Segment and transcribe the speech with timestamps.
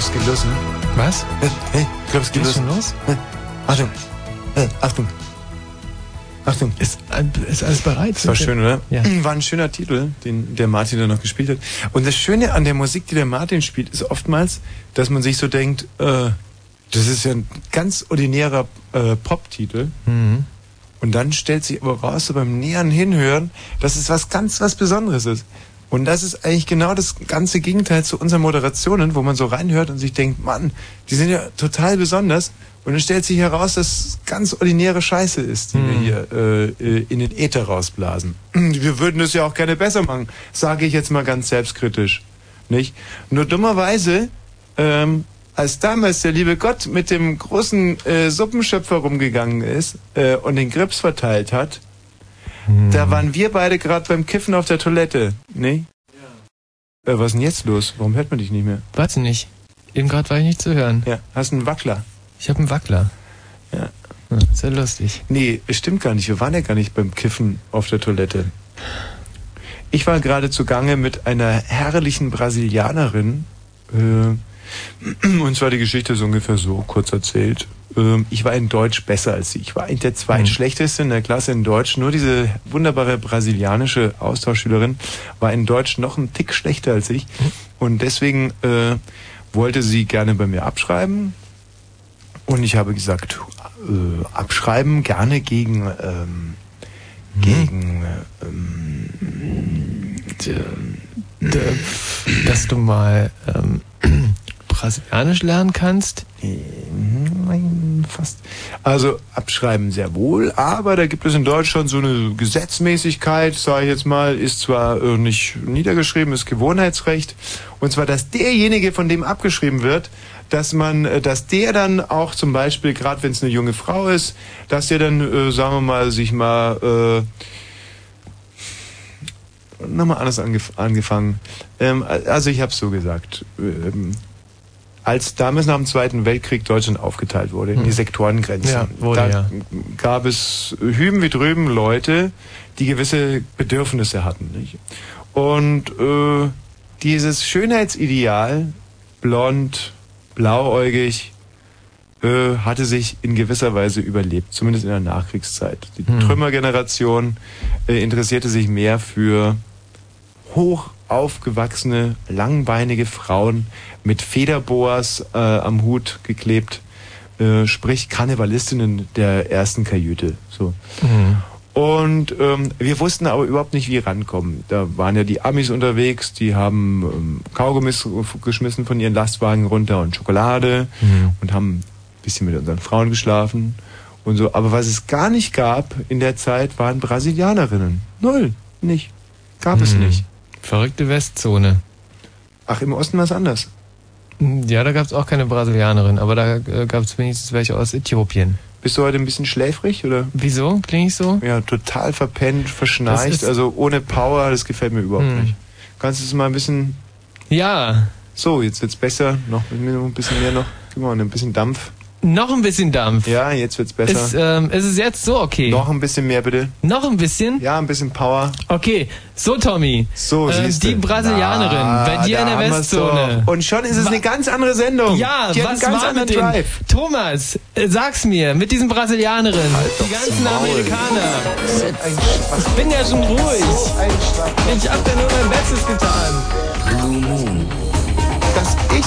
[0.00, 0.44] glaube, es geht los.
[0.44, 0.52] Ne?
[0.96, 1.26] Was?
[1.72, 2.66] Hey, ich glaube, es geht Geht's los.
[2.66, 2.94] schon los?
[3.66, 3.90] Achtung.
[4.54, 5.06] Hey, Achtung.
[6.46, 6.72] Achtung.
[6.78, 6.98] Ist,
[7.48, 8.16] ist alles bereit?
[8.16, 8.80] Das war schön, oder?
[8.90, 9.02] Ja.
[9.22, 11.58] War ein schöner Titel, den der Martin da noch gespielt hat.
[11.92, 14.60] Und das Schöne an der Musik, die der Martin spielt, ist oftmals,
[14.94, 16.30] dass man sich so denkt, äh,
[16.92, 19.88] das ist ja ein ganz ordinärer äh, Pop-Titel.
[20.06, 20.44] Mhm.
[21.00, 23.50] Und dann stellt sich aber raus, so beim näheren Hinhören,
[23.80, 25.44] dass es was ganz was Besonderes ist.
[25.90, 29.90] Und das ist eigentlich genau das ganze Gegenteil zu unseren Moderationen, wo man so reinhört
[29.90, 30.70] und sich denkt, Mann,
[31.10, 32.52] die sind ja total besonders.
[32.84, 37.04] Und dann stellt sich heraus, dass es ganz ordinäre Scheiße ist, die wir hier äh,
[37.08, 38.36] in den Äther rausblasen.
[38.54, 42.22] Wir würden es ja auch gerne besser machen, sage ich jetzt mal ganz selbstkritisch.
[42.70, 42.94] Nicht?
[43.28, 44.28] Nur dummerweise,
[44.78, 45.24] ähm,
[45.56, 50.70] als damals der liebe Gott mit dem großen äh, Suppenschöpfer rumgegangen ist äh, und den
[50.70, 51.80] Grips verteilt hat,
[52.92, 55.84] da waren wir beide gerade beim Kiffen auf der Toilette, ne?
[57.06, 57.12] Ja.
[57.12, 57.94] Äh, was ist denn jetzt los?
[57.98, 58.82] Warum hört man dich nicht mehr?
[58.94, 59.48] Warte nicht.
[59.94, 61.02] Eben gerade war ich nicht zu hören.
[61.06, 62.04] Ja, hast einen Wackler.
[62.38, 63.10] Ich habe einen Wackler.
[63.72, 63.90] Ja.
[64.30, 65.22] Hm, Sehr lustig.
[65.28, 66.28] Nee, es stimmt gar nicht.
[66.28, 68.46] Wir waren ja gar nicht beim Kiffen auf der Toilette.
[69.90, 73.44] Ich war gerade zugange mit einer herrlichen Brasilianerin.
[73.92, 77.66] Äh, und zwar die Geschichte so ungefähr so kurz erzählt.
[77.96, 79.58] Ähm, ich war in Deutsch besser als sie.
[79.60, 81.96] Ich war eigentlich der zweitschlechteste in der Klasse in Deutsch.
[81.96, 84.98] Nur diese wunderbare brasilianische Austauschschülerin
[85.40, 87.26] war in Deutsch noch einen Tick schlechter als ich.
[87.78, 88.96] Und deswegen äh,
[89.52, 91.34] wollte sie gerne bei mir abschreiben.
[92.46, 93.40] Und ich habe gesagt,
[93.88, 96.54] äh, abschreiben gerne gegen ähm,
[97.40, 98.04] gegen
[98.42, 100.16] ähm,
[101.40, 101.50] D-
[102.46, 103.80] Dass du mal ähm,
[104.68, 106.26] Brasilianisch lernen kannst.
[106.42, 108.38] Nein, fast.
[108.82, 113.90] Also abschreiben sehr wohl, aber da gibt es in Deutschland so eine Gesetzmäßigkeit, sage ich
[113.90, 117.34] jetzt mal, ist zwar äh, nicht niedergeschrieben, ist Gewohnheitsrecht.
[117.80, 120.10] Und zwar, dass derjenige, von dem abgeschrieben wird,
[120.50, 124.08] dass man, äh, dass der dann auch zum Beispiel, gerade wenn es eine junge Frau
[124.08, 124.36] ist,
[124.68, 127.24] dass der dann, äh, sagen wir mal, sich mal
[129.80, 131.40] äh, nochmal anders angef angefangen.
[131.78, 133.44] Ähm, also ich habe so gesagt.
[133.58, 134.12] Ähm,
[135.04, 139.28] als damals nach dem Zweiten Weltkrieg Deutschland aufgeteilt wurde in die Sektorengrenzen, Ja, wurde, da
[139.28, 139.50] ja.
[139.96, 142.32] gab es hüben wie drüben Leute,
[142.78, 144.50] die gewisse Bedürfnisse hatten.
[144.58, 144.76] Nicht?
[145.32, 146.48] Und äh,
[147.02, 148.72] dieses Schönheitsideal,
[149.20, 149.92] blond,
[150.34, 151.32] blauäugig,
[152.22, 155.78] äh, hatte sich in gewisser Weise überlebt, zumindest in der Nachkriegszeit.
[155.96, 156.20] Die Hm.
[156.20, 157.36] Trümmergeneration
[157.88, 159.56] äh, interessierte sich mehr für
[160.54, 163.66] hoch aufgewachsene, langbeinige Frauen
[164.04, 166.80] mit Federboas äh, am Hut geklebt,
[167.38, 170.34] äh, sprich Karnevalistinnen der ersten Kajüte.
[170.50, 170.72] So.
[171.72, 174.64] Und ähm, wir wussten aber überhaupt nicht, wie rankommen.
[174.68, 178.06] Da waren ja die Amis unterwegs, die haben ähm, Kaugummis
[178.42, 180.88] geschmissen von ihren Lastwagen runter und Schokolade
[181.40, 181.84] und haben ein
[182.22, 183.76] bisschen mit unseren Frauen geschlafen
[184.24, 184.52] und so.
[184.52, 188.00] Aber was es gar nicht gab in der Zeit, waren Brasilianerinnen.
[188.20, 188.52] Null.
[188.82, 189.10] Nicht.
[189.60, 190.00] Gab es Hm.
[190.06, 190.24] nicht.
[190.62, 191.80] Verrückte Westzone.
[192.66, 193.68] Ach, im Osten war es anders.
[194.38, 197.92] Ja, da gab es auch keine Brasilianerin, aber da äh, gab es wenigstens welche aus
[197.92, 198.58] Äthiopien.
[198.80, 200.26] Bist du heute ein bisschen schläfrig oder?
[200.32, 200.80] Wieso?
[200.86, 201.38] Klinge ich so?
[201.44, 205.42] Ja, total verpennt, verschnarcht, also ohne Power, das gefällt mir überhaupt Hm.
[205.42, 205.54] nicht.
[205.98, 206.96] Kannst du es mal ein bisschen.
[207.50, 209.36] Ja, So, jetzt wird's besser.
[209.50, 210.64] Noch ein bisschen mehr noch.
[210.94, 211.90] Gib mal ein bisschen Dampf.
[212.22, 213.26] Noch ein bisschen Dampf.
[213.26, 214.12] Ja, jetzt wird's besser.
[214.12, 215.70] Ist, ähm, ist es jetzt so okay?
[215.70, 216.68] noch ein bisschen mehr bitte.
[216.82, 217.60] Noch ein bisschen?
[217.60, 218.52] Ja, ein bisschen Power.
[218.68, 220.06] Okay, so Tommy.
[220.14, 223.42] So, äh, die Brasilianerin Na, bei dir in der Westzone.
[223.46, 225.16] Und schon ist es Wa- eine ganz andere Sendung.
[225.16, 226.40] Ja, Die was ganz war mit dem?
[226.40, 226.66] Drive.
[226.88, 229.74] Thomas, äh, sag's mir, mit diesen Brasilianerinnen,
[230.04, 230.68] die ganzen Maul.
[230.68, 231.30] Amerikaner.
[232.58, 233.64] Ich bin ja schon ruhig.
[234.76, 236.34] Ich hab ja nur mein Bestes getan.
[238.54, 239.06] Dass ich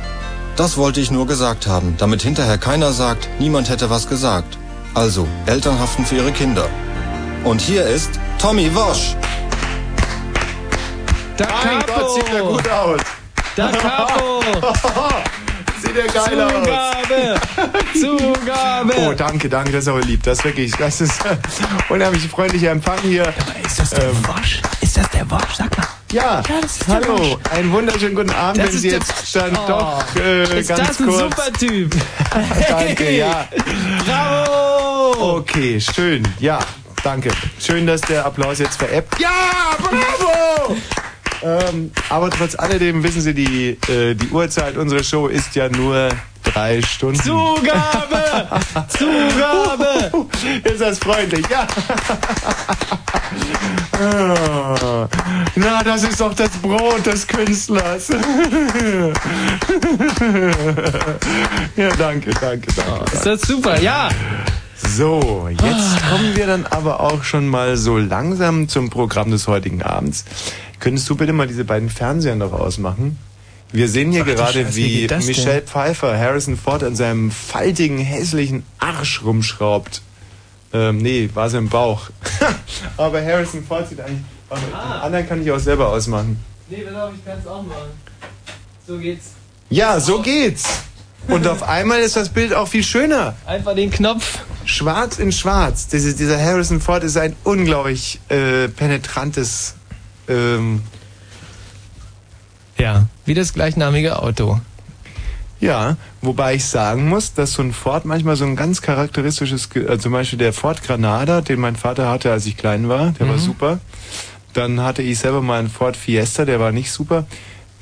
[0.55, 4.57] Das wollte ich nur gesagt haben, damit hinterher keiner sagt, niemand hätte was gesagt.
[4.93, 6.69] Also, Eltern haften für ihre Kinder.
[7.43, 9.15] Und hier ist Tommy Wosch.
[11.37, 11.47] Da
[11.87, 13.01] Gott, sieht der gut aus.
[13.55, 14.41] Da Capo!
[15.81, 16.51] Sieht der geil aus.
[16.53, 17.41] Zugabe!
[17.99, 18.93] Zugabe!
[18.97, 20.23] Oh, danke, danke, das ist aber lieb.
[20.23, 21.13] Das ist wirklich, das ist
[21.89, 23.33] unheimlich freundlicher Empfang hier.
[23.65, 24.61] Ist das der Wosch?
[24.81, 25.55] Ist das der Wosch?
[25.57, 25.87] Sag mal.
[26.11, 29.55] Ja, das ist der hallo, einen wunderschönen guten Abend, Das wenn ist Sie jetzt dann
[29.55, 31.19] Oh, doch äh, Ist ganz das ein kurz.
[31.21, 31.95] super Typ?
[32.69, 33.47] Danke, ja.
[34.05, 35.37] Bravo!
[35.37, 36.59] Okay, schön, ja,
[37.03, 37.31] danke.
[37.59, 39.19] Schön, dass der Applaus jetzt veräppt.
[39.21, 39.29] Ja,
[39.79, 40.75] bravo!
[41.43, 46.09] Ähm, aber trotz alledem wissen Sie, die, äh, die Uhrzeit unserer Show ist ja nur
[46.43, 47.21] drei Stunden.
[47.21, 48.47] Zugabe!
[48.89, 50.27] Zugabe!
[50.63, 51.67] Ist das freundlich, ja.
[55.55, 58.09] Na, das ist doch das Brot des Künstlers.
[61.75, 63.13] ja, danke, danke, danke.
[63.13, 63.79] Ist das super?
[63.79, 64.09] Ja!
[64.75, 69.83] So, jetzt kommen wir dann aber auch schon mal so langsam zum Programm des heutigen
[69.83, 70.25] Abends.
[70.81, 73.19] Könntest du bitte mal diese beiden Fernseher noch ausmachen?
[73.71, 75.25] Wir sehen hier Ach gerade, Scheiße, wie wie?
[75.25, 80.01] Michelle Pfeiffer Harrison Ford an seinem faltigen, hässlichen Arsch rumschraubt.
[80.73, 82.09] Ähm, nee, war sie im Bauch.
[82.97, 84.23] aber Harrison Ford sieht eigentlich...
[84.49, 86.37] Warte, Den anderen kann ich auch selber ausmachen.
[86.67, 87.91] Nee, auf, ich kann es auch machen.
[88.87, 89.33] So geht's.
[89.69, 90.67] Ja, so geht's.
[91.27, 93.35] Und auf einmal ist das Bild auch viel schöner.
[93.45, 94.39] Einfach den Knopf.
[94.65, 95.87] Schwarz in Schwarz.
[95.87, 99.75] Diese, dieser Harrison Ford ist ein unglaublich äh, penetrantes.
[100.31, 100.81] Ähm,
[102.77, 104.59] Ja, wie das gleichnamige Auto.
[105.59, 109.99] Ja, wobei ich sagen muss, dass so ein Ford manchmal so ein ganz charakteristisches, äh,
[109.99, 113.37] zum Beispiel der Ford Granada, den mein Vater hatte, als ich klein war, der war
[113.37, 113.79] super.
[114.53, 117.25] Dann hatte ich selber mal einen Ford Fiesta, der war nicht super.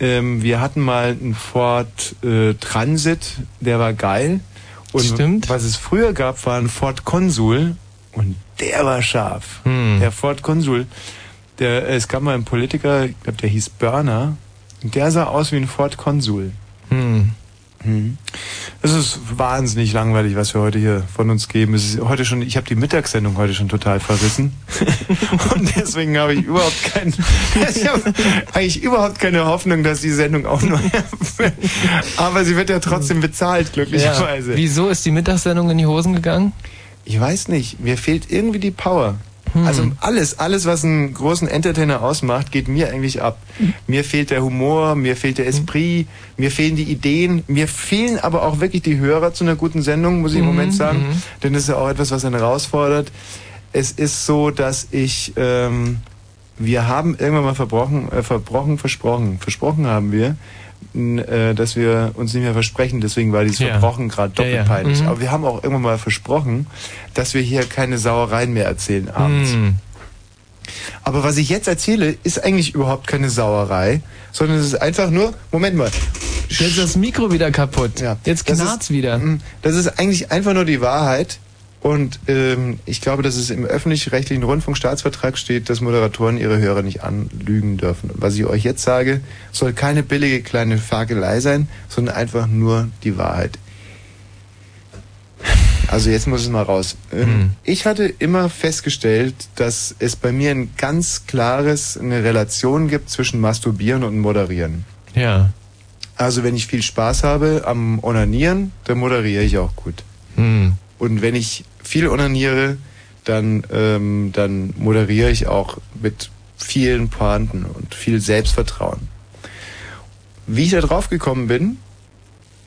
[0.02, 4.42] Ähm, wir hatten mal einen Ford äh, Transit, der war geil.
[4.92, 5.50] Und Stimmt.
[5.50, 7.76] was es früher gab, war ein Ford Consul
[8.12, 9.62] und der war scharf.
[9.64, 10.00] Hm.
[10.02, 10.86] Der Ford Consul,
[11.60, 14.38] der, es gab mal einen Politiker, ich glaube, der hieß Burner,
[14.84, 16.52] und der sah aus wie ein Ford Consul.
[16.90, 18.18] Hm.
[18.82, 21.74] Es ist wahnsinnig langweilig, was wir heute hier von uns geben.
[21.74, 24.52] Es ist heute schon, ich habe die Mittagssendung heute schon total verrissen.
[25.56, 27.14] Und deswegen habe ich überhaupt kein,
[27.74, 28.14] ich habe
[28.54, 30.78] eigentlich überhaupt keine Hoffnung, dass die Sendung auch nur,
[32.18, 33.74] aber sie wird ja trotzdem bezahlt, Ja.
[33.76, 34.58] glücklicherweise.
[34.58, 36.52] Wieso ist die Mittagssendung in die Hosen gegangen?
[37.06, 39.16] Ich weiß nicht, mir fehlt irgendwie die Power.
[39.66, 43.38] Also alles, alles, was einen großen Entertainer ausmacht, geht mir eigentlich ab.
[43.88, 48.44] Mir fehlt der Humor, mir fehlt der Esprit, mir fehlen die Ideen, mir fehlen aber
[48.44, 51.22] auch wirklich die Hörer zu einer guten Sendung, muss ich im Moment sagen.
[51.44, 53.12] Denn das ist ja auch etwas, was einen herausfordert.
[53.74, 55.98] Es ist so, dass ich, ähm,
[56.58, 60.36] wir haben irgendwann mal verbrochen, äh, verbrochen, versprochen, versprochen haben wir,
[60.94, 63.00] dass wir uns nicht mehr versprechen.
[63.02, 63.68] Deswegen war dieses Ja.
[63.80, 64.64] Verbrochen gerade Ja, doppelt ja.
[64.64, 65.02] peinlich.
[65.02, 65.08] Mhm.
[65.08, 66.68] Aber wir haben auch irgendwann mal versprochen,
[67.14, 69.52] dass wir hier keine Sauereien mehr erzählen abends.
[69.52, 69.76] Hm.
[71.04, 75.34] Aber was ich jetzt erzähle, ist eigentlich überhaupt keine Sauerei, sondern es ist einfach nur,
[75.52, 75.90] Moment mal,
[76.50, 78.00] Jetzt ist das Mikro wieder kaputt.
[78.02, 79.20] Ja, Jetzt knarrt's wieder.
[79.20, 81.38] Mm, Das ist eigentlich einfach nur die Wahrheit.
[81.82, 87.04] Und ähm, ich glaube, dass es im öffentlich-rechtlichen Rundfunkstaatsvertrag steht, dass Moderatoren ihre Hörer nicht
[87.04, 88.10] anlügen dürfen.
[88.10, 89.22] Und was ich euch jetzt sage,
[89.54, 93.58] soll keine billige kleine Fakelei sein, sondern einfach nur die Wahrheit.
[95.88, 96.98] Also jetzt muss es mal raus.
[97.12, 97.52] Ähm, Hm.
[97.64, 103.40] Ich hatte immer festgestellt, dass es bei mir ein ganz klares, eine Relation gibt zwischen
[103.40, 104.86] Masturbieren und Moderieren.
[105.16, 105.50] Ja.
[106.16, 110.04] Also wenn ich viel Spaß habe am Onanieren, dann moderiere ich auch gut.
[110.36, 110.74] Hm.
[111.00, 112.78] Und wenn ich viel onaniere,
[113.26, 119.00] dann, ähm, dann moderiere ich auch mit vielen Pointen und viel Selbstvertrauen.
[120.48, 121.78] Wie ich da drauf gekommen bin,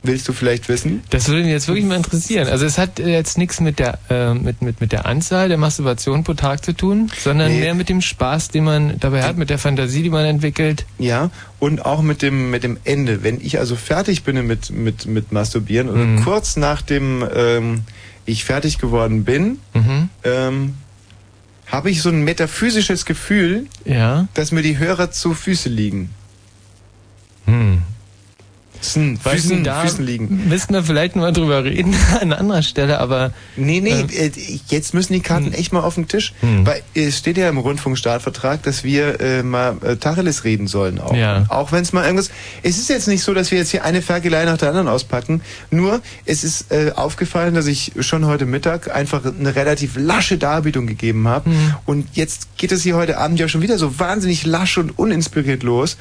[0.04, 1.02] willst du vielleicht wissen?
[1.10, 2.48] Das würde mich jetzt wirklich mal interessieren.
[2.48, 5.58] Also es hat äh, jetzt nichts mit der äh, mit, mit, mit der Anzahl der
[5.58, 7.60] Masturbationen pro Tag zu tun, sondern Nee.
[7.60, 10.86] mehr mit dem Spaß, den man dabei hat, mit der Fantasie, die man entwickelt.
[10.98, 13.22] Ja, und auch mit dem, mit dem Ende.
[13.22, 17.80] Wenn ich also fertig bin mit, mit, mit Masturbieren und kurz nachdem ähm,
[18.26, 20.08] ich fertig geworden bin, Mhm.
[20.24, 20.74] ähm,
[21.66, 24.28] habe ich so ein metaphysisches Gefühl, Ja.
[24.34, 26.10] dass mir die Hörer zu Füße liegen.
[27.46, 27.82] Hm.
[28.82, 30.48] Füßen, Füßen, da Füßen liegen.
[30.48, 34.08] müssten wir vielleicht mal drüber reden an anderer Stelle, aber Nee, nee, Ähm.
[34.10, 34.30] äh,
[34.68, 36.32] jetzt müssen die Karten echt mal auf den Tisch.
[36.40, 36.66] Hm.
[36.66, 41.14] Weil es steht ja im Rundfunkstaatvertrag, dass wir äh, mal äh, Tacheles reden sollen auch.
[41.14, 41.44] Ja.
[41.48, 42.30] Auch wenn es mal irgendwas.
[42.62, 45.42] Es ist jetzt nicht so, dass wir jetzt hier eine Ferkelei nach der anderen auspacken.
[45.70, 50.86] Nur es ist äh, aufgefallen, dass ich schon heute Mittag einfach eine relativ lasche Darbietung
[50.86, 51.50] gegeben habe.
[51.50, 51.74] Hm.
[51.86, 55.62] Und jetzt geht es hier heute Abend ja schon wieder so wahnsinnig lasch und uninspiriert
[55.62, 55.96] los.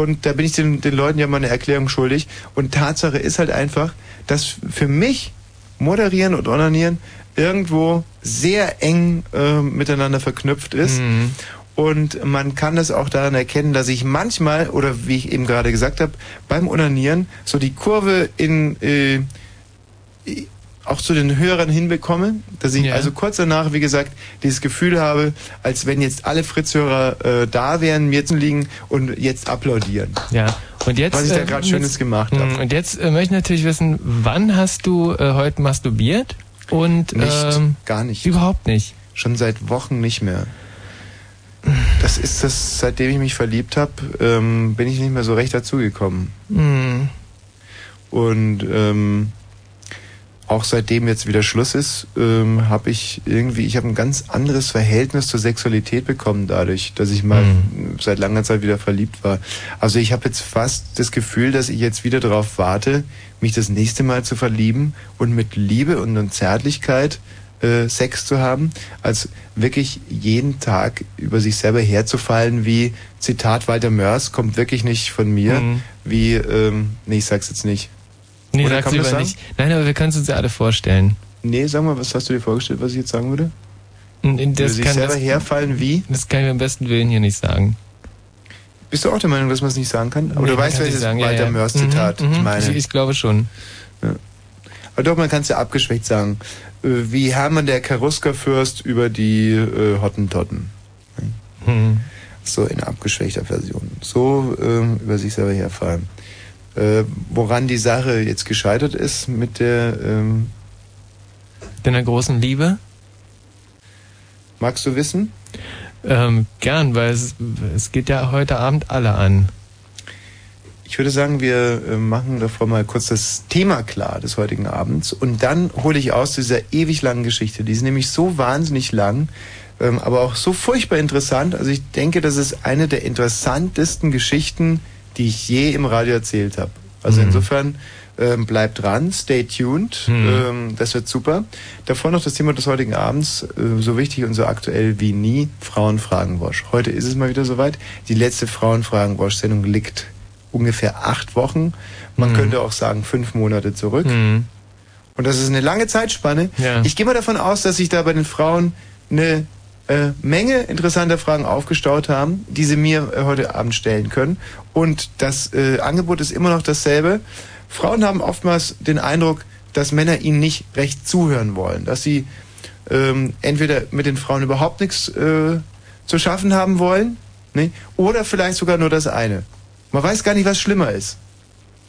[0.00, 2.26] Und da bin ich den, den Leuten ja mal eine Erklärung schuldig.
[2.54, 3.92] Und Tatsache ist halt einfach,
[4.26, 5.32] dass für mich
[5.78, 6.98] Moderieren und Onanieren
[7.36, 11.00] irgendwo sehr eng äh, miteinander verknüpft ist.
[11.00, 11.30] Mhm.
[11.74, 15.70] Und man kann das auch daran erkennen, dass ich manchmal, oder wie ich eben gerade
[15.70, 16.12] gesagt habe,
[16.48, 19.20] beim Onanieren so die Kurve in äh,
[20.90, 22.94] auch zu den Hörern hinbekomme, dass ich Ja.
[22.94, 25.32] also kurz danach, wie gesagt, dieses Gefühl habe,
[25.62, 30.10] als wenn jetzt alle Fritz-Hörer äh, da wären, mir zu liegen und jetzt applaudieren.
[30.30, 30.54] ja.
[30.86, 32.62] Und jetzt Was ich da äh, gerade Schönes jetzt- gemacht Hm, habe.
[32.62, 36.36] Und jetzt äh, möchte ich natürlich wissen, wann hast du äh, heute masturbiert?
[36.70, 38.24] Und Nicht, ähm, gar nicht.
[38.24, 38.94] überhaupt nicht.
[39.12, 40.46] Schon seit Wochen nicht mehr.
[42.00, 45.52] Das ist das, seitdem ich mich verliebt habe, ähm, bin ich nicht mehr so recht
[45.52, 46.32] dazugekommen.
[46.48, 47.08] Hm.
[48.10, 49.32] Und ähm,
[50.50, 54.72] auch seitdem jetzt wieder Schluss ist, ähm, habe ich irgendwie, ich habe ein ganz anderes
[54.72, 57.44] Verhältnis zur Sexualität bekommen dadurch, dass ich mal
[58.00, 59.38] seit langer Zeit wieder verliebt war.
[59.78, 63.04] Also ich habe jetzt fast das Gefühl, dass ich jetzt wieder darauf warte,
[63.40, 67.20] mich das nächste Mal zu verlieben und mit Liebe und und Zärtlichkeit
[67.62, 68.70] äh, Sex zu haben,
[69.02, 75.12] als wirklich jeden Tag über sich selber herzufallen, wie Zitat Walter Mörs, kommt wirklich nicht
[75.12, 75.82] von mir, Mhm.
[76.04, 77.88] wie, ähm, nee, ich sag's jetzt nicht.
[78.52, 79.38] Nee, Oder sag's lieber nicht.
[79.58, 81.16] Nein, aber wir können es uns ja alle vorstellen.
[81.42, 83.50] Nee, sag mal, was hast du dir vorgestellt, was ich jetzt sagen würde?
[84.22, 86.02] Das sich kann, selber das, herfallen wie?
[86.08, 87.76] das kann ich mir am besten Willen hier nicht sagen.
[88.90, 90.32] Bist du auch der Meinung, dass man es nicht sagen kann?
[90.32, 91.50] Aber Nee, du weißt, welches sagen, ja, Walter ja.
[91.50, 92.70] Mörs Mhm, Zitat mhm, ich meine.
[92.70, 93.46] Ich, ich glaube schon.
[94.02, 96.38] Aber doch, man kann es ja abgeschwächt sagen.
[96.82, 100.68] Äh, Wie Hermann der Karuska-Fürst über die äh, Hottentotten.
[101.64, 102.00] Hm.
[102.42, 103.90] So in abgeschwächter Version.
[104.00, 106.08] So ähm, über sich selber herfallen.
[106.76, 110.50] Äh, woran die Sache jetzt gescheitert ist mit der ähm,
[111.82, 112.78] Deiner großen Liebe?
[114.58, 115.32] Magst du wissen?
[116.04, 117.34] Ähm, gern, weil es,
[117.74, 119.48] es geht ja heute Abend alle an.
[120.84, 125.12] Ich würde sagen, wir äh, machen davor mal kurz das Thema klar des heutigen Abends
[125.12, 127.64] und dann hole ich aus dieser ewig langen Geschichte.
[127.64, 129.28] Die ist nämlich so wahnsinnig lang,
[129.78, 131.54] ähm, aber auch so furchtbar interessant.
[131.54, 134.80] Also ich denke, das ist eine der interessantesten Geschichten,
[135.20, 136.70] die ich je im Radio erzählt habe.
[137.02, 137.26] Also Mhm.
[137.26, 137.74] insofern
[138.18, 140.28] ähm, bleibt dran, stay tuned, Mhm.
[140.28, 141.44] ähm, das wird super.
[141.86, 145.48] Davor noch das Thema des heutigen Abends, äh, so wichtig und so aktuell wie nie,
[145.60, 146.64] Frauenfragenwasch.
[146.72, 147.78] Heute ist es mal wieder soweit.
[148.08, 150.06] Die letzte Frauenfragenwasch-Sendung liegt
[150.52, 151.72] ungefähr acht Wochen.
[152.16, 152.36] Man Mhm.
[152.36, 154.06] könnte auch sagen fünf Monate zurück.
[154.06, 154.44] Hm.
[155.16, 156.50] Und das ist eine lange Zeitspanne.
[156.58, 156.82] Ja.
[156.84, 158.72] Ich gehe mal davon aus, dass sich da bei den Frauen
[159.10, 159.46] eine
[159.90, 164.36] äh, Menge interessanter Fragen aufgestaut haben, die sie mir äh, heute Abend stellen können.
[164.72, 167.20] Und das äh, Angebot ist immer noch dasselbe.
[167.68, 172.24] Frauen haben oftmals den Eindruck, dass Männer ihnen nicht recht zuhören wollen, dass sie
[172.88, 175.58] ähm, entweder mit den Frauen überhaupt nichts äh,
[176.06, 177.16] zu schaffen haben wollen,
[177.54, 177.72] ne?
[177.96, 179.42] oder vielleicht sogar nur das eine.
[179.90, 181.16] Man weiß gar nicht, was schlimmer ist.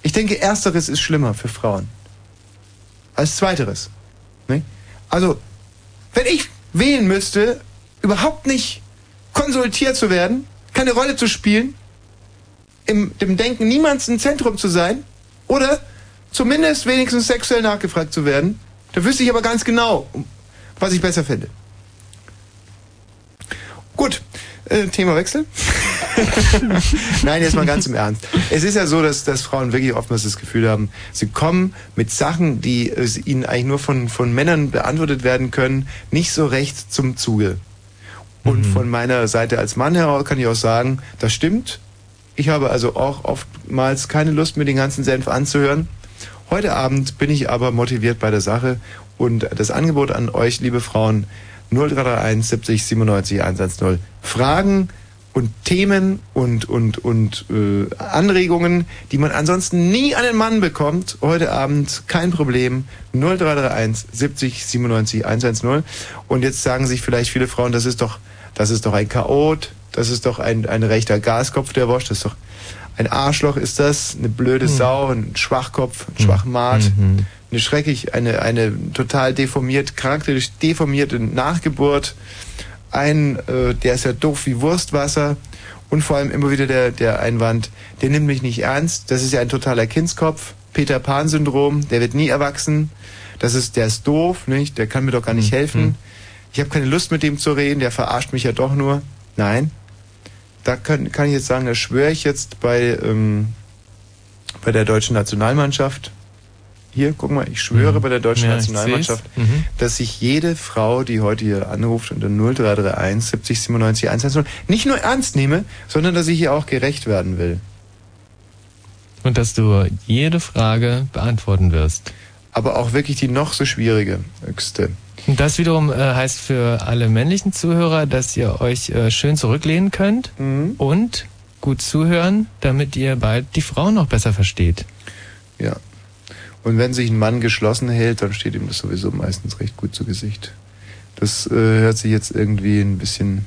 [0.01, 1.88] Ich denke, ersteres ist schlimmer für Frauen
[3.15, 3.91] als zweiteres.
[4.48, 4.63] Ne?
[5.10, 5.39] Also,
[6.15, 7.62] wenn ich wählen müsste,
[8.01, 8.81] überhaupt nicht
[9.34, 11.75] konsultiert zu werden, keine Rolle zu spielen,
[12.86, 15.03] im dem Denken niemands ein Zentrum zu sein,
[15.48, 15.81] oder
[16.31, 18.60] zumindest wenigstens sexuell nachgefragt zu werden,
[18.93, 20.08] da wüsste ich aber ganz genau,
[20.79, 21.48] was ich besser finde.
[23.96, 24.22] Gut,
[24.65, 25.46] äh, Themawechsel.
[27.24, 28.27] Nein, jetzt mal ganz im Ernst.
[28.50, 32.12] Es ist ja so, dass, dass Frauen wirklich oftmals das Gefühl haben, sie kommen mit
[32.12, 36.91] Sachen, die äh, ihnen eigentlich nur von, von Männern beantwortet werden können, nicht so recht
[36.91, 37.58] zum Zuge.
[38.43, 41.79] Und von meiner Seite als Mann heraus kann ich auch sagen, das stimmt.
[42.35, 45.87] Ich habe also auch oftmals keine Lust, mir den ganzen Senf anzuhören.
[46.50, 48.79] Heute Abend bin ich aber motiviert bei der Sache
[49.18, 51.27] und das Angebot an euch, liebe Frauen,
[51.72, 54.00] 0331 70 97 110.
[54.22, 54.89] Fragen
[55.33, 61.18] und Themen und, und, und äh, Anregungen, die man ansonsten nie an den Mann bekommt.
[61.22, 62.85] Heute Abend kein Problem.
[63.13, 65.83] 0331 70 97 110.
[66.27, 68.20] Und jetzt sagen sich vielleicht viele Frauen, das ist doch,
[68.55, 72.20] das ist doch ein Chaot, das ist doch ein, ein rechter Gaskopf, der Wosch, das
[72.20, 72.35] ist doch
[72.98, 77.25] ein Arschloch ist das, eine blöde Sau, ein Schwachkopf, ein Schwachmat, Mhm.
[77.50, 82.16] eine schrecklich, eine, eine total deformiert, charakterisch deformierte Nachgeburt,
[82.92, 85.37] ein, äh, der ist ja doof wie Wurstwasser.
[85.90, 87.70] Und vor allem immer wieder der, der Einwand,
[88.01, 92.14] der nimmt mich nicht ernst, das ist ja ein totaler Kindskopf, Peter Pan-Syndrom, der wird
[92.14, 92.90] nie erwachsen,
[93.40, 95.96] das ist, der ist doof, nicht, der kann mir doch gar nicht helfen,
[96.53, 99.01] ich habe keine Lust mit dem zu reden, der verarscht mich ja doch nur.
[99.37, 99.72] Nein,
[100.64, 103.48] da kann, kann ich jetzt sagen, da schwöre ich jetzt bei, ähm,
[104.64, 106.11] bei der deutschen Nationalmannschaft.
[106.94, 108.01] Hier, guck mal, ich schwöre Mhm.
[108.01, 109.24] bei der deutschen Ja, Nationalmannschaft.
[109.37, 109.64] Mhm.
[109.77, 114.98] dass sich jede Frau, die heute hier anruft unter 0331 70 97 110, nicht nur
[114.98, 117.61] ernst nehme, sondern dass ich ihr auch gerecht werden will.
[119.24, 122.11] Und dass du jede Frage beantworten wirst.
[122.51, 124.90] Aber auch wirklich die noch so schwierige, höchste.
[125.27, 129.92] Und das wiederum äh, heißt für alle männlichen Zuhörer, dass ihr euch äh, schön zurücklehnen
[129.92, 130.75] könnt Mhm.
[130.77, 131.25] und
[131.62, 134.86] gut zuhören, damit ihr bald die Frau noch besser versteht.
[135.60, 135.75] Ja.
[136.64, 139.94] Und wenn sich ein Mann geschlossen hält, dann steht ihm das sowieso meistens recht gut
[139.96, 140.53] zu Gesicht.
[141.16, 143.46] Das äh, hört sich jetzt irgendwie ein bisschen.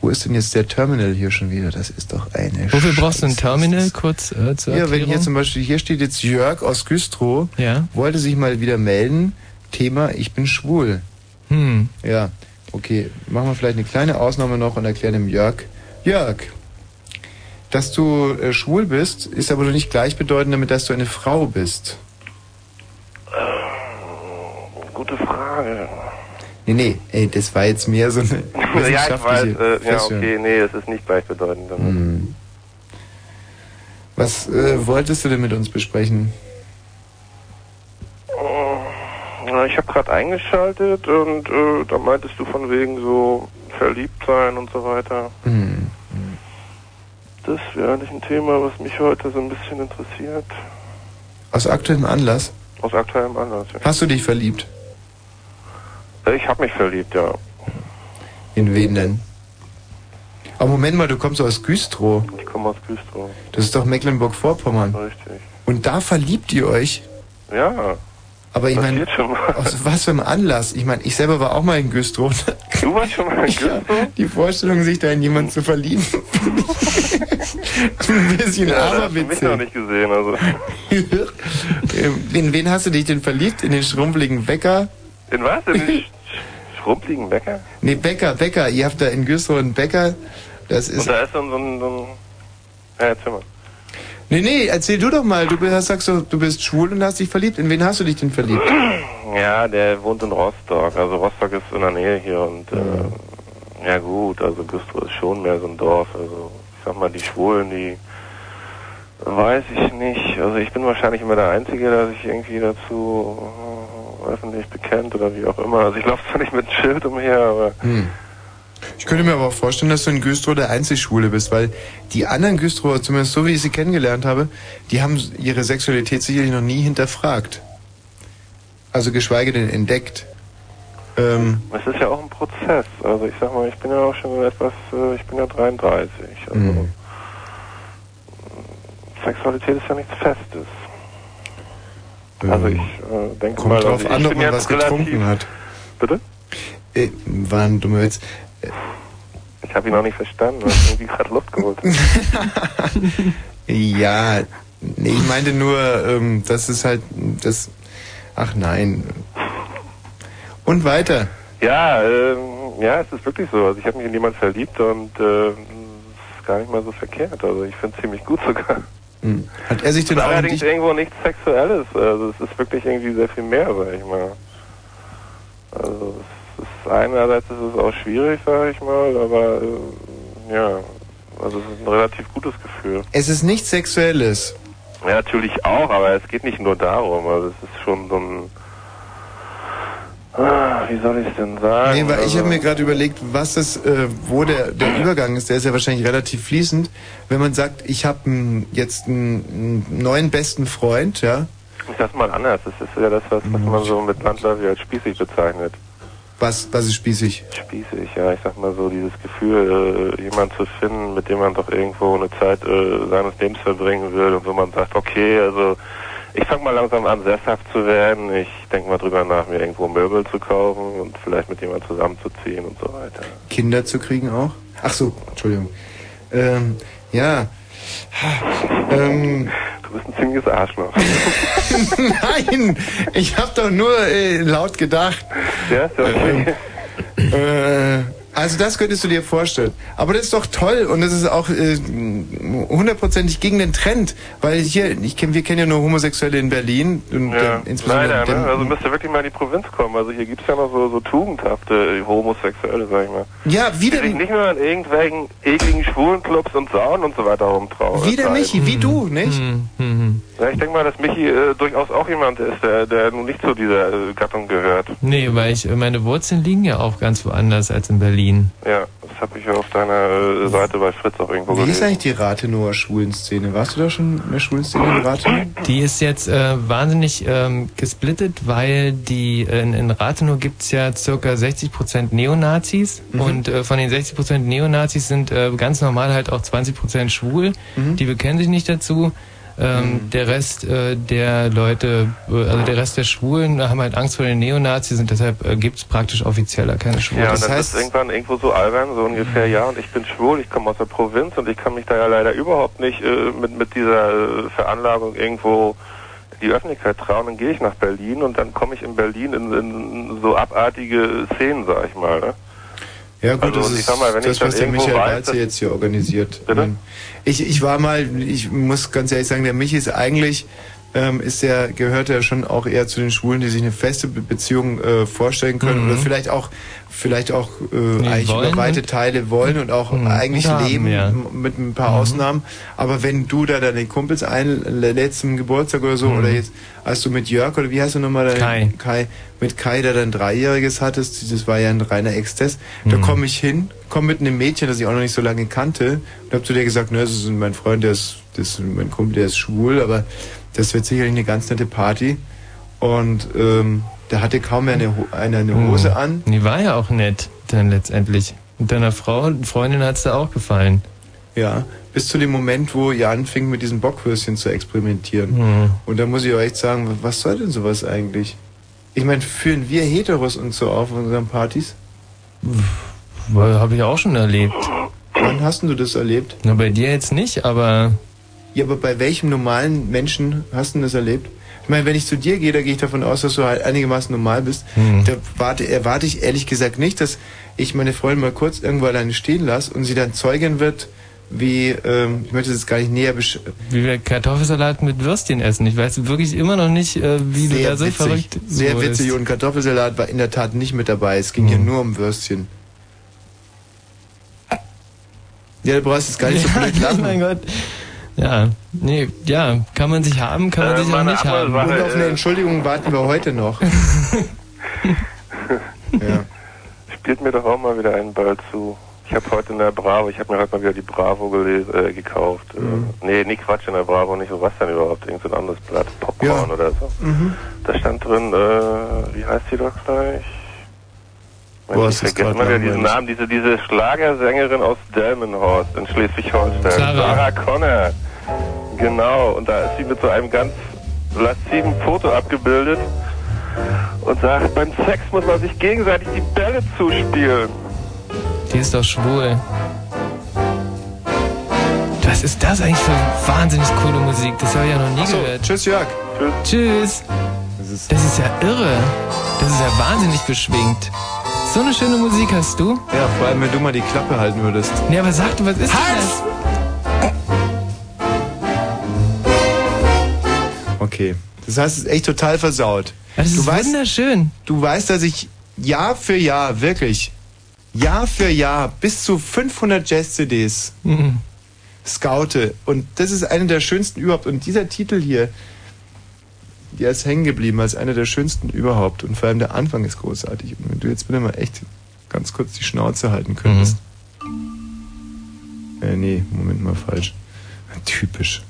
[0.00, 1.70] Wo ist denn jetzt der Terminal hier schon wieder?
[1.70, 3.40] Das ist doch eine Wofür brauchst du ein Scheiße.
[3.40, 5.12] Terminal kurz äh, zur Ja, wenn Erklärung?
[5.12, 7.88] hier zum Beispiel, hier steht jetzt Jörg aus Güstrow, ja.
[7.94, 9.32] wollte sich mal wieder melden.
[9.74, 11.02] Thema, ich bin schwul.
[11.48, 11.88] Hm.
[12.02, 12.30] Ja,
[12.72, 13.10] okay.
[13.26, 15.56] Machen wir vielleicht eine kleine Ausnahme noch und erklären dem Jörg.
[16.04, 16.36] Jörg,
[17.70, 21.46] dass du äh, schwul bist, ist aber doch nicht gleichbedeutend damit, dass du eine Frau
[21.46, 21.98] bist.
[24.94, 25.88] Gute Frage.
[26.66, 28.42] Nee, nee, ey, das war jetzt mehr so eine
[28.90, 29.44] Ja, ich weiß.
[29.44, 31.70] Äh, ja, okay, nee, das ist nicht gleichbedeutend.
[31.70, 31.86] damit.
[31.86, 32.34] Hm.
[34.16, 36.32] Was äh, wolltest du denn mit uns besprechen?
[39.54, 44.58] Ja, ich habe gerade eingeschaltet und äh, da meintest du von wegen so verliebt sein
[44.58, 45.30] und so weiter.
[45.44, 45.86] Hm.
[47.44, 50.44] Das wäre eigentlich ein Thema, was mich heute so ein bisschen interessiert.
[51.52, 52.52] Aus aktuellem Anlass?
[52.82, 53.68] Aus aktuellem Anlass.
[53.72, 53.78] Ja.
[53.84, 54.66] Hast du dich verliebt?
[56.26, 57.32] Äh, Ich habe mich verliebt, ja.
[58.56, 59.20] In wen denn?
[60.58, 62.24] Aber Moment mal, du kommst aus Güstrow.
[62.40, 63.30] Ich komme aus Güstrow.
[63.52, 64.92] Das ist doch Mecklenburg-Vorpommern.
[64.96, 65.40] Richtig.
[65.64, 67.04] Und da verliebt ihr euch?
[67.52, 67.96] Ja,
[68.54, 69.04] Aber ich meine,
[69.56, 70.72] aus was für einem Anlass?
[70.74, 72.32] Ich meine, ich selber war auch mal in Güstrow.
[72.80, 74.06] Du warst schon mal in Ja, Güstrow?
[74.16, 76.04] die Vorstellung, sich da in jemanden zu verlieben,
[78.08, 79.42] ein bisschen Ja, aberwitzig.
[79.42, 80.36] noch nicht gesehen, also.
[80.90, 83.64] Ähm, in wen hast du dich denn verliebt?
[83.64, 84.88] In den schrumpeligen Bäcker?
[85.32, 85.66] In was?
[85.66, 86.04] In den sch
[86.80, 87.60] schrumpeligen Bäcker?
[87.80, 88.68] Nee, Bäcker, Bäcker.
[88.68, 90.14] Ihr habt da in Güstrow einen Bäcker.
[90.68, 91.08] Das Und ist.
[91.08, 91.86] da ist so ein, so ein, so
[93.00, 93.40] ein ja, mal.
[94.34, 95.46] Nee, nee, erzähl du doch mal.
[95.46, 97.56] Du bist, sagst du, du bist schwul und hast dich verliebt.
[97.60, 98.64] In wen hast du dich denn verliebt?
[99.32, 100.96] Ja, der wohnt in Rostock.
[100.96, 105.40] Also Rostock ist in der Nähe hier und äh, ja gut, also Güstrow ist schon
[105.42, 106.08] mehr so ein Dorf.
[106.14, 107.96] Also ich sag mal, die Schwulen, die
[109.24, 110.38] weiß ich nicht.
[110.40, 113.38] Also ich bin wahrscheinlich immer der Einzige, der sich irgendwie dazu
[114.26, 115.78] äh, öffentlich bekennt oder wie auch immer.
[115.78, 118.08] Also ich laufe zwar nicht mit Schild umher, aber Hm.
[118.98, 121.70] Ich könnte mir aber auch vorstellen, dass du in Güstrow der einzig Schwule bist, weil
[122.12, 124.48] die anderen Güstrower, zumindest so wie ich sie kennengelernt habe,
[124.90, 127.60] die haben ihre Sexualität sicherlich noch nie hinterfragt.
[128.92, 130.26] Also geschweige denn entdeckt.
[131.16, 132.86] Ähm, es ist ja auch ein Prozess.
[133.02, 136.10] Also ich sag mal, ich bin ja auch schon etwas, äh, ich bin ja 33.
[136.48, 136.88] Also Mhm.
[139.24, 140.66] Sexualität ist ja nichts Festes.
[142.48, 145.46] Also ich äh, denke kommt mal, drauf also ich an, ob man was getrunken hat.
[145.98, 146.20] Bitte?
[146.94, 148.20] Äh, war ein dummer Witz.
[149.62, 151.78] Ich habe ihn noch nicht verstanden, weil ich irgendwie gerade Luft geholt.
[153.66, 154.40] Ja,
[154.80, 157.00] nee, ich meinte nur, ähm, das ist halt
[157.42, 157.70] das.
[158.36, 159.04] Ach nein.
[160.64, 161.28] Und weiter.
[161.60, 162.38] Ja, ähm,
[162.80, 163.66] ja, es ist wirklich so.
[163.66, 167.42] Also ich habe mich in jemanden verliebt und äh, ist gar nicht mal so verkehrt.
[167.42, 168.82] Also ich finde es ziemlich gut sogar.
[169.22, 169.48] Hm.
[169.70, 171.86] Hat er sich denn auch in allerdings irgendwo nichts Sexuelles.
[171.94, 174.32] Also es ist wirklich irgendwie sehr viel mehr, sag ich mal.
[175.70, 180.80] Also es ist einerseits ist es auch schwierig, sag ich mal, aber äh, ja,
[181.42, 183.02] also es ist ein relativ gutes Gefühl.
[183.12, 184.54] Es ist nichts Sexuelles.
[185.06, 187.26] Ja, natürlich auch, aber es geht nicht nur darum.
[187.26, 188.50] Also es ist schon so ein
[190.34, 191.92] ah, wie soll ich es denn sagen?
[191.94, 195.36] Nee, weil ich also, habe mir gerade überlegt, was das, äh, wo der, der Übergang
[195.36, 195.50] ist.
[195.50, 196.90] Der ist ja wahrscheinlich relativ fließend.
[197.28, 201.46] Wenn man sagt, ich habe jetzt einen, einen neuen besten Freund, ja,
[201.90, 202.60] Ich sag's mal anders.
[202.64, 205.74] Das ist ja das, was, was man so mit Landläufig als spießig bezeichnet.
[206.44, 207.42] Was, was ist spießig?
[207.50, 208.32] Spießig, ja.
[208.32, 212.16] Ich sag mal so, dieses Gefühl, äh, jemanden zu finden, mit dem man doch irgendwo
[212.16, 215.76] eine Zeit äh, seines Lebens verbringen will und wo man sagt, okay, also
[216.34, 218.34] ich fange mal langsam an, sesshaft zu werden.
[218.34, 222.64] Ich denke mal drüber nach, mir irgendwo Möbel zu kaufen und vielleicht mit jemandem zusammenzuziehen
[222.66, 223.22] und so weiter.
[223.48, 224.50] Kinder zu kriegen auch?
[224.82, 225.70] Ach so, Entschuldigung.
[226.30, 226.76] Ähm,
[227.12, 227.46] ja.
[228.20, 229.48] Ha, Ähm,
[229.94, 230.92] Du bist ein ziemliches Arschloch.
[231.96, 232.76] nein,
[233.12, 235.24] ich habe doch nur äh, laut gedacht.
[235.70, 236.54] ja, ist ja okay.
[237.16, 239.72] Äh, also das könntest du dir vorstellen.
[239.96, 241.76] Aber das ist doch toll und das ist auch äh,
[242.68, 247.02] hundertprozentig gegen den Trend, weil hier, ich kenn, wir kennen ja nur Homosexuelle in Berlin
[247.10, 248.46] und Ja, äh, insbesondere leider, dem- ne?
[248.46, 249.96] Also müsst ihr wirklich mal in die Provinz kommen.
[249.96, 253.24] Also hier gibt's ja noch so, so tugendhafte äh, Homosexuelle, sag ich mal.
[253.44, 257.24] ja, wie Die sich der, nicht nur in irgendwelchen ekligen Schwulenclubs und Saunen und so
[257.24, 258.04] weiter rumtrauen.
[258.04, 259.38] wie der Michi, wie du, nicht?
[259.38, 260.22] Hm, hm, hm.
[260.38, 263.40] Ja, ich denke mal, dass Michi äh, durchaus auch jemand ist, der, der nun nicht
[263.40, 264.86] zu dieser äh, Gattung gehört.
[265.00, 268.50] Nee, weil ich, meine Wurzeln liegen ja auch ganz woanders als in Berlin.
[268.66, 271.66] Ja, das habe ich ja auf deiner äh, Seite bei Fritz auch irgendwo Wie ist
[271.66, 271.84] gelesen.
[271.84, 273.54] eigentlich die Rathenower Schwulenszene?
[273.54, 275.46] Warst du da schon in der Schwulenszene in Rathenow?
[275.66, 280.94] Die ist jetzt äh, wahnsinnig ähm, gesplittet, weil die äh, in, in Rathenow gibt's ja
[280.96, 286.42] circa 60% Neonazis und äh, von den 60% Neonazis sind äh, ganz normal halt auch
[286.42, 287.52] 20% schwul.
[287.76, 289.12] Die bekennen sich nicht dazu.
[289.56, 294.16] Ähm, Der Rest äh, der Leute, äh, also der Rest der Schwulen haben halt Angst
[294.16, 297.22] vor den Neonazis und deshalb äh, gibt's praktisch offizieller keine Schwulen.
[297.22, 299.88] Ja, und Das dann heißt- ist irgendwann irgendwo so albern, so ungefähr, ja, und ich
[299.90, 302.80] bin schwul, ich komme aus der Provinz und ich kann mich da ja leider überhaupt
[302.80, 304.10] nicht äh, mit, mit dieser
[304.46, 305.76] äh, Veranlagung irgendwo
[306.40, 307.26] in die Öffentlichkeit trauen.
[307.26, 311.28] Dann gehe ich nach Berlin und dann komme ich in Berlin in, in so abartige
[311.36, 312.18] Szenen, sag ich mal.
[312.18, 312.34] Ne?
[313.22, 315.32] Ja gut, Also, das ich ist sag mal, wenn ich das, was der Michael dass-
[315.34, 316.44] jetzt hier organisiert.
[316.44, 316.70] Bitte?
[317.24, 320.46] Ich, ich war mal, ich muss ganz ehrlich sagen, der Michi ist eigentlich,
[320.94, 324.06] ähm, ist ja, gehört ja schon auch eher zu den Schwulen, die sich eine feste
[324.08, 325.90] Be Beziehung äh, vorstellen können Mhm.
[325.90, 326.50] oder vielleicht auch,
[326.88, 330.06] vielleicht auch äh, Nee, eigentlich wollen über weite Teile wollen und auch Mhm.
[330.06, 331.12] eigentlich haben, leben ja.
[331.32, 332.42] mit ein paar Ausnahmen.
[332.76, 336.18] Aber wenn du da deine Kumpels einlädst zum Geburtstag oder so, Mhm.
[336.18, 336.52] oder jetzt,
[336.84, 338.68] als du mit Jörg oder wie heißt du nochmal deinen- Kai.
[338.78, 339.06] Kai,
[339.40, 343.00] mit Kai, der dann Dreijähriges hattest, das war ja ein reiner Exzess, da Mhm.
[343.00, 346.00] komme ich hin, komme mit einem Mädchen, das ich auch noch nicht so lange kannte,
[346.26, 348.90] und hab zu dir gesagt, ne, das ist mein Freund, der ist, das ist mein
[348.90, 350.04] Kumpel, der ist schwul, aber
[350.54, 352.16] das wird sicherlich eine ganz nette Party.
[352.80, 355.96] Und ähm, der hatte kaum mehr eine, Ho eine, eine Hose Mhm.
[355.96, 356.22] an.
[356.26, 358.34] Die war ja auch nett, dann letztendlich.
[358.58, 360.82] Und deiner Frau, Freundin hat's da auch gefallen.
[361.34, 365.34] Ja, bis zu dem Moment, wo ihr anfing, mit diesen Bockwürstchen zu experimentieren.
[365.64, 365.70] Mhm.
[365.86, 368.36] Und da muss ich euch echt sagen, was soll denn sowas eigentlich?
[368.94, 371.74] Ich meine, führen wir Heteros uns so auf unseren Partys?
[373.34, 374.54] Habe ich auch schon erlebt.
[375.14, 376.36] Wann hast denn du das erlebt?
[376.44, 377.92] Na, bei dir jetzt nicht, aber
[378.54, 381.28] Ja, aber bei welchem normalen Menschen hast du das erlebt?
[381.64, 383.62] Ich meine, wenn ich zu dir gehe, da gehe ich davon aus, dass du halt
[383.62, 384.64] einigermaßen normal bist.
[384.74, 385.04] Hm.
[385.04, 387.18] Da warte, erwarte ich ehrlich gesagt nicht, dass
[387.56, 390.88] ich meine Freundin mal kurz irgendwo alleine stehen lasse und sie dann Zeugin wird,
[391.30, 393.40] wie, ähm, ich möchte das jetzt gar nicht näher besch
[393.70, 395.66] wie wir Kartoffelsalat mit Würstchen essen.
[395.66, 399.00] Ich weiß wirklich immer noch nicht, äh, wie du da so witzig, verrückt Sehr wurdest.
[399.00, 401.16] witzig und Kartoffelsalat war in der Tat nicht mit dabei.
[401.18, 401.64] Es ging ja Hm.
[401.64, 402.46] nur um Würstchen.
[405.62, 407.00] Ja, du brauchst jetzt gar nicht so blöd lachen.
[407.00, 407.38] mein Gott.
[408.16, 411.52] Ja, nee, ja, kann man sich haben, kann man Äh, sich auch nicht haben.
[411.52, 413.60] Sache- Und auf eine äh, Entschuldigung warten wir heute noch.
[415.92, 416.24] ja.
[416.94, 418.76] Spielt mir doch auch mal wieder einen Ball zu.
[419.06, 421.74] Ich habe heute in der Bravo, ich habe mir heute mal wieder die Bravo gelesen,
[421.74, 422.46] äh, gekauft.
[422.58, 422.88] Mhm.
[423.02, 425.34] Äh, nee, nicht Quatsch in der Bravo, nicht so was denn überhaupt, irgend so ein
[425.34, 426.54] anderes Blatt, Popcorn Ja.
[426.54, 426.90] oder so.
[427.00, 427.34] Mhm.
[427.64, 430.24] Da stand drin, äh, wie heißt die doch gleich?
[431.66, 432.82] Boah, ich vergesse mal wieder diesen.
[432.82, 436.70] Namen, diese, diese Schlagersängerin aus Delmenhorst in Schleswig-Holstein.
[436.72, 436.94] Sarah.
[436.94, 437.90] Sarah Connor.
[438.76, 440.52] Genau, und da ist sie mit so einem ganz
[441.18, 442.78] lasziven Foto abgebildet
[444.02, 447.48] und sagt, beim Sex muss man sich gegenseitig die Bälle zuspielen.
[448.52, 449.36] Die ist doch schwul.
[452.06, 452.92] Was ist das eigentlich für
[453.32, 454.34] wahnsinnig coole Musik?
[454.38, 455.42] Das habe ich ja noch nie So, gehört.
[455.42, 455.86] tschüss Jörg.
[456.44, 457.02] Tschüss.
[457.58, 458.76] Das ist Das ist ja irre.
[459.40, 460.90] Das ist ja wahnsinnig beschwingt.
[461.54, 462.80] So eine schöne Musik hast du?
[462.92, 464.72] ja, vor allem wenn du mal die Klappe halten würdest.
[464.90, 466.22] Nee, aber sag du, was ist Hals!
[467.00, 467.12] das?
[470.80, 471.14] Okay.
[471.46, 472.92] Das heißt, es ist echt total versaut.
[473.16, 474.30] Das ist Du weißt- wunderschön.
[474.46, 477.12] Du weißt, dass ich Jahr für Jahr, wirklich,
[477.72, 481.18] Jahr für Jahr bis zu 500 Jazz-CDs Mhm.
[481.86, 482.54] scoute.
[482.64, 484.26] Und das ist einer der schönsten überhaupt.
[484.26, 485.28] Und dieser Titel hier,
[486.78, 489.04] der ist hängen geblieben als einer der schönsten überhaupt.
[489.04, 490.56] Und vor allem der Anfang ist großartig.
[490.58, 491.62] Und wenn du jetzt bitte mal echt
[492.08, 493.76] ganz kurz die Schnauze halten könntest.
[495.80, 497.14] Äh, nee, Moment mal falsch.
[497.84, 498.42] Typisch.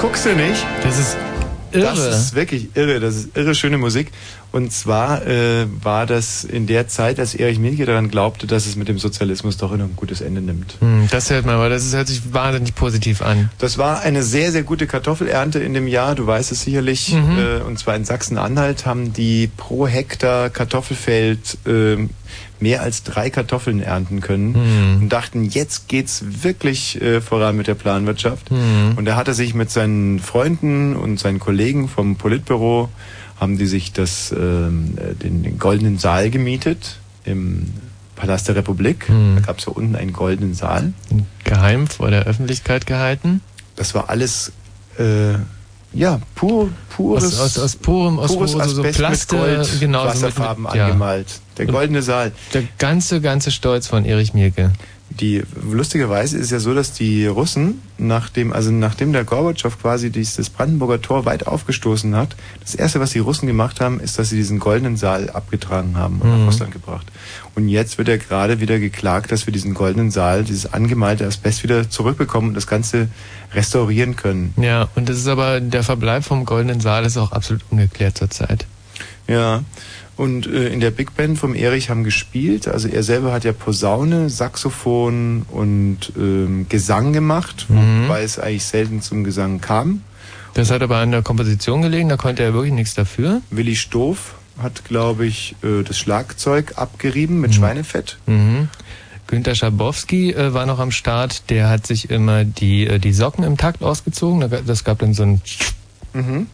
[0.00, 0.66] Guckst du nicht.
[0.82, 1.16] Das ist
[1.72, 1.84] irre.
[1.84, 3.00] Das ist wirklich irre.
[3.00, 4.10] Das ist irre schöne Musik.
[4.50, 8.76] Und zwar äh, war das in der Zeit, als Erich Mielke daran glaubte, dass es
[8.76, 10.76] mit dem Sozialismus doch noch ein gutes Ende nimmt.
[10.80, 13.50] Hm, das hört man, aber das ist, hört sich wahnsinnig positiv an.
[13.58, 17.12] Das war eine sehr, sehr gute Kartoffelernte in dem Jahr, du weißt es sicherlich.
[17.12, 17.38] Mhm.
[17.38, 22.08] Äh, und zwar in Sachsen-Anhalt haben die pro Hektar Kartoffelfeld äh,
[22.60, 25.02] mehr als drei Kartoffeln ernten können Mhm.
[25.02, 28.50] und dachten, jetzt geht's wirklich äh, voran mit der Planwirtschaft.
[28.50, 28.94] Mhm.
[28.96, 32.88] Und da hat er sich mit seinen Freunden und seinen Kollegen vom Politbüro
[33.40, 37.72] haben die sich das, ähm, äh, den, den goldenen Saal gemietet im
[38.16, 39.08] Palast der Republik.
[39.08, 39.36] Mhm.
[39.36, 40.92] Da gab's ja unten einen goldenen Saal.
[41.44, 43.40] Geheim vor der Öffentlichkeit gehalten.
[43.76, 44.52] Das war alles,
[44.98, 45.34] äh,
[45.92, 50.00] ja, pur, pures, Aus, aus, aus purem, aus pures pur, so, so Plaste, Gold, genau,
[50.02, 50.86] so mit- Wasserfarben mit- ja.
[50.86, 51.26] angemalt.
[51.58, 52.32] Der goldene Saal.
[52.54, 54.72] Der ganze, ganze Stolz von Erich Mielke.
[55.12, 60.48] Die lustigerweise ist ja so, dass die Russen, nachdem, also nachdem der Gorbatschow quasi dieses
[60.50, 64.36] Brandenburger Tor weit aufgestoßen hat, das erste, was die Russen gemacht haben, ist, dass sie
[64.36, 66.38] diesen goldenen Saal abgetragen haben und Mhm.
[66.38, 67.06] nach Russland gebracht.
[67.60, 71.62] Und jetzt wird ja gerade wieder geklagt, dass wir diesen goldenen Saal, dieses angemalte Asbest
[71.62, 73.08] wieder zurückbekommen und das Ganze
[73.54, 74.54] restaurieren können.
[74.60, 78.66] Ja, und das ist aber, der Verbleib vom Goldenen Saal ist auch absolut ungeklärt zurzeit.
[79.28, 79.62] Ja.
[80.16, 82.68] Und äh, in der Big Band vom Erich haben gespielt.
[82.68, 88.04] Also er selber hat ja Posaune, Saxophon und ähm, Gesang gemacht, Mhm.
[88.04, 90.02] wobei es eigentlich selten zum Gesang kam.
[90.54, 93.40] Das hat aber an der Komposition gelegen, da konnte er wirklich nichts dafür.
[93.50, 98.18] Willi Stoff hat, glaube ich, äh, das Schlagzeug abgerieben mit Schweinefett.
[98.26, 98.68] Mhm.
[99.26, 103.44] Günter Schabowski äh, war noch am Start, der hat sich immer die, äh, die Socken
[103.44, 104.50] im Takt ausgezogen.
[104.66, 105.40] Das gab dann so ein
[106.12, 106.46] Mhm.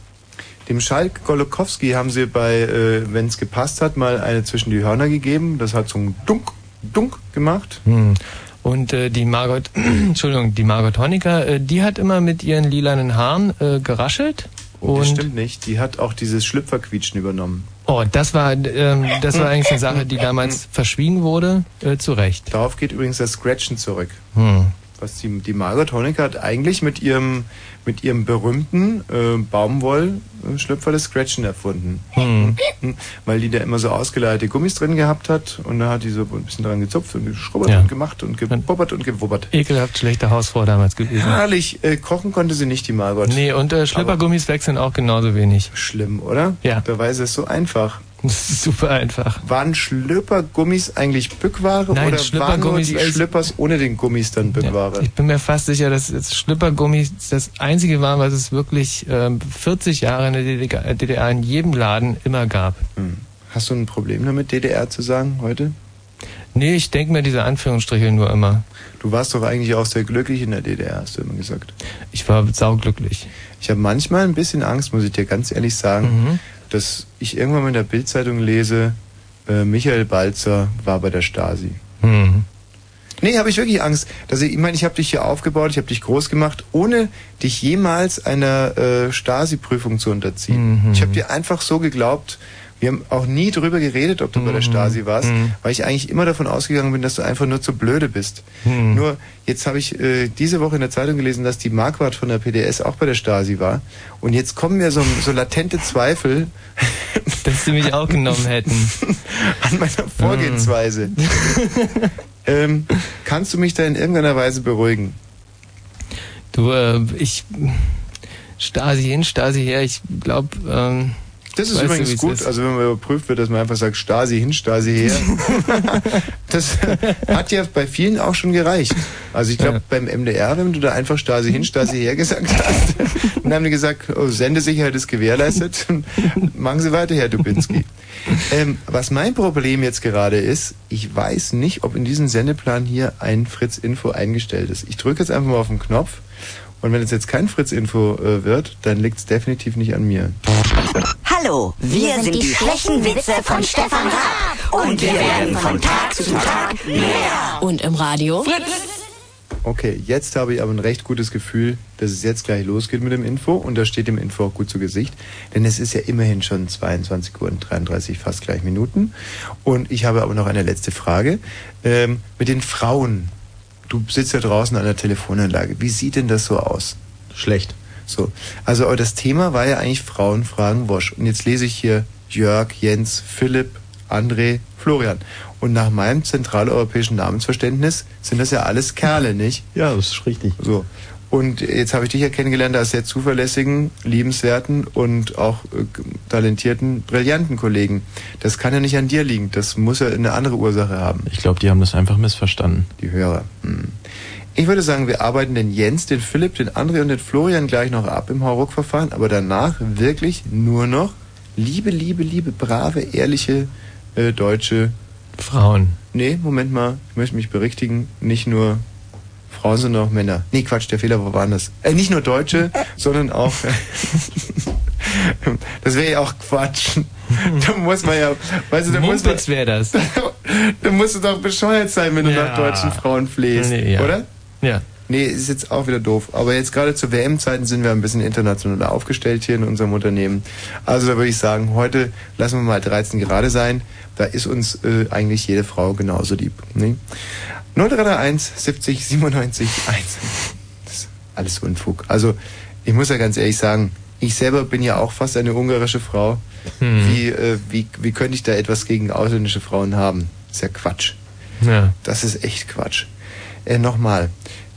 [0.69, 4.79] Dem Schalk Golokowski haben sie bei, äh, wenn es gepasst hat, mal eine zwischen die
[4.79, 5.57] Hörner gegeben.
[5.57, 7.79] Das hat so ein Dunk, Dunk gemacht.
[7.85, 8.15] Hm.
[8.63, 13.15] Und äh, die Margot, Entschuldigung, die Margot Honecker, äh, die hat immer mit ihren lilanen
[13.15, 14.49] Haaren äh, geraschelt.
[14.81, 15.65] Das Und stimmt nicht.
[15.67, 17.63] Die hat auch dieses Schlüpferquietschen übernommen.
[17.87, 22.13] Oh, das war ähm, das war eigentlich eine Sache, die damals verschwiegen wurde, äh, zu
[22.13, 22.53] Recht.
[22.53, 24.09] Darauf geht übrigens das Scratchen zurück.
[24.35, 24.67] Hm.
[24.99, 27.45] Was die, die Margot Honecker hat eigentlich mit ihrem,
[27.85, 29.37] mit ihrem berühmten äh,
[30.47, 31.99] Baumwollschlüpfer das Scratchen erfunden.
[32.11, 32.55] Hm.
[33.25, 36.21] Weil die da immer so ausgeleitete Gummis drin gehabt hat und da hat die so
[36.21, 37.79] ein bisschen dran gezupft und geschrubbert Ja.
[37.81, 39.47] und gemacht und gebubbert und gewubbert.
[39.51, 41.21] Ekelhaft schlechte Hausfrau damals gewesen.
[41.23, 43.29] Herrlich, äh, kochen konnte sie nicht, die Margot.
[43.29, 45.71] Nee, und äh, Schlippergummis wechseln auch genauso wenig.
[45.73, 46.55] Schlimm, oder?
[46.63, 46.81] Ja.
[46.81, 47.99] Dabei ist es so einfach.
[48.23, 49.39] Das ist super einfach.
[49.47, 54.51] Waren Schlüppergummis eigentlich Bückware Nein, oder waren nur Schlüppergummis, die Schlüppers ohne den Gummis dann
[54.53, 55.01] Bückware?
[55.03, 59.39] Ich bin mir fast sicher, dass das Schlippergummis das einzige war, was es wirklich ähm,
[59.39, 62.75] 40 Jahre in der DDR, DDR in jedem Laden immer gab.
[62.95, 63.17] Hm.
[63.51, 65.71] Hast du ein Problem damit, DDR zu sagen heute?
[66.55, 68.63] Nee, ich denke mir diese Anführungsstriche nur immer.
[68.99, 71.71] Du warst doch eigentlich auch sehr glücklich in der DDR, hast du immer gesagt.
[72.11, 73.27] Ich war sauglücklich.
[73.61, 76.39] Ich habe manchmal ein bisschen Angst, muss ich dir ganz ehrlich sagen, Mhm.
[76.69, 78.93] Dass ich irgendwann mal in der Bildzeitung lese,
[79.47, 81.71] äh, Michael Balzer war bei der Stasi.
[82.01, 82.43] Hm.
[83.21, 84.07] Nee, habe ich wirklich Angst.
[84.27, 87.09] Dass ich, ich meine, ich habe dich hier aufgebaut, ich habe dich groß gemacht, ohne
[87.41, 90.83] dich jemals einer äh, Stasi-Prüfung zu unterziehen.
[90.83, 90.91] Mhm.
[90.91, 92.37] Ich habe dir einfach so geglaubt.
[92.79, 95.51] Wir haben auch nie drüber geredet, ob du bei der Stasi warst, Mhm.
[95.63, 98.43] weil ich eigentlich immer davon ausgegangen bin, dass du einfach nur zu blöde bist.
[98.65, 98.93] Mhm.
[98.93, 102.29] Nur jetzt habe ich äh, diese Woche in der Zeitung gelesen, dass die Marquardt von
[102.29, 103.81] der PDS auch bei der Stasi war.
[104.21, 106.47] Und jetzt kommen mir so, so latente Zweifel
[107.43, 108.71] Dass sie mich auch genommen hätten.
[109.61, 111.09] an meiner Vorgehensweise.
[112.45, 112.85] ähm,
[113.23, 115.13] kannst du mich da in irgendeiner Weise beruhigen?
[116.51, 117.43] Du, äh, ich
[118.57, 121.11] Stasi hin, Stasi her, ich glaube, ähm,
[121.57, 122.45] Das ist Weißt du, übrigens wie's gut, ist?
[122.45, 125.11] also wenn man überprüft wird, dass man einfach sagt, Stasi hin, Stasi her.
[126.49, 126.77] das
[127.27, 128.95] hat ja bei vielen auch schon gereicht.
[129.33, 129.81] Also ich glaube, Ja.
[129.89, 132.95] beim MDR, wenn du da einfach Stasi hin, Stasi her gesagt hast,
[133.43, 135.87] dann haben die gesagt, oh, Sendesicherheit ist gewährleistet,
[136.55, 137.85] machen Sie weiter, Herr Dubinski.
[138.51, 143.13] Ähm, was mein Problem jetzt gerade ist, ich weiß nicht, ob in diesem Sendeplan hier
[143.19, 144.85] ein Fritz-Info eingestellt ist.
[144.89, 146.19] Ich drücke jetzt einfach mal auf den Knopf
[146.81, 150.31] und wenn es jetzt kein Fritz-Info äh, wird, dann liegt es definitiv nicht an mir.
[151.25, 154.85] Hallo, wir sind die schlechten Witze von Stefan Raab.
[154.85, 157.61] Und wir werden von Tag zu Tag mehr.
[157.61, 158.45] Und im Radio?
[159.63, 163.11] Okay, jetzt habe ich aber ein recht gutes Gefühl, dass es jetzt gleich losgeht mit
[163.11, 165.13] dem Info und da steht dem Info auch gut zu Gesicht,
[165.53, 169.13] denn es ist ja immerhin schon 22 Uhr und 33 fast gleich Minuten
[169.63, 171.39] und ich habe aber noch eine letzte Frage
[171.83, 173.29] ähm, mit den Frauen.
[173.87, 175.79] Du sitzt ja draußen an der Telefonanlage.
[175.79, 176.97] Wie sieht denn das so aus?
[177.33, 177.73] Schlecht.
[178.05, 178.31] So,
[178.63, 182.05] also aber das Thema war ja eigentlich Frauen fragen Wosch und jetzt lese ich hier
[182.29, 183.71] Jörg, Jens, Philipp,
[184.09, 185.19] André, Florian.
[185.59, 189.63] Und nach meinem zentraleuropäischen Namensverständnis sind das ja alles Kerle, nicht?
[189.75, 190.53] Ja, das ist richtig.
[190.59, 190.85] So.
[191.29, 195.83] Und jetzt habe ich dich ja kennengelernt als sehr zuverlässigen, liebenswerten und auch äh,
[196.29, 198.03] talentierten, brillanten Kollegen.
[198.39, 199.51] Das kann ja nicht an dir liegen.
[199.51, 201.25] Das muss ja eine andere Ursache haben.
[201.31, 202.85] Ich glaube, die haben das einfach missverstanden.
[203.01, 203.43] Die Hörer.
[203.63, 203.89] Hm.
[204.55, 207.91] Ich würde sagen, wir arbeiten den Jens, den Philipp, den André und den Florian gleich
[207.91, 211.13] noch ab im Hauruck-Verfahren, aber danach wirklich nur noch
[211.55, 213.67] liebe, liebe, liebe, brave, ehrliche
[214.15, 214.91] äh, deutsche
[215.37, 215.89] Frauen.
[216.13, 218.79] Nee, Moment mal, ich möchte mich berichtigen, nicht nur
[219.59, 220.43] Frauen, sondern auch Männer.
[220.51, 221.71] Nee, Quatsch, der Fehler, wo waren das?
[221.83, 223.53] Äh, nicht nur Deutsche, sondern auch.
[225.83, 226.97] das wäre ja auch Quatsch.
[227.65, 228.31] Da muss man ja,
[228.69, 229.91] weißt du, da muss wäre das.
[230.81, 232.45] da musst du doch bescheuert sein, wenn du Ja.
[232.45, 234.01] nach deutschen Frauen flehst, Nee, ja.
[234.03, 234.23] oder?
[234.61, 234.81] Ja.
[235.09, 236.29] Nee, ist jetzt auch wieder doof.
[236.33, 240.43] Aber jetzt gerade zu WM-Zeiten sind wir ein bisschen internationaler aufgestellt hier in unserem Unternehmen.
[240.85, 243.81] Also da würde ich sagen, heute lassen wir mal 13 gerade sein.
[244.17, 246.51] Da ist uns äh, eigentlich jede Frau genauso lieb.
[246.73, 246.97] Ne?
[247.77, 250.17] 0331 70 97 1.
[250.85, 252.05] Das ist alles Unfug.
[252.07, 252.35] Also
[252.85, 256.37] ich muss ja ganz ehrlich sagen, ich selber bin ja auch fast eine ungarische Frau.
[256.79, 257.07] Hm.
[257.07, 260.29] Wie, äh, wie, wie könnte ich da etwas gegen ausländische Frauen haben?
[260.51, 261.13] ist ja Quatsch.
[261.61, 261.93] Ja.
[262.03, 263.05] Das ist echt Quatsch.
[263.65, 264.29] Äh, Nochmal,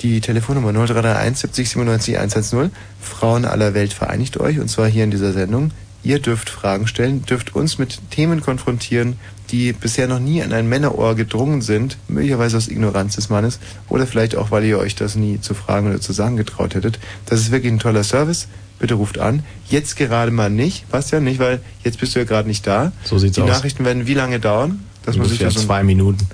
[0.03, 2.70] die Telefonnummer 0331 70 97 110.
[3.01, 5.72] Frauen aller Welt vereinigt euch und zwar hier in dieser Sendung.
[6.03, 9.18] Ihr dürft Fragen stellen, dürft uns mit Themen konfrontieren,
[9.51, 14.07] die bisher noch nie an ein Männerohr gedrungen sind, möglicherweise aus Ignoranz des Mannes oder
[14.07, 16.98] vielleicht auch, weil ihr euch das nie zu fragen oder zu sagen getraut hättet.
[17.26, 18.48] Das ist wirklich ein toller Service.
[18.78, 19.42] Bitte ruft an.
[19.68, 22.92] Jetzt gerade mal nicht, was ja nicht, weil jetzt bist du ja gerade nicht da.
[23.05, 23.48] So sieht's die aus.
[23.51, 24.80] Nachrichten werden wie lange dauern?
[25.05, 26.26] Dass man sich Ungefähr da so ein- zwei Minuten.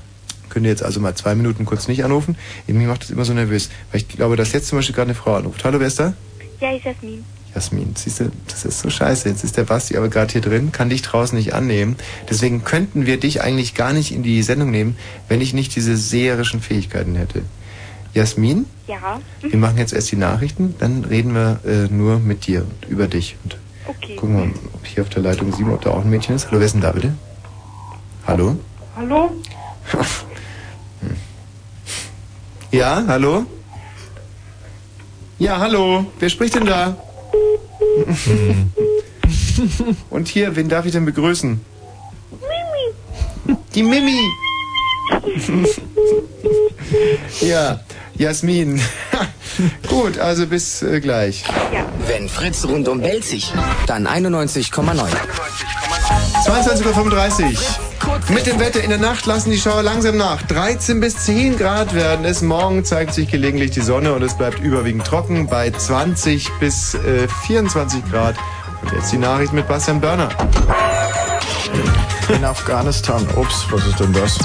[0.49, 2.37] könnt ihr jetzt also mal zwei Minuten kurz nicht anrufen.
[2.69, 5.15] Mir macht das immer so nervös, weil ich glaube, dass jetzt zum Beispiel gerade eine
[5.17, 5.65] Frau anruft.
[5.65, 6.13] Hallo, wer ist da?
[6.61, 7.25] Ja, ist Jasmin.
[7.57, 9.31] Jasmin, siehst du, das ist so scheiße.
[9.31, 11.97] Jetzt ist der Basti aber gerade hier drin, kann dich draußen nicht annehmen.
[12.29, 14.99] Deswegen könnten wir dich eigentlich gar nicht in die Sendung nehmen,
[15.29, 17.41] wenn ich nicht diese seherischen Fähigkeiten hätte.
[18.13, 19.21] Jasmin, Ja.
[19.41, 23.07] wir machen jetzt erst die Nachrichten, dann reden wir äh, nur mit dir und über
[23.09, 23.37] dich.
[23.43, 24.17] Und Okay.
[24.17, 26.49] gucken wir, ob hier auf der Leitung 7, ob da auch ein Mädchen ist.
[26.49, 27.15] Hallo, wer ist denn da bitte?
[28.27, 28.57] Hallo?
[28.97, 29.31] Hallo?
[32.73, 33.47] Ja, hallo?
[35.39, 36.05] Ja, hallo.
[36.19, 36.97] Wer spricht denn da?
[40.11, 41.61] Und hier, wen darf ich denn begrüßen?
[43.47, 43.59] Mimi.
[43.75, 44.21] Die Mimi.
[47.41, 47.81] ja,
[48.15, 48.81] Jasmin.
[49.89, 51.45] Gut, also bis äh, gleich.
[52.07, 53.53] Wenn Fritz rundum bellt sich,
[53.87, 55.09] dann 91,9.
[56.47, 58.33] 22.35 Uhr.
[58.33, 60.43] Mit dem Wetter in der Nacht lassen die Schauer langsam nach.
[60.43, 62.41] 13 bis 10 Grad werden es.
[62.41, 67.27] Morgen zeigt sich gelegentlich die Sonne und es bleibt überwiegend trocken bei 20 bis äh,
[67.47, 68.37] 24 Grad.
[68.83, 70.29] Und jetzt die Nachricht mit Bastian Börner.
[72.29, 73.27] In Afghanistan.
[73.35, 74.39] Ups, was ist denn das?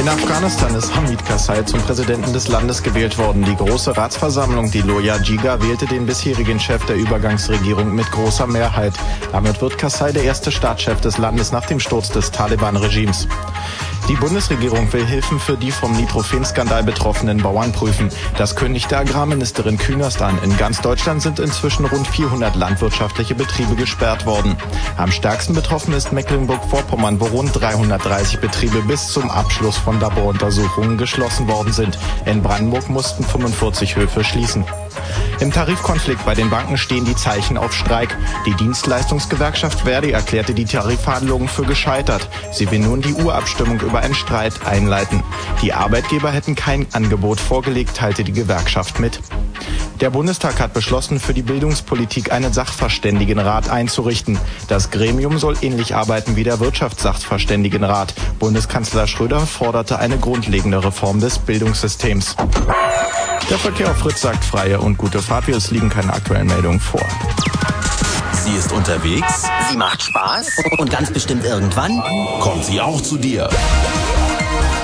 [0.00, 3.44] In Afghanistan ist Hamid Karzai zum Präsidenten des Landes gewählt worden.
[3.44, 8.94] Die große Ratsversammlung, die Loya Jiga, wählte den bisherigen Chef der Übergangsregierung mit großer Mehrheit.
[9.30, 13.28] Damit wird Karzai der erste Staatschef des Landes nach dem Sturz des Taliban-Regimes.
[14.08, 18.08] Die Bundesregierung will Hilfen für die vom Nitrophen-Skandal betroffenen Bauern prüfen.
[18.36, 20.38] Das kündigte Agrarministerin Künast an.
[20.42, 24.56] In ganz Deutschland sind inzwischen rund 400 landwirtschaftliche Betriebe gesperrt worden.
[24.96, 31.46] Am stärksten betroffen ist Mecklenburg-Vorpommern, wo rund 330 Betriebe bis zum Abschluss von Laboruntersuchungen geschlossen
[31.48, 31.98] worden sind.
[32.26, 34.64] In Brandenburg mussten 45 Höfe schließen.
[35.40, 38.14] Im Tarifkonflikt bei den Banken stehen die Zeichen auf Streik.
[38.44, 42.28] Die Dienstleistungsgewerkschaft Verdi erklärte die Tarifverhandlungen für gescheitert.
[42.52, 45.22] Sie will nun die Urabstimmung über einen Streit einleiten.
[45.62, 49.20] Die Arbeitgeber hätten kein Angebot vorgelegt, teilte die Gewerkschaft mit.
[50.00, 54.38] Der Bundestag hat beschlossen, für die Bildungspolitik einen Sachverständigenrat einzurichten.
[54.68, 58.14] Das Gremium soll ähnlich arbeiten wie der Wirtschaftssachverständigenrat.
[58.38, 62.36] Bundeskanzler Schröder forderte eine grundlegende Reform des Bildungssystems.
[63.50, 65.48] Der Verkehr auf Fritz sagt freie und gute Fahrt.
[65.48, 67.06] Wir liegen keine aktuellen Meldungen vor.
[68.50, 69.48] Sie ist unterwegs?
[69.70, 70.48] Sie macht Spaß
[70.78, 72.02] und ganz bestimmt irgendwann
[72.40, 73.48] Kommt sie auch zu dir?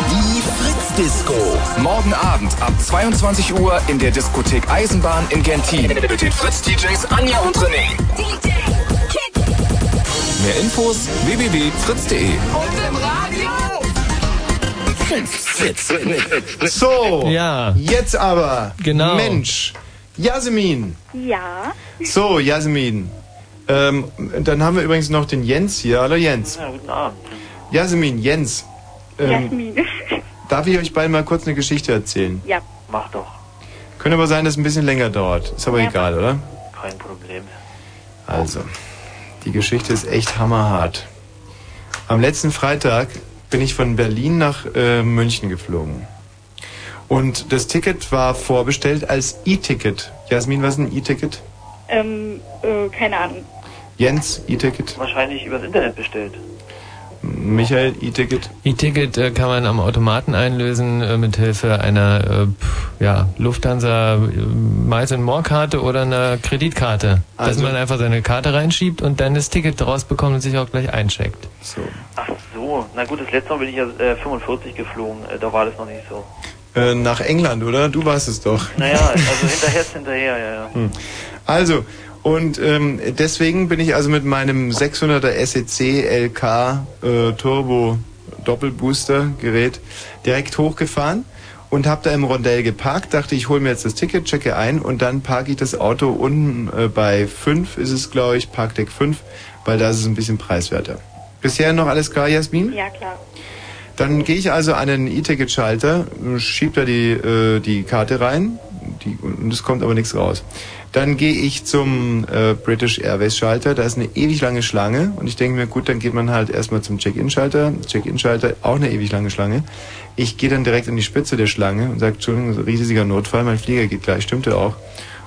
[0.09, 1.35] Die Fritz Disco.
[1.79, 7.07] Morgen Abend ab 22 Uhr in der Diskothek Eisenbahn in Gentin mit den Fritz DJs
[7.07, 7.97] Anja und René.
[10.45, 12.35] Mehr Infos www.fritz.de.
[16.69, 17.75] So, Ja.
[17.77, 18.75] jetzt aber.
[18.83, 19.17] Genau.
[19.17, 19.73] Mensch.
[20.17, 20.95] Jasmin.
[21.12, 21.73] Ja.
[22.05, 23.11] So, Jasmin.
[23.69, 24.05] Ähm,
[24.45, 26.01] dann haben wir übrigens noch den Jens hier.
[26.01, 26.57] Hallo Jens.
[26.57, 27.19] Ja, guten Abend.
[27.73, 28.64] Jasmin, Jens.
[29.19, 29.77] Ähm, Jasmin.
[30.49, 32.41] darf ich euch beiden mal kurz eine Geschichte erzählen?
[32.47, 32.61] ja.
[32.89, 33.27] Mach doch.
[33.99, 35.53] Könnte aber sein, dass es ein bisschen länger dauert.
[35.57, 35.89] Ist aber Ja.
[35.89, 36.39] egal, oder?
[36.81, 37.43] Kein Problem.
[38.29, 38.61] Also,
[39.45, 41.09] die Geschichte ist echt hammerhart.
[42.07, 43.09] Am letzten Freitag
[43.51, 46.07] bin ich von Berlin nach äh, München geflogen.
[47.09, 50.12] Und das Ticket war vorbestellt als E-Ticket.
[50.31, 51.43] Jasmin, was ist ein E-Ticket?
[51.89, 53.45] Ähm, äh, keine Ahnung.
[53.99, 54.99] Jens, E-Ticket.
[54.99, 56.33] Wahrscheinlich übers Internet bestellt.
[57.23, 58.51] Michael, E-Ticket.
[58.63, 62.47] E-Ticket äh, kann man am Automaten einlösen äh, mit Hilfe einer
[63.01, 67.23] äh, ja, Lufthansa äh, Miles and More Karte oder einer Kreditkarte.
[67.37, 70.71] dass Also- man einfach seine Karte reinschiebt und dann das Ticket rausbekommt und sich auch
[70.71, 71.49] gleich eincheckt.
[71.63, 71.81] So.
[72.17, 75.53] Ach so, na gut, das letzte Mal bin ich ja äh, 45 geflogen, äh, da
[75.53, 76.23] war das noch nicht so.
[76.79, 77.89] Äh, nach England, oder?
[77.89, 78.67] Du warst es doch.
[78.77, 80.71] Naja, also hinterher ist hinterher, ja, ja.
[80.75, 80.91] Hm.
[81.47, 81.85] Also,
[82.27, 86.43] und ähm, deswegen bin ich also mit meinem 600er SEC LK
[87.05, 87.99] äh, Turbo
[88.45, 89.79] Doppelbooster Gerät
[90.24, 91.24] direkt hochgefahren
[91.70, 94.81] und habe da im Rondell geparkt, dachte ich hole mir jetzt das Ticket, checke ein
[94.81, 98.91] und dann parke ich das Auto unten äh, bei 5 ist es glaube ich, Parkdeck
[98.91, 99.18] 5,
[99.64, 100.99] weil da ist es ein bisschen preiswerter.
[101.41, 102.72] Bisher noch alles klar, Jasmin?
[102.72, 103.20] Ja, klar.
[103.95, 106.09] Dann gehe ich also an den E-Ticket-Schalter,
[106.39, 108.59] schieb da die, äh, die Karte rein
[109.05, 110.43] die, und es kommt aber nichts raus.
[110.93, 115.37] Dann gehe ich zum äh, British Airways-Schalter, da ist eine ewig lange Schlange und ich
[115.37, 117.74] denke mir, gut, dann geht man halt erstmal zum Check-In-Schalter.
[117.87, 119.62] Check-In-Schalter, auch eine ewig lange Schlange.
[120.16, 123.59] Ich gehe dann direkt an die Spitze der Schlange und sage, Entschuldigung, riesiger Notfall, mein
[123.59, 124.76] Flieger geht gleich, stimmte auch.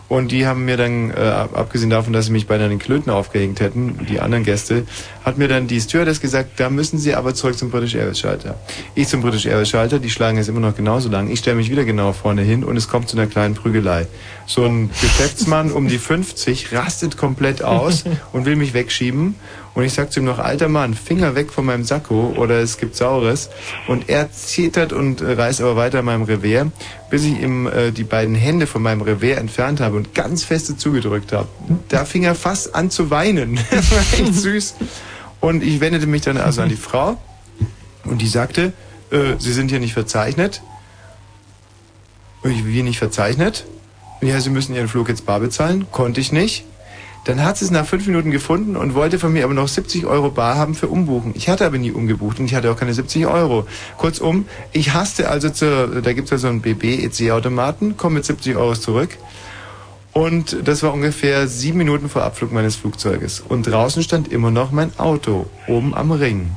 [0.10, 3.12] Und die haben mir dann, äh, ab- abgesehen davon, dass sie mich beinahe den Klöten
[3.12, 4.86] aufgehängt hätten, die anderen Gäste,
[5.24, 8.55] hat mir dann die Stewardess gesagt, da müssen Sie aber zurück zum British Airways Schalter.
[8.95, 11.30] Ich zum British Airways Schalter, die Schlange ist immer noch genauso lang.
[11.30, 14.07] Ich stelle mich wieder genau vorne hin und es kommt zu einer kleinen Prügelei.
[14.47, 18.03] So ein Geschäftsmann um die 50 rastet komplett aus
[18.34, 19.36] und will mich wegschieben.
[19.80, 22.80] Und ich sag zu ihm noch, alter Mann, Finger weg von meinem Sakko oder es
[22.80, 23.50] gibt Saures.
[23.88, 26.68] Und er zittert und reißt aber weiter an meinem Revers,
[27.10, 30.76] bis ich ihm äh, die beiden Hände von meinem Revers entfernt habe und ganz feste
[30.76, 31.48] zugedrückt habe.
[31.88, 33.58] Da fing er fast an zu weinen.
[33.72, 34.76] Das war echt süß.
[35.40, 37.18] Und ich wendete mich dann also an die Frau
[38.04, 38.74] und die sagte,
[39.12, 40.62] äh, Sie sind hier nicht verzeichnet.
[42.44, 43.64] Und ich, wie nicht verzeichnet?
[44.20, 45.86] Ja, Sie müssen Ihren Flug jetzt bar bezahlen.
[45.90, 46.66] Konnte ich nicht.
[47.26, 50.06] Dann hat sie es nach fünf Minuten gefunden und wollte von mir aber noch 70
[50.06, 51.34] Euro bar haben für Umbuchen.
[51.36, 53.68] Ich hatte aber nie umgebucht und ich hatte auch keine 70 Euro.
[53.98, 58.74] Kurzum, ich hasste also zur, da gibt's ja so einen BB-EC-Automaten, komme mit 70 Euro
[58.74, 59.10] zurück.
[60.12, 63.42] Und das war ungefähr sieben Minuten vor Abflug meines Flugzeuges.
[63.42, 66.52] Und draußen stand immer noch mein Auto, oben am Ring.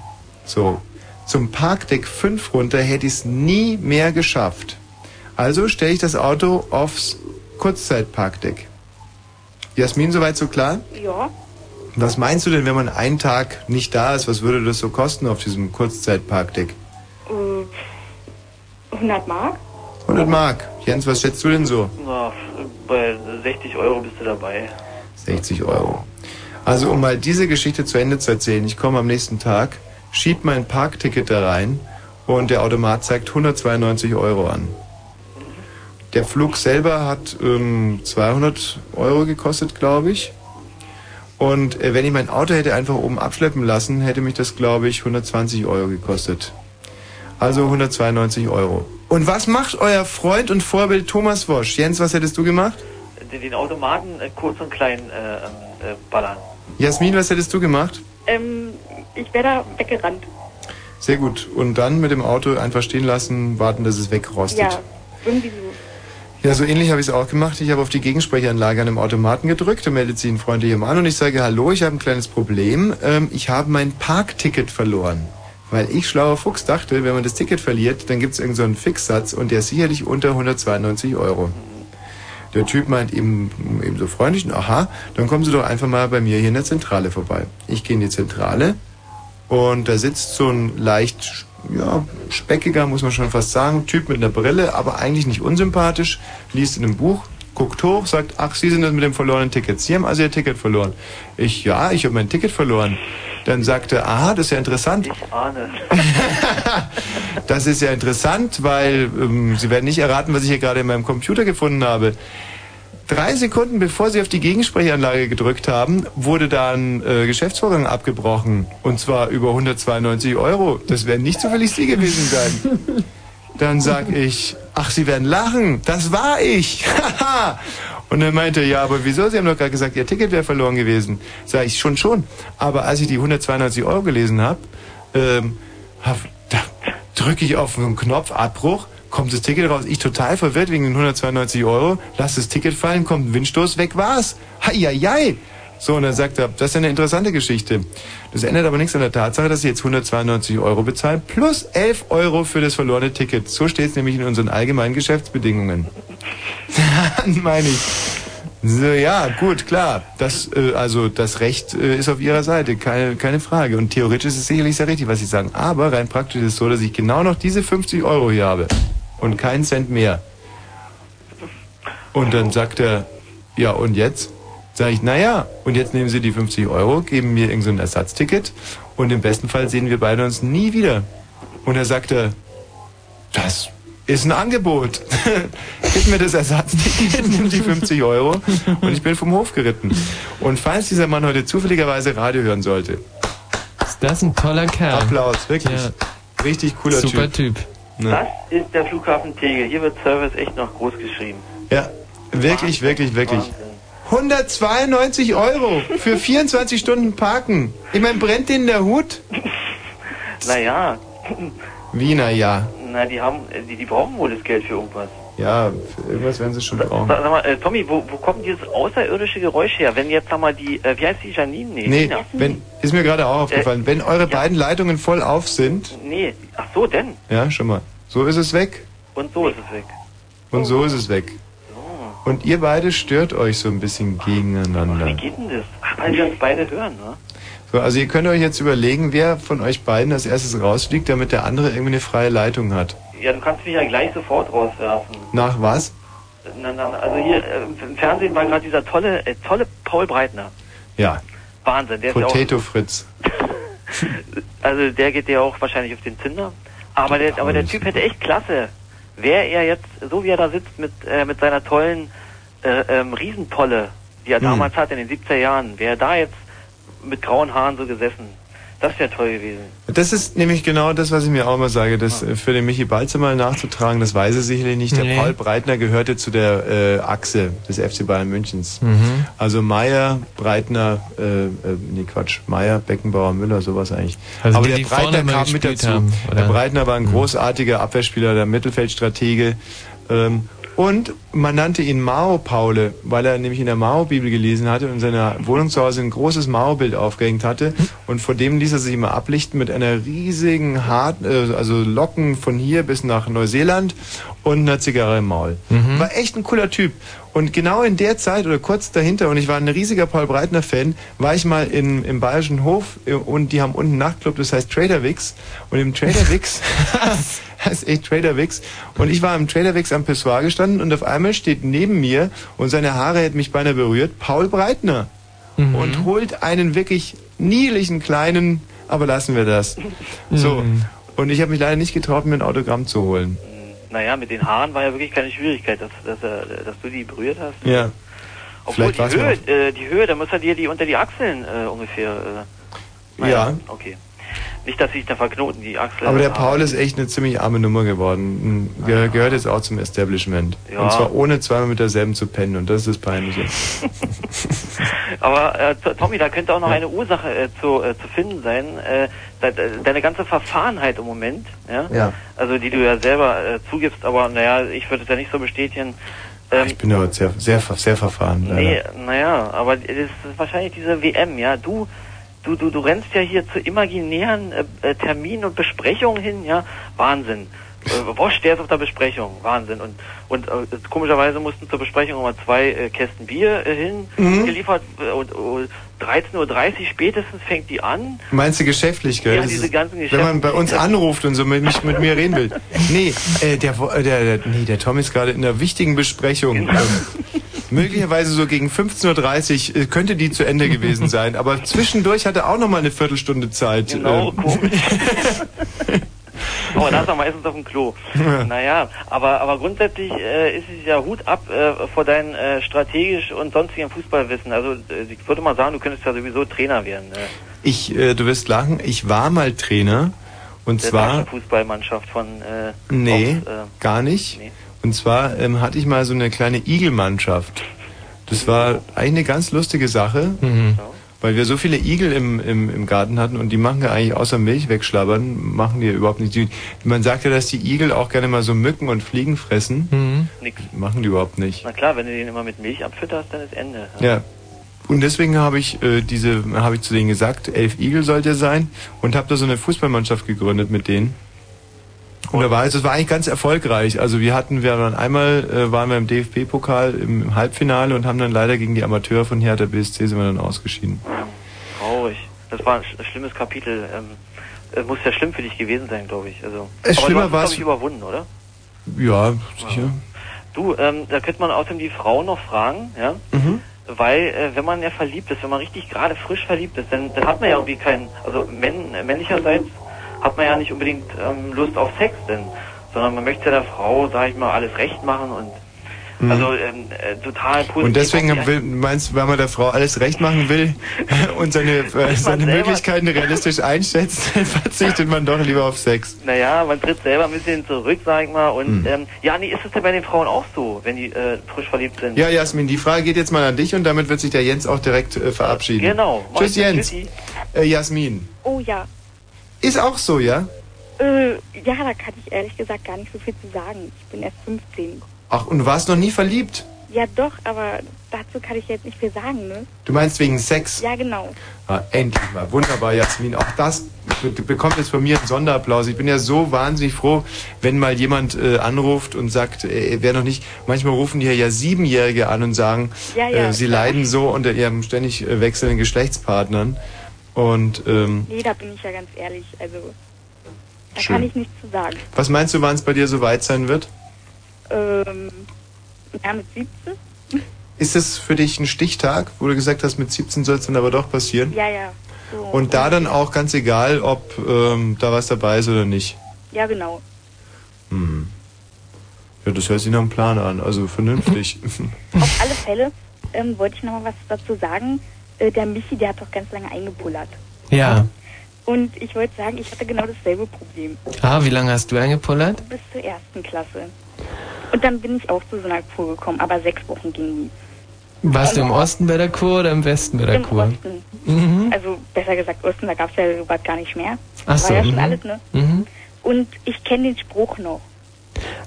[0.45, 0.81] So,
[1.27, 4.79] zum Parkdeck 5 runter hätte ich es nie mehr geschafft.
[5.37, 7.17] Also stelle ich das Auto aufs
[7.59, 8.69] Kurzzeitparkdeck.
[9.77, 10.81] Jasmin, soweit so klar?
[11.03, 11.31] Ja.
[11.97, 14.29] Was meinst du denn, wenn man einen Tag nicht da ist?
[14.29, 16.75] Was würde das so kosten auf diesem Kurzzeitparkdeck?
[17.29, 19.57] Äh, 100 Mark?
[20.03, 20.69] 100 Mark.
[20.87, 21.91] Jens, was schätzt du denn so?
[22.05, 22.33] Na,
[22.87, 24.69] bei 60 Euro bist du dabei.
[25.27, 26.05] 60 Euro.
[26.65, 29.79] Also um mal diese Geschichte zu Ende zu erzählen, ich komme am nächsten Tag,
[30.13, 31.81] schieb mein Parkticket da rein
[32.27, 34.69] und der Automat zeigt 192 Euro an.
[36.15, 40.33] Der Flug selber hat ähm, 200 Euro gekostet, glaube ich.
[41.39, 44.89] Und äh, wenn ich mein Auto hätte einfach oben abschleppen lassen, hätte mich das, glaube
[44.89, 46.53] ich, 120 Euro gekostet.
[47.39, 48.85] Also 192 Euro.
[49.09, 51.77] Und was macht euer Freund und Vorbild Thomas Wosch?
[51.79, 52.79] Jens, was hättest du gemacht?
[53.33, 56.37] Den, den Automaten äh, kurz und klein äh, ähm, äh, ballern.
[56.79, 58.03] Jasmin, was hättest du gemacht?
[58.27, 58.75] Ähm,
[59.15, 60.25] ich wäre da weggerannt.
[61.01, 61.49] Sehr gut.
[61.55, 64.61] Und dann mit dem Auto einfach stehen lassen, warten, dass es wegrostet.
[64.61, 64.79] Ja,
[65.25, 65.72] irgendwie so.
[66.43, 67.61] Ja, so ähnlich habe ich es auch gemacht.
[67.61, 70.99] Ich habe auf die Gegensprechanlage an dem Automaten gedrückt, da meldet sich ein freundlicher Mann
[70.99, 72.93] und ich sage, hallo, ich habe ein kleines Problem.
[73.01, 75.21] Ähm, ich habe mein Parkticket verloren.
[75.71, 78.81] Weil ich, schlauer Fuchs, dachte, wenn man das Ticket verliert, dann gibt es irgendeinen so
[78.81, 81.49] Fixsatz und der ist sicherlich unter 192 Euro.
[82.55, 86.21] Der Typ meint eben, eben so freundlich, aha, dann kommen Sie doch einfach mal bei
[86.21, 87.47] mir hier in der Zentrale vorbei.
[87.69, 88.75] Ich gehe in die Zentrale
[89.49, 91.47] und da sitzt so ein leicht,
[91.77, 96.19] ja, speckiger, muss man schon fast sagen, Typ mit einer Brille, aber eigentlich nicht unsympathisch,
[96.53, 99.81] liest in einem Buch, guckt hoch, sagt, ach, Sie sind das mit dem verlorenen Ticket.
[99.81, 100.93] Sie haben also Ihr Ticket verloren.
[101.37, 102.97] Ich, ja, ich habe mein Ticket verloren.
[103.45, 105.07] Dann sagte er, aha, das ist ja interessant.
[105.07, 105.71] Ich ahne.
[107.47, 110.87] Das ist ja interessant, weil ähm, Sie werden nicht erraten, was ich hier gerade in
[110.87, 112.15] meinem Computer gefunden habe.
[113.15, 118.67] Drei Sekunden bevor Sie auf die Gegensprechanlage gedrückt haben, wurde da ein äh, Geschäftsvorgang abgebrochen.
[118.83, 120.81] Und zwar über 192 Euro.
[120.87, 123.05] Das werden nicht zufällig Sie gewesen sein.
[123.59, 125.83] Dann sag ich, ach, Sie werden lachen.
[125.85, 126.87] Das war ich.
[126.87, 127.61] Haha.
[128.09, 129.29] Und er meinte, ja, aber wieso?
[129.29, 131.21] Sie haben doch gerade gesagt, Ihr Ticket wäre verloren gewesen.
[131.45, 132.25] Sag ich, schon, schon.
[132.57, 134.59] Aber als ich die 192 Euro gelesen habe,
[135.13, 135.59] ähm,
[136.01, 136.17] hab,
[136.49, 136.61] da
[137.15, 139.85] drücke ich auf einen Knopf, Abbruch, kommt das Ticket raus.
[139.87, 143.97] Ich total verwirrt wegen den 192 Euro, lass das Ticket fallen, kommt ein Windstoß, weg
[143.97, 144.37] war's.
[144.67, 145.37] Heieiei.
[145.79, 147.81] So, und dann sagt er, das ist eine interessante Geschichte.
[148.33, 152.07] Das ändert aber nichts an der Tatsache, dass Sie jetzt 192 Euro bezahlen, plus 11
[152.11, 153.49] Euro für das verlorene Ticket.
[153.49, 155.87] So steht es nämlich in unseren allgemeinen Geschäftsbedingungen.
[157.17, 157.79] Dann meine ich.
[158.63, 160.05] So, ja, gut, klar.
[160.19, 163.77] Das, äh, also das Recht äh, ist auf Ihrer Seite, keine, keine Frage.
[163.77, 165.51] Und theoretisch ist es sicherlich sehr richtig, was Sie sagen.
[165.53, 168.69] Aber rein praktisch ist es so, dass ich genau noch diese 50 Euro hier habe.
[169.23, 170.21] Und keinen Cent mehr.
[172.13, 173.07] Und dann sagt er,
[173.57, 174.31] ja, und jetzt?
[174.75, 177.79] Sag ich, naja, und jetzt nehmen Sie die 50 Euro, geben mir irgend so ein
[177.79, 178.53] Ersatzticket
[178.97, 181.05] und im besten Fall sehen wir beide uns nie wieder.
[181.65, 182.33] Und er sagte,
[183.33, 183.69] das
[184.07, 185.03] ist ein Angebot.
[185.95, 188.41] Gib mir das Ersatzticket, nimm die 50 Euro
[188.81, 189.95] und ich bin vom Hof geritten.
[190.41, 192.99] Und falls dieser Mann heute zufälligerweise Radio hören sollte.
[193.85, 195.03] Ist das ein toller Kerl?
[195.03, 195.81] Applaus, wirklich.
[195.81, 195.93] Ja.
[196.45, 197.55] Richtig cooler Super Typ.
[197.55, 197.72] Typ.
[198.03, 198.11] Ne?
[198.51, 199.67] Das ist der Flughafen Tegel.
[199.69, 201.39] Hier wird Service echt noch groß geschrieben.
[201.71, 201.89] Ja,
[202.33, 203.51] wirklich, wirklich, wirklich.
[204.07, 207.73] 192 Euro für 24 Stunden Parken.
[207.93, 209.21] Ich meine, brennt denen der Hut?
[210.49, 210.99] Naja,
[211.93, 212.67] Wie, na ja.
[212.91, 215.09] na, die haben, äh, die, die brauchen wohl das Geld für irgendwas.
[215.39, 217.07] Ja, für irgendwas werden sie schon brauchen.
[217.07, 219.95] Sag, sag mal, äh, Tommy, wo, wo kommt dieses außerirdische Geräusch her?
[219.95, 221.71] Wenn jetzt, sag mal, die, äh, wie heißt die, Janine?
[221.71, 222.19] Nee, Nee, Nina.
[222.33, 223.87] wenn, ist mir gerade auch aufgefallen.
[223.87, 227.15] Wenn eure beiden Leitungen voll auf sind, Nee, ach so, denn.
[227.31, 227.83] ja, schon mal,
[228.13, 228.87] so ist es weg.
[229.15, 229.85] Und so ist es weg.
[230.51, 231.33] Und so ist es weg.
[232.27, 235.15] Und ihr beide stört euch so ein bisschen Wie gegeneinander.
[235.15, 235.65] geht denn das?
[235.81, 237.17] Ach, weil wir uns beide hören, ne?
[237.73, 241.33] So, also ihr könnt euch jetzt überlegen, wer von euch beiden als erstes rausfliegt, damit
[241.33, 242.97] der andere irgendwie eine freie Leitung hat.
[243.19, 245.17] Ja, du kannst mich ja gleich sofort rauswerfen.
[245.33, 245.93] Nach was?
[246.61, 250.51] Na, na, also hier äh, im Fernsehen war gerade dieser tolle, äh, tolle Paul Breitner.
[250.99, 251.23] Ja,
[251.65, 253.07] Wahnsinn, der ist ja Potato Fritz.
[253.25, 253.31] auch,
[254.63, 256.53] also der geht ja auch wahrscheinlich auf den Zinder.
[256.95, 258.69] Aber der, aber der Typ hätte echt klasse.
[259.17, 262.11] Wäre er jetzt, so wie er da sitzt mit, äh, mit seiner tollen
[262.63, 263.91] äh, ähm, Riesentolle,
[264.27, 264.45] die er Hm.
[264.45, 266.35] damals hatte in den 70er Jahren, wäre er da jetzt
[267.03, 268.29] mit grauen Haaren so gesessen.
[268.83, 269.61] Das wäre toll gewesen.
[269.87, 272.67] Das ist nämlich genau das, was ich mir auch immer sage, das äh, für den
[272.67, 274.97] Michi Balzer mal nachzutragen, das weiß er sicherlich nicht.
[274.97, 275.17] Der Nee.
[275.17, 278.81] Paul Breitner gehörte zu der äh, Achse des FC Bayern Münchens.
[278.83, 279.25] Mhm.
[279.39, 281.49] Also Meier, Breitner, äh, äh,
[281.93, 284.19] nee Quatsch, Meier, Beckenbauer, Müller, sowas eigentlich.
[284.43, 285.89] Also Aber die, der Breitner kam mit dazu.
[285.89, 286.45] haben, der?
[286.45, 286.49] Mhm.
[286.49, 289.57] Breitner war ein großartiger Abwehrspieler, der Mittelfeldstratege.
[290.11, 294.87] Ähm, und man nannte ihn Mao Paule, weil er nämlich in der Mao-Bibel gelesen hatte
[294.87, 297.75] und in seiner Wohnung zu Hause ein großes Mao-Bild aufgehängt hatte.
[298.07, 302.37] Und vor dem ließ er sich immer ablichten mit einer riesigen, hart, äh, also Locken
[302.37, 303.95] von hier bis nach Neuseeland
[304.45, 305.57] und einer Zigarre im Maul.
[305.71, 305.99] Mhm.
[305.99, 306.93] War echt ein cooler Typ.
[307.33, 310.95] Und genau in der Zeit oder kurz dahinter, und ich war ein riesiger Paul Breitner-Fan,
[311.19, 314.53] war ich mal in, im Bayerischen Hof äh, und die haben unten einen Nachtclub, das
[314.53, 315.35] heißt Trader Wix.
[315.71, 316.61] Und im Trader Wix,
[317.65, 318.61] das ist echt Trader Wix.
[318.99, 322.31] Und ich war im Trader Wix am Pissoir gestanden und auf einmal steht neben mir,
[322.59, 325.09] und seine Haare hätten mich beinahe berührt, Paul Breitner.
[325.57, 325.75] Mhm.
[325.75, 329.77] Und holt einen wirklich niedlichen kleinen, aber lassen wir das.
[330.31, 330.63] So.
[330.63, 330.85] Mhm.
[331.17, 333.37] Und ich habe mich leider nicht getraut, mir ein Autogramm zu holen.
[333.93, 337.05] Naja, mit den Haaren war ja wirklich keine Schwierigkeit, dass, dass, er, dass du die
[337.05, 337.55] berührt hast.
[337.65, 337.91] Ja.
[338.65, 341.45] Obwohl Vielleicht die Höhe, äh, die Höhe, da muss er dir die unter die Achseln
[341.45, 342.47] äh, ungefähr.
[343.19, 343.53] Äh, Ja.
[343.69, 343.97] Okay.
[344.65, 346.07] Nicht, dass sich da verknoten, die Achseln.
[346.09, 348.71] Aber der Paul ist echt eine ziemlich arme Nummer geworden.
[348.87, 350.57] Ge gehört jetzt auch zum Establishment.
[350.73, 350.81] Ja.
[350.81, 352.55] Und zwar ohne zweimal mit derselben zu pennen.
[352.55, 353.43] Und das ist das Peinliche.
[355.21, 358.65] Aber äh, Tommy, da könnte auch noch eine Ursache äh, zu, äh, zu finden sein.
[358.79, 359.09] Äh,
[359.43, 361.89] de de deine ganze Verfahrenheit im Moment, ja?
[361.93, 362.13] Ja.
[362.37, 365.39] Also die du ja selber äh, zugibst, aber naja, ich würde es ja nicht so
[365.39, 365.95] bestätigen.
[366.53, 368.47] Ähm, Ich bin aber sehr, sehr, sehr verfahren.
[368.49, 368.61] leider.
[368.61, 371.57] Nee, naja, aber das ist wahrscheinlich diese WM, ja.
[371.57, 371.89] Du,
[372.43, 376.65] du, du, du rennst ja hier zu imaginären äh, äh, Terminen und Besprechungen hin, ja.
[376.97, 377.49] Wahnsinn.
[377.87, 379.81] Äh, Wosch, der ist auf der Besprechung, Wahnsinn.
[379.81, 379.95] Und
[380.29, 380.53] und äh,
[380.89, 384.47] komischerweise mussten zur Besprechung immer zwei äh, Kästen Bier äh, hin Mhm.
[384.47, 384.83] geliefert
[385.17, 385.67] und uh,
[386.01, 386.47] 13.30 Uhr
[386.91, 388.19] spätestens fängt die an.
[388.33, 389.37] Meinst du geschäftlich, gell?
[389.37, 392.17] Ja, diese ganzen wenn man bei uns Geschäfte- anruft und so mit, mich, mit mir
[392.17, 392.51] reden will.
[392.91, 396.55] Nee, äh, der, äh, der, der, nee, der Tom ist gerade in einer wichtigen Besprechung.
[396.67, 396.73] Genau.
[396.73, 397.33] Ähm,
[397.71, 401.37] möglicherweise so gegen 15.30 Uhr äh, könnte die zu Ende gewesen sein.
[401.37, 403.89] Aber zwischendurch hat er auch noch mal eine Viertelstunde Zeit.
[403.93, 404.73] Genau, Ähm, komisch.
[406.83, 407.95] Aber da ist er meistens auf dem Klo.
[408.15, 408.45] Ja.
[408.45, 413.33] Naja, aber, aber grundsätzlich äh, ist es ja Hut ab äh, vor deinem äh, strategisch
[413.33, 414.53] und sonstigen Fußballwissen.
[414.53, 417.13] Also äh, ich würde mal sagen, du könntest ja sowieso Trainer werden.
[417.13, 417.19] Äh,
[417.63, 420.13] Ich, äh, du wirst lachen, ich war mal Trainer.
[420.65, 424.39] Und der zwar, Fußballmannschaft von äh, nee, aus, äh, gar nicht.
[424.39, 424.53] nee.
[424.85, 427.63] Und zwar ähm, hatte ich mal so eine kleine Igelmannschaft.
[428.27, 430.31] Das war eigentlich eine ganz lustige Sache,
[431.23, 434.15] weil wir so viele Igel im, im, im Garten hatten und die machen ja eigentlich
[434.15, 436.35] außer Milch wegschlabbern, machen die ja überhaupt nicht.
[436.35, 436.49] Die,
[436.85, 440.29] man sagt ja, dass die Igel auch gerne mal so Mücken und Fliegen fressen.
[440.43, 440.61] Nix.
[440.73, 441.63] Machen die überhaupt nicht.
[441.65, 443.89] Na klar, wenn du den immer mit Milch abfütterst, dann ist Ende.
[444.01, 444.23] Ja.
[444.89, 448.35] Und deswegen habe ich äh, diese, habe ich zu denen gesagt, elf Igel sollt ihr
[448.35, 448.69] sein
[449.01, 451.15] und habe da so eine Fußballmannschaft gegründet mit denen.
[452.33, 454.01] Und da war also, es war eigentlich ganz erfolgreich.
[454.01, 458.07] Also wir hatten, wir waren einmal äh, waren wir im DFB-Pokal im, im Halbfinale und
[458.07, 461.01] haben dann leider gegen die Amateure von Hertha BSC sind wir dann ausgeschieden.
[461.79, 462.17] Traurig.
[462.51, 463.89] Das war ein sch- schlimmes Kapitel.
[463.97, 464.05] Ähm,
[464.75, 466.43] äh, muss ja schlimm für dich gewesen sein, glaube ich.
[466.43, 468.27] Also, Es aber schlimmer du hast es, glaube überwunden, oder?
[468.99, 469.91] Ja, sicher.
[470.55, 473.15] Du, ähm, da könnte man außerdem die Frau noch fragen, ja?
[473.33, 473.61] Mhm.
[473.87, 477.13] Weil, äh, wenn man ja verliebt ist, wenn man richtig gerade frisch verliebt ist, dann,
[477.15, 479.65] dann hat man ja irgendwie keinen, also männ, männlicherseits
[480.23, 482.45] hat man ja nicht unbedingt ähm, Lust auf Sex, denn,
[482.95, 485.51] sondern man möchte ja der Frau, sag ich mal, alles recht machen und
[486.23, 486.31] Mhm.
[486.31, 487.83] also ähm, äh, total positiv.
[487.85, 490.73] Und deswegen will, meinst du, weil man der Frau alles recht machen will
[491.37, 496.17] und seine, äh, seine Möglichkeiten realistisch einschätzt, dann verzichtet man doch lieber auf Sex.
[496.25, 498.51] Naja, man tritt selber ein bisschen zurück, sag ich mal.
[498.51, 498.87] Und Hm.
[498.87, 501.69] ähm, ja, nee, ist es denn bei den Frauen auch so, wenn die äh, frisch
[501.69, 502.17] verliebt sind?
[502.17, 504.65] Ja, Jasmin, die Frage geht jetzt mal an dich und damit wird sich der Jens
[504.69, 505.83] auch direkt äh, verabschieden.
[505.85, 506.25] Genau.
[506.39, 506.55] Tschüss.
[506.55, 506.89] Jens.
[506.91, 507.09] Tschüssi.
[507.53, 508.29] Äh, Jasmin.
[508.45, 508.87] Oh ja.
[509.63, 510.47] Ist auch so, ja?
[510.99, 511.33] Äh,
[511.65, 513.91] ja, da kann ich ehrlich gesagt gar nicht so viel zu sagen.
[513.99, 515.01] Ich bin erst 15.
[515.31, 516.65] Ach, und du warst noch nie verliebt?
[516.93, 517.79] Ja doch, aber
[518.11, 519.65] dazu kann ich jetzt nicht viel sagen, ne?
[519.87, 520.83] Du meinst wegen Sex?
[520.83, 521.31] Ja, genau.
[521.67, 522.53] Ah, endlich mal.
[522.53, 523.35] Wunderbar, Jasmin.
[523.35, 523.85] Auch das
[524.21, 525.87] be- bekommt jetzt von mir einen Sonderapplaus.
[525.87, 527.25] Ich bin ja so wahnsinnig froh,
[527.63, 530.45] wenn mal jemand äh, anruft und sagt, äh, er wäre noch nicht.
[530.67, 533.85] Manchmal rufen die ja Siebenjährige an und sagen, Ja, ja, äh, sie klar.
[533.87, 536.77] leiden so unter ihrem ständig äh, wechselnden Geschlechtspartnern.
[537.35, 539.47] Und ähm, Nee, da bin ich ja ganz ehrlich.
[539.59, 539.95] Also,
[540.95, 541.17] da Schön.
[541.17, 541.97] kann ich nichts zu sagen.
[542.15, 543.89] was meinst du, wann es bei dir so weit sein wird?
[544.71, 545.31] Ähm,
[546.23, 546.95] ja, mit 17?
[547.79, 550.77] Ist es für dich ein Stichtag, wo du gesagt hast, mit 17 soll es dann
[550.77, 551.53] aber doch passieren?
[551.55, 551.93] Ja, ja.
[552.31, 552.39] So.
[552.39, 556.17] Und da dann auch ganz egal, ob ähm, da was dabei ist oder nicht.
[556.53, 557.01] Ja, genau.
[557.91, 558.29] Hm.
[559.45, 561.59] Ja, das hört sich nach einem Plan an, also vernünftig.
[562.13, 562.93] Auf alle Fälle
[563.33, 565.01] ähm, wollte ich noch mal was dazu sagen.
[565.43, 567.29] Äh, der Michi, der hat doch ganz lange eingepullert.
[567.71, 568.07] Ja.
[568.65, 570.97] Und ich wollte sagen, ich hatte genau dasselbe Problem.
[571.21, 572.69] Ah, wie lange hast du eingepullert?
[572.69, 573.89] Bis zur ersten Klasse.
[574.73, 577.51] Und dann bin ich auch zu so einer Kur gekommen, aber sechs Wochen ging nie.
[578.23, 580.63] Warst du im Osten bei der Kur oder im Westen bei der Im Kur?
[580.63, 581.05] Osten.
[581.27, 581.73] Mhm.
[581.73, 584.17] Also besser gesagt Osten, da gab es ja sowas gar nicht mehr.
[584.47, 584.99] Ach so, War ja schon mhm.
[585.01, 585.41] alles, ne?
[585.53, 585.87] Mhm.
[586.23, 587.81] Und ich kenne den Spruch noch.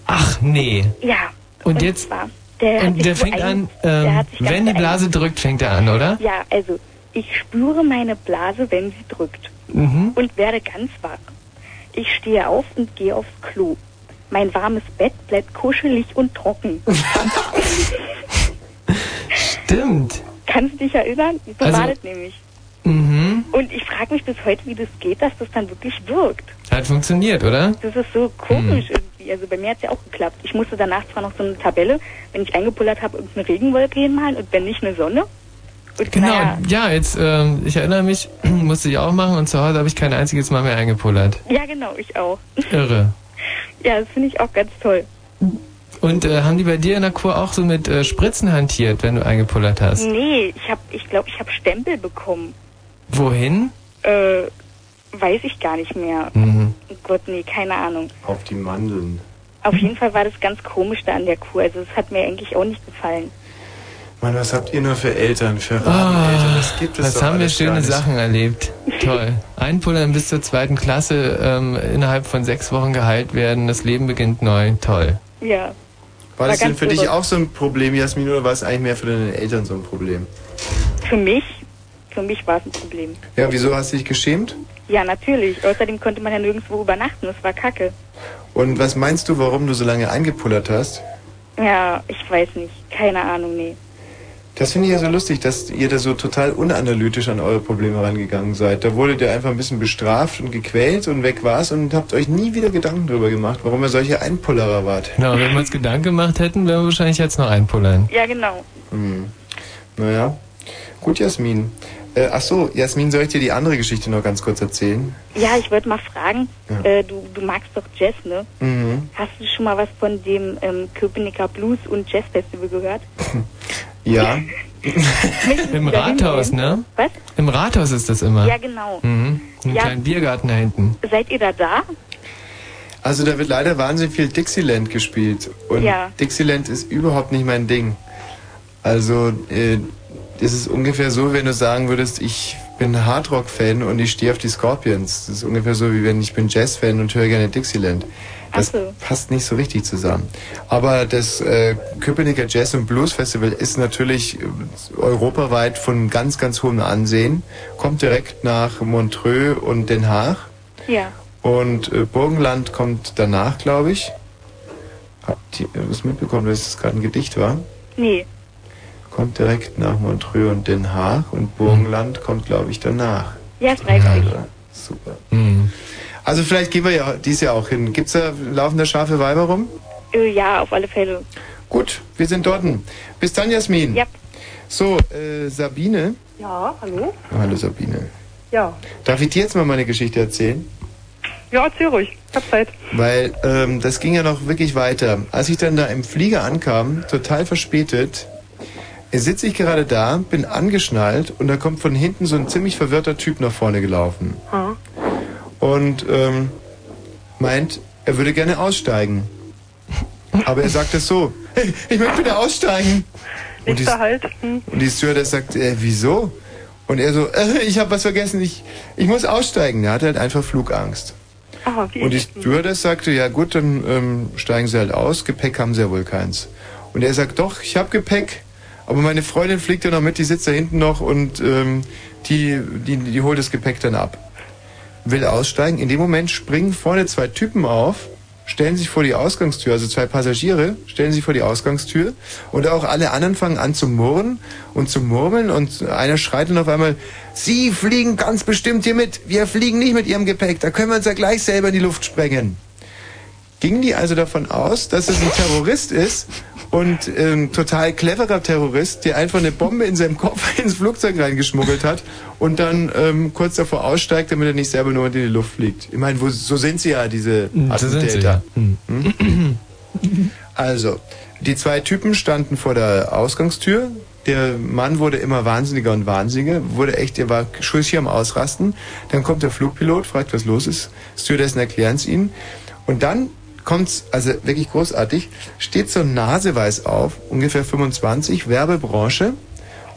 [0.08, 0.86] Ach nee.
[1.02, 1.30] Ja.
[1.64, 2.30] Und jetzt- Zwar,
[2.62, 5.90] der Und der fängt an, der ähm, ganz wenn die Blase drückt, fängt er an,
[5.90, 6.18] oder?
[6.22, 6.80] Ja, also
[7.14, 10.12] ich spüre meine Blase, wenn sie drückt Mhm.
[10.16, 11.18] und werde ganz wach.
[11.94, 13.76] Ich stehe auf und gehe aufs Klo.
[14.30, 16.82] Mein warmes Bett bleibt kuschelig und trocken.
[19.30, 20.22] Stimmt.
[20.46, 21.40] Kannst du dich erinnern?
[21.60, 22.34] So Also- war das nämlich.
[22.86, 23.46] Mhm.
[23.52, 26.46] Und ich frage mich bis heute, wie das geht, dass das dann wirklich wirkt.
[26.72, 27.74] Hat funktioniert, oder?
[27.82, 29.32] Das ist so komisch irgendwie.
[29.32, 30.38] Also bei mir hat es ja auch geklappt.
[30.44, 32.00] Ich musste danach zwar noch so eine Tabelle,
[32.32, 35.26] wenn ich eingepullert habe, irgendeine Regenwolke hinmalen und wenn nicht eine Sonne.
[35.98, 39.60] Und Genau, naja, ja, jetzt, ähm, ich erinnere mich, musste ich auch machen und zu
[39.60, 41.40] Hause habe ich kein einziges Mal mehr eingepullert.
[41.50, 42.38] ja genau, ich auch.
[42.72, 43.14] Irre.
[43.84, 45.06] Ja, das finde ich auch ganz toll.
[46.02, 49.02] Und äh, haben die bei dir in der Kur auch so mit äh, Spritzen hantiert,
[49.04, 50.06] wenn du eingepullert hast?
[50.06, 52.54] Nee, ich habe, ich glaube, ich habe Stempel bekommen.
[53.10, 53.72] Wohin?
[54.04, 54.44] Äh,
[55.14, 56.30] weiß ich gar nicht mehr.
[56.34, 56.74] Mhm.
[56.90, 58.10] Oh Gott, nee, keine Ahnung.
[58.26, 59.20] Auf die Mandeln.
[59.64, 61.64] Auf jeden Fall war das ganz komisch da an der Kur.
[61.64, 63.32] Also es hat mir eigentlich auch nicht gefallen.
[64.22, 66.56] Mann, was habt ihr nur für Eltern, für Ah, Rabeneltern?
[66.58, 67.82] Das gibt es was doch haben wir schöne.
[67.82, 68.72] Sachen erlebt.
[69.04, 69.34] Toll.
[69.58, 74.42] Einpullern bis zur zweiten Klasse, ähm, innerhalb von sechs Wochen geheilt werden, das Leben beginnt
[74.42, 74.74] neu.
[74.82, 75.20] Toll.
[75.42, 75.74] Ja.
[76.38, 78.64] War das War denn ganz für dich auch so ein Problem, Jasmin, oder war es
[78.64, 80.28] eigentlich mehr für deine Eltern so ein Problem?
[81.08, 81.44] Für mich,
[82.16, 83.16] für mich war es ein Problem.
[83.36, 84.56] Ja, wieso hast du dich geschämt?
[84.88, 85.64] Ja, natürlich.
[85.64, 87.28] Außerdem konnte man ja nirgendwo übernachten.
[87.28, 87.92] Das war kacke.
[88.54, 91.02] Und was meinst du, warum du so lange eingepullert hast?
[91.58, 92.74] Ja, ich weiß nicht.
[92.90, 93.76] Keine Ahnung, nee.
[94.56, 98.02] Das finde ich ja so lustig, dass ihr da so total unanalytisch an eure Probleme
[98.02, 98.86] rangegangen seid.
[98.86, 102.30] Da wurdet ihr einfach ein bisschen bestraft und gequält und weg war's und habt euch
[102.30, 105.12] nie wieder Gedanken darüber gemacht, warum ihr solche Einpullerer wart.
[105.18, 108.08] Genau, wenn wir uns Gedanken gemacht hätten, wären wir wahrscheinlich jetzt noch einpullern.
[108.14, 108.64] Ja, genau.
[108.92, 109.26] Hm.
[109.98, 110.38] Naja.
[111.02, 111.72] Gut, Jasmin.
[112.16, 115.14] Äh, ach so, Jasmin, soll ich dir die andere Geschichte noch ganz kurz erzählen?
[115.36, 116.82] Ja, ich wollte mal fragen, Ja.
[116.90, 118.46] äh, du, du magst doch Jazz, ne?
[118.62, 119.10] Mhm.
[119.16, 123.02] Hast du schon mal was von dem ähm, Köpenicker Blues und Jazz Festival gehört?
[124.08, 124.38] Ja.
[125.74, 126.84] Im Rathaus, ne?
[126.96, 127.10] Was?
[127.38, 128.46] Im Rathaus ist das immer.
[128.46, 129.00] Ja, genau.
[129.02, 129.42] Mhm.
[129.64, 129.82] Im Ja.
[129.82, 130.96] kleinen Biergarten da hinten.
[131.10, 131.82] Seid ihr da da?
[133.02, 135.50] Also da wird leider wahnsinnig viel Dixieland gespielt.
[135.70, 136.12] Und Ja.
[136.20, 137.96] Dixieland ist überhaupt nicht mein Ding.
[138.84, 139.80] Also äh,
[140.40, 144.38] es ist ungefähr so, wenn du sagen würdest, ich bin Hardrock-Fan und ich stehe auf
[144.38, 145.28] die Scorpions.
[145.28, 148.06] Das ist ungefähr so, wie wenn ich bin Jazz-Fan und höre gerne Dixieland.
[148.54, 148.94] Das so.
[149.02, 150.28] passt nicht so richtig zusammen.
[150.70, 154.46] Aber das äh, Köpenicker Jazz und Blues Festival ist natürlich äh,
[154.98, 157.44] europaweit von ganz, ganz hohem Ansehen.
[157.78, 160.38] Kommt direkt nach Montreux und Den Haag.
[160.88, 161.12] Ja.
[161.42, 164.12] Und äh, Burgenland kommt danach, glaube ich.
[165.28, 167.58] Habt ihr was mitbekommen, dass es gerade ein Gedicht war?
[167.98, 168.26] Nee.
[169.16, 173.36] Kommt direkt nach Montreux und Den Haag und Burgenland kommt, glaube ich, danach.
[173.62, 174.06] Ja, es nicht.
[174.06, 174.30] Also,
[174.74, 175.16] super.
[176.26, 177.94] Also vielleicht gehen wir ja dies Jahr auch hin.
[177.94, 179.70] Gibt's da laufende scharfe Weiber rum?
[180.14, 181.24] Äh, ja, auf alle Fälle.
[181.70, 182.64] Gut, wir sind dort.
[183.22, 183.96] Bis dann, Jasmin.
[183.96, 184.04] Ja.
[184.68, 186.16] So, äh, Sabine.
[186.38, 187.14] Ja, hallo?
[187.32, 188.10] Hallo, Sabine.
[188.52, 188.74] Ja.
[189.06, 190.68] Darf ich dir jetzt mal meine Geschichte erzählen?
[191.52, 192.18] Ja, erzähl ruhig.
[192.32, 192.68] Ich hab Zeit.
[192.92, 195.20] Weil ähm, das ging ja noch wirklich weiter.
[195.32, 198.28] Als ich dann da im Flieger ankam, total verspätet,
[199.14, 203.18] sitze ich gerade da, bin angeschnallt und da kommt von hinten so ein ziemlich verwirrter
[203.18, 204.36] Typ nach vorne gelaufen.
[204.52, 204.76] Hm.
[205.60, 206.50] Und ähm,
[207.40, 209.24] meint, er würde gerne aussteigen.
[210.46, 213.06] Aber er sagt es so, hey, ich möchte bitte aussteigen.
[213.66, 214.24] Und die, Nächster Halt.
[214.42, 214.62] Hm.
[214.66, 216.32] und die Stewardess sagt, äh, wieso?
[216.88, 218.64] Und er so, äh, ich habe was vergessen, ich,
[218.96, 219.84] ich muss aussteigen.
[219.84, 221.14] Er hatte halt einfach Flugangst.
[221.66, 222.20] Aha, wie Und die.
[222.20, 225.26] Stewardess sagte, ja gut, dann ähm, steigen Sie halt aus.
[225.26, 226.48] Gepäck haben Sie ja wohl keins.
[226.94, 228.44] Und er sagt, doch, ich habe Gepäck,
[228.88, 231.82] aber meine Freundin fliegt ja noch mit, die sitzt da hinten noch und ähm,
[232.28, 234.18] die, die, die holt das Gepäck dann ab.
[235.06, 235.78] Will aussteigen.
[235.78, 238.08] In dem Moment springen vorne zwei Typen auf,
[238.46, 242.14] stellen sich vor die Ausgangstür, also zwei Passagiere stellen sich vor die Ausgangstür
[242.52, 244.40] und auch alle anderen fangen an zu murren
[244.74, 246.96] und zu murmeln und einer schreit dann auf einmal,
[247.34, 250.98] Sie fliegen ganz bestimmt hier mit, wir fliegen nicht mit Ihrem Gepäck, da können wir
[250.98, 252.56] uns ja gleich selber in die Luft sprengen.
[253.60, 256.28] Gingen die also davon aus, dass es ein Terrorist ist
[256.76, 261.18] und äh, ein total cleverer Terrorist, der einfach eine Bombe in seinem Kopf ins Flugzeug
[261.18, 262.04] reingeschmuggelt hat
[262.38, 265.88] und dann ähm, kurz davor aussteigt, damit er nicht selber nur in die Luft fliegt.
[265.92, 268.44] Ich meine, wo, so sind sie ja, diese So sind sie, Attentäter.
[268.56, 268.62] ja.
[268.90, 269.58] Hm.
[270.54, 271.00] Also,
[271.40, 273.90] die zwei Typen standen vor der Ausgangstür.
[274.26, 278.74] Der Mann wurde immer wahnsinniger und wahnsinniger, wurde echt, er war schuldig am Ausrasten.
[279.10, 280.90] Dann kommt der Flugpilot, fragt, was los ist.
[281.18, 282.32] Stewardessen erklären es ihnen.
[282.86, 283.30] Und dann
[283.66, 289.34] kommt's, also wirklich großartig, steht so naseweiß auf, ungefähr 25, Werbebranche,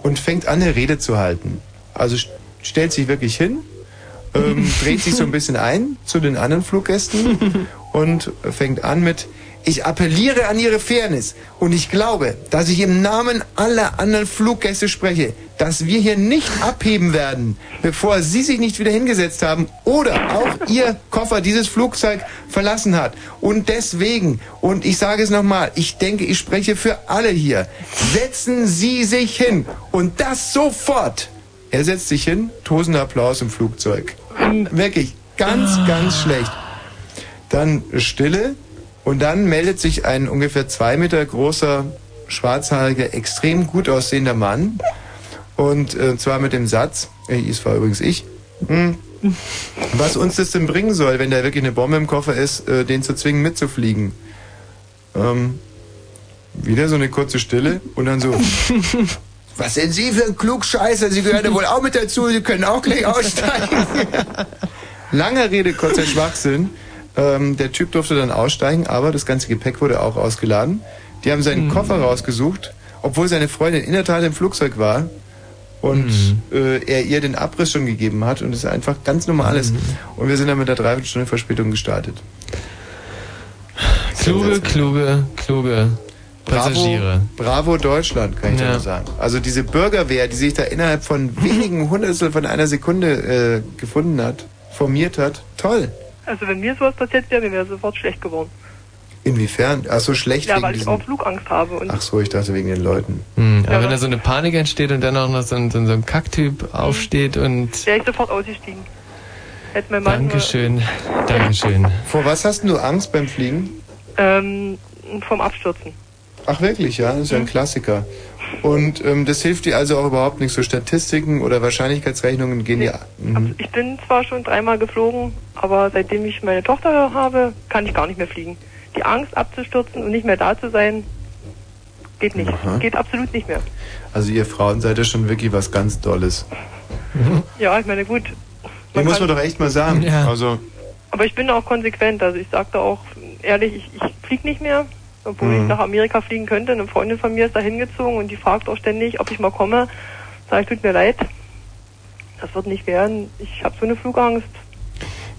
[0.03, 1.61] und fängt an, eine Rede zu halten.
[1.95, 2.29] Also st-
[2.63, 3.59] stellt sich wirklich hin,
[4.35, 9.27] ähm, dreht sich so ein bisschen ein zu den anderen Fluggästen und fängt an mit,
[9.69, 14.89] ich appelliere an Ihre Fairness und ich glaube, dass ich im Namen aller anderen Fluggäste
[14.89, 20.15] spreche, dass wir hier nicht abheben werden, bevor Sie sich nicht wieder hingesetzt haben oder
[20.37, 23.13] auch Ihr Koffer dieses Flugzeug verlassen hat.
[23.41, 27.69] Und deswegen, und ich sage es nochmal, ich denke, ich spreche für alle hier,
[28.15, 31.29] setzen Sie sich hin und das sofort.
[31.71, 34.15] Er setzt sich hin, tosender Applaus im Flugzeug.
[34.71, 36.51] Wirklich, ganz, ganz schlecht.
[37.51, 38.55] Dann Stille
[39.09, 41.87] und dann meldet sich ein ungefähr zwei Meter großer,
[42.27, 44.79] schwarzhaariger, extrem gut aussehender Mann
[45.57, 48.27] und äh, zwar mit dem Satz, äh, es war übrigens ich,
[48.67, 48.99] hm,
[49.95, 52.85] was uns das denn bringen soll, wenn da wirklich eine Bombe im Koffer ist, äh,
[52.85, 54.13] den zu zwingen mitzufliegen.
[55.17, 55.59] Ähm,
[56.53, 58.39] wieder so eine kurze Stille und dann so,
[59.57, 61.11] was sind Sie für ein Klugscheißer?
[61.11, 63.87] Sie gehören ja wohl auch mit dazu, Sie können auch gleich aussteigen.
[65.13, 66.69] Langer Rede, kurzer Schwachsinn.
[67.19, 70.81] Ähm, der Typ durfte dann aussteigen, aber das ganze Gepäck wurde auch ausgeladen.
[71.25, 75.11] Die haben seinen Koffer rausgesucht, obwohl seine Freundin in der Tat im Flugzeug war
[75.81, 76.11] und
[76.53, 79.75] äh, er ihr den Abriss schon gegeben hat und es ist einfach ganz normal ist.
[80.17, 82.23] Und wir sind dann mit der Dreiviertelstunde Verspätung gestartet.
[84.21, 85.89] Kluge, kluge, kluge
[86.45, 87.23] Passagiere.
[87.37, 88.71] Bravo, bravo Deutschland, kann ich ja.
[88.71, 89.07] nur sagen.
[89.19, 94.23] Also diese Bürgerwehr, die sich da innerhalb von wenigen Hundertstel von einer Sekunde äh, gefunden
[94.23, 95.91] hat, formiert hat, toll.
[96.29, 98.51] Also wenn mir sowas passiert wäre, mir wäre sofort schlecht geworden.
[99.25, 99.85] Inwiefern?
[99.91, 101.75] Ach so schlecht Ja, wegen weil ich auch Flugangst habe.
[101.79, 103.23] Und Ach so, ich dachte wegen den Leuten.
[103.37, 103.83] Hm, aber Ja.
[103.83, 106.73] wenn da so eine Panik entsteht und dann auch noch so ein, so ein, Kacktyp
[106.75, 108.81] aufsteht und wäre ich sofort ausgestiegen.
[109.75, 110.83] Hätte mein Mann Dankeschön,
[111.27, 111.87] Dankeschön.
[112.07, 113.71] Vor was hast du Angst beim Fliegen?
[114.17, 114.79] ähm,
[115.29, 115.93] vom Abstürzen.
[116.47, 118.07] Ach wirklich, ja, das ist ja ein Klassiker.
[118.63, 122.99] Und ähm, das hilft dir also auch überhaupt nicht, so Statistiken oder Wahrscheinlichkeitsrechnungen gehen ja.
[123.19, 123.55] Mhm.
[123.59, 128.07] Ich bin zwar schon dreimal geflogen, aber seitdem ich meine Tochter habe, kann ich gar
[128.07, 128.57] nicht mehr fliegen.
[128.97, 131.05] Die Angst abzustürzen und nicht mehr da zu sein,
[132.19, 132.51] geht nicht.
[132.51, 132.79] Aha.
[132.79, 133.61] Geht absolut nicht mehr.
[134.13, 136.47] Also ihr Frauen seid ja schon wirklich was ganz Dolles.
[137.59, 138.25] Ja, ich meine, gut.
[138.95, 140.03] Den muss man doch echt mal sagen.
[140.03, 140.27] Ja.
[140.29, 140.59] Also,
[141.11, 142.23] Aber ich bin auch konsequent.
[142.23, 143.01] Also ich sagte auch
[143.43, 144.87] ehrlich, ich, ich fliege nicht mehr,
[145.25, 145.63] obwohl Mhm.
[145.63, 146.73] ich nach Amerika fliegen könnte.
[146.73, 149.51] Eine Freundin von mir ist da hingezogen und die fragt auch ständig, ob ich mal
[149.51, 149.89] komme.
[150.51, 151.17] Sag ich, tut mir leid.
[152.41, 153.29] Das wird nicht werden.
[153.39, 154.47] Ich habe so eine Flugangst.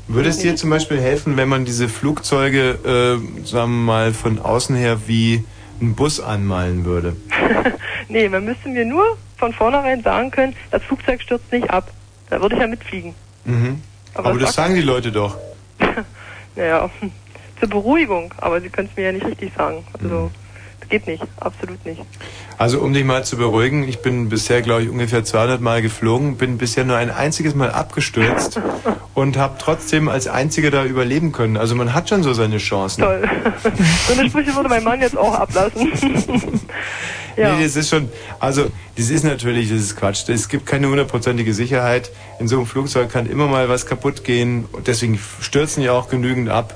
[0.07, 4.39] Würde es dir zum Beispiel helfen, wenn man diese Flugzeuge, äh, sagen wir mal, von
[4.39, 5.43] außen her wie
[5.79, 7.15] einen Bus anmalen würde?
[8.11, 11.91] Nee, man müsste mir nur von vornherein sagen können, das Flugzeug stürzt nicht ab.
[12.31, 13.13] Da würde ich ja mitfliegen.
[13.45, 13.83] Mhm.
[14.15, 15.37] Aber Aber, das das sagen die Leute doch.
[16.55, 16.89] Naja,
[17.59, 18.33] zur Beruhigung.
[18.37, 19.83] Aber Sie können es mir ja nicht richtig sagen.
[19.93, 20.29] Also, Mhm.
[20.79, 21.23] das geht nicht.
[21.39, 22.01] Absolut nicht.
[22.57, 26.35] Also um dich mal zu beruhigen, ich bin bisher, glaube ich, ungefähr 200 Mal geflogen,
[26.35, 28.59] bin bisher nur ein einziges Mal abgestürzt
[29.13, 31.55] und habe trotzdem als Einziger da überleben können.
[31.55, 33.03] Also man hat schon so seine Chancen.
[33.03, 33.29] Toll.
[34.07, 35.89] so eine Sprüche würde mein Mann jetzt auch ablassen.
[37.37, 37.55] ja.
[37.55, 38.65] Nee, das ist schon, also
[38.97, 40.27] das ist natürlich, das ist Quatsch.
[40.27, 42.11] Es gibt keine hundertprozentige Sicherheit.
[42.39, 44.65] In so einem Flugzeug kann immer mal was kaputt gehen.
[44.73, 46.75] Und deswegen stürzen ja auch genügend ab.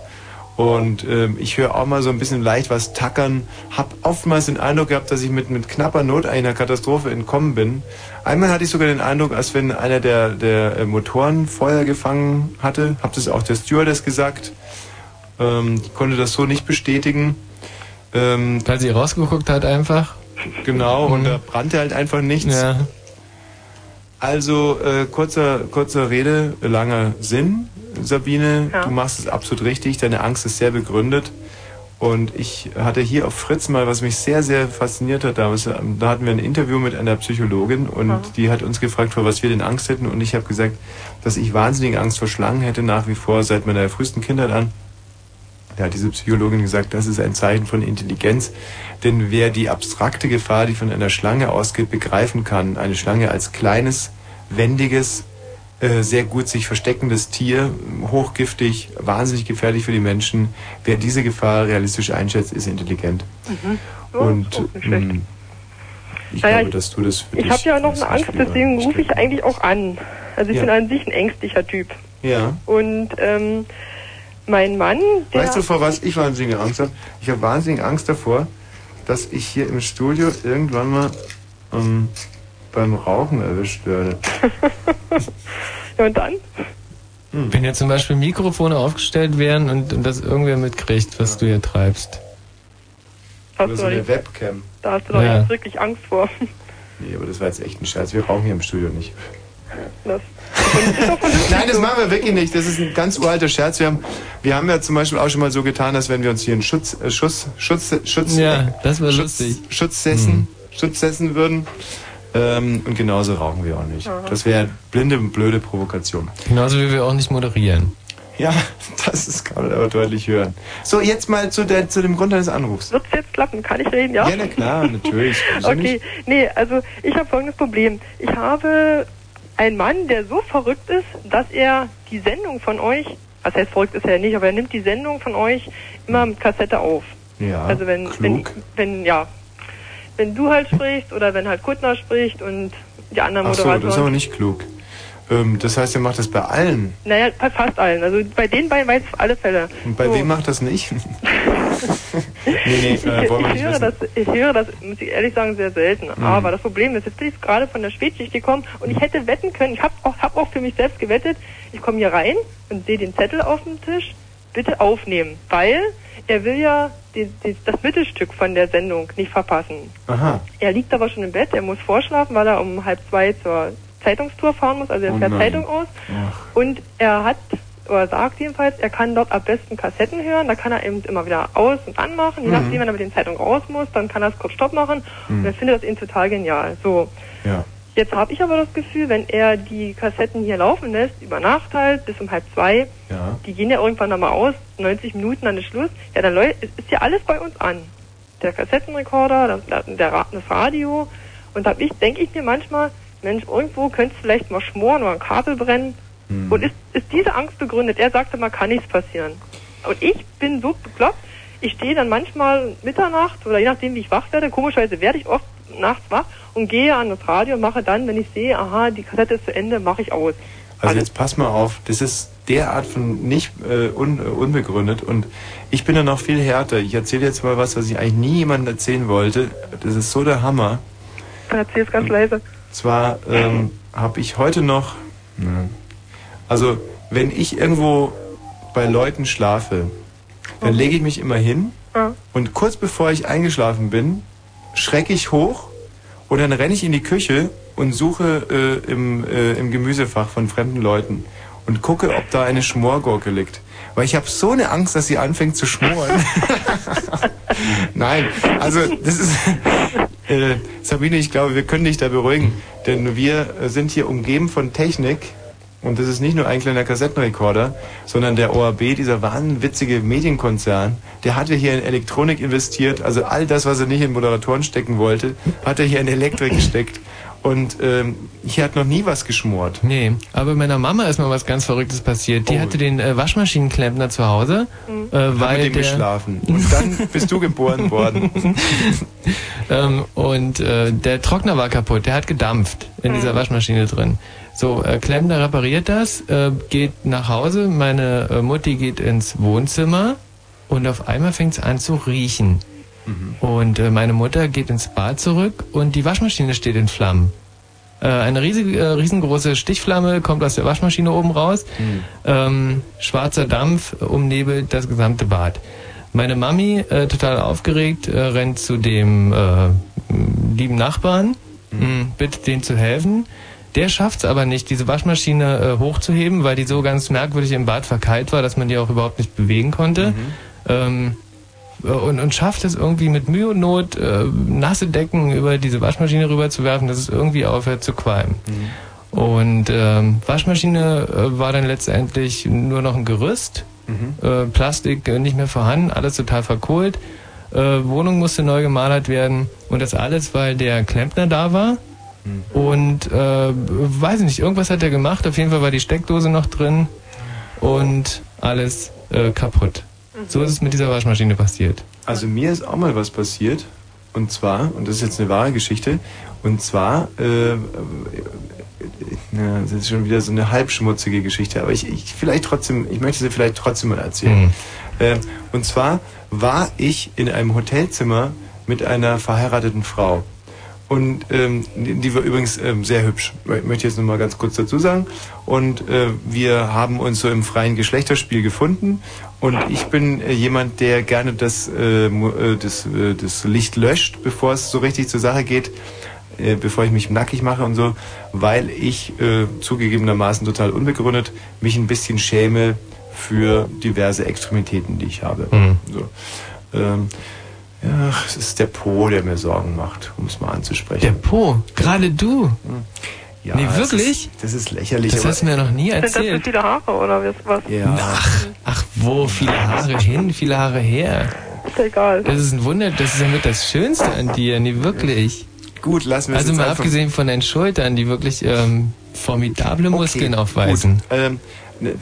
[0.55, 3.47] Und ähm, ich höre auch mal so ein bisschen leicht was tackern.
[3.75, 7.81] Hab oftmals den Eindruck gehabt, dass ich mit, mit knapper Not einer Katastrophe entkommen bin.
[8.23, 12.55] Einmal hatte ich sogar den Eindruck, als wenn einer der, der äh, Motoren Feuer gefangen
[12.61, 12.97] hatte.
[13.01, 14.51] Hab das auch der Stewardess gesagt.
[15.39, 17.35] Ähm, ich konnte das so nicht bestätigen.
[18.13, 20.15] Ähm, Weil sie rausgeguckt hat einfach.
[20.65, 22.53] Genau, und da brannte halt einfach nichts.
[22.53, 22.81] Ja.
[24.19, 27.69] Also äh, kurzer, kurzer Rede, langer Sinn.
[28.01, 28.85] Sabine, Ja.
[28.85, 31.31] du machst es absolut richtig, deine Angst ist sehr begründet.
[31.99, 35.97] Und ich hatte hier auf Fritz mal, was mich sehr, sehr fasziniert hat, damals, ähm,
[35.99, 38.21] da hatten wir ein Interview mit einer Psychologin und Ja.
[38.35, 40.07] die hat uns gefragt, vor was wir denn Angst hätten.
[40.07, 40.75] Und ich habe gesagt,
[41.23, 44.73] dass ich wahnsinnige Angst vor Schlangen hätte, nach wie vor seit meiner frühesten Kindheit an.
[45.77, 48.51] Da hat diese Psychologin gesagt, das ist ein Zeichen von Intelligenz.
[49.05, 53.53] Denn wer die abstrakte Gefahr, die von einer Schlange ausgeht, begreifen kann, eine Schlange als
[53.53, 54.11] kleines,
[54.49, 55.23] wendiges,
[56.01, 57.69] sehr gut sich versteckendes Tier,
[58.09, 60.53] hochgiftig, wahnsinnig gefährlich für die Menschen,
[60.85, 63.25] wer diese Gefahr realistisch einschätzt, ist intelligent.
[63.49, 63.79] Mhm.
[64.17, 65.07] Und auch nicht schlecht.
[65.07, 65.15] mh,
[66.31, 69.01] ich Naja, glaube, dass du das für Ich habe ja noch eine Angst, deswegen rufe
[69.01, 69.97] ich eigentlich auch an.
[70.35, 70.61] Also ich Ja.
[70.63, 71.89] bin an sich ein ängstlicher Typ.
[72.21, 72.55] Ja.
[72.65, 73.65] Und ähm,
[74.47, 74.99] mein Mann,
[75.33, 75.41] der...
[75.41, 76.91] Weißt du, vor was ich wahnsinnige Angst habe?
[77.21, 78.47] Ich habe wahnsinnige Angst davor,
[79.05, 81.11] dass ich hier im Studio irgendwann mal
[81.73, 82.07] ähm,
[82.73, 84.17] beim Rauchen erwischt werde.
[85.97, 86.33] ja, und dann?
[87.31, 91.61] Wenn jetzt zum Beispiel Mikrofone aufgestellt wären und, und das irgendwer mitkriegt, was du hier
[91.61, 92.19] treibst.
[93.57, 94.63] Hast Oder du so eine Webcam.
[94.81, 95.39] da hast du doch Ja.
[95.39, 96.29] jetzt wirklich Angst vor.
[96.99, 98.13] Nee, aber das war jetzt echt ein Scherz.
[98.13, 99.13] Wir rauchen hier im Studio nicht.
[100.03, 100.21] Das,
[101.49, 102.53] Nein, das machen wir wirklich nicht.
[102.53, 103.79] Das ist ein ganz uralter Scherz.
[103.79, 104.03] Wir haben,
[104.43, 106.53] wir haben ja zum Beispiel auch schon mal so getan, dass wenn wir uns hier
[106.53, 109.57] einen Schutz, äh, Schuss, Schutz, Schutz, Ja, das war Schutz, lustig.
[109.69, 111.65] Schutz setzen, Schutz setzen würden.
[112.35, 114.07] Ähm, und genauso rauchen wir auch nicht.
[114.07, 114.23] Aha.
[114.29, 116.29] Das wäre blinde und blöde Provokation.
[116.47, 117.91] Genauso wie wir auch nicht moderieren.
[118.37, 118.53] Ja,
[119.05, 120.55] das ist, kann man aber deutlich hören.
[120.83, 122.91] So, jetzt mal zu, der, zu dem Grund deines Anrufs.
[122.91, 123.61] Wird's jetzt klappen?
[123.61, 124.27] Kann ich reden, ja?
[124.27, 125.37] Ja, na klar, natürlich.
[125.63, 126.03] Okay, nicht?
[126.25, 127.99] nee, also ich habe folgendes Problem.
[128.19, 129.05] Ich habe
[129.57, 133.05] einen Mann, der so verrückt ist, dass er die Sendung von euch,
[133.43, 135.69] was heißt verrückt ist er nicht, aber er nimmt die Sendung von euch
[136.07, 137.03] immer mit Kassette auf.
[137.39, 138.63] Ja, also wenn, wenn, klug.
[138.75, 139.27] wenn, ja,
[140.17, 142.71] wenn du halt sprichst oder wenn halt Kuttner spricht und
[143.11, 143.81] die anderen Ach so, Moderatoren.
[143.87, 144.63] das ist aber nicht klug.
[145.31, 146.93] Ähm, das heißt, er macht das bei allen.
[147.05, 148.03] Naja, bei fast allen.
[148.03, 149.69] Also bei den beiden weiß ich auf alle Fälle.
[149.85, 150.13] Und bei So.
[150.15, 150.91] wem macht das nicht?
[152.45, 155.09] nee, nee, Ich, äh, wollen wir ich, nicht höre das, ich höre das, muss ich
[155.09, 156.07] ehrlich sagen, sehr selten.
[156.15, 156.23] Mhm.
[156.23, 159.25] Aber das Problem ist, jetzt bin ich gerade von der Spätschicht gekommen und ich hätte
[159.27, 161.37] wetten können, ich habe auch, hab auch für mich selbst gewettet,
[161.71, 162.35] ich komme hier rein
[162.69, 164.13] und sehe den Zettel auf dem Tisch,
[164.53, 165.79] bitte aufnehmen, weil
[166.27, 169.91] er will ja die, die, das Mittelstück von der Sendung nicht verpassen.
[170.07, 170.39] Aha.
[170.59, 173.73] Er liegt aber schon im Bett, er muss vorschlafen, weil er um halb zwei zur
[174.03, 175.39] Zeitungstour fahren muss, also er Oh fährt nein.
[175.39, 175.87] Zeitung aus.
[176.53, 177.37] Und er hat,
[177.87, 181.25] oder sagt jedenfalls, er kann dort am besten Kassetten hören, da kann er eben immer
[181.25, 182.53] wieder aus- und anmachen, je Mhm.
[182.53, 185.03] nachdem, wenn er mit den Zeitungen raus muss, dann kann er es kurz Stopp machen
[185.27, 185.39] Mhm.
[185.39, 186.77] und er findet das eben total genial.
[186.83, 187.09] So.
[187.43, 187.63] Ja.
[187.95, 191.73] Jetzt habe ich aber das Gefühl, wenn er die Kassetten hier laufen lässt, über Nacht
[191.73, 193.37] halt, bis um halb zwei, Ja.
[193.45, 196.99] die gehen ja irgendwann nochmal aus, 90 Minuten dann ist Schluss, ja, dann ist ja
[196.99, 197.83] alles bei uns an.
[198.41, 201.07] Der Kassettenrekorder, das, der, das Radio.
[201.53, 202.89] Und da ich, denke ich mir manchmal,
[203.21, 205.95] Mensch, irgendwo könnte es vielleicht mal schmoren oder ein Kabel brennen.
[206.29, 206.51] Hm.
[206.51, 207.99] Und ist, ist diese Angst begründet?
[207.99, 209.33] Er sagte mal, kann nichts passieren.
[209.87, 211.17] Und ich bin so bekloppt,
[211.61, 215.27] ich stehe dann manchmal Mitternacht oder je nachdem, wie ich wach werde, komischerweise werde ich
[215.27, 215.45] oft
[215.79, 219.03] nachts wach und gehe an das Radio und mache dann, wenn ich sehe, aha, die
[219.03, 220.33] Kassette ist zu Ende, mache ich aus.
[220.79, 225.25] Also jetzt pass mal auf, das ist derart von nicht äh, un, äh, unbegründet und
[225.71, 226.77] ich bin da noch viel härter.
[226.79, 229.49] Ich erzähle jetzt mal was, was ich eigentlich nie jemandem erzählen wollte.
[229.81, 230.79] Das ist so der Hammer.
[231.49, 232.41] Dann erzähl es ganz leise.
[232.71, 234.95] Zwar ähm, habe ich heute noch,
[235.37, 235.45] ja,
[236.49, 236.77] also
[237.11, 238.11] wenn ich irgendwo
[238.73, 239.89] bei Leuten schlafe,
[240.59, 242.13] dann lege ich mich immer hin Ja.
[242.33, 244.23] und kurz bevor ich eingeschlafen bin,
[244.73, 245.69] schrecke ich hoch
[246.29, 250.47] Und dann renne ich in die Küche und suche äh, im, äh, im Gemüsefach von
[250.47, 251.25] fremden Leuten
[251.65, 253.61] und gucke, ob da eine Schmorgurke liegt.
[253.95, 256.23] Weil ich habe so eine Angst, dass sie anfängt zu schmoren.
[257.93, 258.25] Nein,
[258.59, 259.31] also das ist...
[260.27, 262.53] Äh, Sabine, ich glaube, wir können dich da beruhigen,
[262.87, 265.19] denn wir sind hier umgeben von Technik
[265.83, 267.75] und das ist nicht nur ein kleiner Kassettenrekorder,
[268.05, 273.65] sondern der ORB, dieser wahnwitzige Medienkonzern, der hatte hier in Elektronik investiert, also all das,
[273.65, 276.99] was er nicht in Moderatoren stecken wollte, hat er hier in Elektrik gesteckt.
[277.43, 278.15] Und ähm,
[278.45, 279.81] hier hat noch nie was geschmort.
[279.83, 282.49] Nee, aber meiner Mama ist mal was ganz Verrücktes passiert.
[282.49, 284.67] Die hatte den äh, Waschmaschinenklempner zu Hause,
[285.11, 286.41] äh, Hab weil mit dem der, geschlafen.
[286.47, 288.31] Und dann bist du geboren worden.
[289.69, 294.17] ähm, und äh, der Trockner war kaputt, der hat gedampft in dieser Waschmaschine drin.
[294.55, 300.15] So, äh, Klempner repariert das, äh, geht nach Hause, meine äh, Mutti geht ins Wohnzimmer
[300.69, 302.59] und auf einmal fängt es an zu riechen.
[303.41, 307.33] Und äh, meine Mutter geht ins Bad zurück und die Waschmaschine steht in Flammen.
[307.99, 311.65] Äh, eine riesige, äh, riesengroße Stichflamme kommt aus der Waschmaschine oben raus.
[312.25, 315.59] Ähm, schwarzer Dampf umnebelt das gesamte Bad.
[316.13, 319.69] Meine Mami, äh, total aufgeregt, äh, rennt zu dem äh,
[320.55, 321.35] lieben Nachbarn,
[321.71, 323.25] mh, bittet den zu helfen.
[323.75, 327.65] Der schafft es aber nicht, diese Waschmaschine äh, hochzuheben, weil die so ganz merkwürdig im
[327.65, 330.13] Bad verkeilt war, dass man die auch überhaupt nicht bewegen konnte.
[330.69, 331.15] Ähm,
[331.83, 335.81] äh, und, und schafft es irgendwie mit Mühe und Not, äh, nasse Decken über diese
[335.81, 338.35] Waschmaschine rüberzuwerfen, dass es irgendwie aufhört zu qualmen.
[339.11, 343.63] Und ähm, Waschmaschine äh, war dann letztendlich nur noch ein Gerüst,
[344.21, 346.97] äh, Plastik äh, nicht mehr vorhanden, alles total verkohlt.
[347.51, 351.77] Äh, Wohnung musste neu gemalert werden und das alles, weil der Klempner da war.
[352.53, 355.27] Und äh, weiß nicht, irgendwas hat er gemacht.
[355.27, 356.87] Auf jeden Fall war die Steckdose noch drin
[357.59, 359.83] und alles äh, kaputt.
[360.27, 361.83] So ist es mit dieser Waschmaschine passiert.
[362.05, 363.65] Also mir ist auch mal was passiert.
[364.13, 365.99] Und zwar, und das ist jetzt eine wahre Geschichte,
[366.43, 367.57] und zwar, äh, äh,
[369.31, 372.99] na, das ist schon wieder so eine halbschmutzige Geschichte, aber ich, ich vielleicht trotzdem, ich
[372.99, 374.53] möchte sie vielleicht trotzdem mal erzählen.
[374.99, 375.17] Äh,
[375.51, 375.99] und zwar
[376.29, 378.31] war ich in einem Hotelzimmer
[378.67, 380.23] mit einer verheirateten Frau.
[380.93, 384.55] Und ähm, die war übrigens ähm, sehr hübsch, mö- möchte ich jetzt nochmal ganz kurz
[384.55, 385.07] dazu sagen.
[385.45, 389.01] Und äh, wir haben uns so im freien Geschlechterspiel gefunden.
[389.39, 394.19] Und ich bin äh, jemand, der gerne das, äh, äh, das, äh, das Licht löscht,
[394.23, 395.71] bevor es so richtig zur Sache geht,
[396.37, 397.95] äh, bevor ich mich nackig mache und so,
[398.31, 401.31] weil ich äh, zugegebenermaßen total unbegründet
[401.61, 402.75] mich ein bisschen schäme
[403.15, 405.47] für diverse Extremitäten, die ich habe.
[405.51, 405.77] Mhm.
[405.91, 406.09] So.
[406.77, 407.07] Ähm,
[407.83, 411.01] ja, es ist der Po, der mir Sorgen macht, um es mal anzusprechen.
[411.01, 412.49] Der Po, gerade du.
[413.43, 414.27] Ja, nee, das wirklich?
[414.27, 415.11] Ist, das ist lächerlich.
[415.11, 416.43] Das hast du mir noch nie Sind das so erzählt.
[416.45, 417.61] viele Haare oder was?
[417.67, 417.97] Ja.
[417.99, 419.27] Ach, ach, wo?
[419.27, 421.27] Viele Haare hin, viele Haare her.
[421.67, 422.23] Ist ja egal.
[422.23, 425.45] Das ist ein Wunder, das ist ja mit das Schönste an dir, nee, wirklich.
[425.81, 428.93] Gut, lassen wir es Also jetzt mal einfach- abgesehen von deinen Schultern, die wirklich ähm,
[429.13, 431.01] formidable Muskeln aufweisen.
[431.09, 431.39] Gut, ähm,
[431.81, 431.95] ne.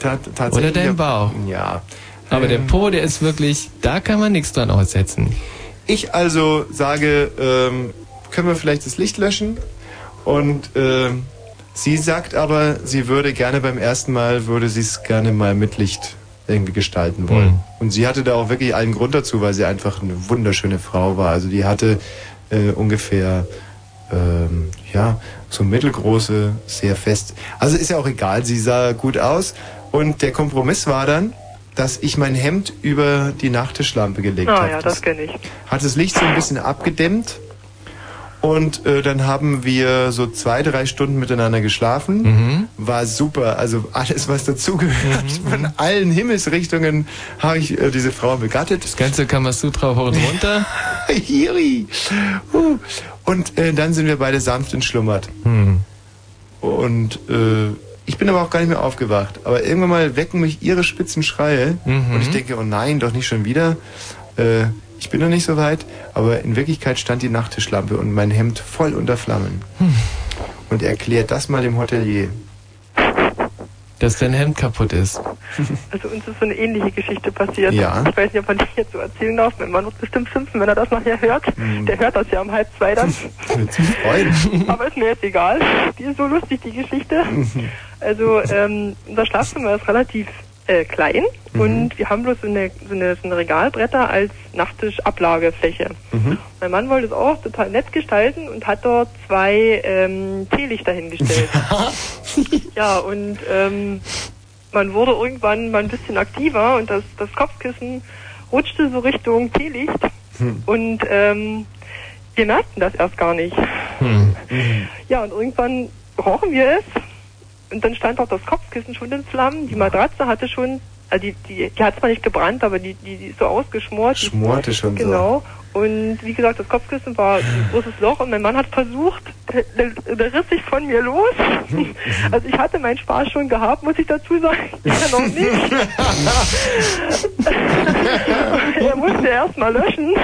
[0.52, 1.32] Oder dein Bauch.
[1.48, 1.82] Ja.
[2.30, 5.34] Aber der Ähm, Po, der ist wirklich, da kann man nichts dran aussetzen.
[5.86, 7.92] Ich also sage, ähm,
[8.30, 9.58] können wir vielleicht das Licht löschen?
[10.24, 11.24] Und ähm,
[11.74, 15.78] sie sagt aber, sie würde gerne beim ersten Mal, würde sie es gerne mal mit
[15.78, 16.16] Licht
[16.46, 17.50] irgendwie gestalten wollen.
[17.50, 17.60] Mhm.
[17.80, 21.16] Und sie hatte da auch wirklich allen Grund dazu, weil sie einfach eine wunderschöne Frau
[21.16, 21.30] war.
[21.30, 21.98] Also die hatte
[22.50, 23.46] äh, ungefähr
[24.12, 27.34] ähm, ja so mittelgroße, sehr fest.
[27.58, 29.54] Also ist ja auch egal, sie sah gut aus.
[29.90, 31.32] Und der Kompromiss war dann,
[31.74, 34.70] dass ich mein Hemd über die Nachttischlampe gelegt Ah habe.
[34.70, 35.30] ja, das kenne ich.
[35.66, 37.38] hat das Licht so ein bisschen abgedämmt
[38.42, 42.22] und äh, dann haben wir so zwei, drei Stunden miteinander geschlafen.
[42.22, 42.68] Mhm.
[42.76, 43.56] War super.
[43.56, 45.24] Also alles, was dazugehört.
[45.48, 47.06] Von allen Himmelsrichtungen
[47.38, 48.82] habe ich äh, diese Frau begattet.
[48.82, 50.66] Das ganze Kamasutra hoch und runter.
[51.08, 51.86] Hiri.
[52.52, 52.78] Uh.
[53.24, 55.28] Und äh, dann sind wir beide sanft entschlummert.
[55.44, 55.78] Hm.
[56.60, 57.68] Und äh,
[58.12, 59.40] ich bin aber auch gar nicht mehr aufgewacht.
[59.44, 61.78] Aber irgendwann mal wecken mich ihre spitzen Schreie.
[61.86, 62.10] Mhm.
[62.12, 63.78] Und ich denke, oh nein, doch nicht schon wieder.
[64.36, 64.64] Äh,
[64.98, 65.86] ich bin noch nicht so weit.
[66.12, 69.62] Aber in Wirklichkeit stand die Nachttischlampe und mein Hemd voll unter Flammen.
[69.78, 69.94] Hm.
[70.68, 72.28] Und erklärt das mal dem Hotelier.
[73.98, 75.18] Dass dein Hemd kaputt ist.
[75.90, 77.72] Also uns ist so eine ähnliche Geschichte passiert.
[77.72, 78.04] Ja.
[78.06, 79.54] Ich weiß nicht, ob man die jetzt so erzählen darf.
[79.58, 81.44] Mein Mann wird bestimmt schimpfen, wenn er das nachher hört.
[81.86, 83.14] Der hört das ja um halb zwei dann.
[83.54, 84.68] Wird sich freuen.
[84.68, 85.60] Aber ist mir jetzt egal.
[85.98, 87.24] Die ist so lustig, die Geschichte.
[88.02, 90.26] Also ähm, unser Schlafzimmer ist relativ
[90.66, 91.24] äh, klein
[91.54, 95.90] und wir haben bloß so eine, so, eine, so eine Regalbretter als Nachttischablagefläche.
[96.60, 101.48] Mein Mann wollte es auch total nett gestalten und hat dort zwei ähm, Teelichter hingestellt.
[102.76, 104.00] ja, und ähm,
[104.72, 108.02] man wurde irgendwann mal ein bisschen aktiver und das, das Kopfkissen
[108.50, 109.98] rutschte so Richtung Teelicht
[110.66, 111.66] und ähm,
[112.34, 113.56] wir merkten das erst gar nicht.
[113.98, 114.34] Hm.
[115.08, 115.88] Ja, und irgendwann
[116.18, 116.84] rochen wir es.
[117.72, 119.66] Und dann stand auch das Kopfkissen schon in Flammen.
[119.68, 120.80] Die Matratze hatte schon,
[121.10, 124.18] also die, die, die hat zwar nicht gebrannt, aber die, die, die ist so ausgeschmort.
[124.18, 125.04] Schmorte schon so.
[125.04, 125.42] Genau.
[125.72, 129.22] Und wie gesagt, das Kopfkissen war ein großes Loch und mein Mann hat versucht,
[129.52, 129.64] der,
[130.14, 131.34] der, riss sich von mir los.
[132.30, 134.70] Also ich hatte meinen Spaß schon gehabt, muss ich dazu sagen.
[134.84, 135.38] Ja, noch nicht.
[138.80, 140.14] er musste erst mal löschen.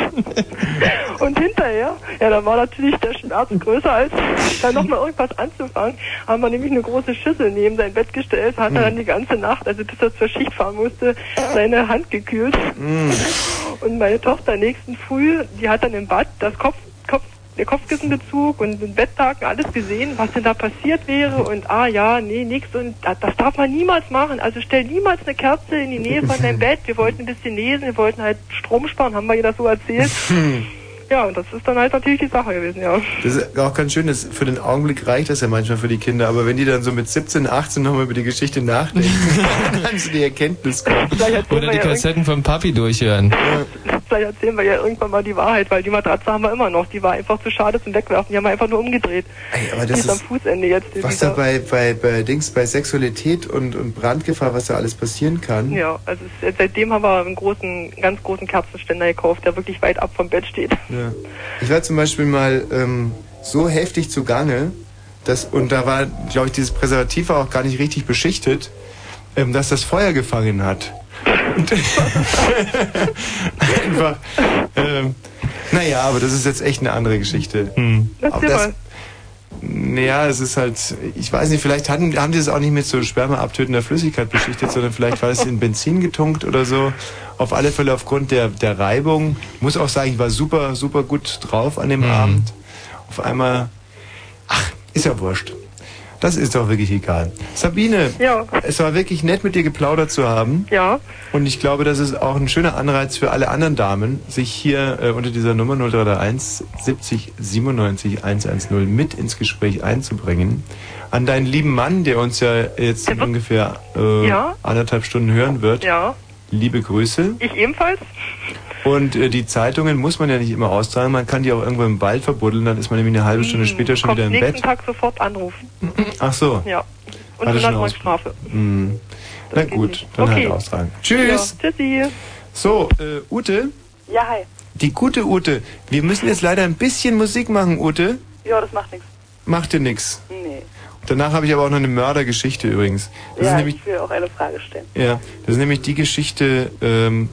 [1.19, 4.13] Und hinterher, ja, da war natürlich der Schmerz größer, als
[4.63, 5.99] dann nochmal irgendwas anzufangen.
[6.27, 9.37] Haben wir nämlich eine große Schüssel neben sein Bett gestellt, hat er dann die ganze
[9.37, 11.15] Nacht, also bis er zur Schicht fahren musste,
[11.55, 12.57] seine Hand gekühlt.
[13.81, 17.23] Und meine Tochter nächsten Früh, die hat dann im Bad das Kopf, Kopf,
[17.57, 22.21] der Kopfkissenbezug und den Betthaken alles gesehen, was denn da passiert wäre und ah ja,
[22.21, 24.41] nee, nix und das darf man niemals machen.
[24.41, 26.81] Also stell niemals eine Kerze in die Nähe von deinem Bett.
[26.87, 29.67] Wir wollten ein bisschen lesen, wir wollten halt Strom sparen, haben wir ihr das so
[29.67, 30.11] erzählt.
[31.11, 33.01] Ja, und das ist dann halt natürlich die Sache gewesen, ja.
[33.23, 35.97] Das ist auch ganz schön, dass für den Augenblick reicht das ja manchmal für die
[35.99, 39.11] Kinder, aber wenn die dann so mit 17, 18 nochmal über die Geschichte nachdenken,
[39.83, 41.09] dann zu die Erkenntnis kommen.
[41.51, 43.35] Oder die Kassetten vom Papi durchhören.
[44.09, 46.87] Vielleicht erzählen wir ja irgendwann mal die Wahrheit, weil die Matratze haben wir immer noch.
[46.87, 48.27] Die war einfach zu schade zum Wegwerfen.
[48.33, 49.27] Die haben wir einfach nur umgedreht.
[49.53, 50.87] Ey, aber die das ist am Fußende jetzt.
[50.95, 54.95] die- was da bei, bei, bei Dings, bei Sexualität und, und Brandgefahr, was da alles
[54.95, 55.73] passieren kann.
[55.73, 59.99] Ja, also es, seitdem haben wir einen großen, ganz großen Kerzenständer gekauft, der wirklich weit
[60.01, 60.73] ab vom Bett steht.
[60.89, 60.98] Ja.
[61.61, 63.13] Ich war zum Beispiel mal ähm,
[63.43, 64.73] so heftig zugange,
[65.25, 68.71] dass, und da war, glaube ich, dieses Präservativ war auch gar nicht richtig beschichtet,
[69.37, 70.93] ähm, dass das Feuer gefangen hat.
[71.57, 71.73] Und
[73.59, 74.17] einfach,
[74.77, 75.15] ähm,
[75.73, 77.73] naja, aber das ist jetzt echt eine andere Geschichte.
[78.21, 78.75] Aber Erzähl das, mal.
[79.61, 80.79] Naja, es ist halt,
[81.15, 84.71] ich weiß nicht, vielleicht hatten, haben die es auch nicht mit so spermaabtötender Flüssigkeit beschichtet,
[84.71, 86.93] sondern vielleicht war es in Benzin getunkt oder so.
[87.39, 89.37] Auf alle Fälle aufgrund der, der Reibung.
[89.61, 92.53] Muss auch sagen, ich war super, super gut drauf an dem Abend.
[93.09, 93.69] Auf einmal,
[94.47, 95.53] ach, ist ja wurscht.
[96.21, 97.31] Das ist doch wirklich egal.
[97.55, 98.45] Sabine, Ja.
[98.63, 100.67] es war wirklich nett, mit dir geplaudert zu haben.
[100.71, 100.99] Ja.
[101.33, 104.99] Und ich glaube, das ist auch ein schöner Anreiz für alle anderen Damen, sich hier
[105.01, 110.65] äh, unter dieser Nummer 0331 70 97 110 mit ins Gespräch einzubringen.
[111.11, 114.57] An deinen lieben Mann, der uns ja jetzt in ungefähr äh, Ja.
[114.63, 115.85] anderthalb Stunden hören wird.
[115.85, 116.15] Ja.
[116.51, 117.35] Liebe Grüße.
[117.41, 118.01] Ich ebenfalls.
[118.85, 121.85] Und äh, die Zeitungen muss man ja nicht immer austragen, man kann die auch irgendwo
[121.85, 124.53] im Wald verbuddeln, dann ist man nämlich eine halbe Stunde später schon wieder im nächsten
[124.53, 124.63] Bett.
[124.63, 125.69] Tag sofort anrufen.
[126.21, 126.63] Ach so.
[126.65, 126.85] Ja.
[127.39, 128.35] Und Hat schon 100 Euro aus- Strafe.
[128.51, 129.01] Hm.
[129.55, 130.43] Na gut, dann Okay.
[130.45, 130.93] halt austragen.
[131.03, 131.57] Tschüss.
[131.63, 131.71] Ja.
[131.71, 132.03] Tschüssi.
[132.53, 133.69] So, äh, Ute,
[134.13, 134.43] Ja, hi.
[134.75, 135.63] die gute Ute.
[135.91, 138.19] Wir müssen jetzt leider ein bisschen Musik machen, Ute.
[138.45, 139.07] Ja, das macht nichts.
[139.47, 140.21] Macht dir nix.
[140.31, 140.63] Nee.
[141.09, 143.11] Danach habe ich aber auch noch eine Mördergeschichte übrigens.
[143.37, 144.85] Das ja, ist nämlich ich will auch eine Frage stellen.
[144.95, 147.31] ja, das ist nämlich die Geschichte, ähm,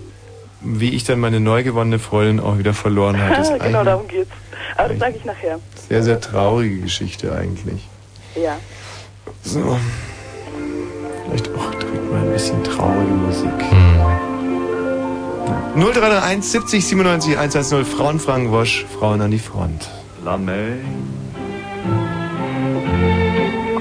[0.61, 3.60] wie ich dann meine neu gewonnene Freundin auch wieder verloren hatte.
[3.64, 4.31] Genau, darum geht's.
[4.77, 5.60] Aber das sage ich nachher.
[5.89, 7.88] sehr, sehr traurige Geschichte eigentlich.
[8.35, 8.57] Ja.
[9.43, 9.77] So.
[11.26, 13.49] Vielleicht auch direkt mal ein bisschen traurige Musik.
[15.76, 19.89] 0331 70 97 110 Frauenfragen Wosch, Frauen an die Front.
[20.23, 20.38] La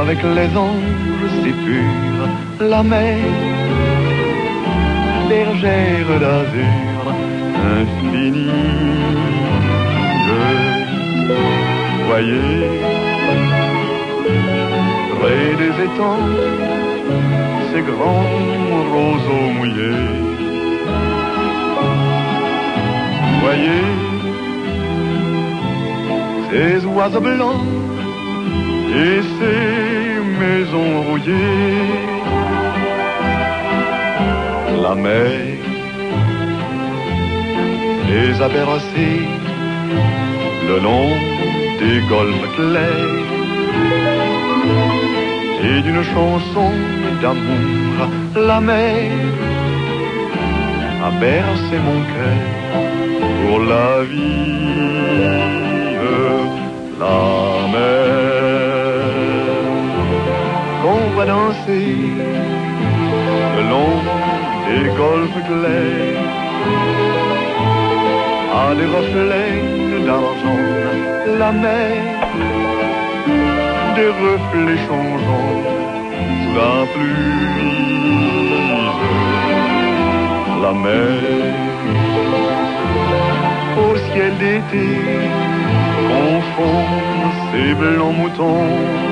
[0.00, 2.28] avec les anges si purs,
[2.60, 3.18] la mer,
[5.28, 7.02] bergère d'azur
[7.80, 8.50] infinie.
[12.06, 12.60] Voyez,
[15.18, 16.28] près des étangs,
[17.72, 18.38] ces grands
[18.94, 20.10] roseaux mouillés.
[23.42, 23.84] Voyez,
[26.50, 27.64] ces oiseaux blancs
[28.94, 32.12] et ces maisons rouillées.
[34.82, 35.52] La mer
[38.08, 39.26] les a bercés
[40.68, 41.10] le long
[41.80, 43.32] des golfes clairs
[45.68, 46.70] et d'une chanson
[47.22, 49.10] d'amour la mer
[51.06, 52.42] a bercé mon cœur
[53.40, 54.92] pour la vie
[57.00, 58.41] la mer
[61.26, 61.96] danser
[63.56, 63.96] le long
[64.66, 66.22] des golfes clairs
[68.62, 70.82] à des reflets d'argent
[71.38, 71.92] la mer,
[73.96, 75.62] des reflets changeants
[76.40, 77.42] sous la pluie.
[80.62, 81.22] La mer,
[83.84, 84.88] au ciel d'été,
[86.12, 86.84] confond
[87.50, 89.11] ses blancs moutons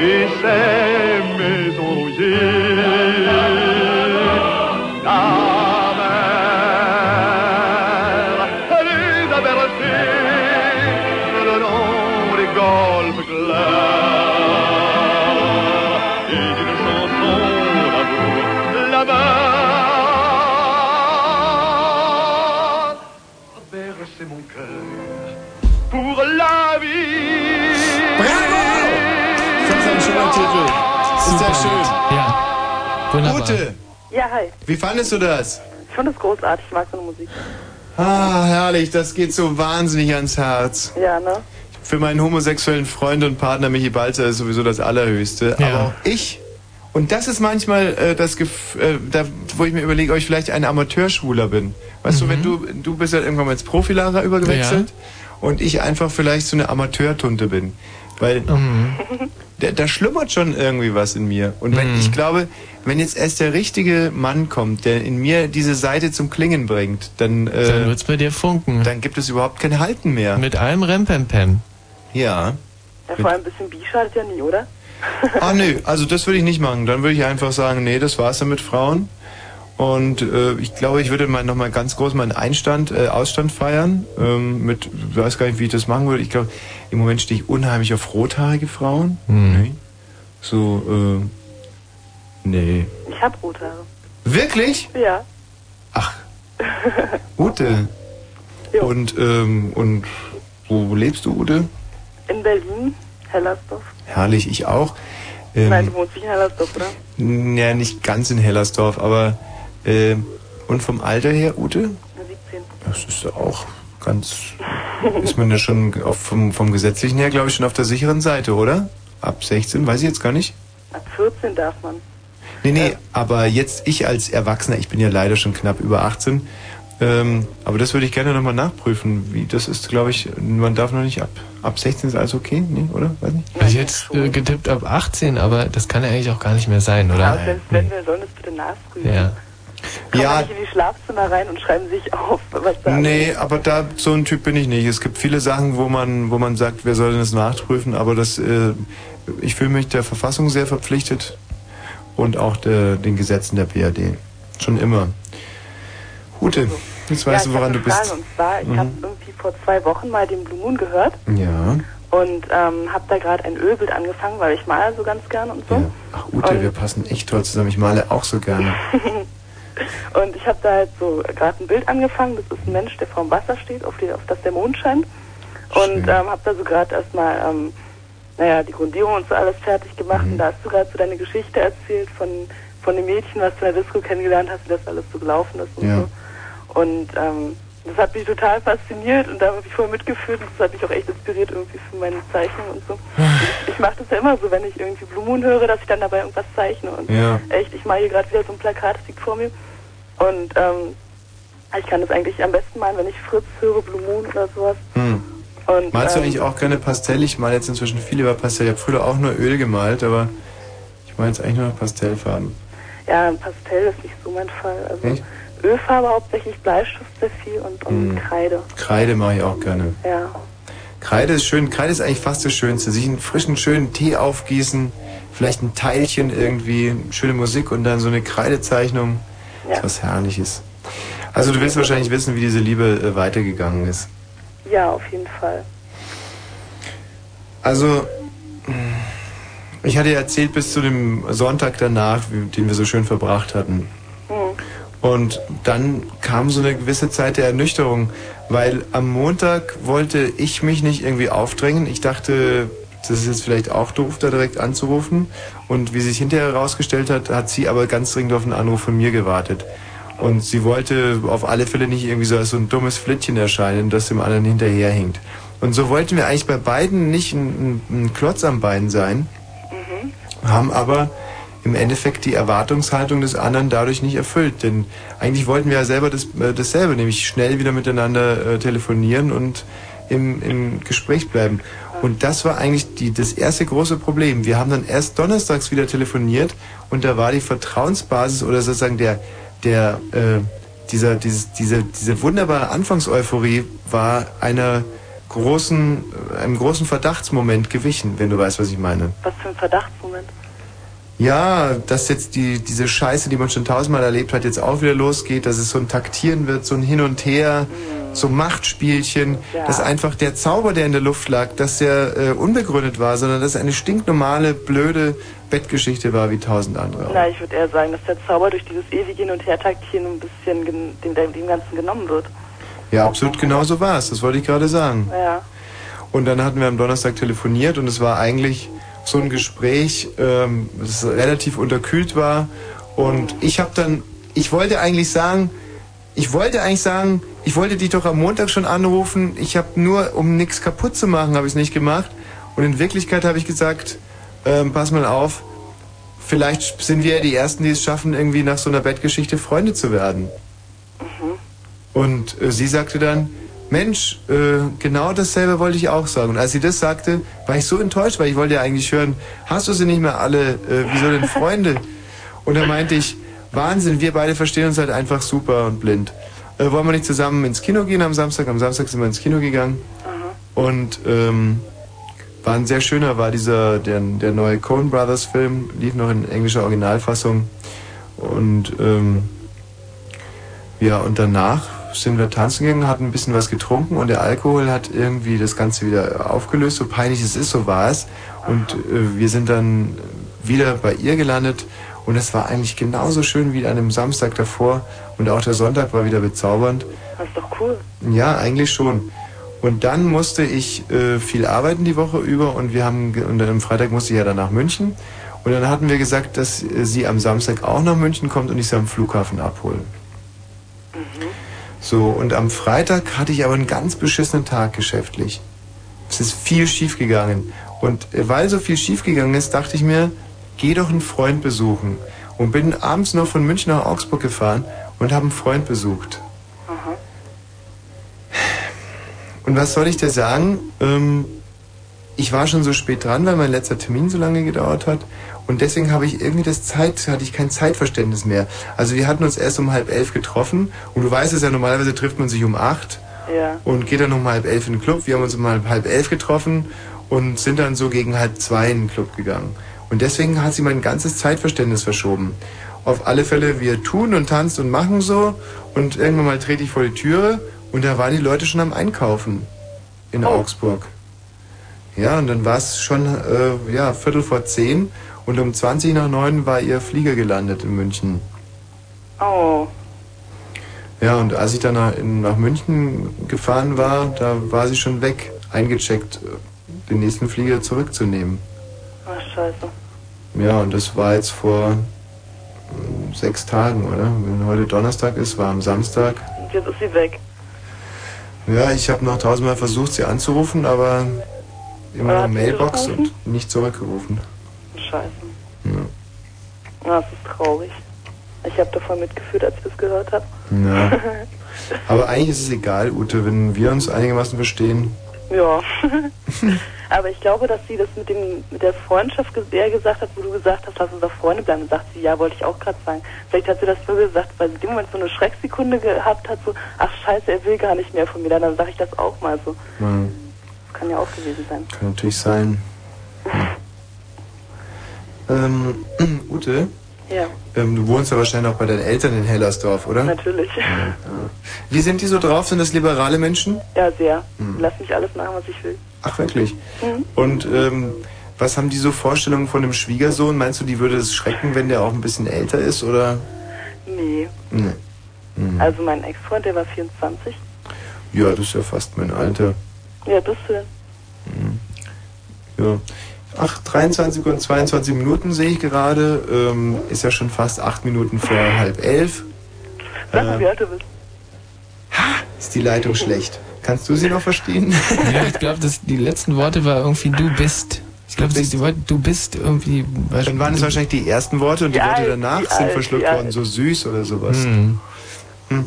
[0.00, 3.26] et ces maisons rouillées.
[5.04, 5.22] La
[5.98, 6.88] mer,
[8.78, 10.08] elle les a bercées
[11.46, 14.21] le long des golfes clairs
[31.32, 31.82] Ist sehr schön.
[32.10, 33.08] Ja.
[33.12, 33.40] Wunderbar.
[33.42, 33.74] Ute,
[34.10, 34.48] Ja, hi.
[34.66, 35.60] wie fandest du das?
[35.88, 37.28] Ich fand das großartig, ich mag so eine Musik.
[37.96, 40.92] Ah, herrlich, das geht so wahnsinnig ans Herz.
[41.00, 41.38] Ja, ne?
[41.82, 45.56] Für meinen homosexuellen Freund und Partner Michi Balzer ist sowieso das Allerhöchste.
[45.58, 45.66] Ja.
[45.68, 46.40] Aber auch ich.
[46.92, 49.24] Und das ist manchmal äh, das, Gef äh, da,
[49.56, 51.74] wo ich mir überlege, ob ich vielleicht ein Amateurschwuler bin.
[52.02, 54.92] Weißt du, wenn du du bist ja irgendwann mal ins Profilager übergewechselt
[55.40, 57.72] und ich einfach vielleicht so eine Amateurtunte bin,
[58.22, 58.42] weil
[59.58, 61.54] da, da schlummert schon irgendwie was in mir.
[61.60, 62.46] Und wenn ich glaube,
[62.84, 67.10] wenn jetzt erst der richtige Mann kommt, der in mir diese Seite zum Klingen bringt,
[67.18, 68.82] dann äh, Dann wird's bei dir funken.
[68.84, 70.38] dann gibt es überhaupt kein Halten mehr.
[70.38, 71.60] Mit allem Rempempem.
[72.12, 72.54] Ja.
[73.08, 74.66] Ja, vor allem ein bisschen Bi schadet ja nie, oder?
[75.40, 76.86] Ah nö, also das würde ich nicht machen.
[76.86, 79.08] Dann würde ich einfach sagen, nee, das war's dann mit Frauen.
[79.82, 84.06] Und äh, ich glaube, ich würde mal nochmal ganz groß meinen Einstand, äh, Ausstand feiern.
[84.16, 86.22] Ähm, mit, ich weiß gar nicht, wie ich das machen würde.
[86.22, 86.48] Ich glaube,
[86.92, 89.18] im Moment stehe ich unheimlich auf rothaarige Frauen.
[89.26, 89.72] Nee.
[90.40, 91.20] So,
[92.44, 92.86] äh, nee.
[93.10, 93.84] Ich hab rote Haare.
[94.24, 94.88] Wirklich?
[94.94, 95.24] Ja.
[97.36, 97.88] Ute.
[98.80, 100.04] Und, ähm, und
[100.68, 101.64] wo lebst du, Ute?
[102.28, 102.94] In Berlin,
[103.28, 103.82] Hellersdorf.
[104.06, 104.94] Herrlich, ich auch.
[105.54, 106.86] Ähm, Nein, du wohnst nicht in Hellersdorf, oder?
[107.58, 109.36] Ja, nicht ganz in Hellersdorf, aber
[109.84, 110.16] äh,
[110.68, 111.90] und vom Alter her, Ute?
[112.50, 112.62] 17.
[112.86, 113.66] Das ist ja auch
[114.04, 114.36] ganz.
[115.22, 118.20] Ist man ja schon auf, vom, vom gesetzlichen her, glaube ich, schon auf der sicheren
[118.20, 118.88] Seite, oder?
[119.20, 120.54] Ab 16, weiß ich jetzt gar nicht.
[120.92, 121.96] Ab 14 darf man.
[122.64, 126.46] Nee, nee, aber jetzt ich als Erwachsener, ich bin ja leider schon knapp über 18,
[127.00, 129.32] ähm, aber das würde ich gerne nochmal nachprüfen.
[129.32, 131.30] Wie das ist, glaube ich, man darf noch nicht ab.
[131.62, 133.16] Ab 16 ist alles okay, nee, oder?
[133.20, 133.48] Weiß nicht.
[133.58, 136.80] Also jetzt äh, getippt ab 18, aber das kann ja eigentlich auch gar nicht mehr
[136.80, 137.40] sein, oder?
[137.44, 139.12] wenn, wenn wir sollen das bitte nachprüfen.
[139.12, 139.32] Ja.
[140.10, 140.40] Kommen Ja.
[140.40, 144.12] nicht in die Schlafzimmer rein und schreiben sich auf, was da Nee, aber da so
[144.12, 144.86] ein Typ bin ich nicht.
[144.86, 148.38] Es gibt viele Sachen, wo man, wo man sagt, wir sollen es nachprüfen, aber das,
[148.38, 148.72] äh,
[149.40, 151.36] ich fühle mich der Verfassung sehr verpflichtet
[152.16, 154.16] und auch der, den Gesetzen der BRD.
[154.58, 155.08] Schon immer.
[156.40, 156.68] Ute,
[157.08, 158.12] jetzt weißt ja, du, woran du bist.
[158.12, 158.78] Und zwar, ich Mhm.
[158.78, 161.76] habe irgendwie vor zwei Wochen mal den Blue Moon gehört Ja.
[162.10, 165.64] und ähm, habe da gerade ein Ölbild angefangen, weil ich male so ganz gerne und
[165.68, 165.90] so.
[166.12, 167.68] Ach, Ute, wir passen echt toll zusammen.
[167.68, 168.74] Ich male auch so gerne.
[170.22, 172.36] Und ich habe da halt so gerade ein Bild angefangen.
[172.36, 175.06] Das ist ein Mensch, der vorm Wasser steht, auf, die, auf das der Mond scheint.
[175.74, 177.72] Und ähm, habe da so gerade erstmal, ähm,
[178.36, 180.24] naja, die Grundierung und so alles fertig gemacht.
[180.26, 180.32] Mhm.
[180.32, 182.28] Und da hast du gerade so deine Geschichte erzählt von,
[182.82, 185.60] von dem Mädchen, was du in der Disco kennengelernt hast, wie das alles so gelaufen
[185.60, 185.96] ist und Ja.
[185.96, 186.08] so.
[186.80, 190.66] Und ähm, das hat mich total fasziniert und da habe ich voll mitgeführt und das
[190.66, 192.98] hat mich auch echt inspiriert irgendwie für meine Zeichnung und so.
[193.66, 195.86] Ich ich mache das ja immer so, wenn ich irgendwie Blue Moon höre, dass ich
[195.86, 196.90] dann dabei irgendwas zeichne.
[196.90, 197.40] Und Ja.
[197.48, 199.50] echt, ich mache hier gerade wieder so ein Plakat, das liegt vor mir.
[200.18, 200.94] Und ähm,
[201.78, 204.76] ich kann das eigentlich am besten malen, wenn ich Fritz höre, Blue Moon oder sowas.
[204.94, 205.22] Hm.
[205.66, 207.22] Und, Malst du ähm, eigentlich auch gerne Pastell?
[207.22, 208.66] Ich male jetzt inzwischen viel über Pastell.
[208.66, 210.28] Ich habe früher auch nur Öl gemalt, aber
[211.06, 212.54] ich male jetzt eigentlich nur noch Pastellfarben.
[213.06, 214.76] Ja, Pastell ist nicht so mein Fall.
[214.88, 215.22] Also Echt?
[215.64, 218.16] Ölfarbe hauptsächlich, Bleistift sehr viel und, und Hm.
[218.18, 218.62] Kreide.
[218.76, 219.94] Kreide mache ich auch gerne.
[220.04, 220.30] Ja.
[221.00, 221.68] Kreide ist schön.
[221.70, 222.90] Kreide ist eigentlich fast das Schönste.
[222.90, 224.92] Sich einen frischen, schönen Tee aufgießen,
[225.32, 229.18] vielleicht ein Teilchen irgendwie, schöne Musik und dann so eine Kreidezeichnung.
[229.68, 229.76] Ja.
[229.76, 230.62] Ist was Herrliches.
[231.32, 234.08] Also du willst wahrscheinlich wissen, wie diese Liebe äh, weitergegangen ist.
[234.70, 235.64] Ja, auf jeden Fall.
[237.62, 238.06] Also,
[239.82, 243.88] ich hatte ja erzählt bis zu dem Sonntag danach, den wir so schön verbracht hatten.
[245.02, 248.10] Und dann kam so eine gewisse Zeit der Ernüchterung,
[248.48, 251.86] Weil am Montag wollte ich mich nicht irgendwie aufdrängen.
[251.86, 252.68] Ich dachte,
[253.00, 255.26] das ist jetzt vielleicht auch doof, da direkt anzurufen.
[255.68, 258.96] Und wie sich hinterher herausgestellt hat, hat sie aber ganz dringend auf einen Anruf von
[258.96, 259.64] mir gewartet.
[260.18, 263.90] Und sie wollte auf alle Fälle nicht irgendwie so als so ein dummes Flittchen erscheinen,
[263.90, 265.18] das dem anderen hinterherhinkt.
[265.60, 269.26] Und so wollten wir eigentlich bei beiden nicht ein, ein, ein Klotz am Bein sein,
[270.44, 271.10] haben aber
[271.64, 274.62] im Endeffekt die Erwartungshaltung des anderen dadurch nicht erfüllt.
[274.62, 274.86] Denn
[275.20, 279.64] eigentlich wollten wir ja selber das, äh, dasselbe, nämlich schnell wieder miteinander äh, telefonieren und
[280.08, 281.60] im, im Gespräch bleiben.
[282.02, 284.44] Und das war eigentlich die, das erste große Problem.
[284.44, 286.54] Wir haben dann erst donnerstags wieder telefoniert
[286.90, 289.20] und da war die Vertrauensbasis oder sozusagen der,
[289.62, 290.40] der, äh,
[290.90, 294.82] dieser, dieses, diese, diese wunderbare Anfangseuphorie war einer
[295.28, 296.04] großen,
[296.42, 299.12] einem großen Verdachtsmoment gewichen, wenn du weißt, was ich meine.
[299.22, 300.28] Was für ein Verdachtsmoment.
[301.22, 304.94] Ja, dass jetzt die, diese Scheiße, die man schon tausendmal erlebt hat, jetzt auch wieder
[304.94, 307.66] losgeht, dass es so ein Taktieren wird, so ein Hin und Her,
[308.12, 309.66] so Machtspielchen, Ja.
[309.66, 313.40] dass einfach der Zauber, der in der Luft lag, dass der äh, unbegründet war, sondern
[313.40, 315.14] dass es eine stinknormale, blöde
[315.48, 317.06] Bettgeschichte war wie tausend andere.
[317.06, 317.10] auch.
[317.14, 320.18] Na, ich würde eher sagen, dass der Zauber durch dieses ewige Hin- und Hertaktieren ein
[320.18, 322.26] bisschen dem, dem Ganzen genommen wird.
[322.90, 325.08] Ja, absolut genau so war es, das wollte ich gerade sagen.
[325.12, 325.40] Ja.
[326.10, 328.68] Und dann hatten wir am Donnerstag telefoniert und es war eigentlich
[329.04, 332.48] so ein Gespräch, ähm, das relativ unterkühlt war.
[332.96, 334.02] Und ich habe dann,
[334.34, 335.50] ich wollte eigentlich sagen,
[336.14, 339.36] ich wollte eigentlich sagen, ich wollte dich doch am Montag schon anrufen.
[339.40, 342.10] Ich habe nur, um nichts kaputt zu machen, habe ich es nicht gemacht.
[342.54, 343.98] Und in Wirklichkeit habe ich gesagt,
[344.44, 345.42] ähm, pass mal auf,
[346.24, 349.72] vielleicht sind wir ja die Ersten, die es schaffen, irgendwie nach so einer Bettgeschichte Freunde
[349.72, 350.28] zu werden.
[351.92, 353.30] Und äh, sie sagte dann,
[353.72, 356.30] Mensch, äh, genau dasselbe wollte ich auch sagen.
[356.30, 359.16] Und als sie das sagte, war ich so enttäuscht, weil ich wollte ja eigentlich hören,
[359.46, 361.76] hast du sie nicht mehr alle, äh, wieso denn Freunde?
[362.44, 363.16] Und dann meinte ich,
[363.50, 366.12] Wahnsinn, wir beide verstehen uns halt einfach super und blind.
[366.58, 368.46] Äh, wollen wir nicht zusammen ins Kino gehen am Samstag?
[368.48, 369.80] Am Samstag sind wir ins Kino gegangen.
[370.54, 371.60] Und ähm,
[372.44, 376.30] war ein sehr schöner, war dieser, der, der neue Coen Brothers Film, lief noch in
[376.30, 377.48] englischer Originalfassung.
[378.18, 379.22] Und ähm,
[380.78, 384.70] ja, und danach sind wir tanzen gegangen, hatten ein bisschen was getrunken und der Alkohol
[384.70, 388.06] hat irgendwie das Ganze wieder aufgelöst, so peinlich es ist, so war es.
[388.46, 389.96] Und äh, wir sind dann
[390.42, 391.66] wieder bei ihr gelandet
[392.06, 394.82] und es war eigentlich genauso schön wie an dem Samstag davor
[395.18, 396.84] und auch der Sonntag war wieder bezaubernd.
[397.18, 397.78] Das ist doch cool.
[398.10, 399.12] Ja, eigentlich schon.
[399.60, 403.48] Und dann musste ich äh, viel arbeiten die Woche über und wir haben und dann
[403.48, 404.96] am Freitag musste ich ja dann nach München
[405.44, 408.58] und dann hatten wir gesagt, dass äh, sie am Samstag auch nach München kommt und
[408.58, 409.78] ich sie am Flughafen abhole.
[411.82, 415.40] So, und am Freitag hatte ich aber einen ganz beschissenen Tag geschäftlich.
[416.08, 417.52] Es ist viel schief gegangen.
[417.80, 420.12] Und äh, weil so viel schief gegangen ist, dachte ich mir,
[420.56, 421.98] geh doch einen Freund besuchen.
[422.38, 424.64] Und bin abends noch von München nach Augsburg gefahren
[425.00, 426.20] und habe einen Freund besucht.
[429.44, 430.60] Und was soll ich dir sagen?
[430.80, 431.24] Ähm,
[432.16, 435.00] ich war schon so spät dran, weil mein letzter Termin so lange gedauert hat.
[435.46, 438.46] Und deswegen habe ich irgendwie das Zeit, hatte ich kein Zeitverständnis mehr.
[438.76, 440.72] Also wir hatten uns erst um halb elf getroffen.
[440.94, 443.00] Und du weißt es ja, normalerweise trifft man sich um acht
[443.34, 443.58] Ja.
[443.64, 445.06] und geht dann um halb elf in den Club.
[445.06, 446.66] Wir haben uns um halb, elf getroffen
[447.08, 449.54] und sind dann so gegen halb zwei in den Club gegangen.
[449.90, 452.34] Und deswegen hat sie mein ganzes Zeitverständnis verschoben.
[452.84, 455.34] Auf alle Fälle, wir tun und tanzen und machen so.
[455.74, 457.40] Und irgendwann mal trete ich vor die Türe
[457.72, 459.42] und da waren die Leute schon am Einkaufen
[460.12, 460.86] in Augsburg.
[461.96, 464.90] Ja, und dann war es schon äh, ja, Viertel vor zehn
[465.26, 468.20] und um 20 nach neun war ihr Flieger gelandet in München.
[469.20, 469.66] Oh.
[471.00, 475.00] Ja, und als ich dann nach, in, nach München gefahren war, da war sie schon
[475.00, 476.20] weg, eingecheckt,
[476.88, 478.38] den nächsten Flieger zurückzunehmen.
[479.06, 479.68] Ach, scheiße.
[480.34, 484.10] Ja, und das war jetzt vor äh, sechs Tagen, oder?
[484.24, 486.14] Wenn heute Donnerstag ist, war am Samstag.
[486.40, 487.18] Und jetzt ist sie weg.
[488.46, 491.06] Ja, ich habe noch tausendmal versucht, sie anzurufen, aber
[491.94, 494.18] immer noch hat sie Mailbox und nicht zurückgerufen.
[494.92, 495.10] Scheiße.
[495.64, 496.88] Ja.
[496.88, 497.70] Ja, das ist traurig.
[498.44, 500.24] Ich habe davon mitgefühlt, als ich das gehört habe.
[500.50, 500.90] Ja.
[501.88, 504.94] Aber eigentlich ist es egal, Ute, wenn wir uns einigermaßen verstehen.
[505.30, 505.60] ja.
[506.90, 510.20] Aber ich glaube, dass sie das mit dem mit der Freundschaft eher gesagt hat, wo
[510.20, 511.62] du gesagt hast, lass uns doch Freunde bleiben.
[511.62, 513.00] Und sagt sie, ja, wollte ich auch gerade sagen.
[513.30, 516.28] Vielleicht hat sie das nur gesagt, weil sie in dem Moment so eine Schrecksekunde gehabt
[516.28, 518.28] hat, so, ach scheiße, er will gar nicht mehr von mir.
[518.28, 519.56] Dann sage ich das auch mal so.
[519.80, 519.86] Ja,
[520.70, 521.66] Das kann ja auch gewesen sein.
[521.78, 522.60] kann natürlich sein.
[525.32, 525.74] Ähm,
[526.30, 526.68] Ute,
[527.10, 527.26] Ja,
[527.56, 530.04] ähm, du wohnst ja wahrscheinlich auch bei deinen Eltern in Hellersdorf, oder?
[530.04, 530.50] natürlich.
[531.70, 532.48] Wie sind die so drauf?
[532.48, 533.60] Sind das liberale Menschen?
[533.76, 534.22] Ja, sehr.
[534.38, 534.56] Hm.
[534.60, 535.76] Lass mich alles machen, was ich will.
[536.02, 536.54] Ach, wirklich?
[536.82, 537.04] Mhm.
[537.14, 537.92] Und ähm,
[538.38, 540.36] was haben die so Vorstellungen von dem Schwiegersohn?
[540.36, 543.18] Meinst du, die würde es schrecken, wenn der auch ein bisschen älter ist, oder?
[543.86, 544.28] Nee.
[544.50, 544.72] Nee.
[545.36, 545.60] Mhm.
[545.60, 547.34] Also mein Ex-Freund, der war 24.
[548.12, 549.54] Ja, das ist ja fast mein Alter.
[550.06, 551.60] Ja, bist du denn?
[552.58, 552.78] Ja.
[553.38, 556.22] Ach, 23 und 22 Minuten sehe ich gerade.
[556.30, 559.22] Ähm, ist ja schon fast acht Minuten vor halb elf.
[560.12, 560.82] Sag mal, Äh, wie alt du bist.
[562.38, 563.38] ist die Leitung schlecht.
[563.62, 564.74] Kannst du sie noch verstehen?
[565.12, 567.80] Ja, ich glaube, die letzten Worte war irgendwie du bist.
[568.08, 569.84] Ich glaube, die Worte du bist irgendwie.
[570.10, 572.72] Dann waren es wahrscheinlich die ersten Worte und die Wie Worte danach wie sind alt,
[572.72, 574.38] verschluckt worden, so süß oder sowas.
[574.44, 574.78] Hm.
[575.48, 575.64] Hm.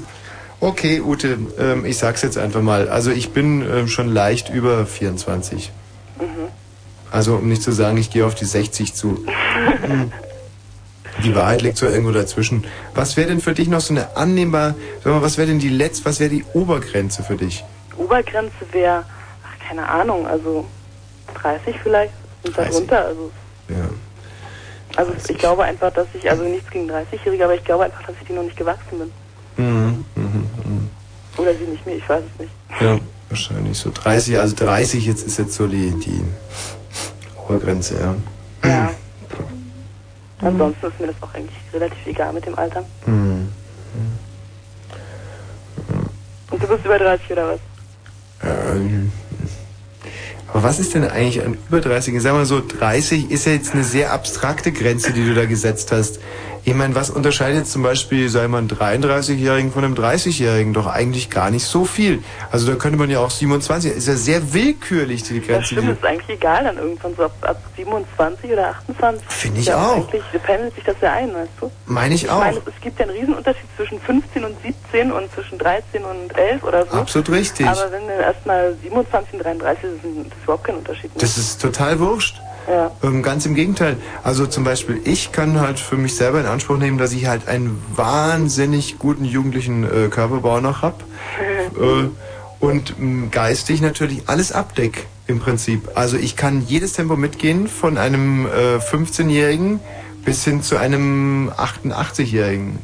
[0.59, 2.89] Okay, Ute, ähm, ich sag's jetzt einfach mal.
[2.89, 5.71] Also ich bin ähm, schon leicht über 24.
[7.15, 9.25] Also um nicht zu sagen, ich gehe auf die 60 zu.
[11.23, 12.65] Die Wahrheit liegt so irgendwo dazwischen.
[12.93, 15.69] Was wäre denn für dich noch so eine annehmbar, sag mal, was wäre denn die
[15.69, 17.63] letzte, was wäre die Obergrenze für dich?
[17.95, 19.05] Obergrenze wäre,
[19.45, 20.65] ach, keine Ahnung, also
[21.41, 22.11] 30 vielleicht
[22.43, 22.73] und 30.
[22.73, 23.05] darunter.
[23.05, 23.31] Also,
[23.69, 23.89] Ja.
[24.97, 28.15] also ich glaube einfach, dass ich, also nichts gegen 30-Jährige, aber ich glaube einfach, dass
[28.19, 29.11] ich die noch nicht gewachsen bin.
[29.55, 30.89] Mhm, mhm, mhm.
[31.37, 32.51] Oder sie nicht mehr, ich weiß es nicht.
[32.81, 36.21] Ja, wahrscheinlich so 30, also 30 jetzt ist jetzt so die, die
[37.47, 38.15] Obergrenze, ja.
[38.67, 38.91] Ja.
[40.41, 42.83] Ansonsten ist mir das auch eigentlich relativ egal mit dem Alter.
[43.05, 43.51] Mhm.
[46.51, 47.59] Und du bist über 30 oder was?
[48.43, 49.11] Ähm,
[50.47, 52.21] aber was ist denn eigentlich an über 30?
[52.21, 55.91] Sagen wir so, 30 ist ja jetzt eine sehr abstrakte Grenze, die du da gesetzt
[55.91, 56.19] hast.
[56.67, 60.73] Ich meine, was unterscheidet zum Beispiel, sei mal, einen 33-Jährigen von einem 30-Jährigen?
[60.73, 62.23] Doch eigentlich gar nicht so viel.
[62.51, 65.65] Also da könnte man ja auch 27, ist ja sehr willkürlich, die Das Grenze.
[65.67, 69.23] stimmt, Die, ist eigentlich egal dann irgendwann so ab, ab 27 oder 28.
[69.27, 69.97] Finde ich ja, auch.
[69.97, 71.71] Eigentlich pendelt sich das ja ein, weißt du?
[71.85, 72.39] Meine ich auch.
[72.39, 76.63] meine, es gibt ja einen Riesenunterschied zwischen 15 und 17 und zwischen 13 und 11
[76.63, 76.97] oder so.
[76.97, 77.67] Absolut richtig.
[77.67, 81.11] Aber wenn wir erstmal 27 und 33 sind, ist das überhaupt kein Unterschied.
[81.13, 81.19] mehr.
[81.21, 82.41] das ist total wurscht.
[82.67, 82.91] Ja.
[83.03, 83.97] Ähm, ganz im Gegenteil.
[84.23, 87.47] Also zum Beispiel, ich kann halt für mich selber in Anspruch nehmen, dass ich halt
[87.47, 91.03] einen wahnsinnig guten jugendlichen äh, Körperbau noch hab
[91.79, 92.07] äh,
[92.59, 95.89] und mh, geistig natürlich alles abdeck im Prinzip.
[95.95, 99.79] Also ich kann jedes Tempo mitgehen von einem äh, 15-Jährigen
[100.23, 102.79] bis hin zu einem 88-Jährigen.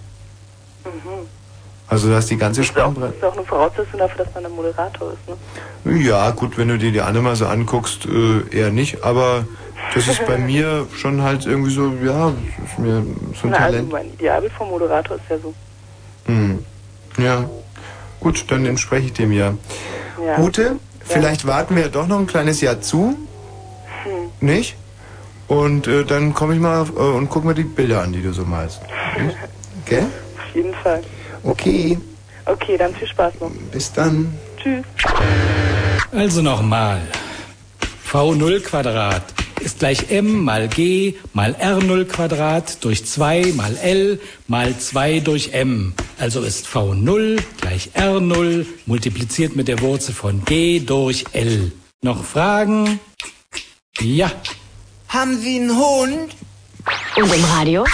[1.91, 3.15] Also da ist die ganze auch, das Spannbreite.
[3.15, 5.27] ist auch eine Voraussetzung dafür, dass man ein Moderator ist.
[5.85, 5.97] Ne?
[6.01, 9.03] Ja, gut, wenn du dir die andere mal so anguckst, äh, eher nicht.
[9.03, 9.45] Aber
[9.93, 13.05] das ist bei mir schon halt irgendwie so, ja, das ist mir
[13.39, 13.91] so ein Na, also Talent.
[13.91, 15.53] mein Idealbild vom Moderator ist ja so.
[16.25, 16.63] Hm.
[17.17, 17.49] Ja,
[18.19, 19.53] gut, dann entspreche ich dem ja.
[20.25, 20.37] Ja.
[20.39, 23.17] Ute, vielleicht warten wir doch noch ein kleines Jahr zu,
[24.03, 24.11] Hm.
[24.47, 24.75] nicht?
[25.47, 28.31] Und äh, dann komme ich mal äh, und guck mir die Bilder an, die du
[28.33, 28.81] so malst.
[29.19, 29.37] Nicht?
[29.85, 30.03] Okay?
[30.37, 31.01] Auf jeden Fall.
[31.43, 31.97] Okay,
[32.45, 33.49] Okay, dann viel Spaß noch.
[33.71, 34.33] bis dann.
[34.61, 34.85] Tschüss.
[36.11, 37.01] Also nochmal.
[38.09, 39.23] V0 Quadrat
[39.61, 45.53] ist gleich m mal g mal r0 Quadrat durch 2 mal l mal 2 durch
[45.53, 45.93] m.
[46.19, 51.71] Also ist V0 gleich r0 multipliziert mit der Wurzel von g durch l.
[52.01, 52.99] Noch Fragen?
[53.99, 54.31] Ja.
[55.07, 56.35] Haben Sie einen Hund?
[57.15, 57.85] Und im Radio?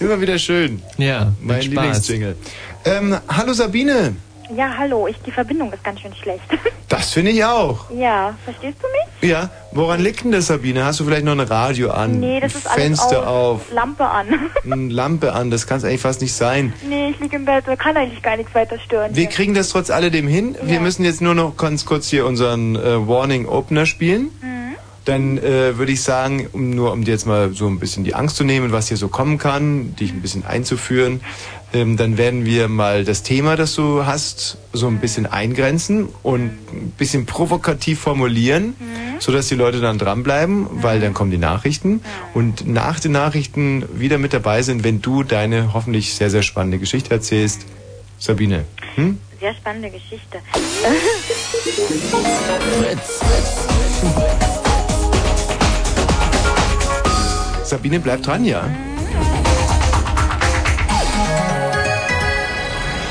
[0.00, 0.82] Immer wieder schön.
[0.96, 1.70] Ja, mein Spaß.
[1.70, 2.36] Lieblingsjingle.
[2.84, 4.16] Ähm, hallo Sabine.
[4.56, 6.44] Ja, hallo, ich, die Verbindung ist ganz schön schlecht.
[6.88, 7.90] Das finde ich auch.
[7.90, 9.07] ja, verstehst du mich?
[9.20, 10.84] Ja, woran liegt denn das, Sabine?
[10.84, 12.20] Hast du vielleicht noch ein Radio an?
[12.20, 13.60] Nee, das ist alles Fenster aus.
[13.60, 14.28] auf, Lampe an.
[14.64, 16.72] eine Lampe an, das kann es eigentlich fast nicht sein.
[16.88, 19.14] nee, ich liege im Bett, da kann eigentlich gar nichts weiter stören.
[19.14, 19.30] Wir hier.
[19.30, 20.56] kriegen das trotz alledem hin.
[20.62, 24.30] Wir müssen jetzt nur noch ganz kurz hier unseren äh, Warning Opener spielen.
[24.40, 24.58] Mhm.
[25.04, 28.14] Dann äh, würde ich sagen, um, nur um dir jetzt mal so ein bisschen die
[28.14, 31.22] Angst zu nehmen, was hier so kommen kann, dich ein bisschen einzuführen,
[31.72, 36.50] ähm, dann werden wir mal das Thema, das du hast, so ein bisschen eingrenzen und
[36.72, 38.74] ein bisschen provokativ formulieren,
[39.18, 42.00] sodass die Leute dann dranbleiben, weil dann kommen die Nachrichten
[42.32, 46.78] und nach den Nachrichten wieder mit dabei sind, wenn du deine hoffentlich sehr, sehr spannende
[46.78, 47.66] Geschichte erzählst.
[48.18, 48.64] Sabine.
[48.94, 49.18] Hm?
[49.38, 50.38] Sehr spannende Geschichte.
[57.62, 58.66] Sabine, bleib dran, ja?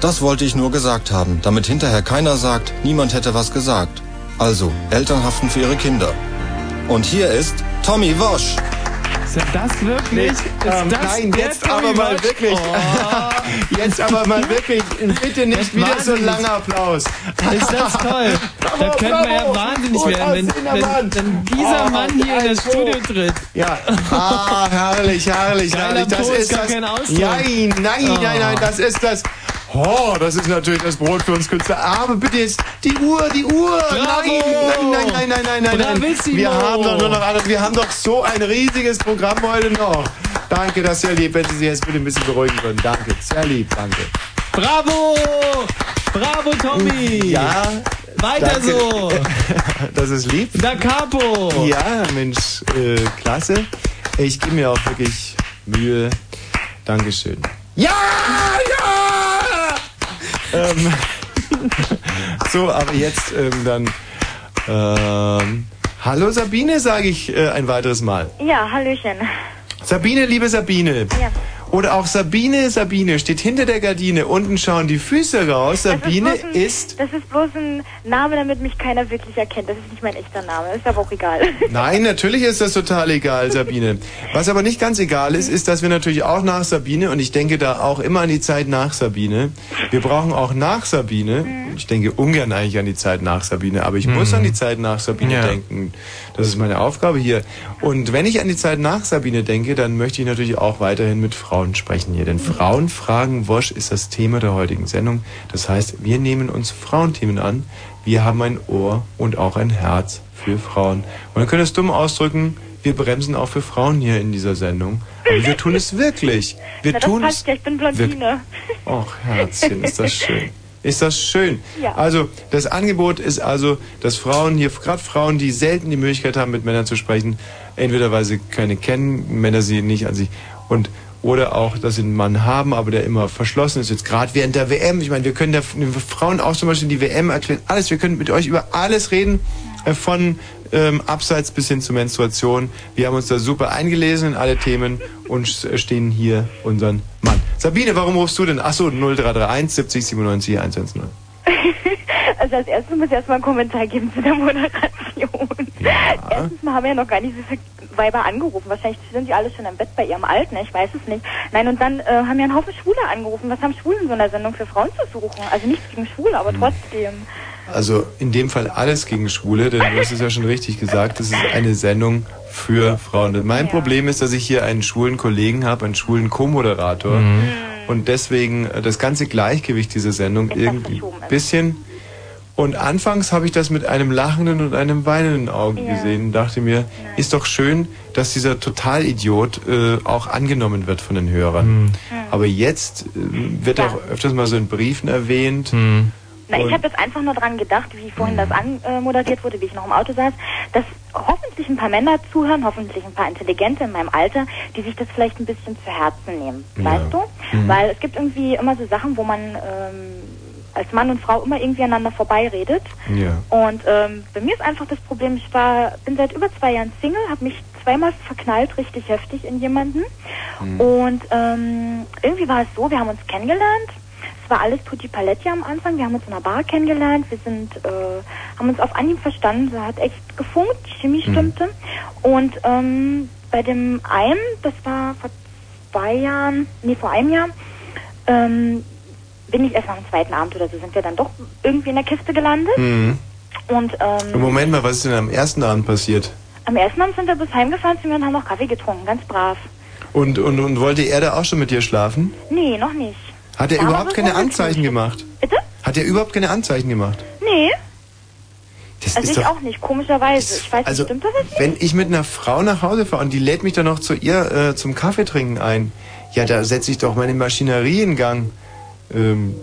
[0.00, 4.00] Das wollte ich nur gesagt haben, damit hinterher keiner sagt, niemand hätte was gesagt.
[4.38, 6.12] Also, Eltern haften für ihre Kinder.
[6.88, 7.54] Und hier ist
[7.84, 8.56] Tommy Wosch.
[9.26, 10.32] Ist das wirklich?
[10.32, 12.24] Ist Ähm, das nein, jetzt Tommy aber mal Watch?
[12.24, 12.58] wirklich.
[12.58, 13.76] Oh.
[13.78, 14.82] Jetzt aber mal wirklich.
[15.22, 17.04] Bitte nicht Das wieder so ein langer Applaus.
[17.04, 18.32] Ist das toll?
[18.60, 22.40] da Bravo, könnte man ja wahnsinnig Gut werden, wenn, wenn, wenn dieser Oh, Mann hier
[22.40, 23.32] in das Studio tritt.
[23.54, 23.78] Ja.
[24.10, 26.06] Ah, herrlich, herrlich, herrlich.
[26.08, 26.68] Das ist das.
[26.70, 28.18] Nein, nein, Oh.
[28.22, 29.22] nein, nein, das ist das.
[29.72, 31.78] Oh, das ist natürlich das Brot für uns Künstler.
[31.78, 33.82] Aber bitte jetzt die Uhr, die Uhr.
[33.92, 34.02] Nein,
[34.82, 36.36] nein, nein, nein, nein, nein, nein, nein.
[36.36, 40.04] Wir haben doch nur noch wir haben doch so ein riesiges Programm heute noch.
[40.48, 42.80] Danke, das ist sehr lieb, wenn Sie sich jetzt bitte ein bisschen beruhigen würden.
[42.82, 44.02] Danke, sehr lieb, danke.
[44.52, 45.16] Bravo!
[46.12, 47.26] Bravo, Tommy!
[47.26, 47.70] Ja.
[48.16, 48.70] Weiter danke.
[48.72, 49.12] so!
[49.94, 50.50] Das ist lieb.
[50.54, 51.64] Da Capo!
[51.64, 53.64] Ja, Mensch, äh, klasse.
[54.18, 55.36] Ich gebe mir auch wirklich
[55.66, 56.10] Mühe.
[56.84, 57.38] Dankeschön.
[57.76, 57.90] Ja!
[60.52, 60.92] Ähm,
[62.52, 63.90] so, aber jetzt ähm, dann.
[64.68, 65.66] Ähm,
[66.04, 68.30] hallo Sabine, sage ich äh, ein weiteres Mal.
[68.38, 69.16] Ja, Hallöchen.
[69.82, 71.06] Sabine, liebe Sabine.
[71.20, 71.30] Ja.
[71.70, 74.26] Oder auch Sabine, Sabine steht hinter der Gardine.
[74.26, 75.84] Unten schauen die Füße raus.
[75.84, 77.00] Sabine das ist, ein, ist.
[77.00, 79.68] Das ist bloß ein Name, damit mich keiner wirklich erkennt.
[79.68, 80.74] Das ist nicht mein echter Name.
[80.74, 81.40] Ist aber auch egal.
[81.70, 83.98] Nein, natürlich ist das total egal, Sabine.
[84.32, 87.30] Was aber nicht ganz egal ist, ist, dass wir natürlich auch nach Sabine, und ich
[87.30, 89.52] denke da auch immer an die Zeit nach Sabine,
[89.90, 91.44] wir brauchen auch nach Sabine,
[91.76, 94.78] ich denke ungern eigentlich an die Zeit nach Sabine, aber ich muss an die Zeit
[94.78, 95.46] nach Sabine Ja.
[95.46, 95.92] denken.
[96.36, 97.42] Das ist meine Aufgabe hier.
[97.80, 101.20] Und wenn ich an die Zeit nach Sabine denke, dann möchte ich natürlich auch weiterhin
[101.20, 102.24] mit Frauen sprechen hier.
[102.24, 105.22] Denn Frauen fragen Wosch ist das Thema der heutigen Sendung.
[105.50, 107.64] Das heißt, wir nehmen uns Frauenthemen an.
[108.04, 111.04] Wir haben ein Ohr und auch ein Herz für Frauen.
[111.34, 115.02] Können wir es dumm ausdrücken, wir bremsen auch für Frauen hier in dieser Sendung.
[115.28, 116.56] Aber wir tun es wirklich.
[116.82, 117.26] Wir Na, das tun es.
[117.26, 117.54] passt ja.
[117.54, 118.40] Ich bin Blondine.
[118.86, 120.50] Och, Herzchen, ist das schön.
[120.82, 121.60] Ist das schön.
[121.80, 121.94] Ja.
[121.94, 126.52] Also, das Angebot ist also, dass Frauen hier, gerade Frauen, die selten die Möglichkeit haben,
[126.52, 127.38] mit Männern zu sprechen,
[127.76, 130.28] entweder weil sie keine kennen, Männer sie nicht an sich,
[130.68, 130.88] und
[131.22, 134.54] oder auch, dass sie einen Mann haben, aber der immer verschlossen ist, jetzt gerade während
[134.54, 135.02] der WM.
[135.02, 137.98] Ich meine, wir können der den Frauen auch zum Beispiel die WM erklären, alles, wir
[137.98, 139.40] können mit euch über alles reden,
[139.84, 140.38] äh, von
[140.72, 142.70] ähm, Abseits bis hin zur Menstruation.
[142.94, 147.40] Wir haben uns da super eingelesen in alle Themen und stehen hier unseren Mann.
[147.58, 148.58] Sabine, warum rufst du denn?
[148.58, 151.02] Achso, 0331 70 97 110.
[152.38, 154.70] Also als erstes muss ich erstmal einen Kommentar geben zu der Moderation.
[156.30, 157.60] Erstens mal haben ja noch gar nicht so viele
[157.96, 158.70] Weiber angerufen.
[158.70, 161.22] Wahrscheinlich sind die alle schon im Bett bei ihrem Alten, ich weiß es nicht.
[161.52, 163.50] Nein, und dann äh, haben ja ein Haufen Schwule angerufen.
[163.50, 165.42] Was haben Schwulen in so einer Sendung für Frauen zu suchen?
[165.50, 167.26] Also nichts gegen Schwule, aber trotzdem.
[167.72, 171.20] Also in dem Fall alles gegen Schwule, denn du hast es ja schon richtig gesagt,
[171.20, 173.36] das ist eine Sendung für Frauen.
[173.36, 177.20] Und mein Problem ist, dass ich hier einen schwulen Kollegen habe, einen schwulen Co-Moderator.
[177.88, 181.76] Und deswegen äh, das ganze Gleichgewicht dieser Sendung irgendwie ein bisschen...
[182.56, 186.60] Und anfangs habe ich das mit einem lachenden und einem weinenden Auge gesehen und dachte
[186.60, 186.84] mir,
[187.16, 191.92] ist doch schön, dass dieser Totalidiot äh, auch angenommen wird von den Hörern.
[192.30, 195.72] Aber jetzt äh, wird auch öfters mal so in Briefen erwähnt.
[196.50, 199.74] Na, ich habe jetzt einfach nur dran gedacht, wie vorhin das anmoderiert wurde, wie ich
[199.74, 200.32] noch im Auto saß,
[200.72, 204.46] dass hoffentlich ein paar Männer zuhören, hoffentlich ein paar Intelligente in meinem Alter,
[204.76, 206.64] die sich das vielleicht ein bisschen zu Herzen nehmen.
[206.76, 207.22] Weißt du?
[207.52, 207.68] Mhm.
[207.68, 210.22] Weil es gibt irgendwie immer so Sachen, wo man ähm,
[210.74, 212.82] als Mann und Frau immer irgendwie aneinander vorbeiredet.
[213.14, 213.38] Ja.
[213.50, 216.92] Und ähm, bei mir ist einfach das Problem, ich war, bin seit über zwei Jahren
[217.00, 220.04] Single, habe mich zweimal verknallt, richtig heftig in jemanden.
[220.78, 223.90] Und ähm, irgendwie war es so, wir haben uns kennengelernt.
[224.50, 225.96] War alles Tutti Paletti am Anfang.
[225.96, 227.26] Wir haben uns in einer Bar kennengelernt.
[227.30, 229.72] Wir sind, äh, haben uns auf Anhieb verstanden.
[229.74, 231.68] Es hat echt gefunkt, die Chemie stimmte.
[232.22, 235.30] Und ähm, bei dem einen, das war vor
[235.92, 237.48] zwei Jahren, nee, vor einem Jahr,
[238.26, 238.84] ähm,
[239.48, 241.30] bin ich erst dem zweiten Abend oder so, sind wir dann doch
[241.62, 242.76] irgendwie in der Kiste gelandet.
[242.76, 243.18] Mhm.
[243.68, 246.32] Und ähm, Moment mal, was ist denn am ersten Abend passiert?
[246.70, 249.22] am ersten Abend sind wir bis heimgefahren zu mir und haben noch Kaffee getrunken, ganz
[249.24, 249.58] brav.
[250.12, 252.32] Und, und, und wollte er da auch schon mit dir schlafen?
[252.48, 253.18] Nee, noch nicht.
[253.60, 255.24] Hat er überhaupt keine Anzeichen gemacht?
[255.40, 255.56] Bitte?
[255.82, 257.18] Hat er überhaupt keine Anzeichen gemacht?
[257.42, 257.70] Nee.
[259.04, 260.56] Das also ist ich doch, auch nicht, komischerweise.
[260.56, 261.60] Ich weiß also, nicht, stimmt das jetzt nicht?
[261.60, 264.14] wenn ich mit einer Frau nach Hause fahre und die lädt mich dann noch zu
[264.14, 265.92] ihr äh, zum Kaffee trinken ein,
[266.32, 268.50] ja, da setze ich doch meine Maschinerie in Gang.
[269.12, 269.54] Ähm,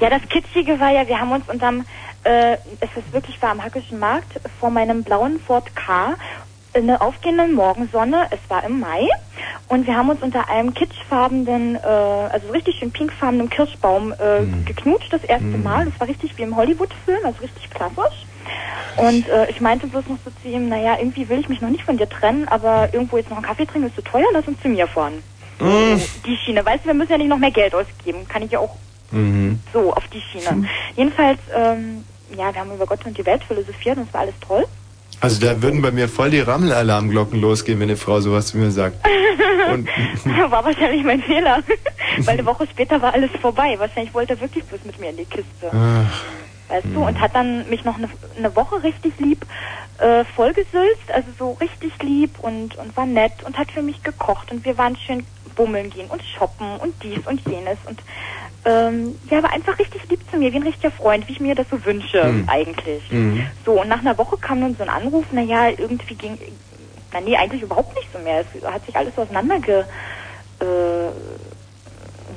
[0.00, 1.84] Ja, das Kitschige war ja, wir haben uns unterm,
[2.24, 6.14] äh, es ist wirklich war am Hackischen Markt vor meinem blauen Ford K
[6.74, 9.08] eine aufgehende Morgensonne, es war im Mai
[9.68, 14.44] und wir haben uns unter einem kitschfarbenen, äh, also so richtig schön pinkfarbenen Kirschbaum äh,
[14.64, 15.86] geknutscht das erste Mal.
[15.86, 18.26] Das war richtig wie im Hollywood-Film, also richtig klassisch.
[18.96, 21.70] Und äh, ich meinte bloß noch so zu ihm, naja, irgendwie will ich mich noch
[21.70, 24.46] nicht von dir trennen, aber irgendwo jetzt noch einen Kaffee trinken ist zu teuer, lass
[24.46, 25.22] uns zu mir fahren.
[26.26, 28.58] Die Schiene, weißt du, wir müssen ja nicht noch mehr Geld ausgeben, kann ich ja
[28.58, 28.76] auch
[29.10, 29.60] mhm.
[29.72, 30.68] so auf die Schiene.
[30.96, 32.04] Jedenfalls, ähm,
[32.36, 34.66] ja, wir haben über Gott und die Welt philosophiert und es war alles toll.
[35.22, 38.72] Also da würden bei mir voll die Rammelalarmglocken losgehen, wenn eine Frau sowas zu mir
[38.72, 38.96] sagt.
[39.72, 39.88] Und
[40.50, 41.62] war wahrscheinlich mein Fehler.
[42.18, 43.76] Weil eine Woche später war alles vorbei.
[43.78, 45.70] Wahrscheinlich wollte er wirklich bloß mit mir in die Kiste.
[45.72, 46.24] ach,
[46.68, 47.04] Weißt du?
[47.06, 49.46] Und hat dann mich noch eine, eine Woche richtig lieb
[49.98, 54.50] äh, vollgesülzt, also so richtig lieb und, und war nett und hat für mich gekocht
[54.50, 55.24] und wir waren schön
[55.54, 58.00] bummeln gehen und shoppen und dies und jenes und
[58.64, 61.54] ähm, ja, war einfach richtig lieb zu mir, wie ein richtiger Freund, wie ich mir
[61.54, 62.48] das so wünsche Hm.
[62.48, 63.02] eigentlich.
[63.10, 63.46] Mhm.
[63.64, 66.38] So, und nach einer Woche kam dann so ein Anruf, naja, irgendwie ging,
[67.12, 68.40] na nee, eigentlich überhaupt nicht so mehr.
[68.40, 69.84] Es hat sich alles so auseinanderge,
[70.60, 70.64] äh,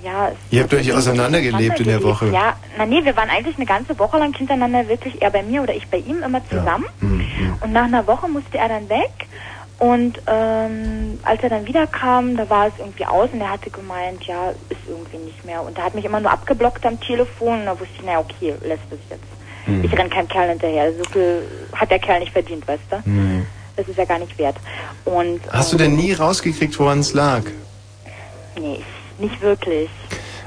[0.03, 0.29] ja.
[0.29, 2.29] Es Ihr habt euch auseinandergelebt in der Woche.
[2.29, 5.61] Ja, na nee, wir waren eigentlich eine ganze Woche lang hintereinander wirklich er bei mir
[5.61, 6.85] oder ich bei ihm immer zusammen.
[7.01, 7.25] Mhm.
[7.61, 9.27] Und nach einer Woche musste er dann weg.
[9.77, 14.23] Und ähm, als er dann wiederkam, da war es irgendwie aus und er hatte gemeint,
[14.23, 15.61] ja, ist irgendwie nicht mehr.
[15.61, 18.53] Und er hat mich immer nur abgeblockt am Telefon und da wusste ich, naja, okay,
[18.63, 19.23] lässt es jetzt.
[19.67, 19.83] Mhm.
[19.83, 20.93] Ich renn keinem Kerl hinterher.
[20.93, 21.41] So viel
[21.73, 23.09] hat der Kerl nicht verdient, weißt du?
[23.09, 23.45] Mhm.
[23.75, 24.55] Das ist ja gar nicht wert.
[25.03, 27.41] Und Hast du denn nie rausgekriegt, woran es lag?
[28.57, 28.79] nee,
[29.19, 29.89] nicht wirklich.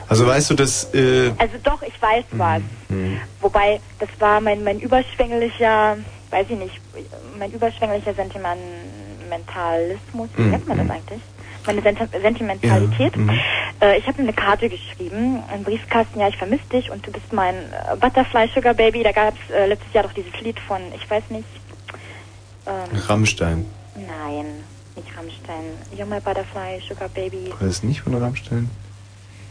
[0.09, 0.85] Also weißt du, dass...
[0.95, 2.63] Äh, Also doch, ich weiß was.
[2.89, 5.99] hm, Wobei, das war mein, mein überschwänglicher,
[6.31, 6.81] weiß ich nicht,
[7.39, 8.15] mein überschwänglicher
[9.29, 10.51] Sentimentalismus, wie Mhm.
[10.51, 11.21] nennt man das eigentlich?
[11.67, 13.13] Meine Senti Sentimentalität.
[13.81, 17.31] Äh, ich habe eine Karte geschrieben, einen Briefkasten, ja, ich vermisse dich und du bist
[17.33, 19.03] mein äh, Butterfly Sugar Baby.
[19.03, 21.45] Da gab es äh, letztes Jahr doch dieses Lied von, ich weiß nicht,
[22.67, 23.67] ähm, Rammstein.
[23.95, 24.47] nein,
[24.97, 25.65] nicht Rammstein.
[25.97, 27.51] You're my Butterfly Sugar Baby.
[27.51, 28.71] War das nicht von Rammstein?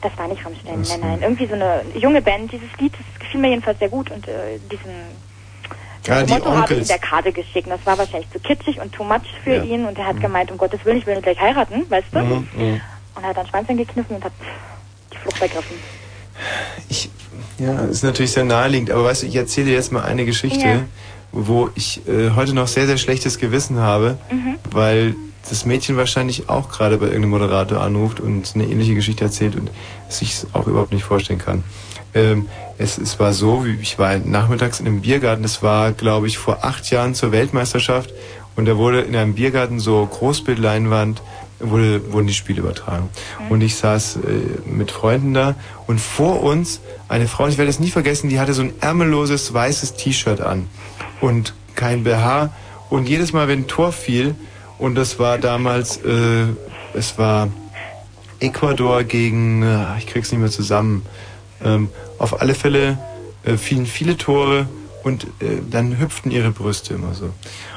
[0.01, 1.21] Das war nicht Rammstein, nein, nein.
[1.21, 2.51] Irgendwie so eine junge Band.
[2.51, 4.91] Dieses Lied, das gefiel mir jedenfalls sehr gut und äh, diesen
[6.07, 6.87] Ja, die Motto habe ich Onkels.
[6.87, 7.67] der Karte geschickt.
[7.69, 9.63] Das war wahrscheinlich zu kitschig und too much für Ja.
[9.63, 9.85] ihn.
[9.85, 12.19] Und er hat gemeint, um Gottes Willen, ich will ihn gleich heiraten, weißt du?
[12.19, 12.81] Mhm, mhm.
[13.15, 14.31] Und er hat dann Schwanz angekniffen und hat
[15.13, 15.75] die Flucht ergriffen.
[17.59, 20.67] Ja, ist natürlich sehr naheliegend, aber weißt du, ich erzähle dir jetzt mal eine Geschichte,
[20.67, 20.79] Ja.
[21.31, 24.55] wo ich äh, heute noch sehr, sehr schlechtes Gewissen habe, Mhm.
[24.71, 25.15] weil
[25.49, 29.71] das Mädchen wahrscheinlich auch gerade bei irgendeinem Moderator anruft und eine ähnliche Geschichte erzählt und
[30.09, 31.63] sich es auch überhaupt nicht vorstellen kann.
[32.13, 32.47] Ähm,
[32.77, 36.37] es, es war so, wie ich war nachmittags in einem Biergarten, das war, glaube ich,
[36.37, 38.13] vor acht Jahren zur Weltmeisterschaft.
[38.55, 41.21] Und da wurde in einem Biergarten so Großbildleinwand,
[41.59, 43.09] wurde, wurden die Spiele übertragen.
[43.49, 45.55] Und ich saß äh, mit Freunden da.
[45.85, 49.53] Und vor uns eine Frau, ich werde es nie vergessen, die hatte so ein ärmelloses
[49.53, 50.67] weißes T-Shirt an.
[51.21, 52.49] Und kein BH
[52.89, 54.35] und jedes Mal, wenn ein Tor fiel
[54.77, 56.45] und das war damals, äh,
[56.93, 57.49] es war
[58.39, 61.05] Ecuador gegen, äh, ich krieg's nicht mehr zusammen,
[61.63, 62.97] ähm, auf alle Fälle
[63.43, 64.67] äh, fielen viele Tore
[65.03, 67.29] und äh, dann hüpften ihre Brüste immer so.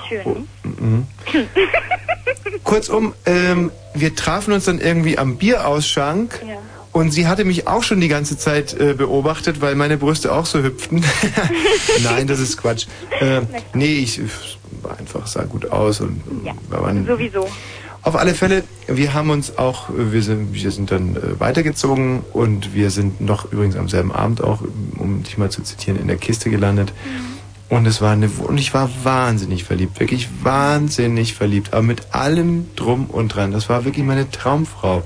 [0.09, 0.49] Schön.
[0.65, 1.07] Mhm.
[2.65, 6.57] Kurzum, ähm, wir trafen uns dann irgendwie am Bierausschank Ja.
[6.93, 10.47] und sie hatte mich auch schon die ganze Zeit äh, beobachtet, weil meine Brüste auch
[10.47, 11.05] so hüpften.
[12.03, 12.87] Nein, das ist Quatsch.
[13.21, 13.43] Äh,
[13.75, 14.21] nee, ich
[14.83, 17.49] war einfach, sah gut aus und Ja, wir waren sowieso.
[18.03, 22.75] Auf alle Fälle, wir haben uns auch, wir sind, wir sind dann äh, weitergezogen und
[22.75, 24.63] wir sind noch übrigens am selben Abend auch,
[24.97, 26.93] um dich mal zu zitieren, in der Kiste gelandet.
[27.69, 32.69] Und es war eine, und ich war wahnsinnig verliebt, wirklich wahnsinnig verliebt, aber mit allem
[32.75, 33.53] drum und dran.
[33.53, 35.03] Das war wirklich meine Traumfrau.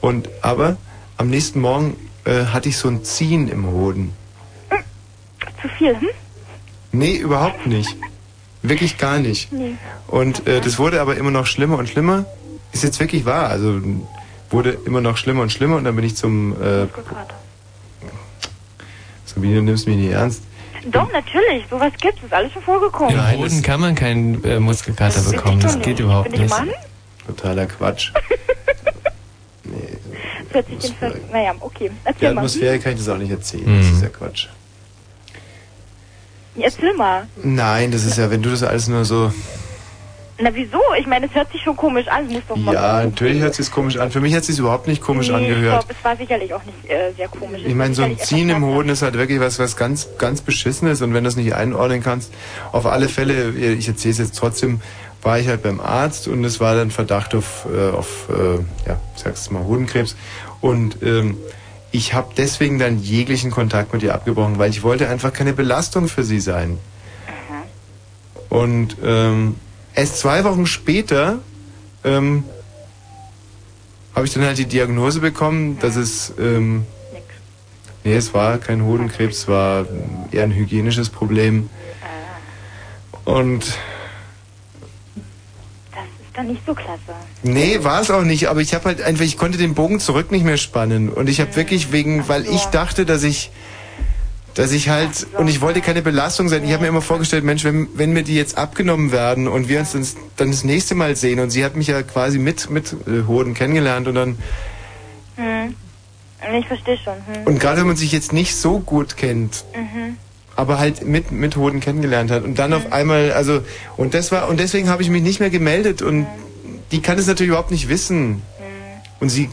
[0.00, 0.76] Und aber
[1.16, 4.12] am nächsten Morgen äh, hatte ich so ein Ziehen im Hoden.
[5.62, 6.08] Zu viel, hm?
[6.92, 7.96] Nee, überhaupt nicht.
[8.64, 9.52] Wirklich gar nicht.
[9.52, 9.74] Nee.
[10.08, 12.24] Und äh, das wurde aber immer noch schlimmer und schlimmer.
[12.72, 13.48] Ist jetzt wirklich wahr.
[13.50, 13.80] Also
[14.50, 16.86] wurde immer noch schlimmer und schlimmer und dann bin ich zum äh,
[19.26, 20.42] Sabine, du nimmst mich nicht ernst.
[20.90, 23.14] Doch, natürlich, sowas gibt's, ist alles schon vorgekommen.
[23.14, 26.50] Im Boden kann man keinen äh, Muskelkater bekommen, das geht überhaupt Bin ich nicht.
[26.50, 26.70] Mann?
[27.26, 28.12] Totaler Quatsch.
[29.64, 32.40] Das hört sich jedenfalls, naja, okay, Die erzähl mal.
[32.40, 33.64] Atmosphäre kann ich das auch nicht erzählen.
[33.66, 33.78] Mhm.
[33.78, 34.48] Das ist ja Quatsch.
[36.56, 37.26] Erzähl mal.
[37.42, 39.32] Nein, das ist ja, wenn du das alles nur so.
[40.38, 40.80] Na wieso?
[40.98, 42.74] Ich meine, es hört sich schon komisch an, muss doch mal.
[42.74, 44.10] Ja, natürlich hört sich komisch an.
[44.10, 45.86] Für mich hat es sich überhaupt nicht komisch nee, Ich angehört.
[45.86, 47.62] glaube, es war sicherlich auch nicht äh, sehr komisch.
[47.64, 51.02] Ich meine, so ein Ziehen im Hoden ist halt wirklich was, was ganz, ganz Beschissenes
[51.02, 52.32] und wenn du es nicht einordnen kannst,
[52.72, 54.80] auf alle Fälle, ich erzähle es jetzt trotzdem,
[55.22, 58.56] war ich halt beim Arzt und es war dann Verdacht auf, äh, auf äh,
[58.88, 60.16] ja, ich sag's mal, Hodenkrebs
[60.60, 61.38] und ähm,
[61.94, 66.08] ich habe deswegen dann jeglichen Kontakt mit ihr abgebrochen, weil ich wollte einfach keine Belastung
[66.08, 66.78] für sie sein.
[68.48, 69.54] Und ähm,
[69.94, 71.38] erst zwei Wochen später
[72.02, 72.42] ähm,
[74.12, 76.84] habe ich dann halt die Diagnose bekommen, dass es ähm,
[78.02, 79.86] nee, es war kein Hodenkrebs, es war
[80.32, 81.70] eher ein hygienisches Problem.
[83.24, 83.78] Und ist
[86.34, 87.00] dann nicht so klasse.
[87.42, 90.30] nee, war es auch nicht, aber ich habe halt einfach, ich konnte den Bogen zurück
[90.30, 93.50] nicht mehr spannen und ich habe wirklich wegen, weil ich dachte, dass ich
[94.54, 96.62] dass ich halt, und ich wollte keine Belastung sein.
[96.62, 99.80] Ich habe mir immer vorgestellt, Mensch, wenn, wenn mir die jetzt abgenommen werden und wir
[99.80, 100.06] uns dann,
[100.36, 103.54] dann das nächste Mal sehen und sie hat mich ja quasi mit, mit äh, Hoden
[103.54, 104.38] kennengelernt und dann,
[105.36, 105.74] Hm.
[106.56, 107.14] Ich verstehe schon.
[107.14, 107.46] Hm.
[107.46, 110.18] und gerade wenn man sich jetzt nicht so gut kennt, Mhm.
[110.56, 113.62] Aber halt mit, mit Hoden kennengelernt hat und dann auf einmal, also,
[113.96, 116.26] und das war, und deswegen habe ich mich nicht mehr gemeldet und
[116.92, 118.42] die kann es natürlich überhaupt nicht wissen.
[119.20, 119.48] Und sie,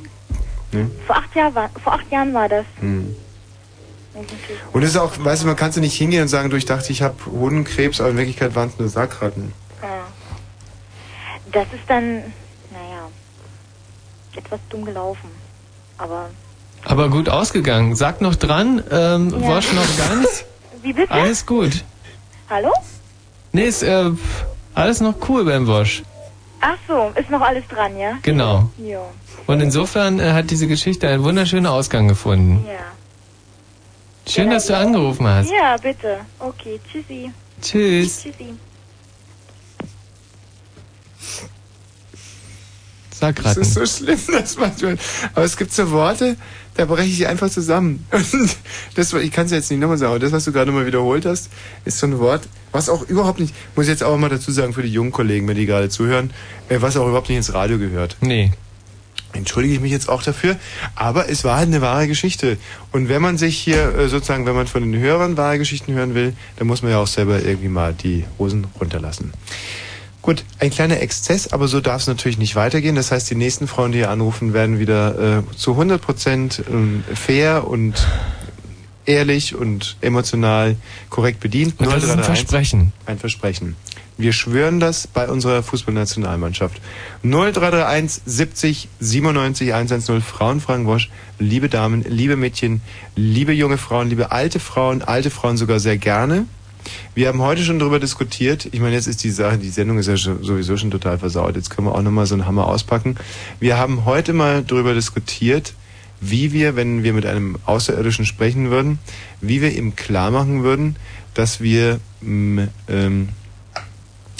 [0.71, 0.89] ne?
[1.07, 2.65] Vor acht, Jahr war, vor acht Jahren war das.
[2.79, 3.15] Hm.
[4.73, 6.65] Und es ist auch, weißt du, man kann so nicht hingehen und sagen, du, ich
[6.65, 9.53] dachte, ich habe Hodenkrebs, aber in Wirklichkeit waren es nur Sackratten.
[9.81, 10.03] Ja.
[11.51, 12.17] Das ist dann,
[12.71, 13.07] naja,
[14.35, 15.29] etwas dumm gelaufen.
[15.97, 16.29] Aber,
[16.83, 17.95] Aber gut ausgegangen.
[17.95, 19.47] Sag noch dran, ähm, Ja.
[19.47, 20.45] Wosch noch ganz.
[20.81, 21.11] wie bitte?
[21.11, 21.83] Alles gut.
[22.49, 22.71] Hallo?
[23.51, 24.11] Nee, ist äh,
[24.73, 26.03] alles noch cool beim Wosch.
[26.61, 28.17] Ach so, ist noch alles dran, ja?
[28.21, 28.69] Genau.
[28.77, 29.01] Ja.
[29.47, 32.65] Und insofern äh, hat diese Geschichte einen wunderschönen Ausgang gefunden.
[32.67, 32.91] Ja.
[34.27, 35.49] Schön, dass du angerufen hast.
[35.51, 36.19] Ja, bitte.
[36.39, 37.31] Okay, tschüssi.
[37.61, 38.21] Tschüss.
[38.21, 38.53] Tschüssi.
[43.21, 44.97] Sag Das ist so schlimm, das manchmal.
[45.35, 46.37] Aber es gibt so Worte,
[46.75, 48.05] da breche ich einfach zusammen.
[48.11, 48.57] Und
[48.95, 51.25] das, ich kann es jetzt nicht nochmal sagen, aber das, was du gerade mal wiederholt
[51.25, 51.49] hast,
[51.85, 54.73] ist so ein Wort, was auch überhaupt nicht, muss ich jetzt auch mal dazu sagen
[54.73, 56.31] für die jungen Kollegen, wenn die gerade zuhören,
[56.69, 58.17] äh, was auch überhaupt nicht ins Radio gehört.
[58.21, 58.51] Nee.
[59.33, 60.57] Entschuldige ich mich jetzt auch dafür,
[60.95, 62.57] aber es war halt eine wahre Geschichte.
[62.91, 66.15] Und wenn man sich hier äh, sozusagen, wenn man von den Hörern wahre Geschichten hören
[66.15, 69.31] will, dann muss man ja auch selber irgendwie mal die Hosen runterlassen.
[70.21, 72.95] Gut, ein kleiner Exzess, aber so darf es natürlich nicht weitergehen.
[72.95, 77.03] Das heißt, die nächsten Frauen, die hier anrufen, werden wieder äh, zu 100 Prozent ähm,
[77.15, 78.05] fair und
[79.05, 80.75] ehrlich und emotional
[81.09, 81.79] korrekt bedient.
[81.79, 82.47] Und das ist ein 0331.
[82.47, 82.93] Versprechen.
[83.07, 83.75] Ein Versprechen.
[84.17, 86.79] Wir schwören das bei unserer Fußballnationalmannschaft.
[87.23, 91.09] 0331 70 97 110 Frauenfragen Wosch.
[91.39, 92.81] Liebe Damen, liebe Mädchen,
[93.15, 96.45] liebe junge Frauen, liebe alte Frauen, alte Frauen sogar sehr gerne.
[97.13, 98.67] Wir haben heute schon darüber diskutiert.
[98.71, 101.55] Ich meine, jetzt ist die Sache, die Sendung ist ja schon, sowieso schon total versaut.
[101.55, 103.15] Jetzt können wir auch nochmal so einen Hammer auspacken.
[103.59, 105.73] Wir haben heute mal darüber diskutiert,
[106.21, 108.99] wie wir, wenn wir mit einem Außerirdischen sprechen würden,
[109.41, 110.95] wie wir ihm klar machen würden,
[111.33, 113.29] dass wir, mm, ähm,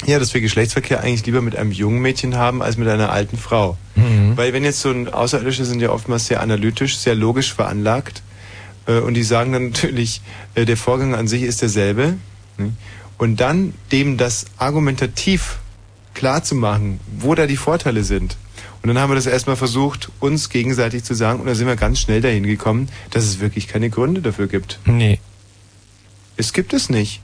[0.06, 3.38] ja, dass wir Geschlechtsverkehr eigentlich lieber mit einem jungen Mädchen haben als mit einer alten
[3.38, 3.78] Frau.
[3.96, 4.36] Mhm.
[4.36, 8.24] Weil wenn jetzt so ein Außerirdische sind ja oftmals sehr analytisch, sehr logisch veranlagt
[8.88, 10.22] äh, und die sagen dann natürlich,
[10.56, 12.16] äh, der Vorgang an sich ist derselbe.
[13.18, 15.60] Und dann dem das argumentativ
[16.14, 18.38] klar zu machen, wo da die Vorteile sind.
[18.82, 21.76] Und dann haben wir das erstmal versucht, uns gegenseitig zu sagen, und da sind wir
[21.76, 24.80] ganz schnell dahin gekommen, dass es wirklich keine Gründe dafür gibt.
[24.86, 25.20] Nee.
[26.36, 27.22] Es gibt es nicht.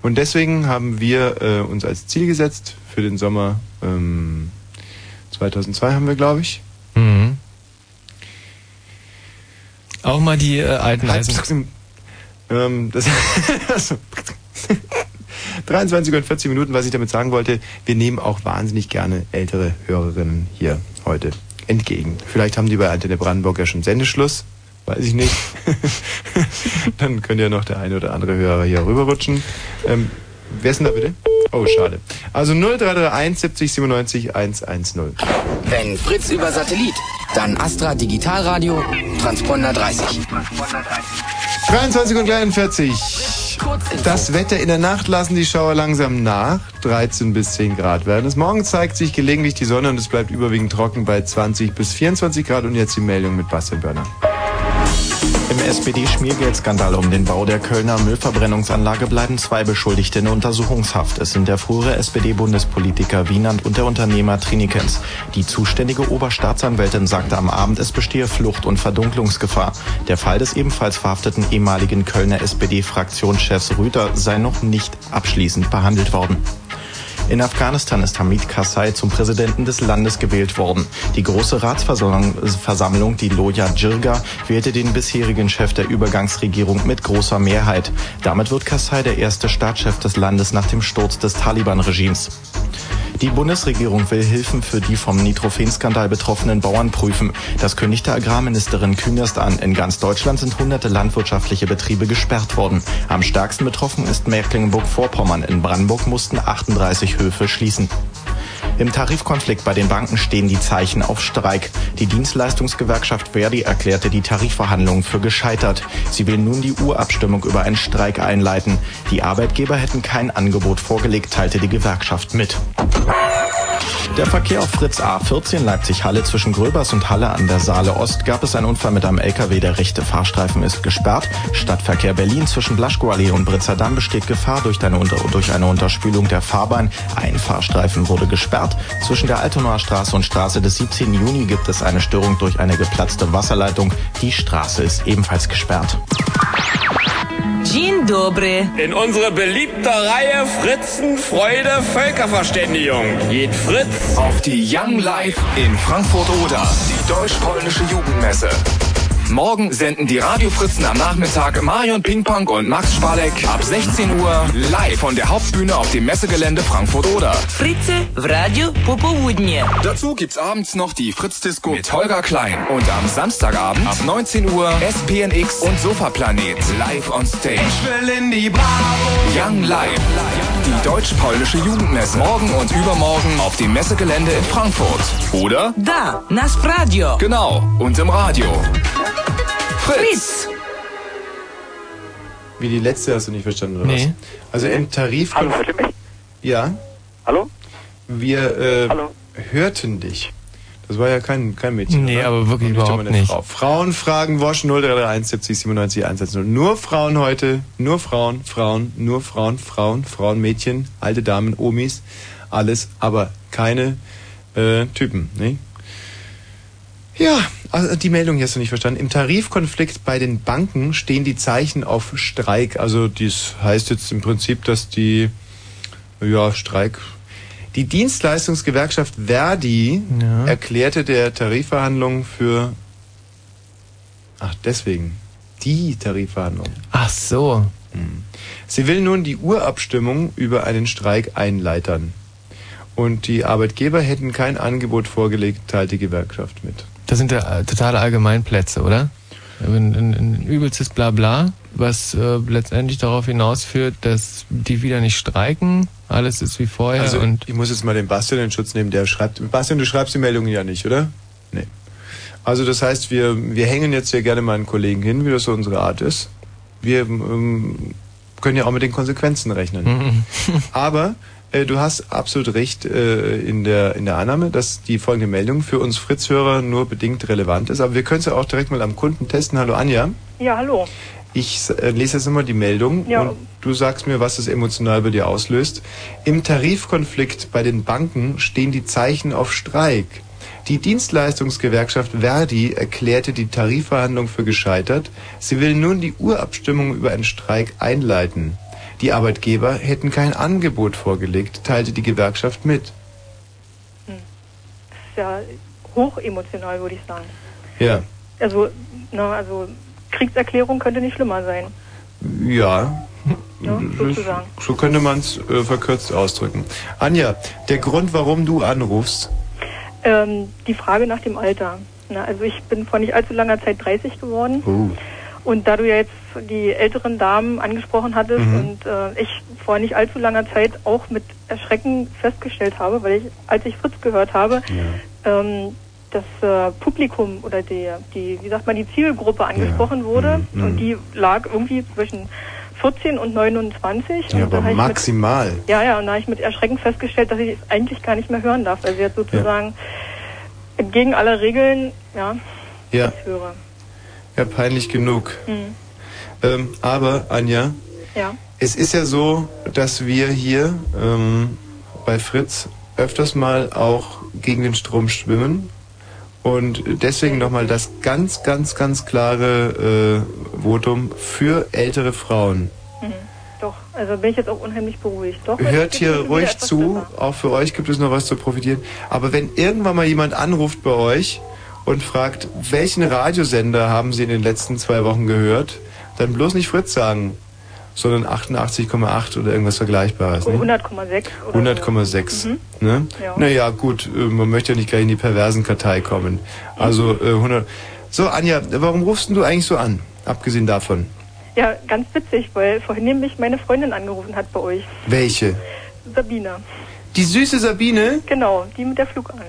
[0.00, 4.50] Und deswegen haben wir äh, uns als Ziel gesetzt für den Sommer ähm,
[5.32, 6.62] 2002 haben wir, glaube ich.
[6.94, 7.36] Mhm.
[10.02, 11.68] Auch mal die äh, alten Eisen.
[12.50, 13.06] Ähm, das
[13.68, 13.98] also,
[15.66, 19.72] 23 und 40 Minuten, was ich damit sagen wollte, wir nehmen auch wahnsinnig gerne ältere
[19.86, 21.30] Hörerinnen hier heute
[21.66, 22.16] entgegen.
[22.26, 24.44] Vielleicht haben die bei Antenne Brandenburg ja schon Sendeschluss,
[24.86, 25.34] weiß ich nicht.
[26.98, 29.42] Dann könnte ja noch der eine oder andere Hörer hier rüberrutschen.
[29.86, 30.10] Ähm,
[30.62, 31.14] wer ist denn da bitte?
[31.52, 32.00] Oh, schade.
[32.32, 35.16] Also 0331 70 97 110.
[35.64, 36.94] Wenn Fritz über Satellit,
[37.34, 38.82] dann Astra Digitalradio,
[39.20, 40.26] Transponder 30.
[41.68, 42.92] 23 und 43.
[44.04, 46.60] Das Wetter in der Nacht lassen die Schauer langsam nach.
[46.82, 48.36] 13 bis 10 Grad werden es.
[48.36, 52.46] Morgen zeigt sich gelegentlich die Sonne und es bleibt überwiegend trocken bei 20 bis 24
[52.46, 52.64] Grad.
[52.64, 54.04] Und jetzt die Meldung mit Bastian Börner.
[55.58, 61.18] Im SPD-Schmiergeldskandal um den Bau der Kölner Müllverbrennungsanlage bleiben zwei Beschuldigte in Untersuchungshaft.
[61.18, 65.00] Es sind der frühere SPD-Bundespolitiker Wienand und der Unternehmer Trinikens.
[65.34, 69.72] Die zuständige Oberstaatsanwältin sagte am Abend, es bestehe Flucht- und Verdunklungsgefahr.
[70.06, 76.36] Der Fall des ebenfalls verhafteten ehemaligen Kölner SPD-Fraktionschefs Rüter sei noch nicht abschließend behandelt worden.
[77.28, 80.86] In Afghanistan ist Hamid Karzai zum Präsidenten des Landes gewählt worden.
[81.14, 87.38] Die große Ratsversammlung, Versammlung, die Loya Jirga, wählte den bisherigen Chef der Übergangsregierung mit großer
[87.38, 87.92] Mehrheit.
[88.22, 92.30] Damit wird Karzai der erste Staatschef des Landes nach dem Sturz des Taliban-Regimes.
[93.20, 97.32] Die Bundesregierung will Hilfen für die vom Nitrophen-Skandal betroffenen Bauern prüfen.
[97.60, 99.58] Das kündigte Agrarministerin Künast an.
[99.58, 102.80] In ganz Deutschland sind hunderte landwirtschaftliche Betriebe gesperrt worden.
[103.08, 105.42] Am stärksten betroffen ist Mecklenburg-Vorpommern.
[105.42, 107.88] In Brandenburg mussten 38 Höfe schließen.
[108.78, 111.70] Im Tarifkonflikt bei den Banken stehen die Zeichen auf Streik.
[111.98, 115.82] Die Dienstleistungsgewerkschaft Verdi erklärte die Tarifverhandlungen für gescheitert.
[116.10, 118.78] Sie will nun die Urabstimmung über einen Streik einleiten.
[119.10, 122.56] Die Arbeitgeber hätten kein Angebot vorgelegt, teilte die Gewerkschaft mit.
[124.16, 128.42] Der Verkehr auf Fritz A14 Leipzig-Halle zwischen Gröbers und Halle an der Saale Ost gab
[128.42, 129.60] es einen Unfall mit einem LKW.
[129.60, 131.28] Der rechte Fahrstreifen ist gesperrt.
[131.52, 134.98] Stadtverkehr Berlin zwischen Blaschkoallee und Britzer Damm besteht Gefahr durch eine,
[135.30, 136.90] durch eine Unterspülung der Fahrbahn.
[137.14, 138.76] Ein Fahrstreifen wurde gesperrt.
[139.06, 141.14] Zwischen der Altonaer Straße und Straße des 17.
[141.14, 143.92] Juni gibt es eine Störung durch eine geplatzte Wasserleitung.
[144.20, 145.98] Die Straße ist ebenfalls gesperrt.
[147.64, 148.68] Dzień dobry.
[148.84, 156.62] In unsere beliebte Reihe Fritzen Freude Völkerverständigung geht Fritz auf die Young Life in Frankfurt-Oder,
[156.88, 158.48] die deutsch-polnische Jugendmesse.
[159.30, 164.98] Morgen senden die Radiofritzen am Nachmittag Marion Pingpong und Max Spalek ab 16 Uhr live
[164.98, 167.32] von der Hauptbühne auf dem Messegelände Frankfurt-Oder.
[167.34, 169.64] Fritze w Radio po południe.
[169.82, 172.66] Dazu gibt's abends noch die Fritz-Disco mit Holger Klein.
[172.68, 177.60] Und am Samstagabend ab 19 Uhr SPNX und Sofaplanet live on stage.
[177.60, 178.64] Ich will in die Bravo.
[179.36, 180.57] Young Live.
[180.78, 182.18] Die deutsch-polnische Jugendmesse.
[182.18, 185.00] Morgen und übermorgen auf dem Messegelände in Frankfurt.
[185.32, 185.74] Oder?
[185.76, 187.16] Da, nas radio.
[187.18, 187.62] Genau.
[187.80, 188.46] Und im Radio.
[189.80, 190.48] Fritz.
[192.60, 194.12] Wie die letzte hast du nicht verstanden, oder Nee.
[194.52, 194.54] was?
[194.54, 195.34] Also im Tarif...
[195.34, 195.94] Hallo, hört ihr mich?
[196.42, 196.72] Ja.
[197.26, 197.50] Hallo?
[198.06, 199.10] Wir äh, Hallo?
[199.50, 200.32] hörten dich.
[200.88, 202.06] Das war ja kein, kein Mädchen.
[202.06, 202.28] Nee, oder?
[202.28, 203.28] aber wirklich überhaupt nicht.
[203.28, 203.42] Frau.
[203.42, 206.52] Frauen fragen Wosch 0331 70 97 110.
[206.52, 212.02] Nur Frauen heute, nur Frauen, Frauen, nur Frauen, Frauen, Frauen, Mädchen, alte Damen, Omis,
[212.48, 213.98] alles, aber keine
[214.54, 215.58] äh, Typen, ne?
[217.18, 217.36] Ja,
[217.72, 219.00] also die Meldung hast du nicht verstanden.
[219.00, 222.78] Im Tarifkonflikt bei den Banken stehen die Zeichen auf Streik.
[222.78, 225.28] Also dies heißt jetzt im Prinzip, dass die
[226.20, 226.98] ja Streik.
[227.74, 230.02] Die Dienstleistungsgewerkschaft Verdi
[230.46, 232.72] erklärte der Tarifverhandlungen für
[234.40, 235.16] Ach, deswegen.
[235.62, 236.72] Die Tarifverhandlungen.
[236.92, 237.66] Ach so.
[238.66, 242.12] Sie will nun die Urabstimmung über einen Streik einleitern.
[242.94, 246.84] Und die Arbeitgeber hätten kein Angebot vorgelegt, teilt die Gewerkschaft mit.
[247.06, 249.10] Das sind ja äh, totale Allgemeinplätze, oder?
[249.60, 255.88] Ein, ein, ein übelstes Blabla, was äh, letztendlich darauf hinausführt, dass die wieder nicht streiken,
[256.08, 258.90] alles ist wie vorher also und ich muss jetzt mal den Bastian in Schutz nehmen,
[258.90, 259.50] der schreibt.
[259.50, 261.08] Bastian, du schreibst die Meldungen ja nicht, oder?
[261.52, 261.66] Nee.
[262.44, 265.42] Also das heißt, wir, wir hängen jetzt hier gerne mal einen Kollegen hin, wie das
[265.42, 266.30] so unsere Art ist.
[266.80, 267.94] Wir ähm,
[268.40, 270.24] können ja auch mit den Konsequenzen rechnen.
[270.72, 271.14] Aber äh,
[271.52, 275.78] du hast absolut recht äh, in, der, in der Annahme, dass die folgende Meldung für
[275.78, 277.80] uns Fritz-Hörer nur bedingt relevant ist.
[277.80, 279.58] Aber wir können es ja auch direkt mal am Kunden testen.
[279.58, 280.10] Hallo Anja.
[280.38, 280.86] Ja, hallo.
[281.34, 283.20] Ich äh, lese jetzt immer die Meldung Ja.
[283.22, 285.82] und du sagst mir, was es emotional bei dir auslöst.
[286.24, 290.06] Im Tarifkonflikt bei den Banken stehen die Zeichen auf Streik.
[290.68, 295.10] Die Dienstleistungsgewerkschaft Verdi erklärte die Tarifverhandlung für gescheitert.
[295.38, 298.58] Sie will nun die Urabstimmung über einen Streik einleiten.
[299.00, 302.92] Die Arbeitgeber hätten kein Angebot vorgelegt, teilte die Gewerkschaft mit.
[304.06, 305.40] Das ist ja
[305.94, 307.24] hochemotional, würde ich sagen.
[307.78, 308.02] Ja.
[308.40, 308.68] Also,
[309.12, 309.68] na, also
[310.10, 311.66] Kriegserklärung könnte nicht schlimmer sein.
[312.44, 313.06] Ja.
[313.60, 314.46] Ja, sozusagen.
[314.60, 316.64] So könnte man es äh, verkürzt ausdrücken.
[316.98, 317.34] Anja,
[317.68, 319.30] der Grund, warum du anrufst,
[320.04, 321.78] Ähm, die Frage nach dem Alter.
[322.08, 324.62] Na, also ich bin vor nicht allzu langer Zeit 30 geworden.
[324.64, 324.96] Oh.
[325.48, 326.10] Und da du ja jetzt
[326.50, 328.54] die älteren Damen angesprochen hattest Mhm.
[328.54, 329.28] und äh, ich
[329.64, 333.94] vor nicht allzu langer Zeit auch mit Erschrecken festgestellt habe, weil ich, als ich Fritz
[334.02, 334.60] gehört habe,
[335.24, 335.74] ähm,
[336.10, 340.62] das äh, Publikum oder die, die, wie sagt man, die Zielgruppe angesprochen wurde Mhm.
[340.64, 342.28] und die lag irgendwie zwischen
[342.82, 344.28] 14 und 29.
[344.34, 345.50] ja, und aber ich mit- maximal.
[345.66, 348.28] ja, ja, und da habe ich mit Erschrecken festgestellt, dass ich es eigentlich gar nicht
[348.30, 349.72] mehr hören darf, weil sie jetzt sozusagen
[350.76, 352.36] entgegen aller Regeln, ja,
[352.92, 353.54] Ja, höre.
[354.38, 355.32] Ja, peinlich genug.
[355.46, 355.74] Mhm.
[356.42, 357.72] Ähm, aber, Anja,
[358.14, 358.34] Ja.
[358.58, 361.58] es ist ja so, dass wir hier ähm,
[362.06, 365.68] bei Fritz öfters mal auch gegen den Strom schwimmen.
[366.44, 370.24] Und deswegen nochmal das ganz, ganz, ganz klare
[370.56, 372.70] äh, Votum für ältere Frauen.
[373.02, 373.12] Mhm.
[373.60, 375.40] Doch, also bin ich jetzt auch unheimlich beruhigt.
[375.44, 377.22] Doch, Hört hier ruhig zu, besser.
[377.22, 378.80] auch für euch gibt es noch was zu profitieren.
[379.10, 381.40] Aber wenn irgendwann mal jemand anruft bei euch
[381.84, 385.78] und fragt, welchen Radiosender haben Sie in den letzten zwei Wochen gehört,
[386.18, 387.36] dann bloß nicht Fritz sagen,
[387.94, 390.46] sondern 88,8 oder irgendwas Vergleichbares.
[390.46, 390.54] Ne?
[390.54, 392.46] 100,6 oder 100,6.
[392.46, 392.58] Mhm.
[392.80, 393.06] Ne?
[393.22, 393.34] Ja.
[393.36, 396.38] Naja, gut, äh, man möchte ja nicht gleich in die perversen Kartei kommen.
[396.76, 397.66] Also äh, 100.
[398.10, 400.00] So, Anja, warum rufst du eigentlich so an?
[400.24, 401.06] Abgesehen davon.
[401.56, 404.84] Ja, ganz witzig, weil vorhin nämlich meine Freundin angerufen hat bei euch.
[405.08, 405.56] Welche?
[406.14, 406.56] Sabine.
[407.16, 408.20] Die süße Sabine?
[408.26, 409.44] Genau, die mit der Flugangst.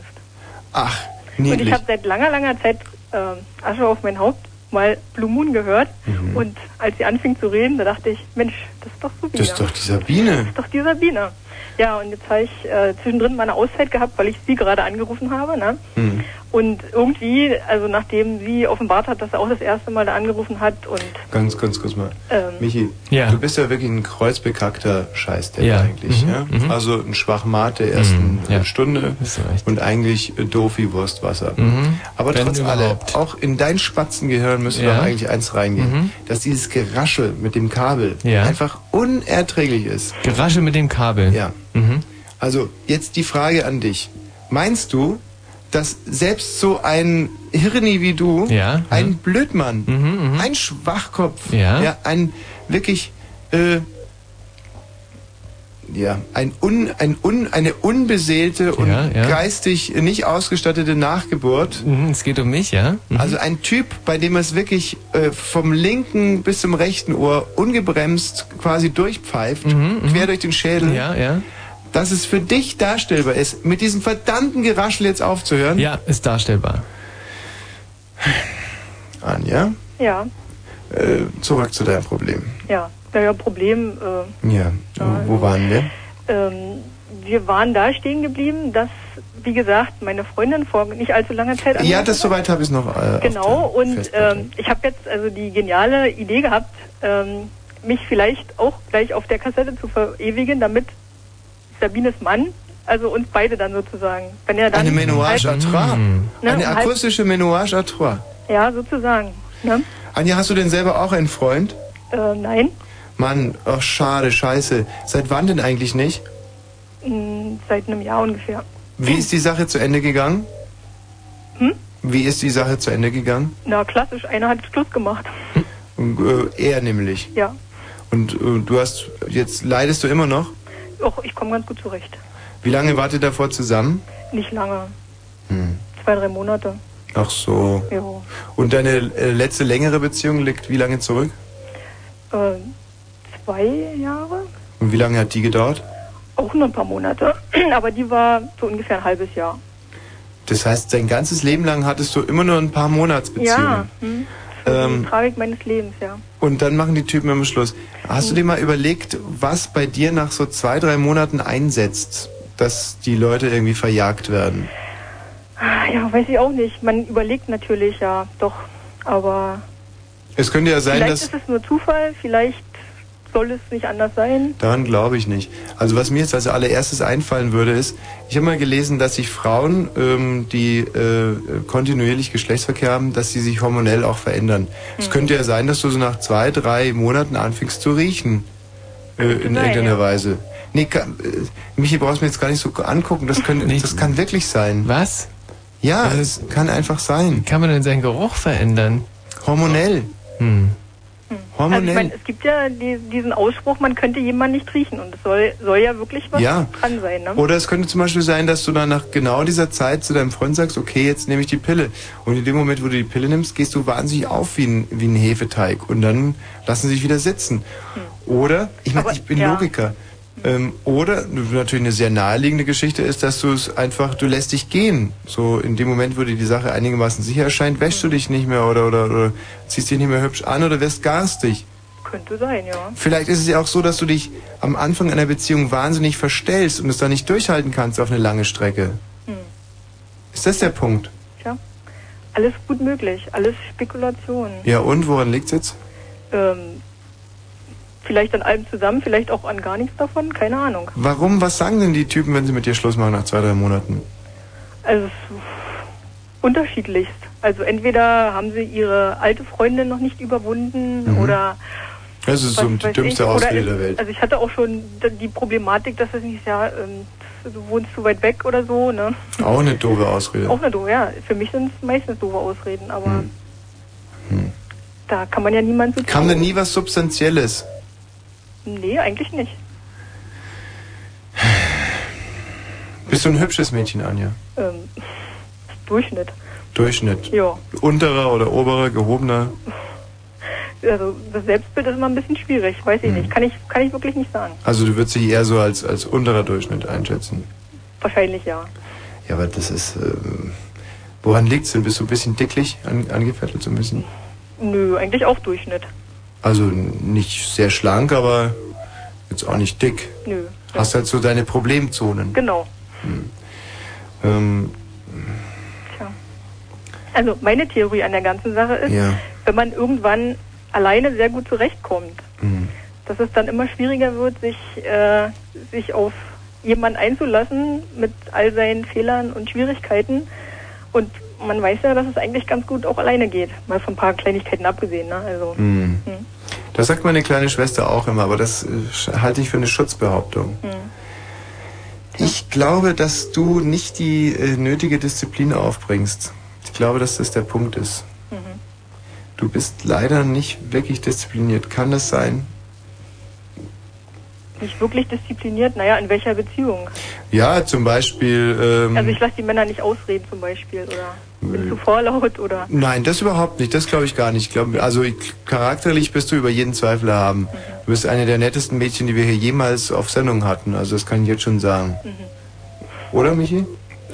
[0.73, 0.97] Ach,
[1.39, 1.73] Und ich niedlich.
[1.73, 2.79] habe seit langer, langer Zeit
[3.13, 5.89] ähm, Asche auf mein Haupt mal Blue Moon gehört.
[6.35, 9.31] Und als sie anfing zu reden, da dachte ich, Mensch, das ist doch Sabine.
[9.33, 9.37] Mhm.
[9.37, 10.31] Das ist doch die Sabine.
[10.37, 11.31] Das ist doch die Sabine.
[11.77, 14.83] Ja, und jetzt habe ich äh, zwischendrin mal eine Auszeit gehabt, weil ich sie gerade
[14.83, 15.57] angerufen habe.
[15.57, 15.77] Ne?
[15.95, 16.23] Hm.
[16.51, 20.59] Und irgendwie, also nachdem sie offenbart hat, dass er auch das erste Mal da angerufen
[20.59, 20.99] hat und
[21.29, 22.09] Ganz, ganz kurz mal.
[22.31, 22.53] Ähm.
[22.59, 23.29] Michi, Ja.
[23.29, 25.81] du bist ja wirklich ein kreuzbekackter Scheißdepp Ja.
[25.81, 26.25] eigentlich.
[26.25, 26.47] Mhm, Ja?
[26.49, 26.71] mhm.
[26.71, 28.59] Also ein Schwachmat der ersten Mhm, ja.
[28.61, 29.67] äh, Stunde Hast du recht.
[29.67, 31.53] und eigentlich äh, doof wie Wurstwasser.
[31.55, 31.99] Mhm.
[32.17, 34.95] Aber Wenn trotz allem, auch in dein Spatzengehirn müsste Ja.
[34.97, 36.11] doch eigentlich eins reingehen, Mhm.
[36.27, 38.41] dass dieses Geraschel mit dem Kabel Ja.
[38.43, 40.15] einfach unerträglich ist.
[40.23, 41.31] Geraschel mit dem Kabel.
[41.31, 41.51] Ja.
[41.73, 41.99] Mhm.
[42.39, 44.09] Also jetzt die Frage an dich.
[44.49, 45.19] Meinst du,
[45.71, 51.97] dass selbst so ein Hirni wie du, Ja, ein Blödmann, Mhm, ein Schwachkopf, Ja.
[52.03, 52.33] ein
[52.67, 53.11] wirklich,
[53.51, 53.79] äh,
[55.93, 59.27] ja, ein un, ein un, eine unbeseelte und Ja, ja.
[59.27, 61.83] geistig nicht ausgestattete Nachgeburt.
[61.83, 62.97] Mhm, es geht um mich, ja?
[63.09, 63.17] Mhm.
[63.17, 68.45] Also ein Typ, bei dem es wirklich äh, vom linken bis zum rechten Ohr ungebremst
[68.61, 69.65] quasi durchpfeift,
[70.11, 70.89] quer durch den Schädel.
[70.89, 71.41] Mhm, Ja, ja.
[71.91, 75.79] Dass es für dich darstellbar ist, mit diesem verdammten Geraschel jetzt aufzuhören.
[75.79, 76.83] Ja, ist darstellbar.
[79.21, 80.27] Anja, ja,
[80.91, 82.43] äh, zurück zu deinem Problem.
[82.67, 82.89] ja.
[83.11, 83.97] Naja, Problem,
[84.43, 84.71] äh, Ja,
[85.25, 85.83] wo waren wir?
[86.27, 86.83] ähm,
[87.25, 88.89] wir waren da stehen geblieben, dass,
[89.43, 92.85] wie gesagt, meine Freundin vor nicht allzu langer Zeit Ja, das soweit habe ich noch.
[92.85, 96.69] Äh, auf Genau, der und ähm, ich habe jetzt also die geniale Idee gehabt,
[97.01, 97.49] ähm,
[97.83, 100.85] mich vielleicht auch gleich auf der Kassette zu verewigen, damit
[101.79, 102.47] Sabines Mann,
[102.85, 105.95] also uns beide dann sozusagen, wenn er dann Eine Ménage à halt- trois.
[105.95, 106.27] Mhm.
[106.41, 108.17] Ne, Eine um halb- akustische Ménage à trois.
[108.49, 109.33] ja sozusagen,
[109.63, 109.81] ne?
[110.13, 111.75] Anja, hast du denn selber auch einen Freund?
[112.11, 112.69] Äh, nein,
[113.17, 114.85] Mann, ach schade, scheiße.
[115.05, 116.21] Seit wann denn eigentlich nicht?
[117.05, 118.63] mh, seit einem Jahr ungefähr.
[118.97, 120.45] Wie ist die Sache zu Ende gegangen?
[121.57, 121.73] Hm?
[122.01, 123.55] Wie ist die Sache zu Ende gegangen?
[123.65, 125.25] Na klassisch, einer hat Schluss gemacht.
[125.97, 127.29] Äh, er nämlich.
[127.35, 127.53] Ja,
[128.11, 130.47] Und äh, du hast, jetzt leidest du immer noch?
[131.03, 132.17] Auch ich komme ganz gut zurecht.
[132.63, 134.01] Wie lange wart ihr davor zusammen?
[134.31, 134.87] Nicht lange,
[135.47, 135.77] Hm.
[136.03, 136.75] zwei, drei Monate.
[137.15, 137.81] Ach so.
[137.89, 138.03] Ja.
[138.55, 141.31] Und deine äh, letzte längere Beziehung liegt wie lange zurück?
[142.31, 142.35] Äh,
[143.43, 143.65] zwei
[143.97, 144.43] Jahre?
[144.79, 145.81] Und wie lange hat die gedauert?
[146.35, 147.33] Auch nur ein paar Monate.
[147.73, 149.57] Aber die war so ungefähr ein halbes Jahr.
[150.45, 153.45] Das heißt, dein ganzes Leben lang hattest du immer nur ein paar Monatsbeziehungen.
[153.47, 154.27] Ja, hm.
[154.69, 156.17] Das ist Ähm, die Tragik meines Lebens, ja.
[156.39, 157.75] Und dann machen die Typen immer Schluss.
[158.07, 162.97] Hast du dir mal überlegt, was bei dir nach so zwei, drei Monaten einsetzt, dass
[162.99, 164.67] die Leute irgendwie verjagt werden?
[165.93, 166.83] Ja, weiß ich auch nicht.
[166.83, 168.53] Man überlegt natürlich, ja, doch.
[169.05, 169.61] Aber
[170.35, 171.23] Es könnte ja sein, vielleicht dass...
[171.23, 172.63] ist es nur Zufall, vielleicht
[173.33, 174.55] soll es nicht anders sein.
[174.59, 175.51] Daran glaube ich nicht.
[175.77, 177.95] Also was mir jetzt als allererstes einfallen würde, ist,
[178.29, 181.35] ich habe mal gelesen, dass sich Frauen, ähm, die äh,
[181.67, 184.67] kontinuierlich Geschlechtsverkehr haben, dass sie sich hormonell auch verändern.
[184.97, 185.11] Es Hm.
[185.11, 188.43] könnte ja sein, dass du so nach zwei, drei Monaten anfängst zu riechen.
[189.17, 189.99] Äh, in sein, irgendeiner ja.
[189.99, 190.37] Weise.
[190.73, 193.27] Nee, kann, äh, Michi, brauchst du mir jetzt gar nicht so angucken.
[193.27, 194.83] Das, können, das kann wirklich sein.
[194.87, 195.27] Was?
[195.81, 197.43] Ja, es kann einfach sein.
[197.45, 199.03] Kann man denn seinen Geruch verändern?
[199.45, 200.03] Hormonell.
[200.37, 200.69] Hm.
[201.29, 201.93] Also ich Hormonell.
[201.95, 204.99] meine, es gibt ja die, diesen Ausspruch, man könnte jemanden nicht riechen.
[204.99, 206.67] Und es soll, soll ja wirklich was Ja.
[206.79, 207.35] dran sein, ne?
[207.35, 210.31] Oder es könnte zum Beispiel sein, dass du dann nach genau dieser Zeit zu deinem
[210.31, 211.91] Freund sagst, okay, jetzt nehme ich die Pille.
[212.25, 214.87] Und in dem Moment, wo du die Pille nimmst, gehst du wahnsinnig auf wie ein,
[214.89, 215.89] wie ein Hefeteig.
[215.89, 216.35] Und dann
[216.65, 217.63] lassen sie sich wieder sitzen.
[218.25, 219.51] Oder, ich meine, ich bin ja.
[219.53, 219.93] Logiker.
[220.43, 224.69] Ähm, oder natürlich eine sehr naheliegende Geschichte ist, dass du es einfach, du lässt dich
[224.69, 225.11] gehen.
[225.25, 228.47] So in dem Moment, wo dir die Sache einigermaßen sicher erscheint, wäschst du dich nicht
[228.47, 229.31] mehr oder, oder, oder
[229.67, 231.65] ziehst dich nicht mehr hübsch an oder wirst garstig.
[232.03, 232.91] Könnte sein, ja.
[232.95, 236.79] Vielleicht ist es ja auch so, dass du dich am Anfang einer Beziehung wahnsinnig verstellst
[236.79, 238.91] und es dann nicht durchhalten kannst auf eine lange Strecke.
[239.27, 239.35] Hm.
[240.33, 241.09] Ist das der Punkt?
[241.41, 241.57] Tja,
[242.33, 244.49] alles gut möglich, alles Spekulation.
[244.63, 245.75] Ja, und woran liegt's jetzt?
[246.31, 246.81] Ähm,
[248.09, 250.89] vielleicht an allem zusammen, vielleicht auch an gar nichts davon, keine Ahnung.
[250.95, 251.41] Warum?
[251.41, 254.01] Was sagen denn die Typen, wenn sie mit dir Schluss machen nach zwei, drei Monaten?
[254.81, 255.07] Also
[256.41, 257.13] unterschiedlichst.
[257.43, 261.19] Also entweder haben sie ihre alte Freundin noch nicht überwunden Mhm.
[261.19, 261.55] oder
[262.25, 263.29] Das ist so die dümmste ich.
[263.29, 263.99] Ausrede der Welt.
[263.99, 264.81] Also ich hatte auch schon
[265.21, 267.05] die Problematik, dass es nicht ja, ähm,
[267.43, 269.13] du wohnst zu weit weg oder so, ne?
[269.43, 270.49] Auch eine doofe Ausrede.
[270.49, 271.11] Auch eine doofe, ja.
[271.27, 273.23] Für mich sind es meistens doofe Ausreden, aber
[274.29, 274.51] Hm.
[275.07, 277.65] da kann man ja niemand so Kam denn nie was Substanzielles?
[278.75, 279.51] Nee, eigentlich nicht.
[283.09, 284.31] Bist du ein hübsches Mädchen, Anja?
[284.57, 284.87] Ähm,
[285.87, 286.29] Durchschnitt.
[286.75, 287.27] Durchschnitt.
[287.29, 287.57] Ja.
[287.81, 289.47] Unterer oder oberer, gehobener?
[290.83, 293.09] Also das Selbstbild ist immer ein bisschen schwierig, weiß Hm.
[293.09, 293.31] ich nicht.
[293.31, 294.53] Kann ich, kann ich wirklich nicht sagen.
[294.63, 297.43] Also du würdest dich eher so als, als unterer Durchschnitt einschätzen.
[298.01, 298.65] Wahrscheinlich ja.
[299.27, 299.95] Ja, aber das ist...
[299.97, 300.53] ähm,
[301.23, 301.83] woran liegt's denn?
[301.83, 304.03] Bist du ein bisschen dicklich an, angefettet so ein bisschen?
[304.61, 305.81] Nö, eigentlich auch Durchschnitt.
[306.41, 308.53] Also nicht sehr schlank, aber
[309.29, 310.07] jetzt auch nicht dick.
[310.25, 310.43] Nö.
[310.73, 312.33] Hast halt so deine Problemzonen.
[312.33, 312.67] Genau.
[314.23, 314.71] Ähm,
[317.11, 319.13] Also meine Theorie an der ganzen Sache ist, Ja.
[319.43, 320.35] wenn man irgendwann
[320.71, 322.69] alleine sehr gut zurechtkommt, Mhm.
[323.07, 324.55] dass es dann immer schwieriger wird, sich,
[324.85, 325.29] äh,
[325.71, 326.13] sich auf
[326.63, 330.27] jemanden einzulassen mit all seinen Fehlern und Schwierigkeiten.
[330.93, 331.09] Und
[331.45, 333.49] man weiß ja, dass es eigentlich ganz gut auch alleine geht.
[333.67, 335.07] Mal von ein paar Kleinigkeiten abgesehen.
[335.09, 335.15] Ne?
[335.15, 336.01] Also, Mhm.
[336.05, 336.25] hm.
[336.73, 338.67] Das sagt meine kleine Schwester auch immer, aber das äh,
[339.19, 340.57] halte ich für eine Schutzbehauptung.
[340.61, 340.69] Hm.
[342.17, 346.33] Ich glaube, dass du nicht die äh, nötige Disziplin aufbringst.
[346.65, 348.03] Ich glaube, dass das der Punkt ist.
[348.31, 348.37] Mhm.
[349.37, 351.69] Du bist leider nicht wirklich diszipliniert.
[351.69, 352.45] Kann das sein?
[354.61, 355.77] nicht wirklich diszipliniert.
[355.77, 356.89] Naja, in welcher Beziehung?
[357.31, 358.57] Ja, zum Beispiel.
[358.61, 362.65] Ähm, Also ich lasse die Männer nicht ausreden zum Beispiel oder bin zu vorlaut oder...
[362.69, 363.73] Nein, das überhaupt nicht.
[363.73, 364.47] Das glaube ich gar nicht.
[364.47, 367.47] Ich glaube, also ich, charakterlich bist du über jeden Zweifel erhaben.
[367.85, 370.75] Du bist eine der nettesten Mädchen, die wir hier jemals auf Sendung hatten.
[370.75, 371.97] Also das kann ich jetzt schon sagen.
[373.11, 373.65] Oder, Michi?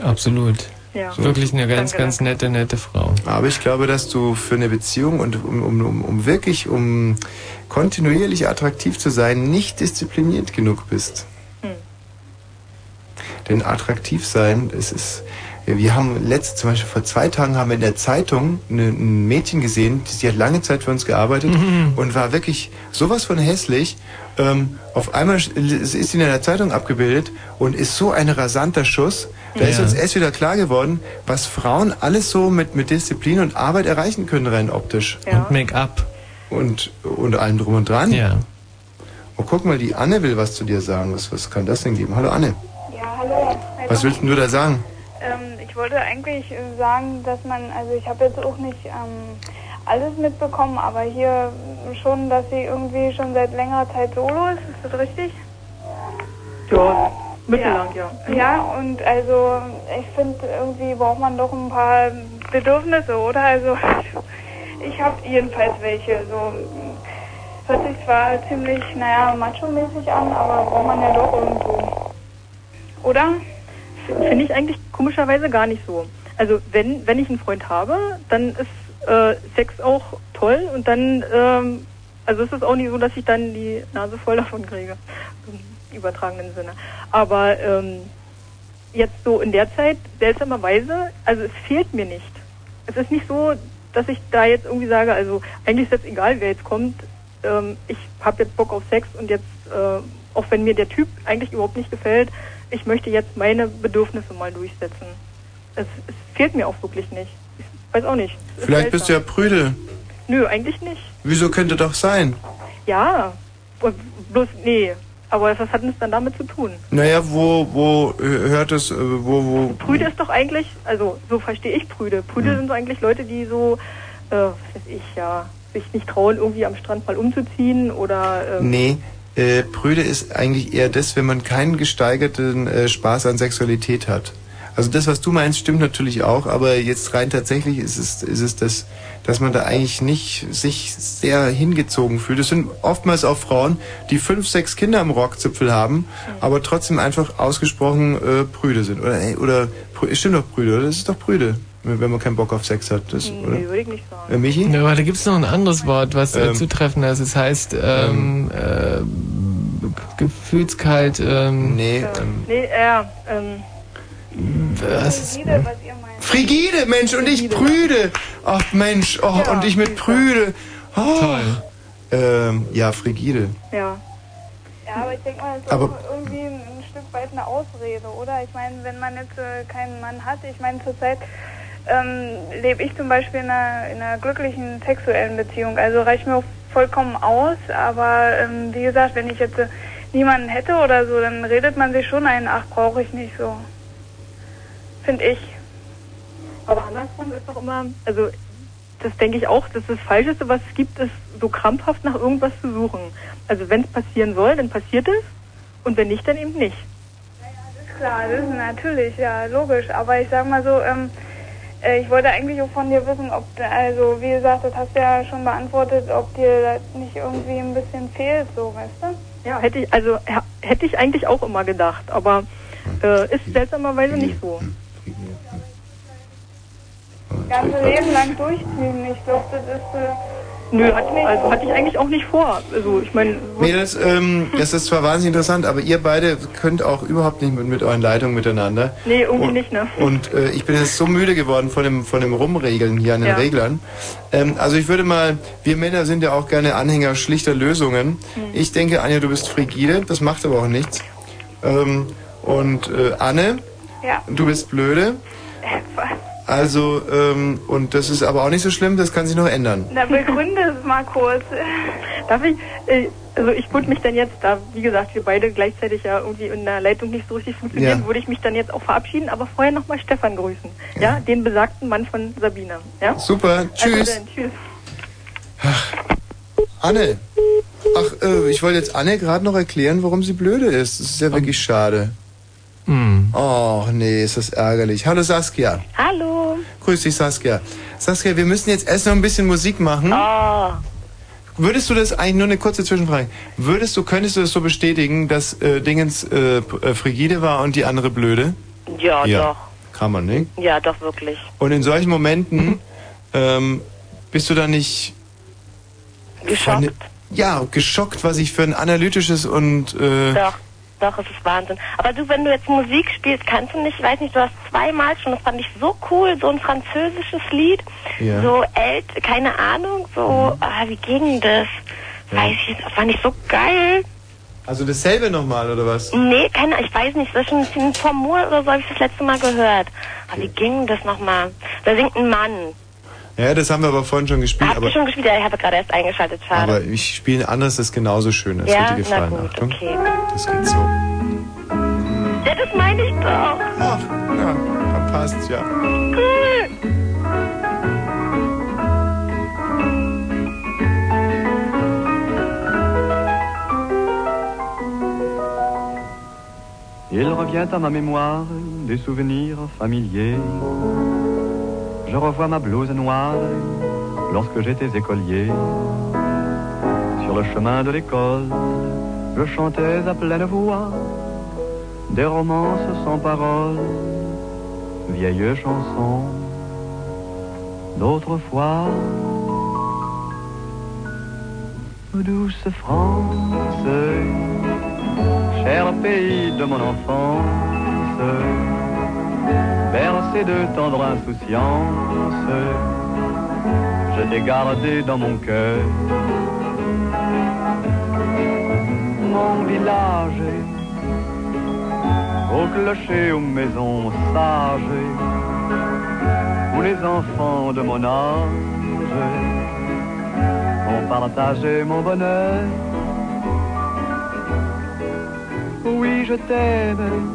[0.01, 0.57] Absolut.
[0.93, 1.17] Ja.
[1.17, 3.13] Wirklich eine ganz, ganz nette, nette Frau.
[3.25, 7.17] Aber ich glaube, dass du für eine Beziehung und um, um, um, um wirklich, um
[7.67, 11.25] kontinuierlich attraktiv zu sein, nicht diszipliniert genug bist.
[13.49, 15.23] Denn attraktiv sein, es ist,
[15.65, 19.27] wir haben letzt, zum Beispiel vor zwei Tagen haben wir in der Zeitung eine, ein
[19.27, 21.51] Mädchen gesehen, die, die hat lange Zeit für uns gearbeitet
[21.95, 23.97] und war wirklich sowas von hässlich.
[24.37, 25.51] Ähm, auf einmal ist
[25.91, 29.27] sie in der Zeitung abgebildet und ist so ein rasanter Schuss.
[29.55, 29.83] Da ist Ja.
[29.85, 34.25] uns erst wieder klar geworden, was Frauen alles so mit, mit Disziplin und Arbeit erreichen
[34.27, 35.17] können, rein optisch.
[35.31, 36.05] Und Make-up.
[36.49, 38.11] Und, und allem drum und dran.
[38.11, 38.37] Ja.
[39.37, 41.13] Oh, guck mal, die Anne will was zu dir sagen.
[41.13, 42.15] Was, was kann das denn geben?
[42.15, 42.53] Hallo Anne.
[42.93, 43.57] Ja, hallo.
[43.87, 44.83] Was willst du da sagen?
[45.21, 46.45] Ähm, ich wollte eigentlich
[46.77, 49.37] sagen, dass man, also ich habe jetzt auch nicht ähm,
[49.83, 51.51] alles mitbekommen, aber hier
[52.01, 54.61] schon, dass sie irgendwie schon seit längerer Zeit solo ist.
[54.69, 55.33] Ist das richtig?
[56.71, 57.11] Ja,
[57.47, 58.09] mittellang, ja.
[58.33, 59.63] Ja, und also
[59.99, 62.09] ich finde, irgendwie braucht man doch ein paar
[62.53, 63.41] Bedürfnisse, oder?
[63.41, 63.77] Also
[64.79, 66.21] ich habe jedenfalls welche.
[66.29, 66.53] So
[67.67, 72.13] hört sich zwar ziemlich, naja, macho-mäßig an, aber braucht man ja doch irgendwo.
[73.03, 73.33] Oder?
[74.07, 76.05] Finde ich eigentlich komischerweise gar nicht so.
[76.37, 77.97] Also wenn, wenn ich einen Freund habe,
[78.29, 81.85] dann ist äh, Sex auch toll und dann, ähm,
[82.25, 84.95] also ist es auch nicht so, dass ich dann die Nase voll davon kriege,
[85.47, 86.71] im übertragenen Sinne.
[87.11, 88.03] Aber ähm,
[88.93, 92.31] jetzt so in der Zeit, seltsamerweise, also es fehlt mir nicht.
[92.87, 93.53] Es ist nicht so,
[93.91, 96.95] dass ich da jetzt irgendwie sage, also eigentlich ist jetzt egal, wer jetzt kommt,
[97.43, 99.99] ähm, ich habe jetzt Bock auf Sex und jetzt, äh,
[100.33, 102.29] auch wenn mir der Typ eigentlich überhaupt nicht gefällt,
[102.71, 105.07] ich möchte jetzt meine Bedürfnisse mal durchsetzen.
[105.75, 107.31] Es, es fehlt mir auch wirklich nicht.
[107.59, 108.35] Ich weiß auch nicht.
[108.57, 109.73] Es Vielleicht bist du ja prüde.
[110.27, 111.01] Nö, eigentlich nicht.
[111.23, 112.35] Wieso könnte doch sein?
[112.87, 113.33] Ja,
[114.31, 114.93] bloß, nee.
[115.29, 116.71] Aber was hat denn das dann damit zu tun?
[116.91, 119.67] Naja, wo, wo hört es, äh, wo, wo...
[119.73, 122.21] Prüde ist doch eigentlich, also so verstehe ich Prüde.
[122.21, 122.57] Prüde Hm.
[122.57, 123.77] sind so eigentlich Leute, die so,
[124.29, 128.59] äh, was weiß ich, ja, sich nicht trauen, irgendwie am Strand mal umzuziehen oder.
[128.59, 128.97] Ähm, Nee,
[129.35, 134.33] äh, prüde ist eigentlich eher das, wenn man keinen gesteigerten äh, Spaß an Sexualität hat.
[134.75, 138.41] Also das, was du meinst, stimmt natürlich auch, aber jetzt rein tatsächlich ist es, ist
[138.41, 138.85] es das,
[139.23, 142.39] dass man da eigentlich nicht sich sehr hingezogen fühlt.
[142.39, 143.77] Es sind oftmals auch Frauen,
[144.09, 146.07] die fünf, sechs Kinder im Rockzipfel haben,
[146.41, 148.99] aber trotzdem einfach ausgesprochen äh, prüde sind.
[148.99, 149.67] Oder, oder
[150.11, 150.87] stimmt doch prüde, oder?
[150.87, 151.55] Das ist doch prüde,
[151.85, 153.03] wenn man keinen Bock auf Sex hat.
[153.11, 153.49] Das, oder?
[153.51, 154.33] Nee, würde ich nicht sagen.
[154.33, 154.67] Äh, Michi?
[154.71, 157.19] Ja, aber da gibt es noch ein anderes Wort, was äh, Ähm, zutreffender ist.
[157.19, 159.01] Es heißt ähm, äh,
[160.17, 161.19] gefühlskalt.
[161.19, 162.03] Ähm, nee.
[162.47, 163.63] Nee, ja, ähm,
[165.01, 165.39] was ist,
[166.19, 168.11] Frigide, Mensch, und ich prüde.
[168.43, 170.53] Ach Mensch, oh, und ich mit prüde.
[170.95, 171.19] Oh.
[171.19, 171.61] Toll.
[172.11, 173.49] Ähm, ja, frigide.
[173.71, 173.97] Ja.
[174.87, 177.45] Ja, aber ich denke mal, das ist Aber- auch irgendwie ein, ein Stück weit eine
[177.45, 178.43] Ausrede, oder?
[178.43, 181.17] Ich meine, wenn man jetzt äh, keinen Mann hat, ich meine, zurzeit
[181.87, 186.37] ähm, lebe ich zum Beispiel in einer, in einer glücklichen sexuellen Beziehung, also reicht mir
[186.37, 189.67] auch vollkommen aus, aber ähm, wie gesagt, wenn ich jetzt äh,
[190.11, 193.57] niemanden hätte oder so, dann redet man sich schon ein, ach, brauche ich nicht so.
[195.03, 195.39] Finde ich.
[196.65, 198.29] Aber andersrum ist doch immer, also
[199.03, 202.51] das denke ich auch, dass das Falscheste, was es gibt, ist so krampfhaft nach irgendwas
[202.61, 203.13] zu suchen.
[203.47, 205.23] Also wenn es passieren soll, dann passiert es
[205.83, 206.77] und wenn nicht, dann eben nicht.
[207.97, 209.89] Klar, das ist natürlich, ja, logisch.
[209.91, 211.34] Aber ich sag mal so, ähm, äh,
[211.93, 215.23] ich wollte eigentlich auch von dir wissen, ob, also wie gesagt, das hast du ja
[215.25, 219.49] schon beantwortet, ob dir das nicht irgendwie ein bisschen fehlt, so, weißt du?
[219.49, 220.17] Ja, hätte ich, also
[220.61, 222.43] hätte ich eigentlich auch immer gedacht, aber
[223.03, 224.59] äh, ist seltsamerweise nicht so.
[227.29, 229.05] Das ganze Leben lang durchziehen.
[229.11, 232.61] Ich glaube, das ist, äh, Nö, hatte, also hatte ich eigentlich auch nicht vor.
[232.73, 237.03] Also ich meine, Mädels, ähm, das ist zwar wahnsinnig interessant, aber ihr beide könnt auch
[237.03, 238.93] überhaupt nicht mit, mit euren Leitungen miteinander.
[239.05, 239.87] nee, irgendwie und, nicht, ne?
[239.99, 243.21] Und äh, ich bin jetzt so müde geworden von dem, von dem Rumregeln hier an
[243.21, 243.35] den Ja.
[243.35, 243.79] Reglern.
[244.31, 248.17] Ähm, also ich würde mal, wir Männer sind ja auch gerne Anhänger schlichter Lösungen.
[248.33, 248.43] Hm.
[248.53, 250.99] Ich denke, Anja, du bist frigide, das macht aber auch nichts.
[251.63, 252.07] Ähm,
[252.41, 253.59] und äh, Anne,
[254.03, 254.23] Ja.
[254.27, 255.13] du bist blöde.
[256.47, 259.85] Also, ähm, und das ist aber auch nicht so schlimm, das kann sich noch ändern.
[259.91, 261.43] Na, begründe es mal kurz.
[262.29, 262.55] Darf ich,
[262.87, 266.45] äh, also ich würde mich dann jetzt, da wie gesagt wir beide gleichzeitig ja irgendwie
[266.47, 268.05] in der Leitung nicht so richtig funktionieren, Ja.
[268.05, 270.69] würde ich mich dann jetzt auch verabschieden, aber vorher nochmal Stefan grüßen.
[270.99, 271.19] Ja.
[271.19, 272.77] den besagten Mann von Sabine.
[273.01, 273.17] Ja?
[273.17, 273.99] Super, tschüss.
[273.99, 274.51] Also dann, tschüss.
[276.81, 277.17] Anne.
[277.97, 280.99] Ach, äh, ich wollte jetzt Anne gerade noch erklären, warum sie blöde ist.
[280.99, 282.11] Das ist ja wirklich schade.
[282.85, 283.29] Hm.
[283.33, 285.05] Oh, nee, ist das ärgerlich.
[285.07, 285.83] Hallo Saskia.
[285.97, 286.57] Hallo.
[286.83, 287.61] Grüß dich, Saskia.
[287.97, 290.13] Saskia, wir müssen jetzt erst noch ein bisschen Musik machen.
[290.13, 290.71] Oh.
[291.57, 293.27] Würdest du das eigentlich nur eine kurze Zwischenfrage?
[293.57, 296.61] Würdest du, könntest du das so bestätigen, dass äh, Dingens äh, äh,
[296.93, 298.53] frigide war und die andere blöde?
[298.99, 299.57] Ja, doch.
[299.93, 300.47] Kann man, nicht?
[300.57, 301.37] Ja, doch, wirklich.
[301.57, 302.79] Und in solchen Momenten
[303.33, 303.81] ähm,
[304.31, 305.13] bist du dann nicht
[306.45, 306.91] Geschockt?
[307.31, 310.53] ja, geschockt, was ich für ein analytisches und äh, Doch,
[311.05, 311.77] doch, es ist Wahnsinn.
[311.97, 314.53] Aber du, wenn du jetzt Musik spielst, kannst du nicht, ich weiß nicht, du hast
[314.69, 317.81] zweimal schon, das fand ich so cool, so ein französisches Lied,
[318.19, 318.41] Ja.
[318.41, 321.67] so ält, keine Ahnung, so, ah, wie ging das?
[322.31, 324.03] Weiß ich, das fand ich so geil.
[324.65, 326.11] also dasselbe nochmal oder was?
[326.13, 328.99] Nee, keine, ich weiß nicht, das ist schon ein Formul oder so habe ich das
[328.99, 329.87] letzte Mal gehört.
[330.31, 331.51] Aber wie ging das nochmal?
[331.85, 332.73] Da singt ein Mann.
[333.37, 335.25] Ja, das haben wir aber vorhin schon gespielt, Habt aber ihr schon gespielt?
[335.25, 336.71] Ja, ich habe gerade erst eingeschaltet, schade.
[336.71, 338.69] aber ich spiele ein anderes, das genauso schön ist.
[338.69, 339.29] ja, Wird dir gefallen.
[339.31, 339.71] na gut, Achtung.
[339.73, 339.97] okay.
[340.31, 340.75] Das geht so.
[342.45, 343.59] Ja, das meine ich doch.
[343.79, 343.99] Ach,
[344.37, 344.55] ja,
[344.93, 345.63] verpasst, ja.
[345.63, 346.69] Cool.
[357.11, 358.45] Il revient à ma mémoire
[358.87, 360.37] des souvenirs familiers.
[362.15, 363.35] Je revois ma blouse noire
[364.31, 365.47] lorsque j'étais écolier.
[367.25, 368.45] Sur le chemin de l'école,
[369.35, 370.93] je chantais à pleine voix
[372.11, 373.81] des romances sans paroles,
[375.09, 376.23] vieilles chansons
[377.97, 378.85] d'autrefois.
[382.13, 383.87] Douce France,
[385.65, 388.74] cher pays de mon enfance,
[390.43, 392.47] de tendre insouciance,
[394.17, 395.79] je t'ai gardé dans mon cœur.
[399.35, 400.41] Mon village,
[402.53, 404.81] au clocher, aux maisons sages,
[406.75, 408.49] où les enfants de mon âge
[410.89, 412.61] ont partagé mon bonheur.
[415.85, 417.34] Oui, je t'aime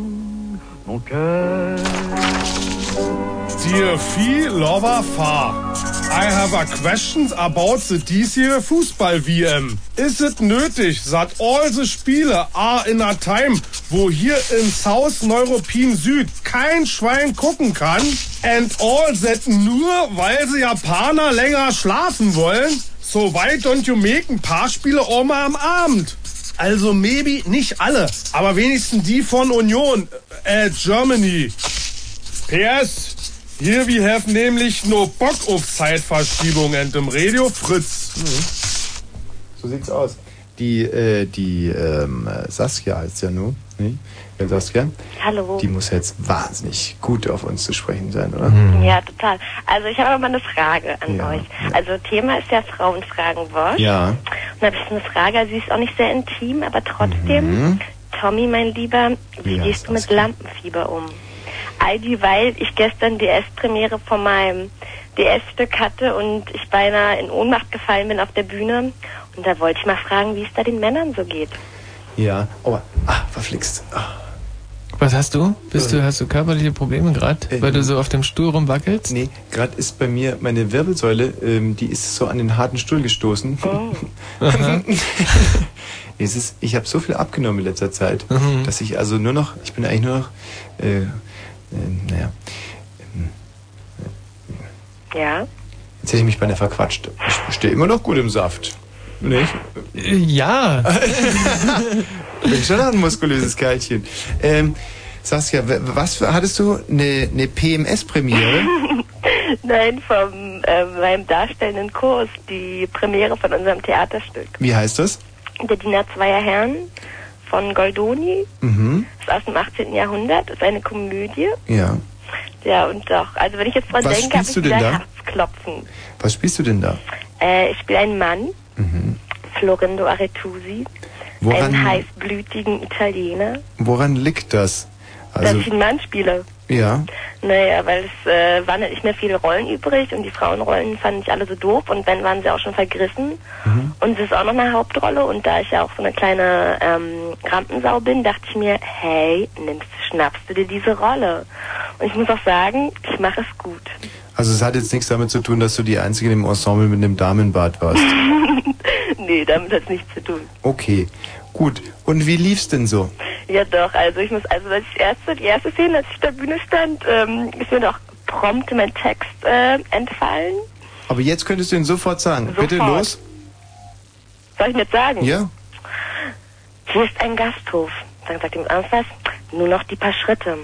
[0.91, 1.77] mon cœur.
[3.63, 5.73] Dir viel Lover fahr.
[6.11, 9.77] I have a questions about the diesjährige Fußball-WM.
[9.95, 15.21] Is it nötig, that all the Spiele are in a time, wo hier in South
[15.23, 18.03] European Süd kein Schwein gucken kann?
[18.43, 22.81] And all that nur, weil sie Japaner länger schlafen wollen?
[23.01, 26.17] So why don't you make ein paar Spiele auch mal am Abend?
[26.61, 30.07] Also maybe nicht alle, aber wenigstens die von Union,
[30.43, 31.51] äh, Germany.
[32.45, 33.15] PS,
[33.59, 38.11] hier we have nämlich no Bock auf Zeitverschiebung and im Radio Fritz.
[39.59, 40.17] So sieht's aus.
[40.59, 43.55] Die, äh, die ähm, Saskia heißt ja nur?
[43.79, 43.85] Ja,
[44.47, 44.87] Saskia.
[45.23, 45.57] Hallo.
[45.61, 48.51] Die muss jetzt wahnsinnig gut auf uns zu sprechen sein, oder?
[48.83, 49.37] Ja, total.
[49.65, 51.41] Also ich habe aber mal eine Frage an Ja, euch.
[51.73, 53.79] Also Thema ist ja Frauenfragenwosch.
[53.79, 54.09] Ja.
[54.09, 54.17] Und
[54.61, 57.69] da habe ich eine Frage, sie ist auch nicht sehr intim, aber trotzdem.
[57.69, 57.79] Mhm.
[58.19, 59.11] Tommy, mein Lieber,
[59.43, 61.05] wie Ja, gehst du mit Lampenfieber um?
[61.79, 64.69] All die, weil ich gestern DS-Premiere von meinem
[65.17, 68.91] DS-Stück hatte und ich beinahe in Ohnmacht gefallen bin auf der Bühne.
[69.35, 71.49] Und da wollte ich mal fragen, wie es da den Männern so geht.
[72.17, 72.47] Ja.
[72.63, 72.77] Oh,
[73.07, 73.83] ah, verflixt.
[73.93, 74.30] Ah.
[75.01, 75.55] Was hast du?
[75.71, 79.11] Bist du, hast du körperliche Probleme gerade, weil du so auf dem Stuhl rumwackelst?
[79.11, 83.01] Nee, gerade ist bei mir meine Wirbelsäule, ähm, die ist so an den harten Stuhl
[83.01, 83.57] gestoßen.
[84.39, 84.81] Aha.
[86.19, 88.63] es ist, ich habe so viel abgenommen in letzter Zeit, Mhm.
[88.63, 90.29] dass ich also nur noch, ich bin eigentlich nur noch,
[90.79, 91.07] äh, äh,
[92.11, 92.31] naja,
[95.15, 95.47] Ja?
[96.03, 97.09] jetzt hätte ich mich bei der verquatscht.
[97.49, 98.77] Ich stehe immer noch gut im Saft.
[99.19, 99.51] Nicht?
[99.95, 100.83] Ja.
[102.43, 104.05] bin schon ein muskulöses Kerlchen.
[104.41, 104.75] Ähm,
[105.23, 108.63] Saskia, was für, hattest du eine, eine PMS-Premiere?
[109.63, 114.47] Nein, vom äh, meinem darstellenden Kurs, die Premiere von unserem Theaterstück.
[114.59, 115.19] Wie heißt das?
[115.61, 116.75] Der Diener zweier Herren
[117.49, 119.05] von Goldoni, Mhm.
[119.19, 119.93] ist aus dem 18.
[119.93, 121.47] Jahrhundert, ist eine Komödie.
[121.67, 121.97] Ja.
[122.63, 124.91] Ja, und doch, also wenn ich jetzt dran Was denke, habe ich wieder da?
[125.25, 125.73] Herzklopfen.
[126.19, 126.97] Was spielst du denn da?
[127.41, 129.17] Äh, ich spiele einen Mann, Mhm.
[129.59, 130.85] Florindo Aretusi,
[131.41, 134.87] Woran- einen heißblütigen Italiener, Woran liegt das?
[135.33, 136.45] dass Also, ich einen Mann spiele.
[136.73, 137.03] Ja.
[137.41, 141.23] Naja, weil es äh, waren halt nicht mehr viele Rollen übrig und die Frauenrollen fand
[141.23, 143.39] ich alle so doof und wenn waren sie auch schon vergriffen.
[143.65, 143.93] Mhm.
[143.99, 146.77] Und es ist auch noch eine Hauptrolle und da ich ja auch so eine kleine
[146.81, 151.45] ähm, Rampensau bin, dachte ich mir, hey, nimmst, schnappst du dir diese Rolle.
[151.99, 153.81] Und ich muss auch sagen, ich mache es gut.
[154.35, 156.97] Also es hat jetzt nichts damit zu tun, dass du die Einzige im Ensemble mit
[156.97, 158.01] einem Damenbart warst.
[159.17, 160.41] nee, damit hat es nichts zu tun.
[160.63, 161.07] Okay,
[161.53, 161.81] gut.
[162.05, 163.09] Und wie lief's denn so?
[163.47, 166.21] Ja doch, also ich muss, also als ich erste, die erste Szene, als ich auf
[166.21, 170.55] der Bühne stand, ähm, ist mir doch prompt mein Text äh, entfallen.
[171.09, 172.53] Aber jetzt könntest du ihn sofort sagen.
[172.57, 172.97] Bitte Sofort.
[172.97, 173.19] los.
[174.57, 175.23] Soll ich mir jetzt sagen?
[175.23, 175.49] Ja.
[176.85, 177.91] Hier ist ein Gasthof.
[178.27, 179.05] Dann sagt ihm was,
[179.51, 180.57] nur noch die paar Schritte.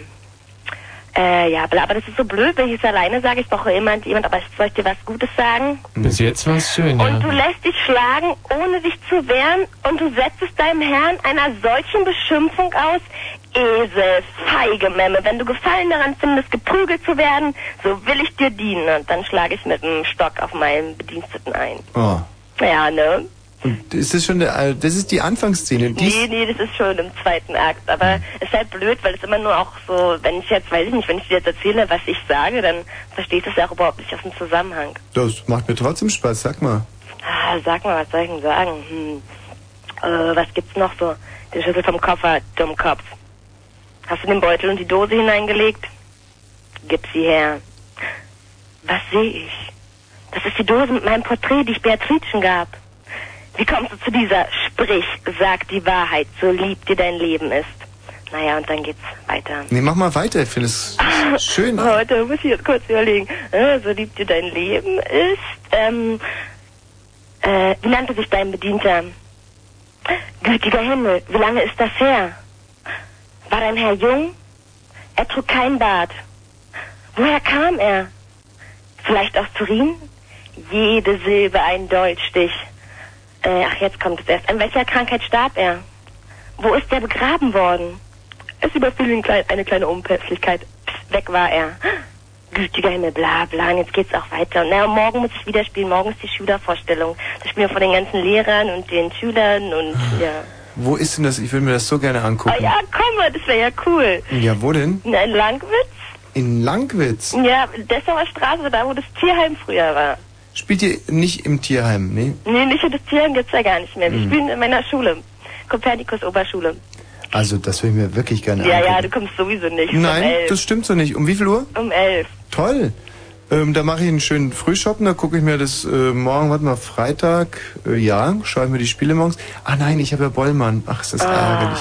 [1.17, 3.41] Äh, ja, aber das ist so blöd, wenn ich es alleine sage.
[3.41, 5.79] Ich brauche jemand, jemand, aber soll ich dir was Gutes sagen?
[5.95, 7.47] Bis jetzt war es schön, Und du ja.
[7.47, 12.05] lässt dich schlagen, ohne dich zu wehren, und du setzt es deinem Herrn einer solchen
[12.05, 13.01] Beschimpfung aus.
[13.55, 18.51] Esel, feige Memme, wenn du Gefallen daran findest, geprügelt zu werden, so will ich dir
[18.51, 18.87] dienen.
[18.99, 21.79] Und dann schlage ich mit dem Stock auf meinen Bediensteten ein.
[21.95, 22.19] Oh.
[22.63, 23.25] Ja, ne?
[23.63, 25.91] Und ist das schon der, äh, das ist die Anfangsszene.
[25.91, 27.89] Die Nee, nee, das ist schon im zweiten Akt.
[27.89, 30.87] Aber es ist halt blöd, weil es immer nur auch so, wenn ich jetzt, weiß
[30.87, 32.77] ich nicht, wenn ich dir jetzt erzähle, was ich sage, dann
[33.15, 34.89] verstehst du es ja auch überhaupt nicht aus dem Zusammenhang.
[35.13, 36.85] Das macht mir trotzdem Spaß, sag mal.
[37.23, 38.71] Ah, sag mal, was soll ich denn sagen?
[38.89, 39.21] Hm.
[40.03, 41.15] Äh, was gibt's noch so?
[41.53, 43.01] Den Schlüssel vom Koffer, Dummkopf.
[44.05, 45.83] Hast du den Beutel und die Dose hineingelegt?
[46.87, 47.59] Gib sie her.
[48.83, 49.51] Was sehe ich?
[50.31, 52.67] Das ist die Dose mit meinem Porträt, die ich Beatricen gab.
[53.57, 54.47] Wie kommst du zu dieser?
[54.67, 55.05] Sprich,
[55.39, 57.65] sag die Wahrheit, so lieb dir dein Leben ist.
[58.31, 59.65] Naja, und dann geht's weiter.
[59.69, 60.97] Nee, mach mal weiter, ich finde es
[61.39, 61.81] schön.
[61.83, 63.27] Heute muss ich jetzt kurz überlegen.
[63.83, 65.71] So lieb dir dein Leben ist.
[65.71, 66.19] Ähm,
[67.41, 69.05] äh, wie nannte sich dein Bedienter?
[70.43, 72.33] Gütiger Himmel, wie lange ist das her?
[73.49, 74.33] War dein Herr jung?
[75.15, 76.11] Er trug kein Bart.
[77.15, 78.07] Woher kam er?
[79.03, 79.95] Vielleicht aus Turin?
[80.71, 82.51] Jede Silbe ein Dolchstich.
[83.47, 84.49] Äh, ach, jetzt kommt es erst.
[84.49, 85.79] An welcher Krankheit starb er?
[86.57, 87.97] Wo ist er begraben worden?
[88.59, 90.61] Es überfiel ihn klein, eine kleine Unpässlichkeit.
[90.85, 91.77] Psst, weg war er.
[92.51, 94.63] Gütiger Himmel, bla bla, und jetzt geht's auch weiter.
[94.63, 97.15] Und na, morgen muss ich wieder spielen, morgen ist die Schülervorstellung.
[97.41, 100.43] Da spielen wir von den ganzen Lehrern und den Schülern und ja.
[100.75, 101.39] Wo ist denn das?
[101.39, 102.53] Ich will mir das so gerne angucken.
[102.57, 104.21] Oh ja, komm mal, das wäre ja cool.
[104.31, 105.01] Ja, wo denn?
[105.05, 105.87] Na, in Langwitz?
[106.33, 107.33] In Langwitz.
[107.43, 110.17] Ja, Dessauer Straße, da wo das Tierheim früher war.
[110.57, 112.33] Spielt ihr nicht im Tierheim, ne?
[112.45, 114.11] Nee, nicht das Tierheim gibt's ja gar nicht mehr.
[114.11, 114.27] Wir Hm.
[114.27, 115.17] spielen in meiner Schule.
[115.69, 116.75] Kopernikus Oberschule.
[117.31, 119.93] Also, das will ich mir wirklich gerne Ja, ja, du kommst sowieso nicht.
[119.93, 120.49] Um Nein, elf.
[120.49, 121.15] das stimmt so nicht.
[121.15, 121.67] Um wie viel Uhr?
[121.77, 122.25] Um elf.
[122.49, 122.91] Toll.
[123.51, 126.63] Ähm, da mache ich einen schönen Frühshoppen, da gucke ich mir das äh, morgen, warte
[126.65, 129.37] mal, Freitag, äh, ja, schaue ich mir die Spiele morgens.
[129.63, 130.83] Ah nein, ich habe ja Bollmann.
[130.87, 131.79] Ach, ist das ärgerlich.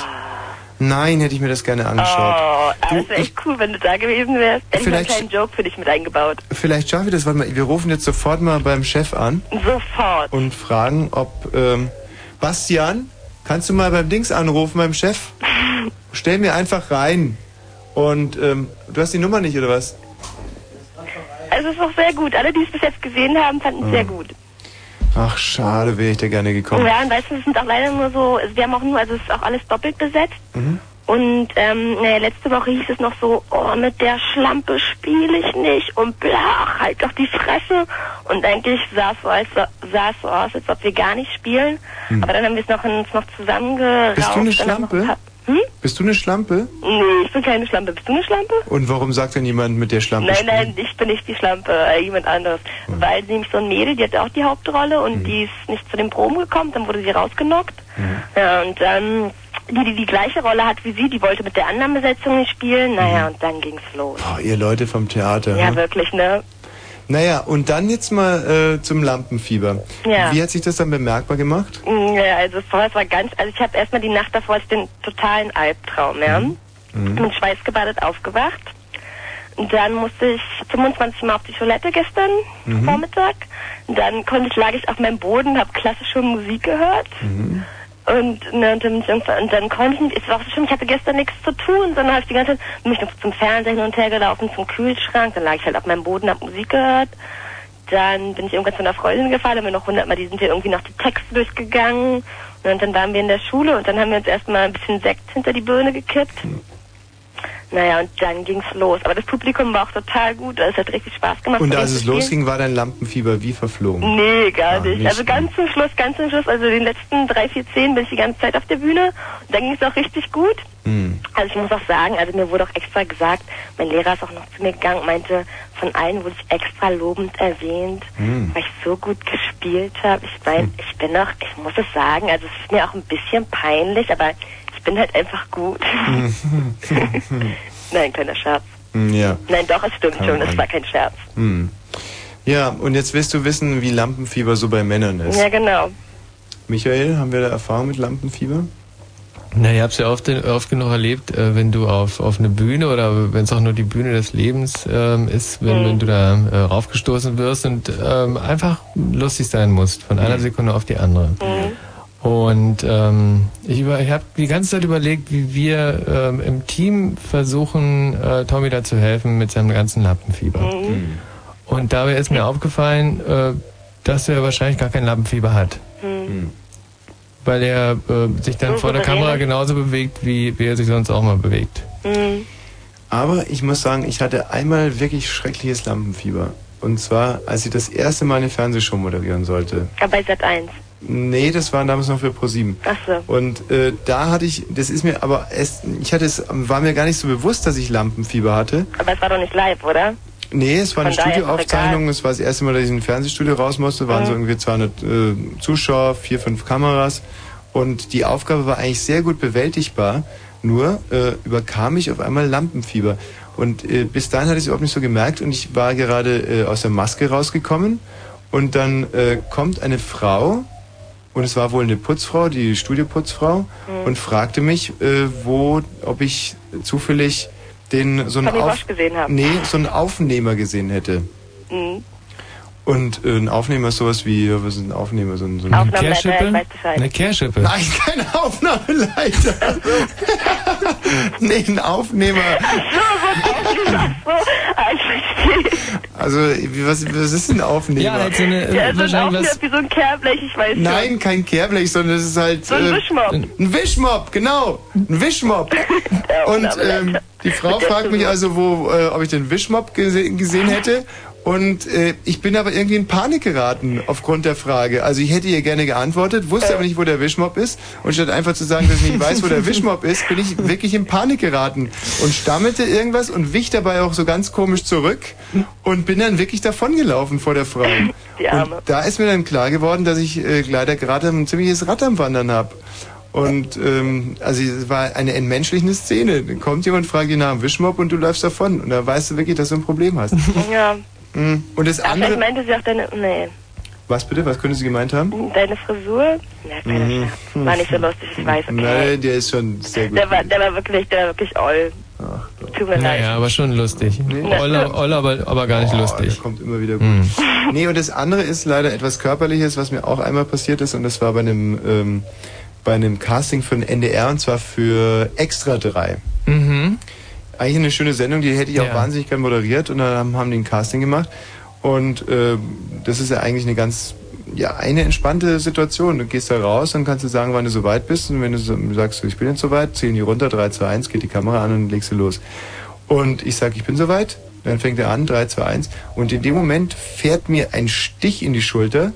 [0.79, 2.35] Nein, hätte ich mir das gerne angeschaut.
[2.39, 4.65] Oh, das wäre echt cool, wenn du da gewesen wärst.
[4.71, 6.39] Hätte ich mal einen Vielleicht- kleinen Joke für dich mit eingebaut.
[6.53, 10.33] Vielleicht schaffe ich das, warte mal, wir rufen jetzt sofort mal beim Chef an Sofort.
[10.33, 11.91] und fragen, ob, ähm,
[12.41, 13.09] Bastian,
[13.45, 15.19] kannst du mal beim Dings anrufen, beim Chef?
[16.13, 17.39] Stell mir einfach rein.
[17.95, 19.97] Und, ähm, du hast die Nummer nicht, oder was?
[21.51, 22.35] Also es ist auch sehr gut.
[22.35, 23.91] Alle, die es bis jetzt gesehen haben, fanden es Ah.
[23.93, 24.27] sehr gut.
[25.17, 26.87] Ach, schade, wäre ich da gerne gekommen.
[26.87, 28.99] Ja, und weißt du, es sind auch leider nur so, also wir haben auch nur,
[28.99, 30.35] also es ist auch alles doppelt besetzt.
[30.55, 30.79] Mhm.
[31.07, 35.55] Und ähm, naja, letzte Woche hieß es noch so, oh, mit der Schlampe spiele ich
[35.55, 37.87] nicht und blach, halt doch die Fresse.
[38.25, 41.33] Und eigentlich sah es so, als, sah es so aus, als ob wir gar nicht
[41.33, 41.79] spielen.
[42.09, 42.25] Hm.
[42.25, 44.17] Aber dann haben wir es noch, uns noch zusammengerauft.
[44.17, 45.17] Bist du eine Schlampe?
[45.47, 45.59] Hm?
[45.81, 46.69] Bist du eine Schlampe?
[46.83, 47.93] Nee, ich bin keine Schlampe.
[47.93, 48.55] Bist du eine Schlampe?
[48.67, 50.27] Und warum sagt denn jemand mit der Schlampe?
[50.27, 50.75] Nein, spielen?
[50.75, 52.61] nein, ich bin nicht die Schlampe, äh, jemand anderes.
[52.89, 55.97] Weil nämlich so ein Mädel, die hatte auch die Hauptrolle und die ist nicht zu
[55.97, 57.75] den Proben gekommen, dann wurde sie rausgenockt.
[58.37, 59.31] Ja, und dann
[59.71, 62.51] die, die die gleiche Rolle hat wie sie, die wollte mit der anderen Besetzung nicht
[62.51, 62.95] spielen.
[62.95, 64.21] Naja, und dann ging's los.
[64.23, 65.57] Oh, ihr Leute vom Theater.
[65.57, 65.77] Ja, hm?
[65.77, 66.43] wirklich, ne?
[67.09, 69.83] Naja, und dann jetzt mal äh, zum Lampenfieber.
[70.05, 70.33] Ja.
[70.33, 71.81] Wie hat sich das dann bemerkbar gemacht?
[71.87, 75.55] Mm, Ja, also vorher war ganz, also ich habe erstmal die Nacht davor den totalen
[75.55, 76.41] Albtraum, ja.
[76.41, 77.15] Mhm.
[77.15, 78.61] Mit schweißgebadet aufgewacht.
[79.57, 82.31] Und dann musste ich 25 Mal auf die Toilette gestern
[82.65, 82.85] Mhm.
[82.85, 83.35] Vormittag.
[83.87, 87.09] Und dann konnte ich, lag ich auf meinem Boden, habe klassische Musik gehört.
[87.23, 87.63] Mhm.
[88.07, 90.65] Und, ne, und, dann, irgendwann- und dann konnte ich nicht, es war auch so schlimm,
[90.65, 93.13] ich hatte gestern nichts zu tun, sondern habe ich die ganze Zeit bin ich noch
[93.21, 96.31] zum Fernseher hin und her gelaufen, zum Kühlschrank, dann lag ich halt auf meinem Boden,
[96.31, 97.09] hab Musik gehört.
[97.91, 100.49] Dann bin ich irgendwann zu einer Freundin gefahren, haben wir noch hundertmal, die sind ja
[100.49, 102.23] irgendwie noch die Texte durchgegangen.
[102.63, 105.01] Und dann waren wir in der Schule und dann haben wir uns erstmal ein bisschen
[105.01, 106.43] Sekt hinter die Birne gekippt.
[107.77, 109.01] Naja, und dann ging's los.
[109.05, 111.61] Aber das Publikum war auch total gut, es hat richtig Spaß gemacht.
[111.61, 114.17] Und als es losging, war dein Lampenfieber wie verflogen?
[114.17, 114.97] Nee, gar Ah, nicht.
[114.97, 115.07] nicht.
[115.07, 118.09] Also ganz zum Schluss, ganz zum Schluss, also den letzten drei, vier, zehn bin ich
[118.11, 119.13] die ganze Zeit auf der Bühne.
[119.47, 120.57] Und dann ging es auch richtig gut.
[120.85, 121.21] Hm.
[121.35, 123.43] Also ich muss auch sagen, also mir wurde auch extra gesagt,
[123.77, 125.45] mein Lehrer ist auch noch zu mir gegangen und meinte,
[125.75, 128.53] von allen wurde ich extra lobend erwähnt, Hm.
[128.55, 130.25] weil ich so gut gespielt habe.
[130.25, 133.03] Ich meine, ich bin auch, ich muss es sagen, also es ist mir auch ein
[133.03, 134.31] bisschen peinlich, aber
[134.87, 135.81] bin halt einfach gut.
[137.93, 138.63] Nein, kleiner Scherz.
[138.93, 139.37] Hm, ja.
[139.49, 140.49] Nein, doch, es stimmt Kann schon, man.
[140.49, 141.15] es war kein Scherz.
[141.35, 141.69] Hm.
[142.47, 145.37] Ja, und jetzt willst du wissen, wie Lampenfieber so bei Männern ist.
[145.37, 145.91] Ja, genau.
[146.69, 148.65] Michael, haben wir da Erfahrung mit Lampenfieber?
[149.59, 152.89] Na, ich hab's ja oft, oft genug erlebt, äh, wenn du auf, auf eine Bühne
[152.89, 156.35] oder wenn es auch nur die Bühne des Lebens ähm, ist, wenn, wenn du da
[156.35, 161.31] äh, raufgestoßen wirst und ähm, einfach lustig sein musst, von einer Sekunde auf die andere.
[162.27, 167.17] Und ähm, ich, über- ich habe die ganze Zeit überlegt, wie wir ähm, im Team
[167.17, 170.59] versuchen, äh, Tommy da zu helfen mit seinem ganzen Lampenfieber.
[170.61, 171.19] Mhm.
[171.67, 173.53] Und dabei ist mir aufgefallen, äh,
[174.03, 175.79] dass er wahrscheinlich gar kein Lampenfieber hat.
[176.01, 176.51] Hm.
[177.45, 179.39] Weil er äh, sich dann So vor der Kamera ist.
[179.41, 181.83] genauso bewegt, wie, wie er sich sonst auch mal bewegt.
[182.03, 182.45] Hm.
[183.09, 186.53] Aber ich muss sagen, ich hatte einmal wirklich schreckliches Lampenfieber.
[186.81, 189.87] Und zwar, als ich das erste Mal eine Fernsehshow moderieren sollte.
[190.01, 190.71] Aber bei Sat 1.
[191.09, 192.77] Nee, das war damals noch für ProSieben.
[192.85, 193.23] Ach so.
[193.33, 196.95] Und äh, da hatte ich, das ist mir aber erst, ich hatte es, war mir
[196.95, 198.87] gar nicht so bewusst, dass ich Lampenfieber hatte.
[198.99, 200.15] Aber es war doch nicht live, oder?
[200.53, 202.09] Nee, es war eine Von es Studioaufzeichnung.
[202.09, 204.07] Es war das erste Mal, dass ich in ein Fernsehstudio raus musste.
[204.09, 204.27] Waren Mhm.
[204.27, 205.07] so irgendwie 200 äh,
[205.61, 207.23] Zuschauer, vier, fünf Kameras.
[207.73, 210.23] Und die Aufgabe war eigentlich sehr gut bewältigbar.
[210.63, 213.19] Nur äh, überkam ich auf einmal Lampenfieber.
[213.57, 215.41] Und äh, bis dahin hatte ich es überhaupt nicht so gemerkt.
[215.41, 217.99] Und ich war gerade äh, aus der Maske rausgekommen.
[218.53, 220.65] Und dann äh, kommt eine Frau,
[221.37, 224.05] und es war wohl eine Putzfrau, die Studioputzfrau, Mhm.
[224.07, 227.51] und fragte mich, äh, wo, ob ich zufällig
[227.93, 228.87] den so einen Auf.
[229.29, 231.23] Nee, so einen Aufnehmer gesehen hätte.
[231.71, 232.03] Mhm.
[232.87, 235.37] Und äh, ein Aufnehmer ist sowas wie, was ist ein Aufnehmer?
[235.37, 236.55] So ein, so ein weiß Bescheid.
[236.85, 237.61] Eine Kehrschippe.
[237.61, 239.55] Nein, keine Aufnahmeleiter.
[241.41, 242.41] nee, ein Aufnehmer.
[246.17, 248.01] Also, was, was ist ein Aufnehmer?
[248.03, 251.19] Ja, halt so eine, Ja, so ein Aufnahme wie so ein Kehrblech, ich weiß Nein,
[251.19, 252.67] kein Kehrblech, sondern es ist halt...
[252.67, 253.33] So ein äh, Wischmopp.
[253.33, 254.79] Ein Wischmopp, genau.
[254.95, 255.75] Ein Wischmopp.
[256.47, 260.69] Und ähm, die Frau fragt mich also, wo, äh, ob ich den Wischmopp gese gesehen
[260.69, 261.05] hätte.
[261.47, 265.05] Und äh, ich bin aber irgendwie in Panik geraten aufgrund der Frage.
[265.05, 267.79] Also ich hätte ihr gerne geantwortet, wusste aber nicht, wo der Wischmopp ist.
[268.03, 270.59] Und statt einfach zu sagen, dass ich nicht weiß, wo der Wischmopp ist, bin ich
[270.59, 271.91] wirklich in Panik geraten
[272.21, 275.21] und stammelte irgendwas und wich dabei auch so ganz komisch zurück
[275.85, 277.85] und bin dann wirklich davongelaufen vor der Frau.
[277.85, 282.03] Und da ist mir dann klar geworden, dass ich äh, leider gerade ein ziemliches Rad
[282.03, 282.75] am Wandern habe.
[283.31, 286.43] Und ähm, also es war eine entmenschlichende Szene.
[286.43, 288.81] Dann kommt jemand, fragt dich nach dem Wischmopp und du läufst davon.
[288.81, 290.35] Und da weißt du wirklich, dass du ein Problem hast.
[290.73, 290.97] Ja.
[291.37, 291.63] Mm.
[291.77, 292.37] Und das vielleicht andere.
[292.37, 293.49] meinte sie auch deine, nee,
[294.09, 294.45] Was bitte?
[294.47, 295.33] Was könnte sie gemeint haben?
[295.53, 296.23] deine Frisur.
[296.69, 297.27] Ja, kleiner Mhm.
[297.67, 298.75] War nicht so lustig, ich weiß, okay.
[298.75, 300.19] Nein, der ist schon sehr gut.
[300.19, 301.93] Der war, der war wirklich, der war wirklich all.
[302.79, 302.99] Tut mir.
[302.99, 304.19] Naja, aber schon lustig.
[304.61, 306.29] Olle, Olle aber, aber gar nicht Oh, lustig.
[306.35, 307.07] Der kommt immer wieder gut.
[307.73, 311.03] Nee, und das andere ist leider etwas Körperliches, was mir auch einmal passiert ist, und
[311.03, 312.23] das war bei einem, ähm,
[312.85, 316.17] bei einem Casting für den NDR, und zwar für Extra 3.
[316.47, 316.99] Mhm.
[317.59, 318.95] Eigentlich eine schöne Sendung, die hätte ich auch Ja.
[318.95, 321.29] wahnsinnig gern moderiert, und dann haben, die ein Casting gemacht.
[321.83, 322.61] Und ähm,
[323.05, 324.15] das ist ja eigentlich eine ganz,
[324.55, 326.19] ja, eine entspannte Situation.
[326.19, 328.59] Du gehst da raus, dann kannst du sagen, wann du soweit bist, und wenn du
[328.59, 331.65] so, sagst, ich bin jetzt soweit, zählen die runter, 3, 2, 1, geht die Kamera
[331.65, 332.41] an und legst du los.
[333.09, 334.37] Und ich sage, ich bin soweit.
[334.65, 335.91] Dann fängt er an, 3, 2, 1.
[336.17, 339.13] Und in dem Moment fährt mir ein Stich in die Schulter.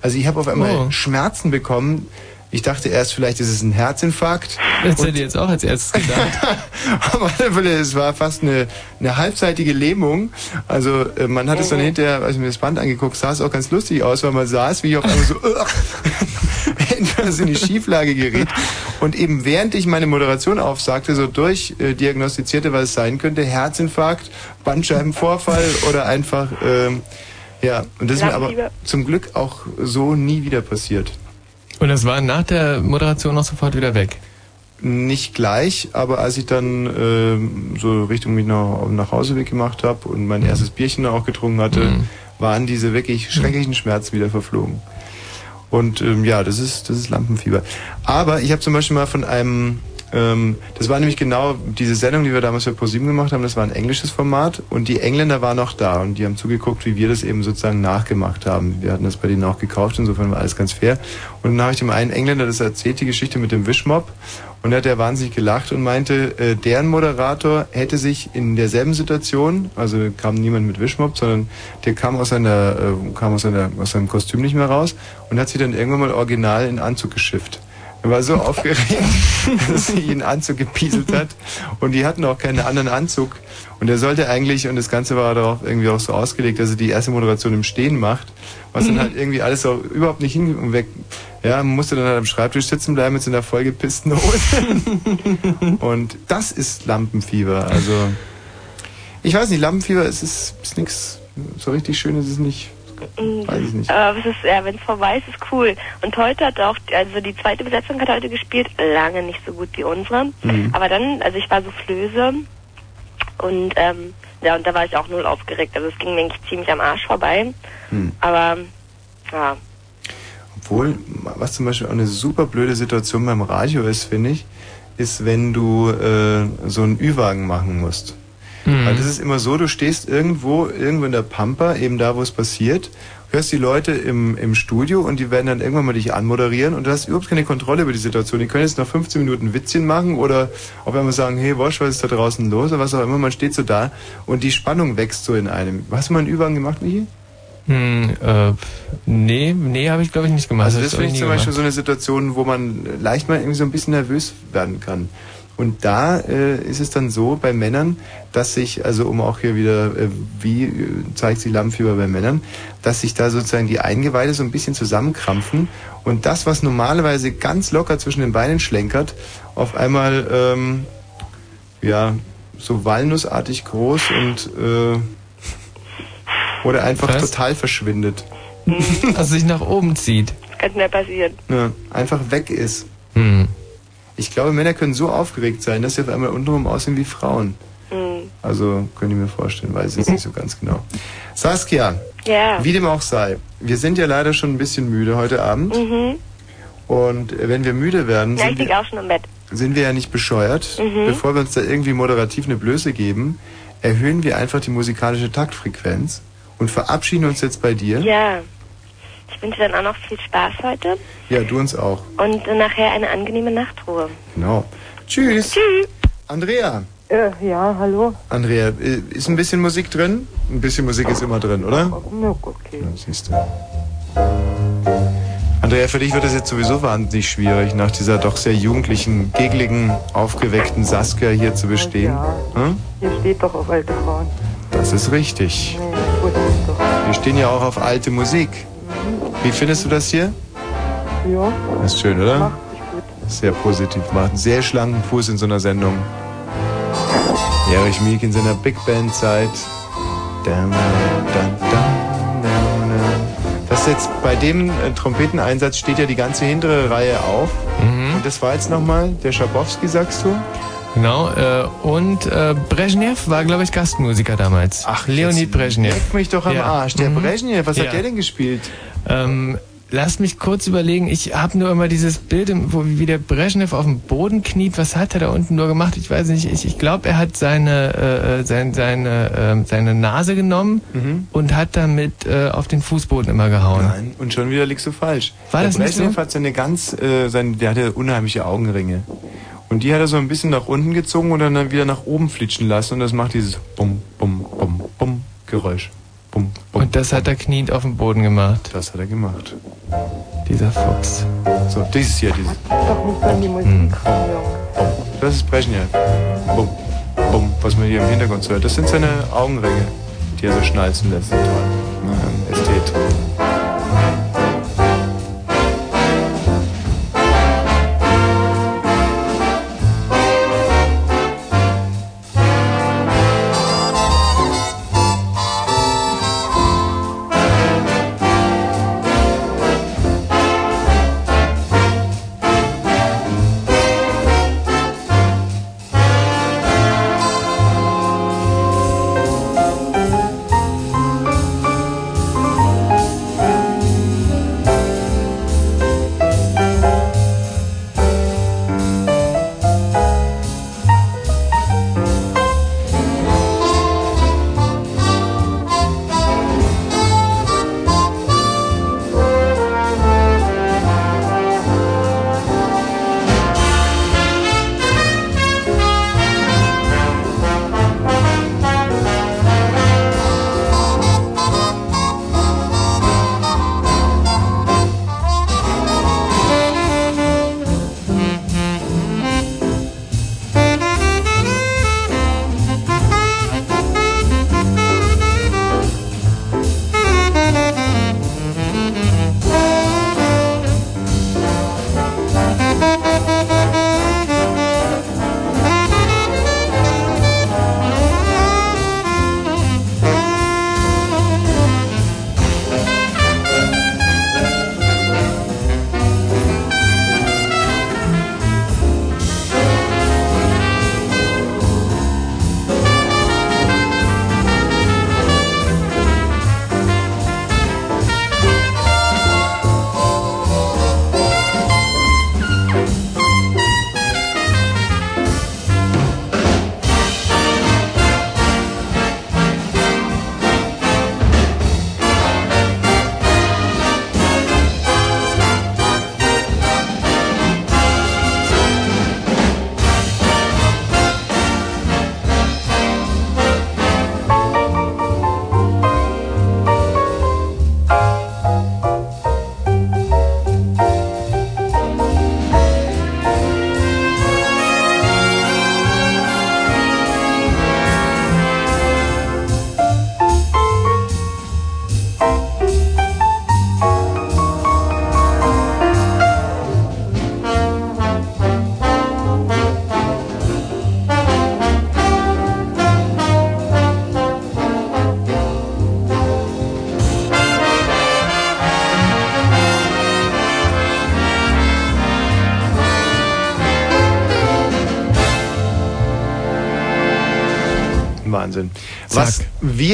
[0.00, 0.90] Also ich habe auf einmal Oh.
[0.90, 2.08] Schmerzen bekommen.
[2.54, 4.58] Ich dachte erst, vielleicht ist es ein Herzinfarkt.
[4.84, 6.38] Das hätte ich jetzt auch als erstes gedacht.
[7.12, 8.68] auf alle Fälle, es war fast eine,
[9.00, 10.32] eine halbseitige Lähmung.
[10.68, 13.40] Also äh, man hat es dann hinterher, als ich mir das Band angeguckt, sah es
[13.40, 15.34] auch ganz lustig aus, weil man saß, wie ich auf einmal so
[16.96, 18.46] etwas in die Schieflage geriet.
[19.00, 24.30] Und eben während ich meine Moderation aufsagte, so durchdiagnostizierte, was es sein könnte, Herzinfarkt,
[24.62, 27.02] Bandscheibenvorfall oder einfach, ähm,
[27.62, 31.10] ja, und das ist mir aber zum Glück auch so nie wieder passiert.
[31.80, 34.18] Und das war nach der Moderation auch sofort wieder weg.
[34.80, 39.82] Nicht gleich, aber als ich dann ähm, so Richtung mich nach, nach Hause weg gemacht
[39.82, 42.00] habe und mein erstes Bierchen auch getrunken hatte,
[42.38, 44.80] waren diese wirklich schrecklichen Schmerzen wieder verflogen.
[45.70, 47.62] Und ähm, ja, das ist das ist Lampenfieber.
[48.04, 49.80] Aber ich habe zum Beispiel mal von einem,
[50.14, 53.42] ähm, das war nämlich genau diese Sendung, die wir damals für ProSieben gemacht haben.
[53.42, 56.86] Das war ein englisches Format und die Engländer waren auch da und die haben zugeguckt,
[56.86, 58.76] wie wir das eben sozusagen nachgemacht haben.
[58.80, 60.98] Wir hatten das bei denen auch gekauft, insofern war alles ganz fair.
[61.42, 64.12] Und dann habe ich dem einen Engländer das erzählt, die Geschichte mit dem Wischmob.
[64.62, 68.94] Und da hat er wahnsinnig gelacht und meinte, äh, deren Moderator hätte sich in derselben
[68.94, 71.50] Situation, also kam niemand mit Wischmob, sondern
[71.84, 74.94] der kam aus seiner, äh, kam aus seiner, aus seinem Kostüm nicht mehr raus
[75.28, 77.60] und hat sich dann irgendwann mal original in Anzug geschifft.
[78.04, 78.78] Er war so aufgeregt,
[79.72, 81.28] dass sie ihn Anzug gepieselt hat.
[81.80, 83.36] Und die hatten auch keinen anderen Anzug.
[83.80, 86.76] Und er sollte eigentlich, und das Ganze war darauf irgendwie auch so ausgelegt, dass er
[86.76, 88.26] die erste Moderation im Stehen macht,
[88.74, 90.86] was dann halt irgendwie alles auch überhaupt nicht hin und weg.
[91.42, 95.76] Ja, man musste dann halt am Schreibtisch sitzen bleiben mit so einer vollgepissten Hose.
[95.80, 97.68] und das ist Lampenfieber.
[97.68, 98.08] Also,
[99.22, 101.20] ich weiß nicht, Lampenfieber ist, ist, ist nichts,
[101.58, 102.70] so richtig schön ist es nicht.
[103.46, 103.90] Weiß ich nicht.
[103.90, 105.76] Aber es ist, ja, wenn es vorbei ist, ist cool.
[106.02, 109.68] Und heute hat auch, also die zweite Besetzung hat heute gespielt, lange nicht so gut
[109.72, 110.26] wie unsere.
[110.42, 110.70] Mhm.
[110.72, 112.34] Aber dann, also ich war so Flöse
[113.38, 115.74] und ähm, ja, und da war ich auch null aufgeregt.
[115.74, 117.52] Also es ging mir eigentlich ziemlich am Arsch vorbei.
[117.88, 118.12] Hm.
[118.20, 118.58] Aber
[119.32, 119.56] ja,
[120.56, 120.98] Obwohl,
[121.36, 124.44] was zum Beispiel auch eine super blöde Situation beim Radio ist, finde ich,
[124.96, 128.16] ist, wenn du äh, so einen Ü-Wagen machen musst.
[128.64, 128.86] Mhm.
[128.86, 132.22] Weil das ist immer so, du stehst irgendwo, irgendwo in der Pampa, eben da, wo
[132.22, 132.90] es passiert,
[133.30, 136.86] hörst die Leute im, im Studio und die werden dann irgendwann mal dich anmoderieren und
[136.86, 138.40] du hast überhaupt keine Kontrolle über die Situation.
[138.40, 140.50] Die können jetzt nach 15 Minuten Witzchen machen oder
[140.84, 143.18] auf einmal sagen, hey Wosch, was ist da draußen los oder was auch immer.
[143.18, 143.90] Man steht so da
[144.24, 145.84] und die Spannung wächst so in einem.
[145.90, 147.06] Hast du mal einen Ü-Wagen gemacht, Michi?
[147.66, 148.52] Hm, äh,
[149.06, 150.66] nee, nee, habe ich glaube ich nicht gemacht.
[150.66, 151.56] Also das ich finde ich zum Beispiel gemacht.
[151.56, 155.08] so eine Situation, wo man leicht mal irgendwie so ein bisschen nervös werden kann.
[155.56, 157.96] Und da äh, ist es dann so bei Männern,
[158.32, 160.08] dass sich, also um auch hier wieder, äh,
[160.40, 160.70] wie äh,
[161.14, 162.42] zeigt sich Lampenfieber bei Männern,
[162.82, 165.68] dass sich da sozusagen die Eingeweide so ein bisschen zusammenkrampfen
[166.02, 169.14] und das, was normalerweise ganz locker zwischen den Beinen schlenkert,
[169.54, 170.86] auf einmal, ähm,
[171.82, 172.14] ja,
[172.58, 174.98] so walnussartig groß und, äh,
[176.66, 177.30] oder einfach Was?
[177.30, 178.24] total verschwindet.
[179.14, 180.32] Also sich nach oben zieht.
[180.48, 181.34] das kann schnell passieren.
[181.50, 182.86] Ja, einfach weg ist.
[183.12, 183.46] Hm.
[184.16, 187.54] Ich glaube, Männer können so aufgeregt sein, dass sie auf einmal untenrum aussehen wie Frauen.
[187.90, 188.30] Hm.
[188.42, 190.84] Also, könnte ich mir vorstellen, weiß ich jetzt nicht so ganz genau.
[191.34, 192.62] Saskia, Ja.
[192.62, 195.76] wie dem auch sei, wir sind ja leider schon ein bisschen müde heute Abend.
[195.76, 196.16] Mhm.
[196.86, 199.22] Und wenn wir müde werden, Ja, sind wir, auch schon im Bett.
[199.50, 200.78] sind wir ja nicht bescheuert.
[200.78, 201.06] Mhm.
[201.06, 203.38] Bevor wir uns da irgendwie moderativ eine Blöße geben,
[203.82, 206.22] erhöhen wir einfach die musikalische Taktfrequenz
[206.58, 208.00] und verabschieden uns jetzt bei dir.
[208.00, 208.40] Ja.
[209.34, 210.96] Ich wünsche dann auch noch viel Spaß heute
[211.28, 212.02] Ja, du uns auch.
[212.18, 214.08] und äh, nachher eine angenehme Nachtruhe.
[214.34, 214.64] Genau.
[215.06, 215.50] Tschüss.
[215.50, 215.88] Tschüss.
[216.28, 216.82] Andrea.
[217.08, 218.14] Äh, ja, hallo.
[218.30, 220.26] Andrea, äh, ist ein bisschen Musik drin?
[220.50, 221.86] Ein bisschen Musik ist immer drin, oder?
[221.86, 222.80] Gut, okay.
[222.80, 223.34] Ja, siehst du.
[225.60, 229.90] Andrea, für dich wird es jetzt sowieso wahnsinnig schwierig, nach dieser doch sehr jugendlichen, gegligen,
[230.12, 232.12] aufgeweckten Saskia hier zu bestehen.
[232.12, 232.36] Ja.
[232.54, 232.78] Hm?
[233.00, 234.26] Hier steht doch auf alte Frauen.
[234.70, 235.78] Das ist richtig.
[235.78, 235.86] Nee,
[236.22, 236.78] gut ist doch.
[237.06, 238.48] Wir stehen ja auch auf alte Musik.
[239.44, 240.32] Wie findest du das hier?
[241.32, 242.38] Ja, Das ist schön, oder?
[242.38, 243.02] macht sich gut.
[243.30, 244.02] Sehr positiv.
[244.12, 245.94] Macht einen sehr schlanken Fuß in so einer Sendung.
[247.72, 249.48] Erich Mielke in seiner Big Band Zeit.
[250.44, 250.80] dam, dam,
[251.32, 252.90] dam, dam, dam.
[253.68, 257.50] Das ist jetzt bei dem äh, Trompeteneinsatz steht ja die ganze hintere Reihe auf.
[257.80, 260.34] Und das war jetzt nochmal der Schabowski, sagst du?
[260.94, 264.84] Genau, äh, und äh, Brezhnev war, glaube ich, Gastmusiker damals.
[264.86, 265.92] Ach, Leonid Brezhnev.
[265.92, 266.94] Leck mich doch am Arsch.
[266.94, 267.16] Der Mhm.
[267.16, 267.84] Brezhnev, was Ja.
[267.86, 268.60] hat der denn gespielt?
[269.08, 269.58] Ähm,
[269.90, 271.08] lasst mich kurz überlegen.
[271.08, 274.76] Ich habe nur immer dieses Bild, wo wie der Brezhnev auf dem Boden kniet.
[274.76, 275.96] Was hat er da unten nur gemacht?
[275.96, 276.50] Ich weiß nicht.
[276.50, 280.80] Ich, ich glaube, er hat seine, äh, äh, sein, seine, äh, seine Nase genommen
[281.32, 283.84] und hat damit äh, auf den Fußboden immer gehauen.
[283.86, 285.32] Nein, und schon wieder liegst du falsch.
[285.50, 286.20] War der das nicht Brezhnev so?
[286.20, 289.02] hat seine ganz, äh, seine, der hatte unheimliche Augenringe.
[289.68, 292.28] Und die hat er so ein bisschen nach unten gezogen und dann wieder nach oben
[292.28, 295.90] flitschen lassen und das macht dieses Bum, Bum, Bum, Bum Geräusch.
[296.34, 296.82] Bum, Bum.
[296.82, 298.70] Und das hat er kniend auf dem Boden gemacht.
[298.72, 299.54] Das hat er gemacht.
[300.48, 301.24] Dieser Fuchs.
[301.68, 302.52] So, dieses hier, dieses.
[302.68, 303.92] Doch nicht an die Musik Hm.
[305.20, 305.86] Das ist Brezhnev.
[306.56, 306.68] Bum,
[307.30, 308.64] Bum, was man hier im Hintergrund hört.
[308.64, 309.86] Das sind seine Augenringe,
[310.40, 311.30] die er so schnalzen lässt.
[311.30, 311.40] Toll.
[311.40, 312.92] Ähm, Ästhet.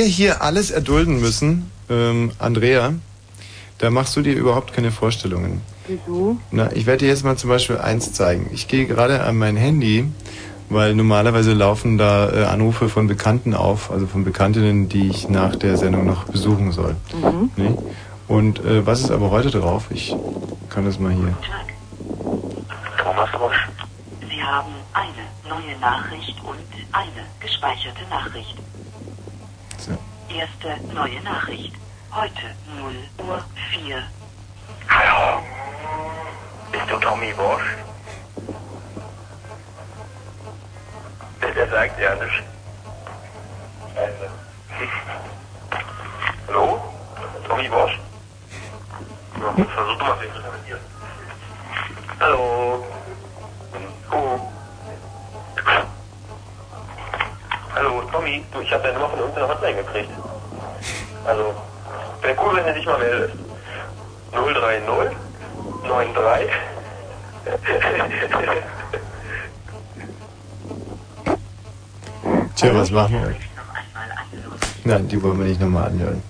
[0.00, 2.94] Wir hier alles erdulden müssen, ähm, Andrea,
[3.76, 5.60] da machst du dir überhaupt keine Vorstellungen.
[5.88, 6.38] Wieso?
[6.50, 8.48] Na, ich werde dir jetzt mal zum Beispiel eins zeigen.
[8.54, 10.06] Ich gehe gerade an mein Handy,
[10.70, 15.54] weil normalerweise laufen da äh, Anrufe von Bekannten auf, also von Bekanntinnen, die ich nach
[15.54, 16.96] der Sendung noch besuchen soll.
[17.12, 17.50] Mhm.
[17.56, 17.74] Nee?
[18.26, 19.88] Und äh, was ist aber heute drauf?
[19.90, 20.16] Ich
[20.70, 21.36] kann das mal hier.
[72.92, 73.34] Was machen wir?
[74.84, 76.22] Nein, die wollen wir nicht nochmal anhören.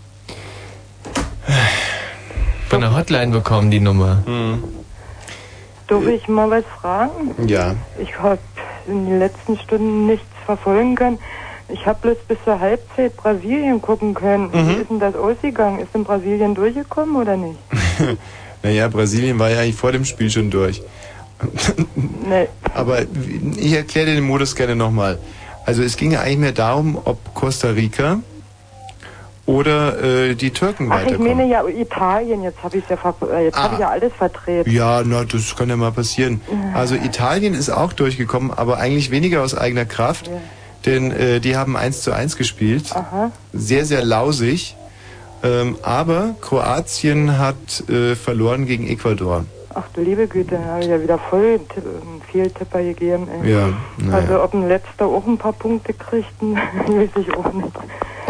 [2.69, 4.23] Von der Hotline bekommen die Nummer.
[5.87, 7.35] Darf ich mal was fragen?
[7.47, 7.75] Ja.
[7.99, 8.39] Ich habe
[8.87, 11.19] in den letzten Stunden nichts verfolgen können.
[11.69, 14.51] Ich habe bloß bis zur Halbzeit Brasilien gucken können.
[14.53, 14.69] Mhm.
[14.69, 15.79] Wie ist denn das ausgegangen?
[15.79, 17.59] Ist in Brasilien durchgekommen oder nicht?
[18.63, 20.83] Naja, Brasilien war ja eigentlich vor dem Spiel schon durch.
[22.29, 22.47] Nee.
[22.75, 23.01] Aber
[23.57, 25.19] ich erkläre dir den Modus gerne nochmal.
[25.71, 28.19] Also es ging ja eigentlich mehr darum, ob Costa Rica
[29.47, 31.37] oder äh, die Türken Ach, ich weiterkommen.
[31.37, 32.43] meine ja Italien.
[32.43, 32.97] Jetzt habe ich ja,
[33.33, 34.69] äh, jetzt habe ich ja alles vertreten.
[34.69, 36.41] Ja, na, das kann ja mal passieren.
[36.75, 40.29] Also Italien ist auch durchgekommen, aber eigentlich weniger aus eigener Kraft,
[40.87, 42.87] denn äh, die haben 1 zu 1 gespielt.
[42.93, 43.31] Aha.
[43.53, 44.75] Sehr, sehr lausig.
[45.45, 49.45] Ähm, aber Kroatien hat äh, verloren gegen Ecuador.
[49.75, 53.29] Ach du liebe Güte, da habe ich ja wieder voll Tipp- einen Fehltipper gegeben.
[53.43, 53.53] Ey.
[53.53, 53.69] Ja,
[53.99, 54.15] naja.
[54.17, 57.69] Also ob ein letzter auch ein paar Punkte kriegt, weiß ich auch nicht.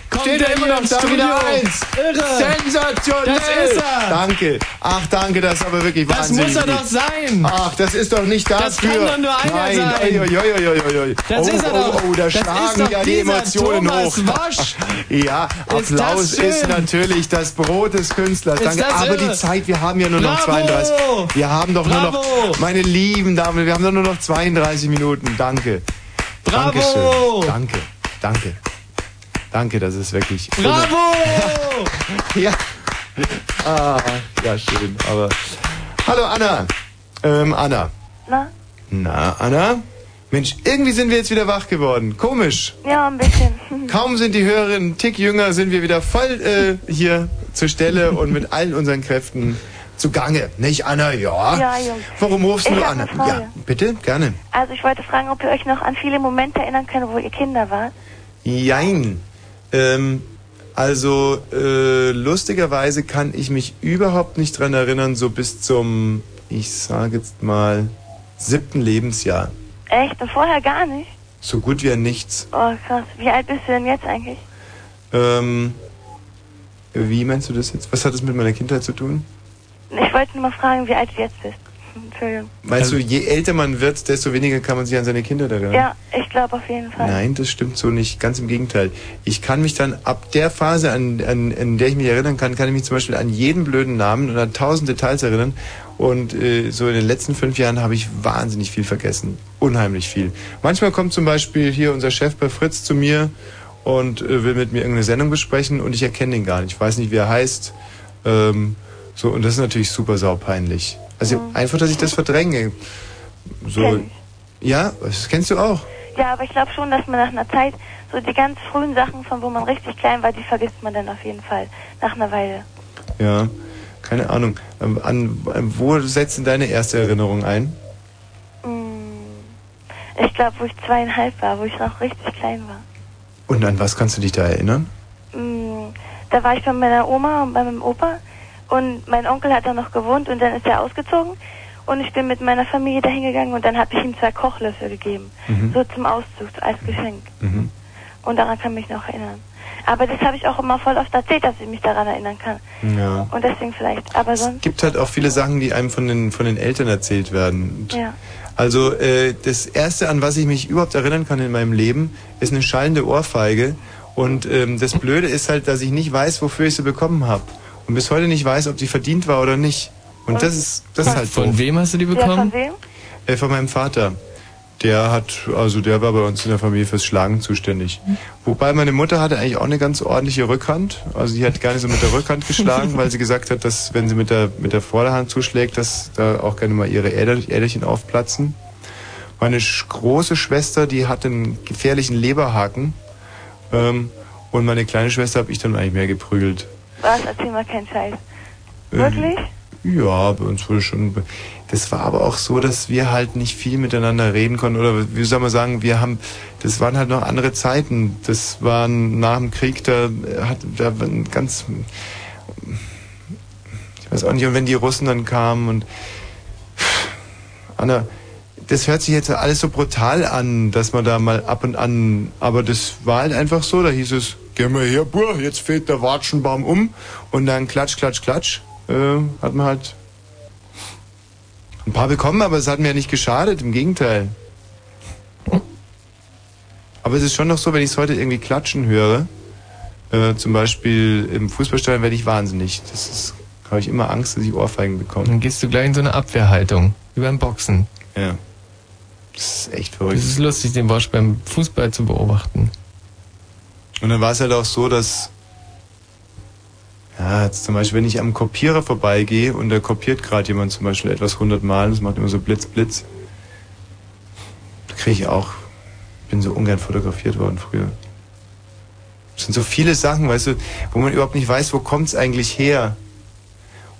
[0.11, 1.15] Kommt steht er er immer noch ins da Studio.
[1.17, 1.79] wieder eins.
[1.97, 2.25] Irre.
[2.37, 3.25] Sensationell.
[3.25, 4.09] Das ist er.
[4.09, 4.59] Danke.
[4.81, 6.47] Ach, danke, das ist aber wirklich Das wahnsinnig.
[6.47, 7.45] muss er doch sein.
[7.49, 8.65] Ach, das ist doch nicht dafür.
[8.65, 9.75] Das kann doch nur einer Nein.
[9.77, 10.19] sein.
[10.21, 11.15] Oi, oi, oi, oi, oi, oi.
[11.29, 12.03] Das oh, ist er oh, doch.
[12.03, 14.23] oh, da Das ist schlagen doch ja die Emotionen Thomas hoch.
[14.27, 14.75] Wosch.
[15.09, 15.45] Ja,
[15.77, 16.69] Ist das Applaus ist, schön.
[16.69, 18.59] natürlich das Brot des Künstlers.
[18.61, 18.83] Ist Danke.
[18.83, 19.29] das Aber irre.
[19.29, 20.65] die Zeit, wir haben ja nur noch Bravo.
[20.67, 21.35] 32.
[21.35, 22.47] Wir haben doch nur Bravo.
[22.47, 25.35] noch, meine lieben Damen, wir haben doch nur noch 32 Minuten.
[25.37, 25.81] Danke.
[26.45, 26.71] Bravo.
[26.71, 27.47] Dankeschön.
[27.47, 27.79] Danke.
[28.21, 28.70] Danke.
[29.51, 30.49] Danke, das ist wirklich.
[30.49, 30.95] Bravo!
[32.35, 32.51] ja.
[33.65, 33.99] Ah,
[34.43, 34.95] ja, schön.
[35.09, 35.29] Aber.
[36.07, 36.65] Hallo Anna.
[37.23, 37.89] Ähm, Anna.
[38.27, 38.47] Na?
[38.89, 39.75] Na, Anna?
[40.31, 42.15] Mensch, irgendwie sind wir jetzt wieder wach geworden.
[42.17, 42.73] Komisch.
[42.85, 43.53] Ja, ein bisschen.
[43.87, 48.11] Kaum sind die Hörerinnen einen Tick jünger, sind wir wieder voll äh, hier zur Stelle
[48.13, 49.57] und mit allen unseren Kräften
[49.97, 50.49] zugange.
[50.57, 51.11] Nicht, Anna?
[51.11, 51.57] Ja.
[51.57, 52.03] Ja, Jungs.
[52.19, 53.03] Warum rufst Ich du Anna?
[53.03, 53.41] eine Frage.
[53.41, 54.33] Ja, bitte, gerne.
[54.51, 57.29] Also ich wollte fragen, ob ihr euch noch an viele Momente erinnern könnt, wo ihr
[57.29, 57.91] Kinder wart.
[58.43, 59.19] Jein.
[59.71, 60.21] Ähm,
[60.75, 67.17] also, äh, lustigerweise kann ich mich überhaupt nicht dran erinnern, so bis zum, ich sage
[67.17, 67.89] jetzt mal,
[68.37, 69.51] siebten Lebensjahr.
[69.89, 70.21] Echt?
[70.21, 71.09] Und vorher gar nicht?
[71.41, 72.47] So gut wie an nichts.
[72.51, 73.03] Oh, krass.
[73.17, 74.37] Wie alt bist du denn jetzt eigentlich?
[75.11, 75.73] Ähm,
[76.93, 77.91] wie meinst du das jetzt?
[77.91, 79.25] Was hat das mit meiner Kindheit zu tun?
[79.89, 81.57] Ich wollte nur mal fragen, wie alt du jetzt bist.
[81.95, 82.49] Entschuldigung.
[82.63, 85.73] Meinst du, je älter man wird, desto weniger kann man sich an seine Kinder erinnern?
[85.73, 87.07] Ja, ich glaube auf jeden Fall.
[87.07, 88.19] Nein, das stimmt so nicht.
[88.19, 88.91] Ganz im Gegenteil.
[89.23, 92.55] Ich kann mich dann ab der Phase, an, an, an der ich mich erinnern kann,
[92.55, 95.53] kann ich mich zum Beispiel an jeden blöden Namen und an tausend Details erinnern.
[95.97, 99.37] Und äh, so in den letzten fünf Jahren habe ich wahnsinnig viel vergessen.
[99.59, 100.31] Unheimlich viel.
[100.63, 103.29] Manchmal kommt zum Beispiel hier unser Chef bei Fritz zu mir
[103.83, 106.73] und äh, will mit mir irgendeine Sendung besprechen und ich erkenne ihn gar nicht.
[106.73, 107.73] Ich weiß nicht, wie er heißt.
[108.25, 108.75] Ähm,
[109.15, 110.97] so, und das ist natürlich super saupeinlich.
[111.21, 112.71] Also einfach, dass ich das verdränge.
[113.67, 113.81] So.
[113.81, 114.11] Kenn
[114.59, 115.79] Ja, das kennst du auch.
[116.17, 117.73] Ja, aber ich glaube schon, dass man nach einer Zeit
[118.11, 121.07] so die ganz frühen Sachen, von wo man richtig klein war, die vergisst man dann
[121.07, 121.67] auf jeden Fall.
[122.01, 122.65] Nach einer Weile.
[123.19, 123.47] Ja,
[124.01, 124.57] keine Ahnung.
[124.81, 127.73] Ähm, An, an wo setzt denn deine erste Erinnerung ein?
[130.23, 132.81] Ich glaube, wo ich zweieinhalb war, wo ich noch richtig klein war.
[133.47, 134.89] Und an was kannst du dich da erinnern?
[135.33, 135.93] Mm,
[136.29, 138.17] Da war ich bei meiner Oma und bei meinem Opa
[138.71, 141.33] und mein Onkel hat da noch gewohnt und dann ist er ausgezogen
[141.85, 144.89] und ich bin mit meiner Familie da hingegangen und dann habe ich ihm zwei Kochlöffel
[144.89, 145.29] gegeben.
[145.47, 145.71] Mhm.
[145.73, 147.21] So zum Auszug, als Geschenk.
[147.41, 147.69] Mhm.
[148.23, 149.39] Und daran kann ich mich noch erinnern.
[149.85, 152.59] Aber das habe ich auch immer voll oft erzählt, dass ich mich daran erinnern kann.
[152.97, 153.27] Ja.
[153.31, 154.15] Und deswegen vielleicht.
[154.15, 156.87] Aber sonst, Es gibt halt auch viele Sachen, die einem von den, von den Eltern
[156.87, 157.87] erzählt werden.
[157.89, 158.13] Und ja.
[158.55, 162.53] Also äh, das Erste, an was ich mich überhaupt erinnern kann in meinem Leben, ist
[162.53, 163.75] eine schallende Ohrfeige.
[164.13, 167.43] Und ähm, das Blöde ist halt, dass ich nicht weiß, wofür ich sie bekommen habe.
[167.87, 169.91] Und bis heute nicht weiß, ob sie verdient war oder nicht.
[170.27, 171.57] Und das ist, das ist halt Von doof.
[171.57, 172.51] wem hast du die Ja, bekommen?
[172.51, 172.71] von wem?
[173.25, 174.13] Äh, von meinem Vater.
[174.83, 178.01] Der hat, also der war bei uns in der Familie fürs Schlagen zuständig.
[178.45, 181.03] Wobei meine Mutter hatte eigentlich auch eine ganz ordentliche Rückhand.
[181.13, 183.93] Also die hat gar nicht so mit der Rückhand geschlagen, weil sie gesagt hat, dass
[183.93, 187.33] wenn sie mit der, mit der Vorderhand zuschlägt, dass da auch gerne mal ihre Äder,
[187.33, 188.55] Äderchen aufplatzen.
[189.39, 192.93] Meine sch große Schwester, die hatte einen gefährlichen Leberhaken.
[193.71, 194.09] Ähm,
[194.51, 196.67] und meine kleine Schwester habe ich dann eigentlich mehr geprügelt.
[197.01, 197.21] Was?
[197.25, 198.13] Erzähl mal keinen Scheiß.
[198.91, 199.39] Ähm, Wirklich?
[199.83, 201.15] Ja, bei uns wurde schon.
[201.69, 204.79] Das war aber auch so, dass wir halt nicht viel miteinander reden konnten.
[204.79, 206.19] Oder wie soll man sagen, wir haben.
[206.61, 208.17] Das waren halt noch andere Zeiten.
[208.27, 210.09] Das waren nach dem Krieg, da
[210.43, 211.65] hat da war ein ganz.
[214.03, 215.85] Ich weiß auch nicht, und wenn die Russen dann kamen und.
[217.77, 218.05] Anna,
[218.67, 222.31] das hört sich jetzt alles so brutal an, dass man da mal ab und an.
[222.39, 225.89] Aber das war halt einfach so, da hieß es, geh mal her, Bur, jetzt fällt
[225.89, 226.93] der Watschenbaum um.
[227.31, 228.61] Und dann klatsch, klatsch, klatsch.
[228.87, 228.93] Äh,
[229.41, 229.95] hat man halt
[231.87, 234.29] ein paar bekommen, aber es hat mir ja nicht geschadet, im Gegenteil.
[237.01, 239.25] Aber es ist schon noch so, wenn ich es heute irgendwie klatschen höre,
[240.11, 242.83] äh, zum Beispiel im Fußballstadion werde ich wahnsinnig.
[242.91, 243.33] Das ist,
[243.71, 245.25] habe ich immer Angst, dass ich Ohrfeigen bekomme.
[245.25, 246.93] Dann gehst du gleich in so eine Abwehrhaltung.
[247.15, 247.87] Wie beim Boxen.
[248.15, 248.37] Ja.
[249.33, 250.19] Das ist echt verrückt.
[250.19, 252.69] Es ist lustig, den Bosch beim Fußball zu beobachten.
[254.01, 255.29] Und dann war es halt auch so, dass
[257.19, 260.85] ja, jetzt zum Beispiel, wenn ich am Kopierer vorbeigehe und da kopiert gerade jemand zum
[260.85, 263.05] Beispiel etwas hundertmal, das macht immer so Blitz, Blitz,
[264.87, 265.49] da kriege ich auch,
[266.31, 267.91] bin so ungern fotografiert worden früher.
[269.35, 270.55] Das sind so viele Sachen, weißt du,
[270.93, 272.95] wo man überhaupt nicht weiß, wo kommt's eigentlich her.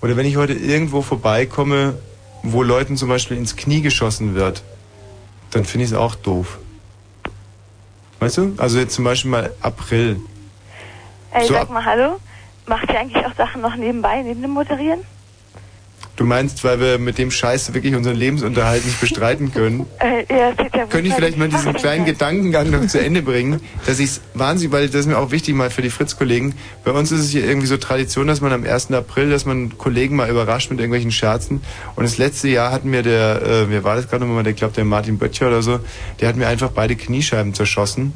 [0.02, 1.96] Oder wenn ich heute irgendwo vorbeikomme,
[2.42, 4.64] wo Leuten zum Beispiel ins Knie geschossen wird,
[5.52, 6.58] dann finde ich es auch doof.
[8.22, 8.54] Weißt du?
[8.58, 10.22] Also jetzt zum Beispiel mal April.
[11.32, 12.18] Ey, So sag ab- mal, hallo?
[12.68, 15.00] Macht ihr eigentlich auch Sachen noch nebenbei, neben dem Moderieren?
[16.22, 19.88] Du meinst, weil wir mit dem Scheiß wirklich unseren Lebensunterhalt nicht bestreiten können?
[20.02, 24.00] Äh, ja, ja Könnte ich vielleicht mal diesen kleinen Gedankengang noch zu Ende bringen, dass
[24.00, 26.54] ich es wahnsinnig, weil das ist mir auch wichtig mal für die Fritz-Kollegen.
[26.84, 28.92] Bei uns ist es hier irgendwie so Tradition, dass man am 1.
[28.92, 31.62] April, dass man Kollegen mal überrascht mit irgendwelchen Scherzen.
[31.96, 34.78] Und das letzte Jahr hatten mir der, äh, wer war das gerade nochmal, der glaubt
[34.78, 35.80] der Martin Böttcher oder so,
[36.20, 38.14] der hat mir einfach beide Kniescheiben zerschossen.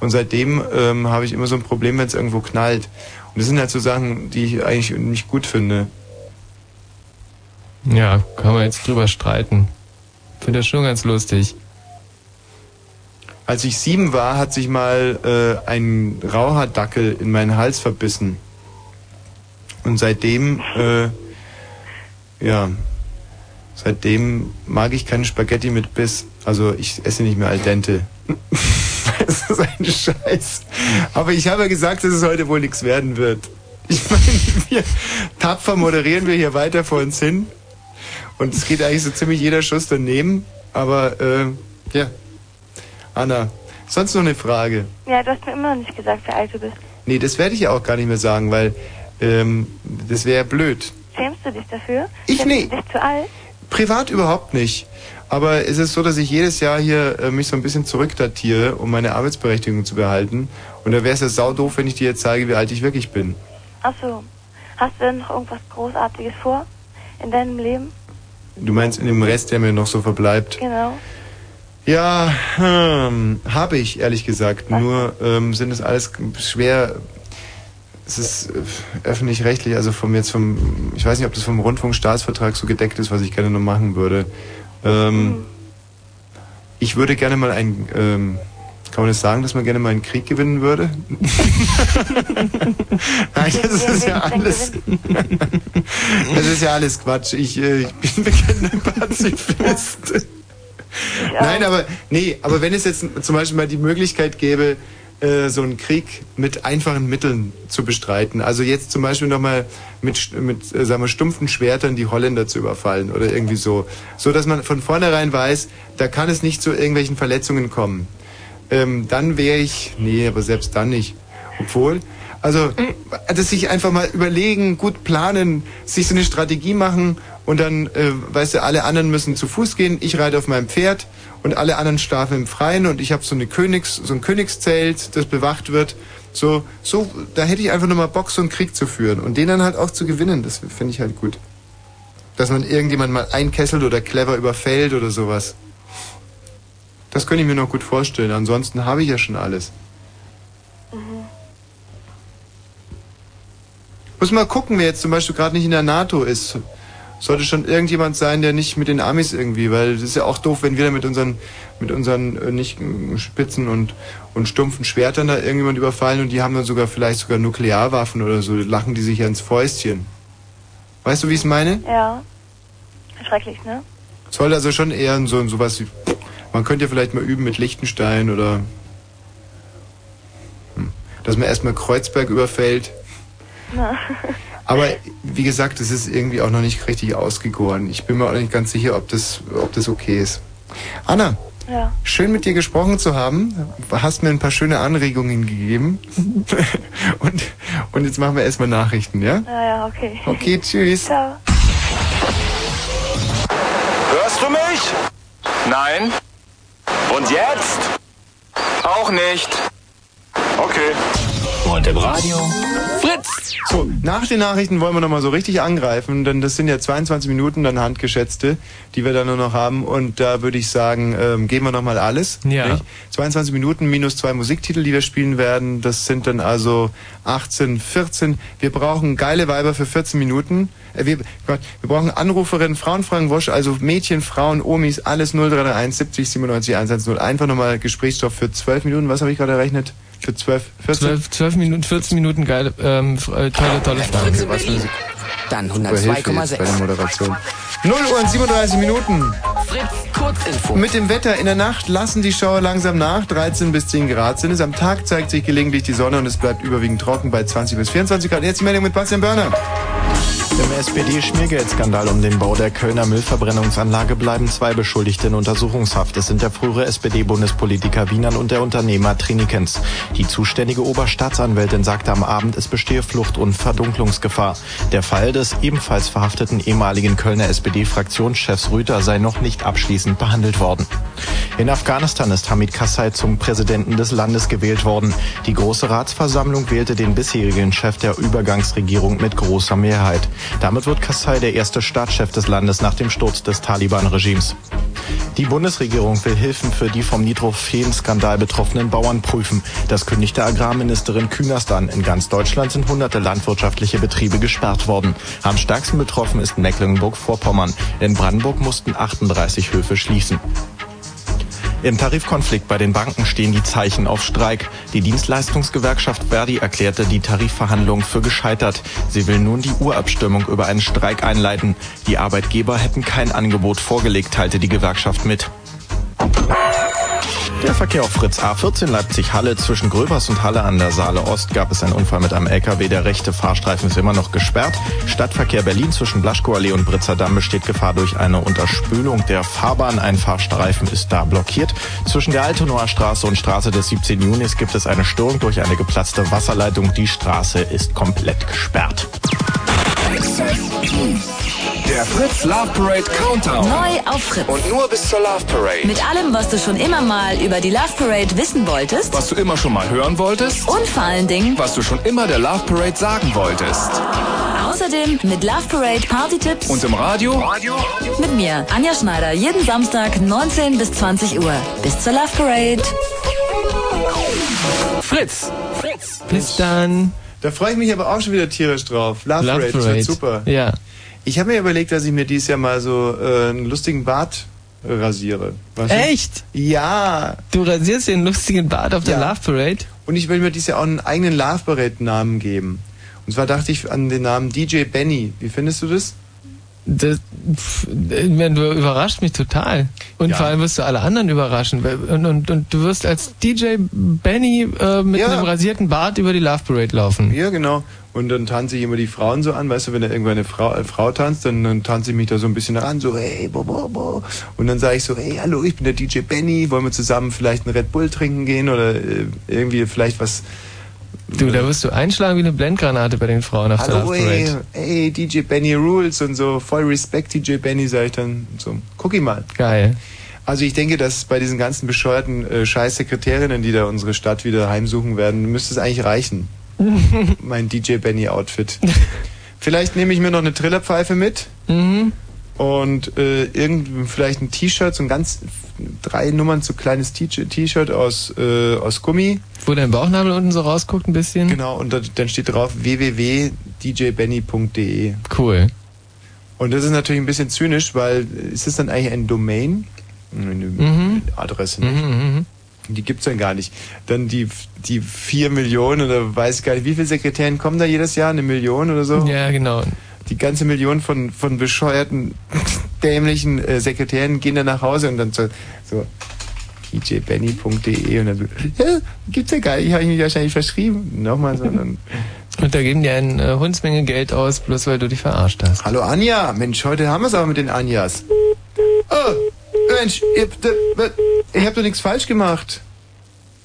[0.00, 2.88] Und seitdem ähm, habe ich immer so ein Problem, wenn es irgendwo knallt.
[3.34, 5.86] Und das sind halt so Sachen, die ich eigentlich nicht gut finde.
[7.84, 9.68] Ja, kann man jetzt drüber streiten.
[10.40, 11.54] Finde das schon ganz lustig.
[13.44, 18.36] Als ich sieben war, hat sich mal äh, ein Rauhaardackel in meinen Hals verbissen.
[19.84, 21.08] Und seitdem, äh,
[22.40, 22.70] ja,
[23.74, 26.26] seitdem mag ich keine Spaghetti mit Biss.
[26.44, 28.02] Also ich esse nicht mehr al dente.
[29.26, 30.62] das ist ein Scheiß.
[31.14, 33.50] Aber ich habe ja gesagt, dass es heute wohl nichts werden wird.
[33.88, 34.22] Ich meine,
[34.68, 34.84] wir
[35.40, 37.46] tapfer moderieren wir hier weiter vor uns hin.
[38.42, 40.44] Und es geht eigentlich so ziemlich jeder Schuss daneben.
[40.72, 41.46] Aber äh,
[41.96, 42.10] ja,
[43.14, 43.48] Anna,
[43.86, 44.86] sonst noch eine Frage?
[45.06, 46.72] Ja, du hast mir immer noch nicht gesagt, wie alt du bist.
[47.06, 48.74] Nee, das werde ich ja auch gar nicht mehr sagen, weil
[49.20, 50.92] ähm, das wäre blöd.
[51.14, 52.08] Schämst du dich dafür?
[52.26, 52.66] Ich Schämst nee.
[52.66, 53.28] du dich zu alt?
[53.70, 54.88] Privat überhaupt nicht.
[55.28, 58.74] Aber es ist so, dass ich jedes Jahr hier äh, mich so ein bisschen zurückdatiere,
[58.74, 60.48] um meine Arbeitsberechtigung zu behalten.
[60.84, 63.10] Und da wäre es ja saudoof, wenn ich dir jetzt zeige, wie alt ich wirklich
[63.10, 63.36] bin.
[63.82, 64.24] Ach so.
[64.78, 66.66] Hast du denn noch irgendwas Großartiges vor
[67.22, 67.92] in deinem Leben?
[68.56, 70.58] Du meinst in dem Rest, der mir noch so verbleibt?
[70.60, 70.98] Genau.
[71.84, 74.70] Ja, hm, habe ich, ehrlich gesagt.
[74.70, 76.96] Nur ähm, sind es alles schwer.
[78.06, 82.54] Es ist äh, öffentlich-rechtlich, also vom jetzt vom, ich weiß nicht, ob das vom Rundfunkstaatsvertrag
[82.56, 84.26] so gedeckt ist, was ich gerne noch machen würde.
[84.84, 85.44] Ähm,
[86.78, 88.38] Ich würde gerne mal ein, ähm,
[88.92, 90.90] kann man das sagen, dass man gerne mal einen Krieg gewinnen würde?
[93.34, 94.72] Nein, das ist ja alles.
[96.34, 97.32] Das ist ja alles Quatsch.
[97.32, 100.26] Ich, äh, ich bin bekennender Pazifist.
[101.32, 104.76] Nein, aber nee, aber wenn es jetzt zum Beispiel mal die Möglichkeit gäbe,
[105.20, 106.04] äh, so einen Krieg
[106.36, 109.64] mit einfachen Mitteln zu bestreiten, also jetzt zum Beispiel nochmal
[110.02, 113.86] mit, mit äh, sagen wir, stumpfen Schwertern die Holländer zu überfallen oder irgendwie so,
[114.18, 118.06] so dass man von vornherein weiß, da kann es nicht zu irgendwelchen Verletzungen kommen,
[118.72, 121.14] ähm, dann wäre ich, nee, aber selbst dann nicht,
[121.60, 122.00] obwohl,
[122.40, 122.72] also
[123.28, 128.12] das sich einfach mal überlegen, gut planen, sich so eine Strategie machen und dann, äh,
[128.32, 131.06] weißt du, alle anderen müssen zu Fuß gehen, ich reite auf meinem Pferd
[131.42, 135.14] und alle anderen schlafen im Freien und ich habe so eine Königs, so ein Königszelt,
[135.16, 135.94] das bewacht wird.
[136.32, 139.48] So, so, da hätte ich einfach nochmal Bock, so einen Krieg zu führen und den
[139.48, 140.42] dann halt auch zu gewinnen.
[140.42, 141.38] Das finde ich halt gut.
[142.38, 145.54] Dass man irgendjemand mal einkesselt oder clever überfällt oder sowas.
[147.12, 148.32] Das könnte ich mir noch gut vorstellen.
[148.32, 149.70] Ansonsten habe ich ja schon alles.
[154.22, 156.56] Muss mal gucken, wer jetzt zum Beispiel gerade nicht in der NATO ist.
[157.18, 160.38] Sollte schon irgendjemand sein, der nicht mit den Amis irgendwie, weil das ist ja auch
[160.38, 161.38] doof, wenn wir da mit unseren,
[161.80, 163.94] mit unseren äh, nicht äh, spitzen und,
[164.34, 168.42] und stumpfen Schwertern da irgendjemand überfallen und die haben dann sogar vielleicht sogar Nuklearwaffen oder
[168.42, 170.06] so, lachen die sich ja ins Fäustchen.
[171.02, 171.80] Weißt du, wie ich es meine?
[171.84, 172.22] Ja.
[173.26, 173.82] Schrecklich, ne?
[174.30, 175.86] Soll also schon eher so sowas wie.
[176.52, 178.60] Man könnte ja vielleicht mal üben mit Liechtenstein oder.
[180.76, 180.92] Hm,
[181.24, 182.90] Dass man erstmal Kreuzberg überfällt.
[183.74, 183.98] Na.
[184.64, 184.86] Aber
[185.22, 187.88] wie gesagt, es ist irgendwie auch noch nicht richtig ausgegoren.
[187.90, 190.40] Ich bin mir auch nicht ganz sicher, ob das, ob das okay ist.
[191.06, 191.36] Anna,
[191.68, 191.92] Ja.
[192.04, 193.54] schön mit dir gesprochen zu haben.
[193.90, 195.98] Hast mir ein paar schöne Anregungen gegeben.
[197.18, 197.42] und,
[197.92, 199.42] und jetzt machen wir erstmal Nachrichten, ja?
[199.46, 200.20] Ja, ja, okay.
[200.26, 201.06] Okay, tschüss.
[201.06, 201.36] Ciao.
[204.10, 204.80] Hörst du mich?
[205.68, 206.12] Nein.
[207.16, 207.78] Und jetzt?
[208.82, 209.48] Auch nicht.
[210.56, 210.92] Okay.
[211.70, 212.36] Und im Radio
[213.02, 213.56] Fritz!
[213.68, 217.28] So, nach den Nachrichten wollen wir nochmal so richtig angreifen, denn das sind ja 22
[217.28, 218.56] Minuten dann handgeschätzte,
[218.94, 219.84] die wir dann nur noch haben.
[219.84, 222.38] Und da würde ich sagen, ähm, geben wir nochmal alles.
[222.44, 222.68] Ja.
[222.68, 222.84] Nicht?
[223.10, 225.80] 22 Minuten minus zwei Musiktitel, die wir spielen werden.
[225.80, 226.90] Das sind dann also
[227.24, 228.38] 18, 14.
[228.60, 230.68] Wir brauchen geile Weiber für 14 Minuten.
[230.94, 236.30] Äh, wir, Gott, wir brauchen Anruferinnen, Frauenfragen, Wosch, also Mädchen, Frauen, Omis, alles 0331 70
[236.30, 237.18] 97 110.
[237.18, 239.08] Einfach nochmal Gesprächsstoff für 12 Minuten.
[239.08, 239.92] Was habe ich gerade errechnet?
[240.24, 241.08] Für 12, 14?
[241.08, 244.48] 12, 12 Minuten, 14 Minuten geile, ähm, äh, tolle, tolle Fragen.
[244.48, 244.88] Was für
[245.50, 246.78] Dann Super Hilfe jetzt bei der 102,6.
[246.78, 247.36] Moderation.
[247.84, 249.34] 0 Uhr und 37 Minuten.
[249.66, 249.82] Fritz,
[250.16, 250.76] Kurzinfo.
[250.76, 253.26] Mit dem Wetter in der Nacht lassen die Schauer langsam nach.
[253.26, 254.60] 13 bis 10 Grad sind es.
[254.60, 257.90] Am Tag zeigt sich gelegentlich die Sonne und es bleibt überwiegend trocken bei 20 bis
[257.90, 258.44] 24 Grad.
[258.44, 259.50] Jetzt die Meldung mit Bastian Börner.
[260.58, 266.18] Im SPD-Schmiergeldskandal um den Bau der Kölner Müllverbrennungsanlage bleiben zwei Beschuldigte in Untersuchungshaft.
[266.18, 269.80] Es sind der frühere SPD-Bundespolitiker Wienern und der Unternehmer Trinikens.
[270.14, 274.58] Die zuständige Oberstaatsanwältin sagte am Abend, es bestehe Flucht- und Verdunklungsgefahr.
[274.92, 280.86] Der Fall des ebenfalls verhafteten ehemaligen Kölner SPD-Fraktionschefs Rüter sei noch nicht abschließend behandelt worden.
[281.58, 285.14] In Afghanistan ist Hamid Karzai zum Präsidenten des Landes gewählt worden.
[285.46, 290.28] Die Große Ratsversammlung wählte den bisherigen Chef der Übergangsregierung mit großer Mehrheit.
[290.60, 294.56] Damit wird Karzai der erste Staatschef des Landes nach dem Sturz des Taliban-Regimes.
[295.38, 299.62] Die Bundesregierung will Hilfen für die vom Nitrophen-Skandal betroffenen Bauern prüfen.
[299.88, 301.88] Das kündigte Agrarministerin Künast an.
[301.88, 305.14] In ganz Deutschland sind hunderte landwirtschaftliche Betriebe gesperrt worden.
[305.42, 307.72] Am stärksten betroffen ist Mecklenburg-Vorpommern.
[308.00, 310.38] In Brandenburg mussten 38 Höfe schließen.
[311.82, 314.70] Im Tarifkonflikt bei den Banken stehen die Zeichen auf Streik.
[314.92, 318.82] Die Dienstleistungsgewerkschaft Verdi erklärte die Tarifverhandlungen für gescheitert.
[319.08, 321.74] Sie will nun die Urabstimmung über einen Streik einleiten.
[322.06, 325.50] Die Arbeitgeber hätten kein Angebot vorgelegt, teilte die Gewerkschaft mit.
[327.62, 331.70] Der Verkehr auf Fritz A14 Leipzig-Halle zwischen Gröbers und Halle an der Saale Ost gab
[331.70, 332.88] es einen Unfall mit einem LKW.
[332.88, 334.74] Der rechte Fahrstreifen ist immer noch gesperrt.
[335.06, 340.00] Stadtverkehr Berlin zwischen Blaschkoallee und Britzer Damm besteht Gefahr durch eine Unterspülung der Fahrbahn.
[340.00, 341.72] Ein Fahrstreifen ist da blockiert.
[342.04, 344.20] Zwischen der Altenoer Straße und Straße des 17.
[344.20, 346.92] Junis gibt es eine Störung durch eine geplatzte Wasserleitung.
[346.94, 349.08] Die Straße ist komplett gesperrt.
[351.92, 353.68] Der Fritz Love Parade Countdown.
[353.68, 354.48] Neu auf Fritz.
[354.48, 355.86] Und nur bis zur Love Parade.
[355.86, 359.12] Mit allem, was du schon immer mal über die Love Parade wissen wolltest.
[359.12, 360.66] Was du immer schon mal hören wolltest.
[360.66, 363.90] Und vor allen Dingen, Was du schon immer der Love Parade sagen wolltest.
[364.70, 366.68] außerdem mit Love Parade Party-Tipps.
[366.68, 367.44] Und im Radio?
[368.18, 371.52] Mit mir, Anja Schneider, jeden Samstag 19 bis 20 Uhr.
[371.82, 372.82] Bis zur Love Parade.
[375.02, 375.50] Fritz.
[376.30, 377.12] Bis dann.
[377.42, 379.24] Da freue ich mich aber auch schon wieder tierisch drauf.
[379.24, 380.02] Love, Love Parade, Parade.
[380.02, 380.42] super.
[380.46, 380.72] Ja.
[381.24, 384.46] Ich habe mir überlegt, dass ich mir dieses Jahr mal so äh, einen lustigen Bart
[384.84, 385.52] rasiere.
[385.76, 385.94] Weißt du?
[385.96, 386.44] Echt?
[386.52, 387.36] Ja.
[387.52, 389.28] Du rasierst dir einen lustigen Bart auf der Ja.
[389.30, 389.78] Love Parade?
[390.06, 392.80] Und ich will mir dieses Jahr auch einen eigenen Love Parade Namen geben.
[393.26, 395.32] Und zwar dachte ich an den Namen DJ Benny.
[395.38, 396.14] Wie findest du das?
[396.84, 399.88] Das, du überrascht mich total.
[400.18, 400.36] Und Ja.
[400.36, 401.84] vor allem wirst du alle anderen überraschen.
[401.84, 405.28] Und, und, und du wirst als DJ Benny äh, mit Ja.
[405.28, 407.32] einem rasierten Bart über die Love Parade laufen.
[407.32, 407.84] Ja, genau.
[408.14, 410.44] Und dann tanze ich immer die Frauen so an, weißt du, wenn da irgendwann eine
[410.44, 413.16] Frau, eine Frau tanzt, dann, dann tanze ich mich da so ein bisschen ran, so,
[413.16, 414.22] hey, bo, bo, bo.
[414.58, 417.30] Und dann sage ich so, hey, hallo, ich bin der DJ Benny, wollen wir zusammen
[417.30, 420.42] vielleicht einen Red Bull trinken gehen oder äh, irgendwie vielleicht was.
[421.38, 424.64] Du, da wirst du einschlagen wie eine Blendgranate bei den Frauen auf der Hallo, Love
[424.74, 428.46] ey, ey, DJ Benny Rules und so, voll Respekt, DJ Benny, sag ich dann.
[428.58, 429.44] So, guck ihn mal.
[429.56, 429.96] Geil.
[430.44, 434.68] Also ich denke, dass bei diesen ganzen bescheuerten äh, Scheißsekretärinnen, die da unsere Stadt wieder
[434.68, 436.48] heimsuchen werden, müsste es eigentlich reichen.
[437.40, 438.78] mein DJ Benny Outfit.
[439.60, 441.46] Vielleicht nehme ich mir noch eine Trillerpfeife mit.
[441.68, 442.12] Mhm.
[442.58, 445.40] Und äh, irgend, vielleicht ein T-Shirt, so ein ganz
[446.02, 449.40] drei Nummern zu kleines T-Shirt aus, äh, aus Gummi.
[449.66, 451.48] Wo dein Bauchnabel unten so rausguckt ein bisschen.
[451.48, 452.72] Genau, und da, dann steht drauf
[453.82, 455.14] www.djbenny.de.
[455.38, 455.66] Cool.
[456.58, 459.84] Und das ist natürlich ein bisschen zynisch, weil ist es dann eigentlich ein Domain?
[460.36, 461.22] Eine Mhm.
[461.36, 461.94] Adresse nicht.
[462.04, 462.46] Mhm, mhm.
[462.88, 463.72] Die gibt's dann gar nicht.
[464.06, 464.48] Dann die,
[464.86, 468.30] die vier Millionen oder weiß ich gar nicht, wie viele Sekretären kommen da jedes Jahr?
[468.30, 469.24] Eine Million oder so?
[469.26, 469.82] Ja, genau.
[470.32, 472.34] Die ganze Million von, von bescheuerten,
[473.02, 475.48] dämlichen äh, Sekretären gehen dann nach Hause und dann so,
[475.84, 476.06] so
[476.90, 478.44] djbenny.de und dann so,
[478.82, 481.22] ja, gibt's ja gar nicht, habe ich mich wahrscheinlich verschrieben.
[481.22, 481.64] Nochmal so.
[481.64, 481.98] Dann,
[482.62, 485.84] Und da geben die eine äh, Hundsmenge Geld aus, bloß weil du dich verarscht hast.
[485.84, 488.24] Hallo Anja, Mensch, heute haben wir es aber mit den Anjas.
[489.10, 489.32] Oh,
[489.98, 490.48] Mensch, ihr,
[491.52, 492.80] ihr habt doch nichts falsch gemacht.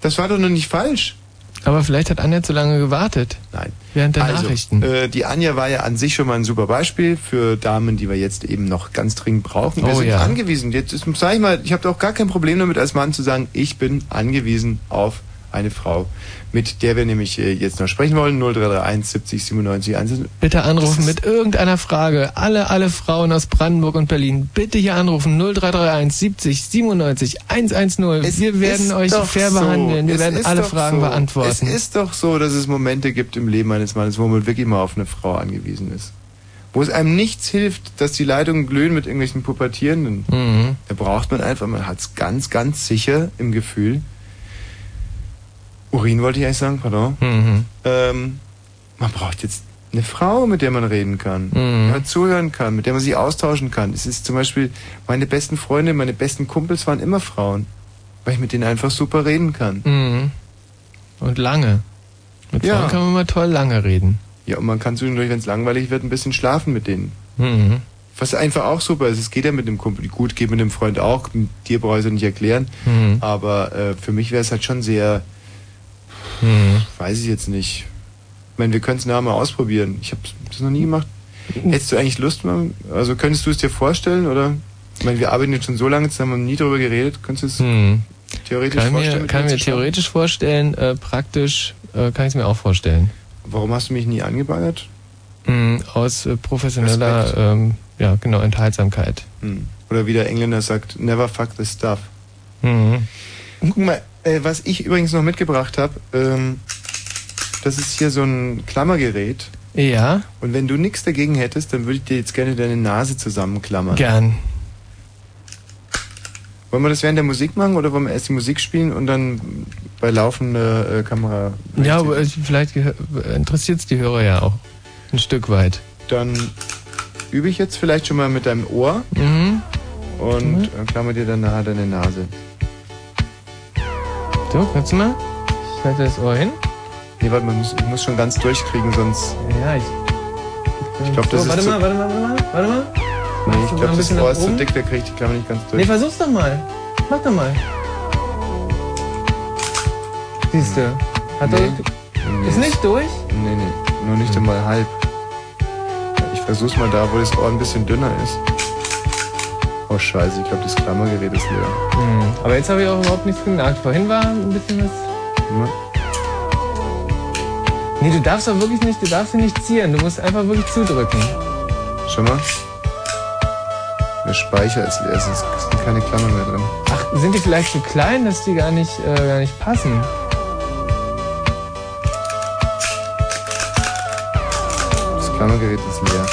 [0.02, 1.16] Das war doch noch nicht falsch.
[1.64, 3.38] Aber vielleicht hat Anja zu lange gewartet.
[3.52, 3.72] Nein.
[3.94, 4.82] Während der also, Nachrichten.
[4.84, 8.08] Äh, die Anja war ja an sich schon mal ein super Beispiel für Damen, die
[8.10, 9.84] wir jetzt eben noch ganz dringend brauchen.
[9.86, 10.20] Wir Oh, sind ja.
[10.20, 10.72] angewiesen.
[10.72, 13.24] Jetzt ist- sag ich mal, ich habe doch gar kein Problem damit als Mann zu
[13.24, 15.22] sagen, ich bin angewiesen auf
[15.52, 16.08] eine Frau,
[16.52, 18.40] mit der wir nämlich äh, jetzt noch sprechen wollen.
[18.40, 20.12] 0331 70 97 1.
[20.42, 22.32] Bitte anrufen mit irgendeiner Frage.
[22.36, 25.38] Alle, alle Frauen aus Brandenburg und Berlin, bitte hier anrufen.
[25.38, 28.40] 0331 70 97 110.
[28.40, 29.60] Wir werden euch fair so.
[29.60, 30.08] behandeln.
[30.08, 31.06] Wir Es werden alle Fragen so.
[31.08, 31.50] beantworten.
[31.50, 34.68] Es ist doch so, dass es Momente gibt im Leben eines Mannes, wo man wirklich
[34.68, 36.12] mal auf eine Frau angewiesen ist.
[36.74, 40.26] Wo es einem nichts hilft, dass die Leitungen glühen mit irgendwelchen Pubertierenden.
[40.30, 40.76] Mhm.
[40.88, 44.02] Da braucht man einfach, man hat es ganz, ganz sicher im Gefühl.
[45.92, 47.18] Urin wollte ich eigentlich sagen, pardon.
[47.22, 47.66] Mhm.
[47.86, 48.40] Ähm,
[49.00, 51.52] man braucht jetzt eine Frau, mit der man reden kann, Mhm.
[51.54, 53.94] der man zuhören kann, mit der man sich austauschen kann.
[53.94, 54.70] Es ist zum Beispiel,
[55.08, 57.66] meine besten Freunde, meine besten Kumpels waren immer Frauen,
[58.26, 59.82] weil ich mit denen einfach super reden kann.
[59.86, 60.32] Mhm.
[61.20, 61.80] Und lange.
[62.52, 62.78] Mit Ja.
[62.80, 64.20] Frauen kann man mal toll lange reden.
[64.46, 67.12] Ja, und man kann zwischendurch, wenn es langweilig wird, ein bisschen schlafen mit denen.
[67.38, 67.78] Mhm.
[68.20, 69.20] Was einfach auch super ist.
[69.20, 70.08] Es geht ja mit dem Kumpel.
[70.08, 71.30] Gut, geht mit dem Freund auch.
[71.34, 72.68] Mit Dir brauche ich es ja nicht erklären.
[72.86, 73.18] Mhm.
[73.22, 75.22] Aber äh, für mich wäre es halt schon sehr,
[76.42, 76.82] Mhm.
[76.98, 77.86] weiß ich jetzt nicht.
[78.54, 79.98] Ich meine, wir können es nachher mal ausprobieren.
[80.02, 81.08] Ich habe das noch nie gemacht.
[81.64, 82.72] Hättest du eigentlich Lust mal?
[82.94, 84.54] Also könntest du es dir vorstellen oder?
[85.00, 87.20] Ich meine, wir arbeiten jetzt schon so lange zusammen, haben nie darüber geredet.
[87.22, 88.02] Könntest du es Mhm.
[88.50, 89.22] theoretisch Kann vorstellen?
[89.22, 93.10] mir, kann mir theoretisch vorstellen, äh, praktisch äh, kann ich es mir auch vorstellen.
[93.46, 94.88] Warum hast du mich nie angebaggert?
[95.46, 99.24] Mhm, aus äh, professioneller, ähm, ja genau, Enthaltsamkeit.
[99.42, 99.68] Hm.
[99.90, 102.00] Oder wie der Engländer sagt, never fuck the stuff.
[102.62, 103.08] Mhm.
[103.62, 106.60] Guck mal, äh, was ich übrigens noch mitgebracht habe, ähm,
[107.64, 109.50] das ist hier so ein Klammergerät.
[109.74, 110.22] Ja.
[110.42, 113.96] Und wenn du nichts dagegen hättest, dann würde ich dir jetzt gerne deine Nase zusammenklammern.
[113.96, 114.36] Gern.
[116.72, 119.08] Wollen wir das während der Musik machen oder wollen wir erst die Musik spielen und
[119.08, 119.40] dann
[120.02, 121.54] bei laufender äh, Kamera?
[121.82, 124.54] Ja, aber äh, vielleicht interessiert es die Hörer ja auch
[125.14, 125.80] ein Stück weit.
[126.10, 126.38] Dann
[127.32, 129.62] übe ich jetzt vielleicht schon mal mit deinem Ohr Mhm.
[130.20, 132.28] und äh, klammer dir dann nachher deine Nase.
[134.52, 135.14] So, kannst du mal?
[135.78, 136.52] Ich halte das Ohr hin.
[137.22, 139.36] Nee, warte mal, ich muss, ich muss schon ganz durchkriegen, sonst.
[139.62, 139.84] Ja, ich.
[141.04, 142.84] Ich glaube, das so, ist warte mal, warte mal, warte mal, warte mal.
[143.48, 145.82] Nee, ich glaube, das Ohr ist zu dick, kriege ich die Klammer nicht ganz durch.
[145.82, 146.62] Nee, versuch's doch mal.
[147.10, 147.54] Mach doch mal.
[150.52, 150.82] Siehst du.
[151.40, 151.72] Hat Nee.
[152.42, 153.06] Nee, ist nicht durch?
[153.30, 154.88] Nee, nee, nur nicht einmal halb.
[156.34, 158.38] Ich versuch's mal da, wo das Ohr ein bisschen dünner ist.
[159.90, 161.68] Oh scheiße, ich glaube, das Klammergerät ist leer.
[161.94, 162.34] Hm.
[162.44, 163.78] Aber jetzt habe ich auch überhaupt nichts gemerkt.
[163.82, 164.92] Vorhin war ein bisschen was.
[165.50, 165.68] Ja.
[168.02, 169.94] Nee, du darfst doch wirklich nicht, du darfst sie nicht ziehen.
[169.94, 171.20] Du musst einfach wirklich zudrücken.
[172.14, 172.38] Schau mal.
[174.26, 176.62] Der Speicher ist leer, es ist- es sind keine Klammern mehr drin.
[176.92, 180.04] Ach, sind die vielleicht so klein, dass die gar nicht, äh, gar nicht passen?
[185.16, 186.26] Das Klammergerät ist leer.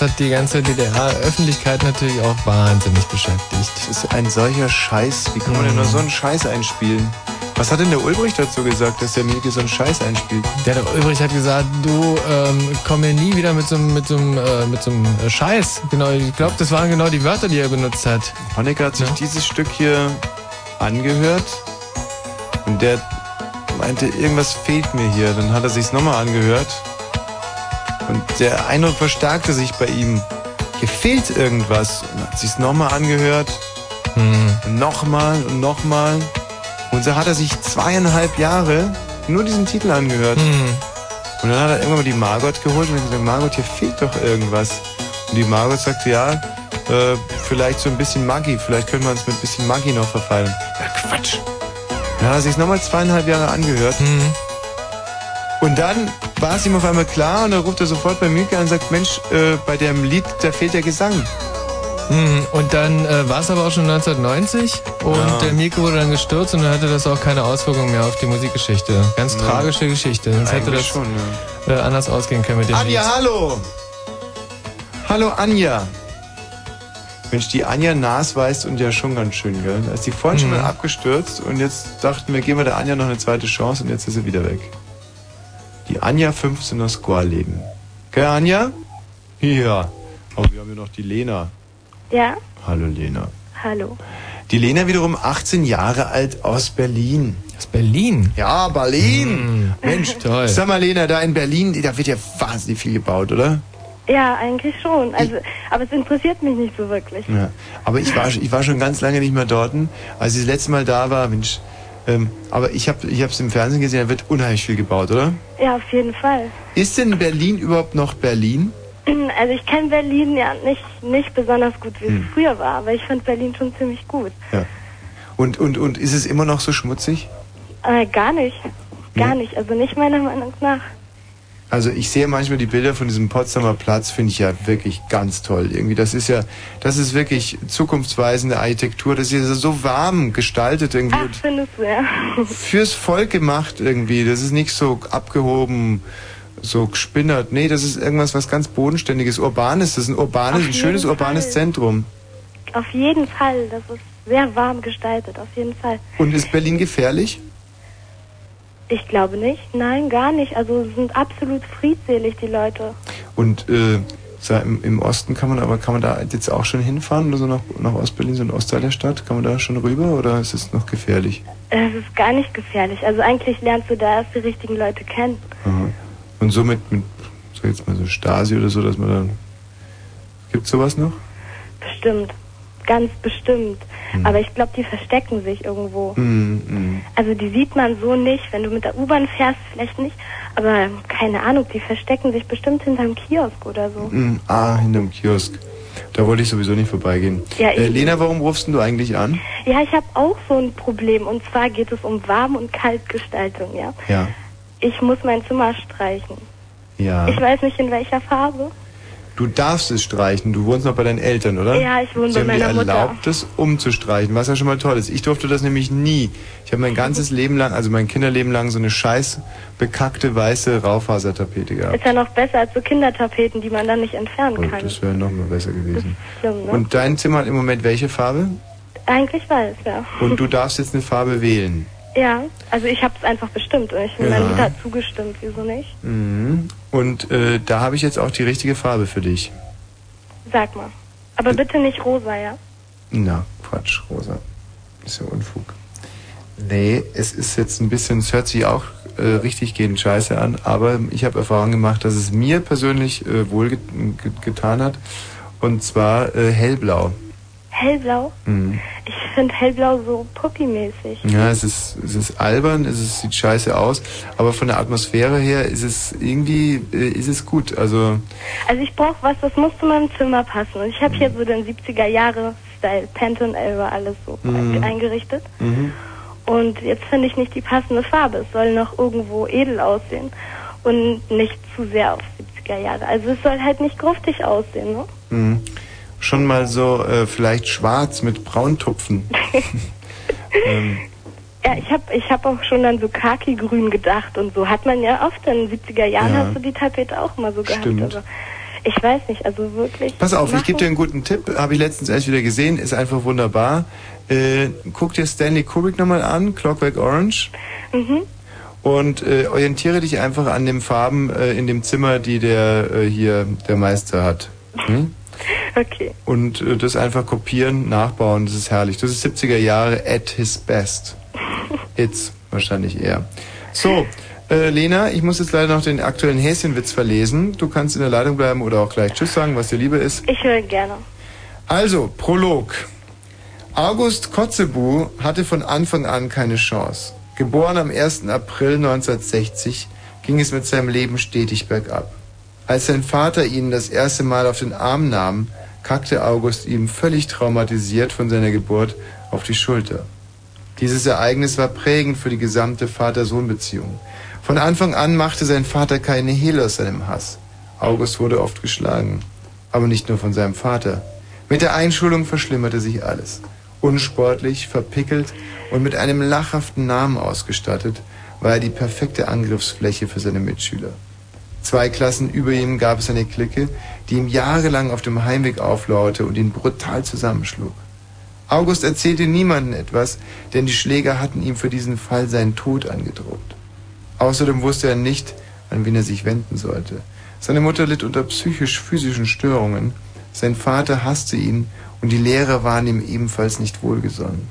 [0.00, 3.70] Das hat die ganze DDR-Öffentlichkeit natürlich auch wahnsinnig beschäftigt.
[3.76, 5.34] Das ist ein solcher Scheiß.
[5.34, 7.06] Wie kann man denn nur so einen Scheiß einspielen?
[7.56, 10.42] Was hat denn der Ulbricht dazu gesagt, dass der Mielke so einen Scheiß einspielt?
[10.64, 14.08] Der, der Ulbricht hat gesagt, du ähm, komm mir nie wieder mit so, einem- mit
[14.08, 15.82] so, äh, mit so einem äh, Scheiß.
[15.90, 18.32] Genau, ich glaube, das waren genau die Wörter, die er benutzt hat.
[18.56, 20.10] Honecker hat sich dieses Stück hier
[20.78, 21.44] angehört
[22.64, 22.98] und der
[23.76, 25.34] meinte, irgendwas fehlt mir hier.
[25.34, 26.68] Dann hat er sich's nochmal angehört
[28.10, 30.20] und der Eindruck verstärkte sich bei ihm.
[30.78, 32.02] Hier fehlt irgendwas.
[32.14, 33.48] Und hat sich's nochmal angehört
[34.16, 36.18] und nochmal und nochmal.
[36.90, 38.92] Und so hat er sich zweieinhalb Jahre
[39.28, 40.38] nur diesen Titel angehört.
[41.42, 44.14] Und dann hat er irgendwann mal die Margot geholt und gesagt, Margot, hier fehlt doch
[44.22, 44.72] irgendwas.
[45.28, 47.16] Und die Margot sagte, ja, äh,
[47.48, 50.52] vielleicht so ein bisschen Maggi, vielleicht können wir uns mit ein bisschen Maggi noch verfallen.
[50.80, 51.36] Ja, Quatsch.
[52.18, 53.94] Dann hat er sich nochmal zweieinhalb Jahre angehört.
[55.60, 58.56] Und dann war es ihm auf einmal klar und dann ruft er sofort bei Milke
[58.56, 61.12] an und sagt, Mensch, äh, bei dem Lied, da fehlt der Gesang.
[62.10, 65.38] Mhm, Und dann äh, war es aber auch schon 1990 und Ja.
[65.44, 68.26] der Mirko wurde dann gestürzt und dann hatte das auch keine Auswirkungen mehr auf die
[68.26, 68.92] Musikgeschichte.
[69.16, 69.40] Ganz Ja.
[69.48, 70.32] tragische Geschichte.
[70.32, 71.06] Sonst hätte das schon,
[71.68, 73.10] äh, anders ausgehen können mit dem Anja, Lied.
[73.16, 73.60] hallo!
[75.08, 75.86] Hallo Anja!
[77.30, 79.80] Mensch, die Anja Nas weiß und ja schon ganz schön, gell?
[79.86, 80.56] Da ist die vorhin schon Mhm.
[80.56, 83.88] mal abgestürzt und jetzt dachten wir, geben wir der Anja noch eine zweite Chance und
[83.90, 84.58] jetzt ist sie wieder weg.
[85.90, 87.60] Die Anja 15 aus Gorleben.
[88.12, 88.70] Gell, Anja?
[89.40, 89.88] Ja.
[90.36, 91.48] Aber wir haben ja noch die Lena.
[92.12, 93.26] Ja, Hallo Lena.
[93.62, 93.96] hallo.
[94.52, 97.34] Die Lena wiederum 18 Jahre alt aus Berlin.
[97.58, 98.30] Aus Berlin?
[98.36, 99.74] Ja, Berlin.
[99.82, 100.46] Mensch, toll.
[100.48, 103.60] Sag mal, Lena, da in Berlin, da wird ja wahnsinnig viel gebaut, oder?
[104.08, 105.12] Ja, eigentlich schon.
[105.16, 105.34] Also,
[105.70, 107.26] aber es interessiert mich nicht so wirklich.
[107.28, 107.50] Ja.
[107.84, 109.72] Aber ich war, ich war schon ganz lange nicht mehr dort.
[110.20, 111.60] Als ich das letzte Mal da war, Mensch.
[112.06, 115.32] Ähm, aber ich habe ich es im Fernsehen gesehen, da wird unheimlich viel gebaut, oder?
[115.62, 116.46] Ja, auf jeden Fall.
[116.74, 118.72] Ist denn Berlin überhaupt noch Berlin?
[119.38, 122.26] Also ich kenne Berlin ja nicht, nicht besonders gut, wie Hm.
[122.28, 124.32] es früher war, aber ich fand Berlin schon ziemlich gut.
[125.36, 127.28] Und, und, und ist es immer noch so schmutzig?
[127.82, 128.56] Äh, gar nicht.
[129.16, 129.42] Gar Nee.
[129.42, 129.56] nicht.
[129.56, 130.80] Also nicht meiner Meinung nach.
[131.70, 135.42] Also ich sehe manchmal die Bilder von diesem Potsdamer Platz, finde ich ja wirklich ganz
[135.42, 135.70] toll.
[135.72, 136.42] Irgendwie, das ist ja,
[136.80, 139.14] das ist wirklich zukunftsweisende Architektur.
[139.14, 141.16] Das ist ja so warm gestaltet irgendwie.
[141.16, 142.04] Ach, findest du, ja.
[142.44, 144.24] fürs Volk gemacht irgendwie.
[144.24, 146.02] Das ist nicht so abgehoben,
[146.60, 147.52] so gespinnert.
[147.52, 149.94] Nee, das ist irgendwas, was ganz bodenständiges, urbanes.
[149.94, 151.52] Das ist ein urbanes, ein schönes jeden urbanes Fall.
[151.52, 152.04] Zentrum.
[152.72, 153.68] Auf jeden Fall.
[153.70, 156.00] Das ist sehr warm gestaltet, auf jeden Fall.
[156.18, 157.40] Und ist Berlin gefährlich?
[158.90, 159.72] Ich glaube nicht.
[159.72, 160.56] Nein, gar nicht.
[160.56, 162.92] Also es sind absolut friedselig, die Leute.
[163.36, 164.00] Und äh,
[164.62, 167.46] im, im Osten kann man aber kann man da jetzt auch schon hinfahren oder so
[167.46, 169.26] nach, nach Ostberlin, so ein Ostteil der Stadt?
[169.26, 171.44] Kann man da schon rüber oder ist es noch gefährlich?
[171.68, 172.98] Es ist gar nicht gefährlich.
[173.06, 175.38] Also eigentlich lernst du da erst die richtigen Leute kennen.
[175.64, 175.90] Aha.
[176.40, 177.04] Und so mit, mit
[177.52, 179.30] so jetzt mal so Stasi oder so, dass man dann.
[180.50, 181.12] Gibt's sowas noch?
[181.78, 182.34] Bestimmt.
[182.86, 183.78] Ganz bestimmt.
[184.24, 186.14] Aber ich glaube, die verstecken sich irgendwo.
[186.16, 187.00] Hm, hm.
[187.14, 188.44] Also die sieht man so nicht.
[188.52, 190.16] Wenn du mit der U-Bahn fährst, vielleicht nicht.
[190.56, 194.10] Aber keine Ahnung, die verstecken sich bestimmt hinterm Kiosk oder so.
[194.10, 195.58] Hm, ah, hinterm Kiosk.
[196.12, 197.42] Da wollte ich sowieso nicht vorbeigehen.
[197.58, 197.86] Ja, äh.
[197.86, 199.38] Lena, warum rufst du eigentlich an?
[199.64, 201.26] Ja, ich habe auch so ein Problem.
[201.26, 203.92] Und zwar geht es um Warm- und Kaltgestaltung, ja.
[204.08, 204.28] Ja.
[204.80, 206.36] Ich muss mein Zimmer streichen.
[206.98, 207.28] Ja.
[207.28, 208.70] Ich weiß nicht, in welcher Farbe.
[209.40, 210.52] Du darfst es streichen.
[210.52, 211.74] Du wohnst noch bei deinen Eltern, oder?
[211.80, 212.92] Ja, ich wohne Sie bei meiner Mutter.
[212.92, 215.08] erlaubt, das umzustreichen, was ja schon mal toll ist.
[215.08, 216.28] Ich durfte das nämlich nie.
[216.66, 219.40] Ich habe mein ganzes Leben lang, also mein Kinderleben lang, so eine scheiß
[219.78, 221.96] bekackte weiße Raufasertapete gehabt.
[221.96, 224.82] Ist ja noch besser als so Kindertapeten, die man dann nicht entfernen Und kann.
[224.82, 226.18] das wäre noch mal besser gewesen.
[226.40, 226.72] Schlimm, ne?
[226.72, 228.46] Und dein Zimmer hat im Moment welche Farbe?
[229.06, 230.04] Eigentlich weiß, ja.
[230.20, 231.86] Und du darfst jetzt eine Farbe wählen.
[232.16, 234.28] Ja, also ich habe es einfach bestimmt und ich Ja.
[234.28, 235.88] meine Mutter hat zugestimmt, wieso nicht?
[236.02, 236.68] Mhm.
[236.90, 239.52] Und äh, da habe ich jetzt auch die richtige Farbe für dich.
[240.52, 240.90] Sag mal.
[241.36, 242.58] Aber bitte nicht rosa, ja?
[243.10, 244.38] Na, Quatsch, Rosa.
[245.04, 245.74] Ist ja Unfug.
[246.68, 248.84] Nee, es ist jetzt ein bisschen, es hört sich auch
[249.16, 253.50] äh, richtig gehend scheiße an, aber ich habe Erfahrung gemacht, dass es mir persönlich äh,
[253.50, 253.80] wohl get
[254.42, 254.94] getan hat.
[255.60, 257.12] Und zwar äh, hellblau.
[257.80, 258.32] Hellblau?
[258.46, 258.78] Mhm.
[259.06, 261.18] Ich finde hellblau so puppymäßig.
[261.24, 264.02] Ja, es ist, es ist albern, es ist, sieht scheiße aus,
[264.36, 267.76] aber von der Atmosphäre her ist es irgendwie, äh, ist es gut.
[267.78, 268.18] Also,
[268.68, 270.80] Also ich brauche was, das muss zu meinem Zimmer passen.
[270.82, 274.82] Und ich habe hier so den 70er Jahre Style, Pantone Elva, alles so Mhm.
[274.84, 275.42] eingerichtet.
[275.58, 275.92] mhm.
[276.46, 278.38] Und jetzt finde ich nicht die passende Farbe.
[278.38, 280.32] Es soll noch irgendwo edel aussehen
[280.82, 282.20] und nicht zu sehr auf
[282.66, 283.06] 70er Jahre.
[283.06, 285.04] Also es soll halt nicht gruftig aussehen, ne?
[285.30, 285.60] Mhm.
[286.20, 289.28] Schon mal so äh, vielleicht schwarz mit Brauntupfen.
[290.66, 290.98] ähm,
[291.64, 294.68] Ja, ich habe ich hab auch schon dann so Khaki-Grün gedacht und so.
[294.68, 296.46] Hat man ja oft in den 70er Jahren, Ja.
[296.46, 297.82] hast du die Tapete auch mal so gehabt.
[297.82, 298.02] Stimmt.
[298.02, 298.18] Also,
[298.84, 300.16] ich weiß nicht, also wirklich.
[300.18, 301.54] Pass auf, ich gebe dir einen guten Tipp.
[301.56, 302.78] Habe ich letztens erst wieder gesehen.
[302.78, 303.84] Ist einfach wunderbar.
[304.28, 307.50] Äh, guck dir Stanley Kubrick nochmal an, Clockwork Orange.
[307.92, 308.22] Mhm.
[308.82, 313.06] Und äh, orientiere dich einfach an den Farben äh, in dem Zimmer, die der äh,
[313.10, 314.48] hier der Meister hat.
[314.86, 315.14] Hm?
[315.76, 316.12] Okay.
[316.24, 318.96] Und äh, das einfach kopieren, nachbauen, das ist herrlich.
[318.96, 321.16] Das ist 70er Jahre at his best.
[321.96, 323.24] It's wahrscheinlich eher.
[323.72, 324.06] So,
[324.50, 327.56] äh, Lena, ich muss jetzt leider noch den aktuellen Häschenwitz verlesen.
[327.56, 330.28] Du kannst in der Leitung bleiben oder auch gleich Tschüss sagen, was dir lieber ist.
[330.28, 330.94] Ich höre gerne.
[331.68, 332.74] Also, Prolog.
[333.74, 337.12] August Kotzebue hatte von Anfang an keine Chance.
[337.36, 338.28] Geboren am 1.
[338.28, 339.86] April 1960
[340.22, 342.12] ging es mit seinem Leben stetig bergab.
[342.70, 345.48] Als sein Vater ihn das erste Mal auf den Arm nahm,
[345.82, 348.94] kackte August ihm völlig traumatisiert von seiner Geburt
[349.32, 350.04] auf die Schulter.
[350.78, 353.98] Dieses Ereignis war prägend für die gesamte Vater-Sohn-Beziehung.
[354.40, 357.38] Von Anfang an machte sein Vater keine Hehl aus seinem Hass.
[357.80, 359.18] August wurde oft geschlagen.
[359.72, 361.02] Aber nicht nur von seinem Vater.
[361.48, 363.40] Mit der Einschulung verschlimmerte sich alles.
[363.80, 365.34] Unsportlich, verpickelt
[365.72, 368.00] und mit einem lachhaften Namen ausgestattet,
[368.40, 370.92] war er die perfekte Angriffsfläche für seine Mitschüler.
[371.62, 373.68] Zwei Klassen über ihm gab es eine Clique,
[374.08, 377.72] die ihm jahrelang auf dem Heimweg auflauerte und ihn brutal zusammenschlug.
[378.48, 380.18] August erzählte niemandem etwas,
[380.52, 383.38] denn die Schläger hatten ihm für diesen Fall seinen Tod angedroht.
[384.18, 385.34] Außerdem wusste er nicht,
[385.70, 387.00] an wen er sich wenden sollte.
[387.38, 389.92] Seine Mutter litt unter psychisch-physischen Störungen,
[390.32, 391.68] sein Vater hasste ihn
[392.00, 394.48] und die Lehrer waren ihm ebenfalls nicht wohlgesonnen.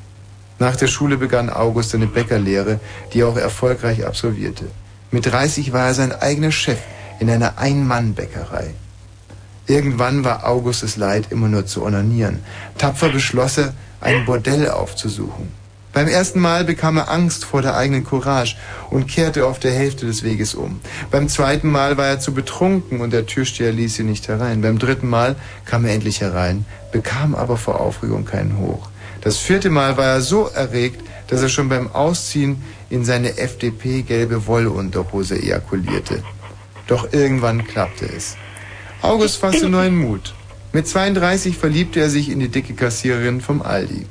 [0.60, 2.80] Nach der Schule begann August eine Bäckerlehre,
[3.14, 4.66] die er auch erfolgreich absolvierte.
[5.12, 6.80] Mit 30 war er sein eigener Chef
[7.20, 8.74] in einer Ein-Mann-Bäckerei.
[9.68, 12.40] Irgendwann war Augustes Leid immer nur zu onanieren.
[12.78, 15.60] Tapfer beschloss er, ein Bordell aufzusuchen.
[15.92, 18.56] Beim ersten Mal bekam er Angst vor der eigenen Courage
[18.92, 20.80] und kehrte auf der Hälfte des Weges um.
[21.12, 24.62] Beim zweiten Mal war er zu betrunken und der Türsteher ließ ihn nicht herein.
[24.62, 28.90] Beim dritten Mal kam er endlich herein, bekam aber vor Aufregung keinen Hoch.
[29.22, 34.48] Das vierte Mal war er so erregt, dass er schon beim Ausziehen in seine FDP-gelbe
[34.48, 36.24] Wollunterhose ejakulierte.
[36.90, 38.36] Doch irgendwann klappte es.
[39.04, 40.34] August fasste neuen Mut.
[40.74, 44.08] Mit 32 verliebte er sich in die dicke Kassiererin vom Aldi.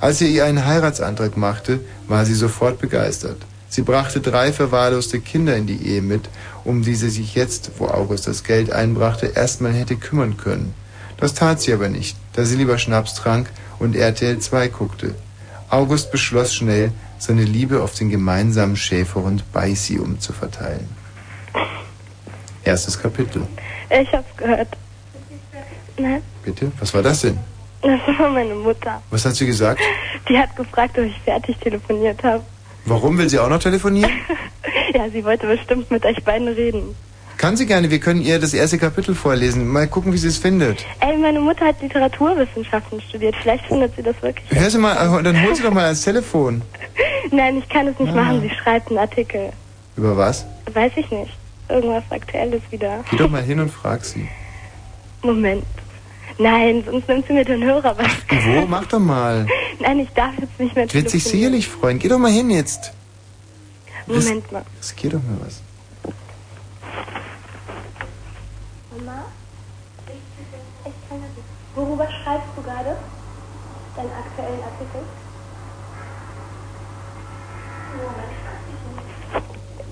[0.00, 3.36] Als er ihr einen Heiratsantrag machte, war sie sofort begeistert.
[3.68, 6.30] Sie brachte drei verwahrloste Kinder in die Ehe mit,
[6.64, 10.72] um die sie sich jetzt, wo August das Geld einbrachte, erstmal hätte kümmern können.
[11.18, 15.14] Das tat sie aber nicht, da sie lieber Schnaps trank und RTL 2 guckte.
[15.68, 20.88] August beschloss schnell, seine Liebe auf den gemeinsamen Schäferhund Beißi umzuverteilen.
[22.64, 23.42] Erstes Kapitel.
[23.90, 24.68] Ich hab's gehört.
[25.98, 26.72] Nein, Bitte?
[26.80, 27.38] Was war das denn?
[27.82, 29.00] das war meine Mutter.
[29.10, 29.80] Was hat sie gesagt?
[30.28, 32.42] Die hat gefragt, ob ich fertig telefoniert habe.
[32.86, 34.10] Warum will sie auch noch telefonieren?
[34.94, 36.94] Ja, sie wollte bestimmt mit euch beiden reden.
[37.36, 39.66] Kann sie gerne, wir können ihr das erste Kapitel vorlesen.
[39.66, 40.84] Mal gucken, wie sie es findet.
[41.00, 43.34] Ey, meine Mutter hat Literaturwissenschaften studiert.
[43.42, 44.46] Vielleicht findet sie das wirklich.
[44.50, 46.62] Hör sie mal, äh, dann hol sie doch mal ans Telefon.
[47.32, 48.16] Nein, ich kann es nicht Ah.
[48.22, 48.40] machen.
[48.42, 49.50] Sie schreibt einen Artikel.
[49.96, 50.46] Über was?
[50.72, 51.32] Weiß ich nicht.
[51.74, 53.02] Irgendwas Aktuelles wieder.
[53.10, 54.28] Geh doch mal hin und frag sie.
[55.22, 55.64] Moment.
[56.38, 58.44] Nein, sonst nimmt sie mir den Hörer was.
[58.44, 58.66] Wo?
[58.66, 59.44] Mach doch mal.
[59.80, 61.98] Nein, ich darf jetzt nicht mehr Wird sich sicherlich freuen.
[61.98, 62.92] Geh doch mal hin jetzt.
[64.06, 64.64] Moment mal.
[64.78, 65.62] Riskier doch mal was.
[68.96, 69.24] Mama?
[70.06, 71.48] Ich, ich kann das nicht.
[71.74, 72.96] Worüber schreibst du gerade?
[73.96, 75.00] Deinen aktuellen Artikel?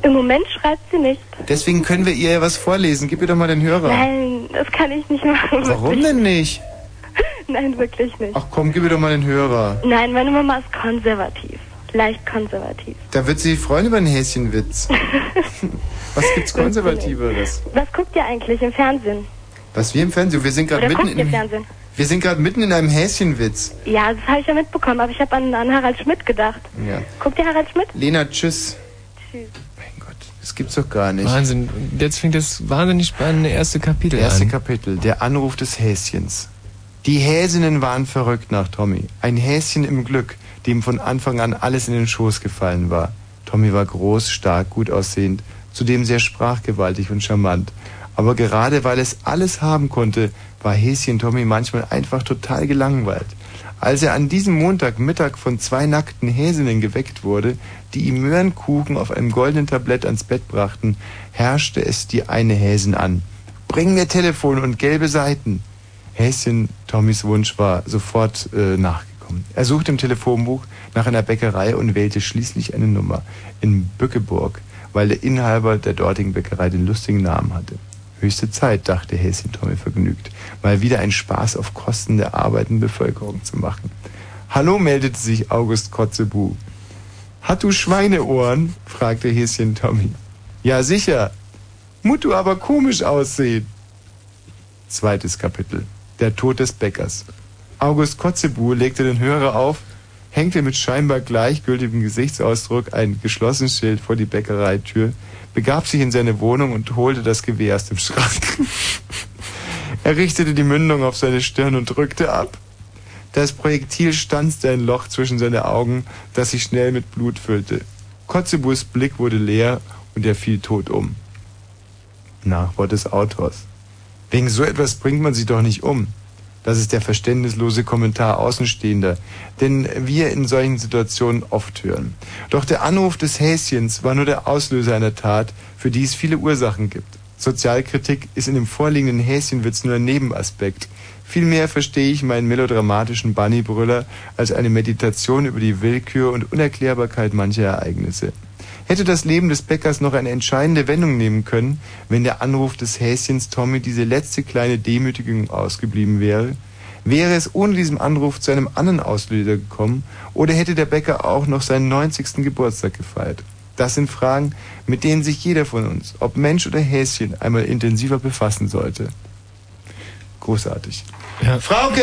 [0.03, 1.21] Im Moment schreibt sie nicht.
[1.49, 3.09] Deswegen können wir ihr ja was vorlesen.
[3.09, 3.89] Gib ihr doch mal den Hörer.
[3.89, 5.61] Nein, das kann ich nicht machen.
[5.63, 6.05] Warum wirklich.
[6.07, 6.61] denn nicht?
[7.49, 8.33] Nein, wirklich nicht.
[8.35, 9.81] Ach komm, gib ihr doch mal den Hörer.
[9.85, 11.59] Nein, meine Mama ist konservativ.
[11.93, 12.97] Leicht konservativ.
[13.11, 14.89] Da wird sie sich freuen über einen Häschenwitz.
[16.15, 17.63] Was gibt's Konservativeres?
[17.75, 19.27] Was guckt ihr eigentlich im Fernsehen?
[19.75, 20.43] Was wir im Fernsehen?
[20.43, 21.65] Wir sind gerade Oder mitten guckt ihr in Fernsehen?
[21.97, 23.75] wir sind gerade mitten in einem Häschenwitz.
[23.85, 26.61] Ja, das habe ich ja mitbekommen, aber ich habe an, an Harald Schmidt gedacht.
[26.87, 27.03] Ja.
[27.21, 27.89] Guckt ihr Harald Schmidt?
[27.95, 28.77] Lena, tschüss.
[29.31, 29.49] Tschüss.
[30.43, 31.25] Das gibt's doch gar nicht.
[31.25, 31.69] Wahnsinn.
[31.99, 34.51] Jetzt fängt das wahnsinnig spannende erste Kapitel Erste an.
[34.51, 36.49] Kapitel, der Anruf des Häschens.
[37.07, 39.05] Die Häsinnen waren verrückt nach Tommy.
[39.21, 43.13] Ein Häschen im Glück, dem von Anfang an alles in den Schoß gefallen war.
[43.47, 47.73] Tommy war groß, stark, gut aussehend, zudem sehr sprachgewaltig und charmant.
[48.17, 53.27] Aber gerade weil es alles haben konnte, war Häschen Tommy manchmal einfach total gelangweilt.
[53.81, 57.57] Als er an diesem Montagmittag von zwei nackten Häsinnen geweckt wurde,
[57.95, 60.97] die ihm Möhrenkuchen auf einem goldenen Tablett ans Bett brachten,
[61.33, 63.23] herrschte es die eine Häsin an.
[63.69, 65.63] Bring mir Telefon und gelbe Seiten.
[66.15, 69.45] Häschen Tommys Wunsch war sofort äh, nachgekommen.
[69.55, 70.63] Er suchte im Telefonbuch
[70.95, 73.23] nach einer Bäckerei und wählte schließlich eine Nummer
[73.61, 74.61] in Bückeburg,
[74.93, 77.77] weil der Inhaber der dortigen Bäckerei den lustigen Namen hatte.
[78.21, 80.31] Höchste Zeit, dachte Häschen Tommy vergnügt,
[80.63, 83.91] mal wieder einen Spaß auf Kosten der arbeitenden Bevölkerung zu machen.
[84.51, 86.53] Hallo, meldete sich August Kotzebu.
[87.43, 88.75] Hat du Schweineohren?
[88.87, 90.11] fragte Häschen Tommy.
[90.63, 91.33] Ja, sicher.
[92.03, 93.67] Mut du aber komisch aussehen.
[94.89, 95.85] Zweites Kapitel.
[96.21, 97.25] Der Tod des Bäckers.
[97.79, 99.79] August Kotzebu legte den Hörer auf,
[100.31, 105.13] hängte mit scheinbar gleichgültigem Gesichtsausdruck ein geschlossenes Schild vor die Bäckereitür,
[105.53, 108.59] begab sich in seine Wohnung und holte das Gewehr aus dem Schrank.
[110.05, 112.57] er richtete die Mündung auf seine Stirn und drückte ab.
[113.33, 116.05] Das Projektil stanzte ein Loch zwischen seine Augen,
[116.35, 117.81] das sich schnell mit Blut füllte.
[118.27, 119.81] Kotzebus Blick wurde leer
[120.15, 121.15] und er fiel tot um.
[122.45, 123.65] Nachwort des Autors.
[124.31, 126.09] Wegen so etwas bringt man sich doch nicht um.
[126.65, 129.19] Das ist der verständnislose Kommentar Außenstehender,
[129.61, 132.15] den wir in solchen Situationen oft hören.
[132.51, 136.39] Doch der Anruf des Häschens war nur der Auslöser einer Tat, für die es viele
[136.39, 137.19] Ursachen gibt.
[137.37, 140.89] Sozialkritik ist in dem vorliegenden Häschenwitz nur ein Nebenaspekt.
[141.33, 144.05] Vielmehr verstehe ich meinen melodramatischen Bunnybrüller
[144.37, 148.35] als eine Meditation über die Willkür und Unerklärbarkeit mancher Ereignisse.
[148.85, 151.81] Hätte das Leben des Bäckers noch eine entscheidende Wendung nehmen können,
[152.11, 156.55] wenn der Anruf des Häschens Tommy diese letzte kleine Demütigung ausgeblieben wäre?
[157.07, 160.05] Wäre es ohne diesen Anruf zu einem anderen Auslöser gekommen
[160.35, 162.45] oder hätte der Bäcker auch noch seinen 90.
[162.45, 163.43] Geburtstag gefeiert?
[163.77, 164.53] Das sind Fragen,
[164.87, 169.09] mit denen sich jeder von uns, ob Mensch oder Häschen, einmal intensiver befassen sollte.
[170.43, 171.05] Großartig.
[171.41, 171.61] Ja.
[171.61, 172.03] Frauke,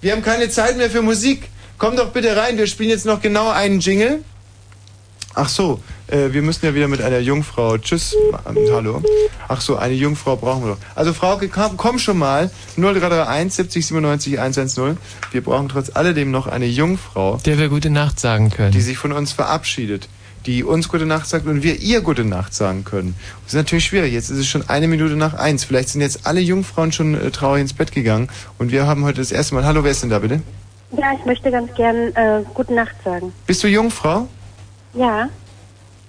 [0.00, 1.48] wir haben keine Zeit mehr für Musik.
[1.76, 4.20] Komm doch bitte rein, wir spielen jetzt noch genau einen Jingle.
[5.34, 7.78] Ach so, äh, wir müssen ja wieder mit einer Jungfrau.
[7.78, 8.14] Tschüss.
[8.48, 9.02] Ähm, hallo.
[9.48, 10.78] Ach so, eine Jungfrau brauchen wir doch.
[10.94, 12.50] Also Frauke, komm, komm schon mal.
[12.76, 14.96] 0331 70 97 110.
[15.32, 17.38] Wir brauchen trotz alledem noch eine Jungfrau.
[17.44, 18.72] Der wir gute Nacht sagen können.
[18.72, 20.08] Die sich von uns verabschiedet.
[20.46, 23.14] Die uns gute Nacht sagt und wir ihr gute Nacht sagen können.
[23.44, 24.12] Das ist natürlich schwierig.
[24.14, 25.64] Jetzt ist es schon eine Minute nach eins.
[25.64, 28.28] Vielleicht sind jetzt alle Jungfrauen schon äh, traurig ins Bett gegangen.
[28.58, 29.64] Und wir haben heute das erste Mal.
[29.66, 30.40] Hallo, wer ist denn da bitte?
[30.96, 33.32] Ja, ich möchte ganz gern äh, gute Nacht sagen.
[33.46, 34.28] Bist du Jungfrau?
[34.94, 35.28] Ja,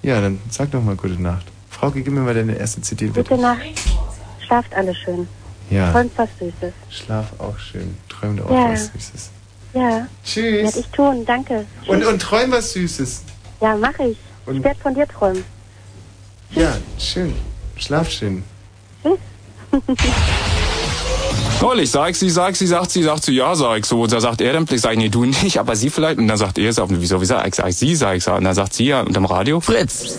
[0.02, 1.46] Ja, dann sag doch mal gute Nacht.
[1.70, 3.30] Frauke, gib mir mal deine erste CD bitte.
[3.30, 3.60] gute Nacht.
[4.48, 5.28] Schlaft alle schön.
[5.70, 5.92] Ja.
[5.92, 6.74] Träumt was Süßes.
[6.90, 7.96] Schlaf auch schön.
[8.10, 8.72] Träum auch Ja.
[8.72, 9.30] was Süßes.
[9.74, 10.08] Ja.
[10.26, 10.64] Tschüss.
[10.64, 11.66] Werde ich tun, danke.
[11.88, 13.24] Und, und träum was Süßes.
[13.62, 14.18] Ja, mache ich.
[14.46, 15.44] Und- Ich werde von dir träumen.
[16.52, 17.34] Ja, schön.
[17.78, 18.44] Schlaf schön.
[21.60, 24.02] Toll, ich sag sie, sag sie, sagt sie, sagt sie, ja, sag ich so.
[24.02, 26.18] Und da sagt er dann, ich sag, nee, du nicht, aber sie vielleicht.
[26.18, 28.44] Und dann sagt er, sag, wieso, wie sag ich, sag ich, sie, sag ich, und
[28.44, 29.60] dann sagt sie ja unterm Radio.
[29.62, 30.18] Fritz.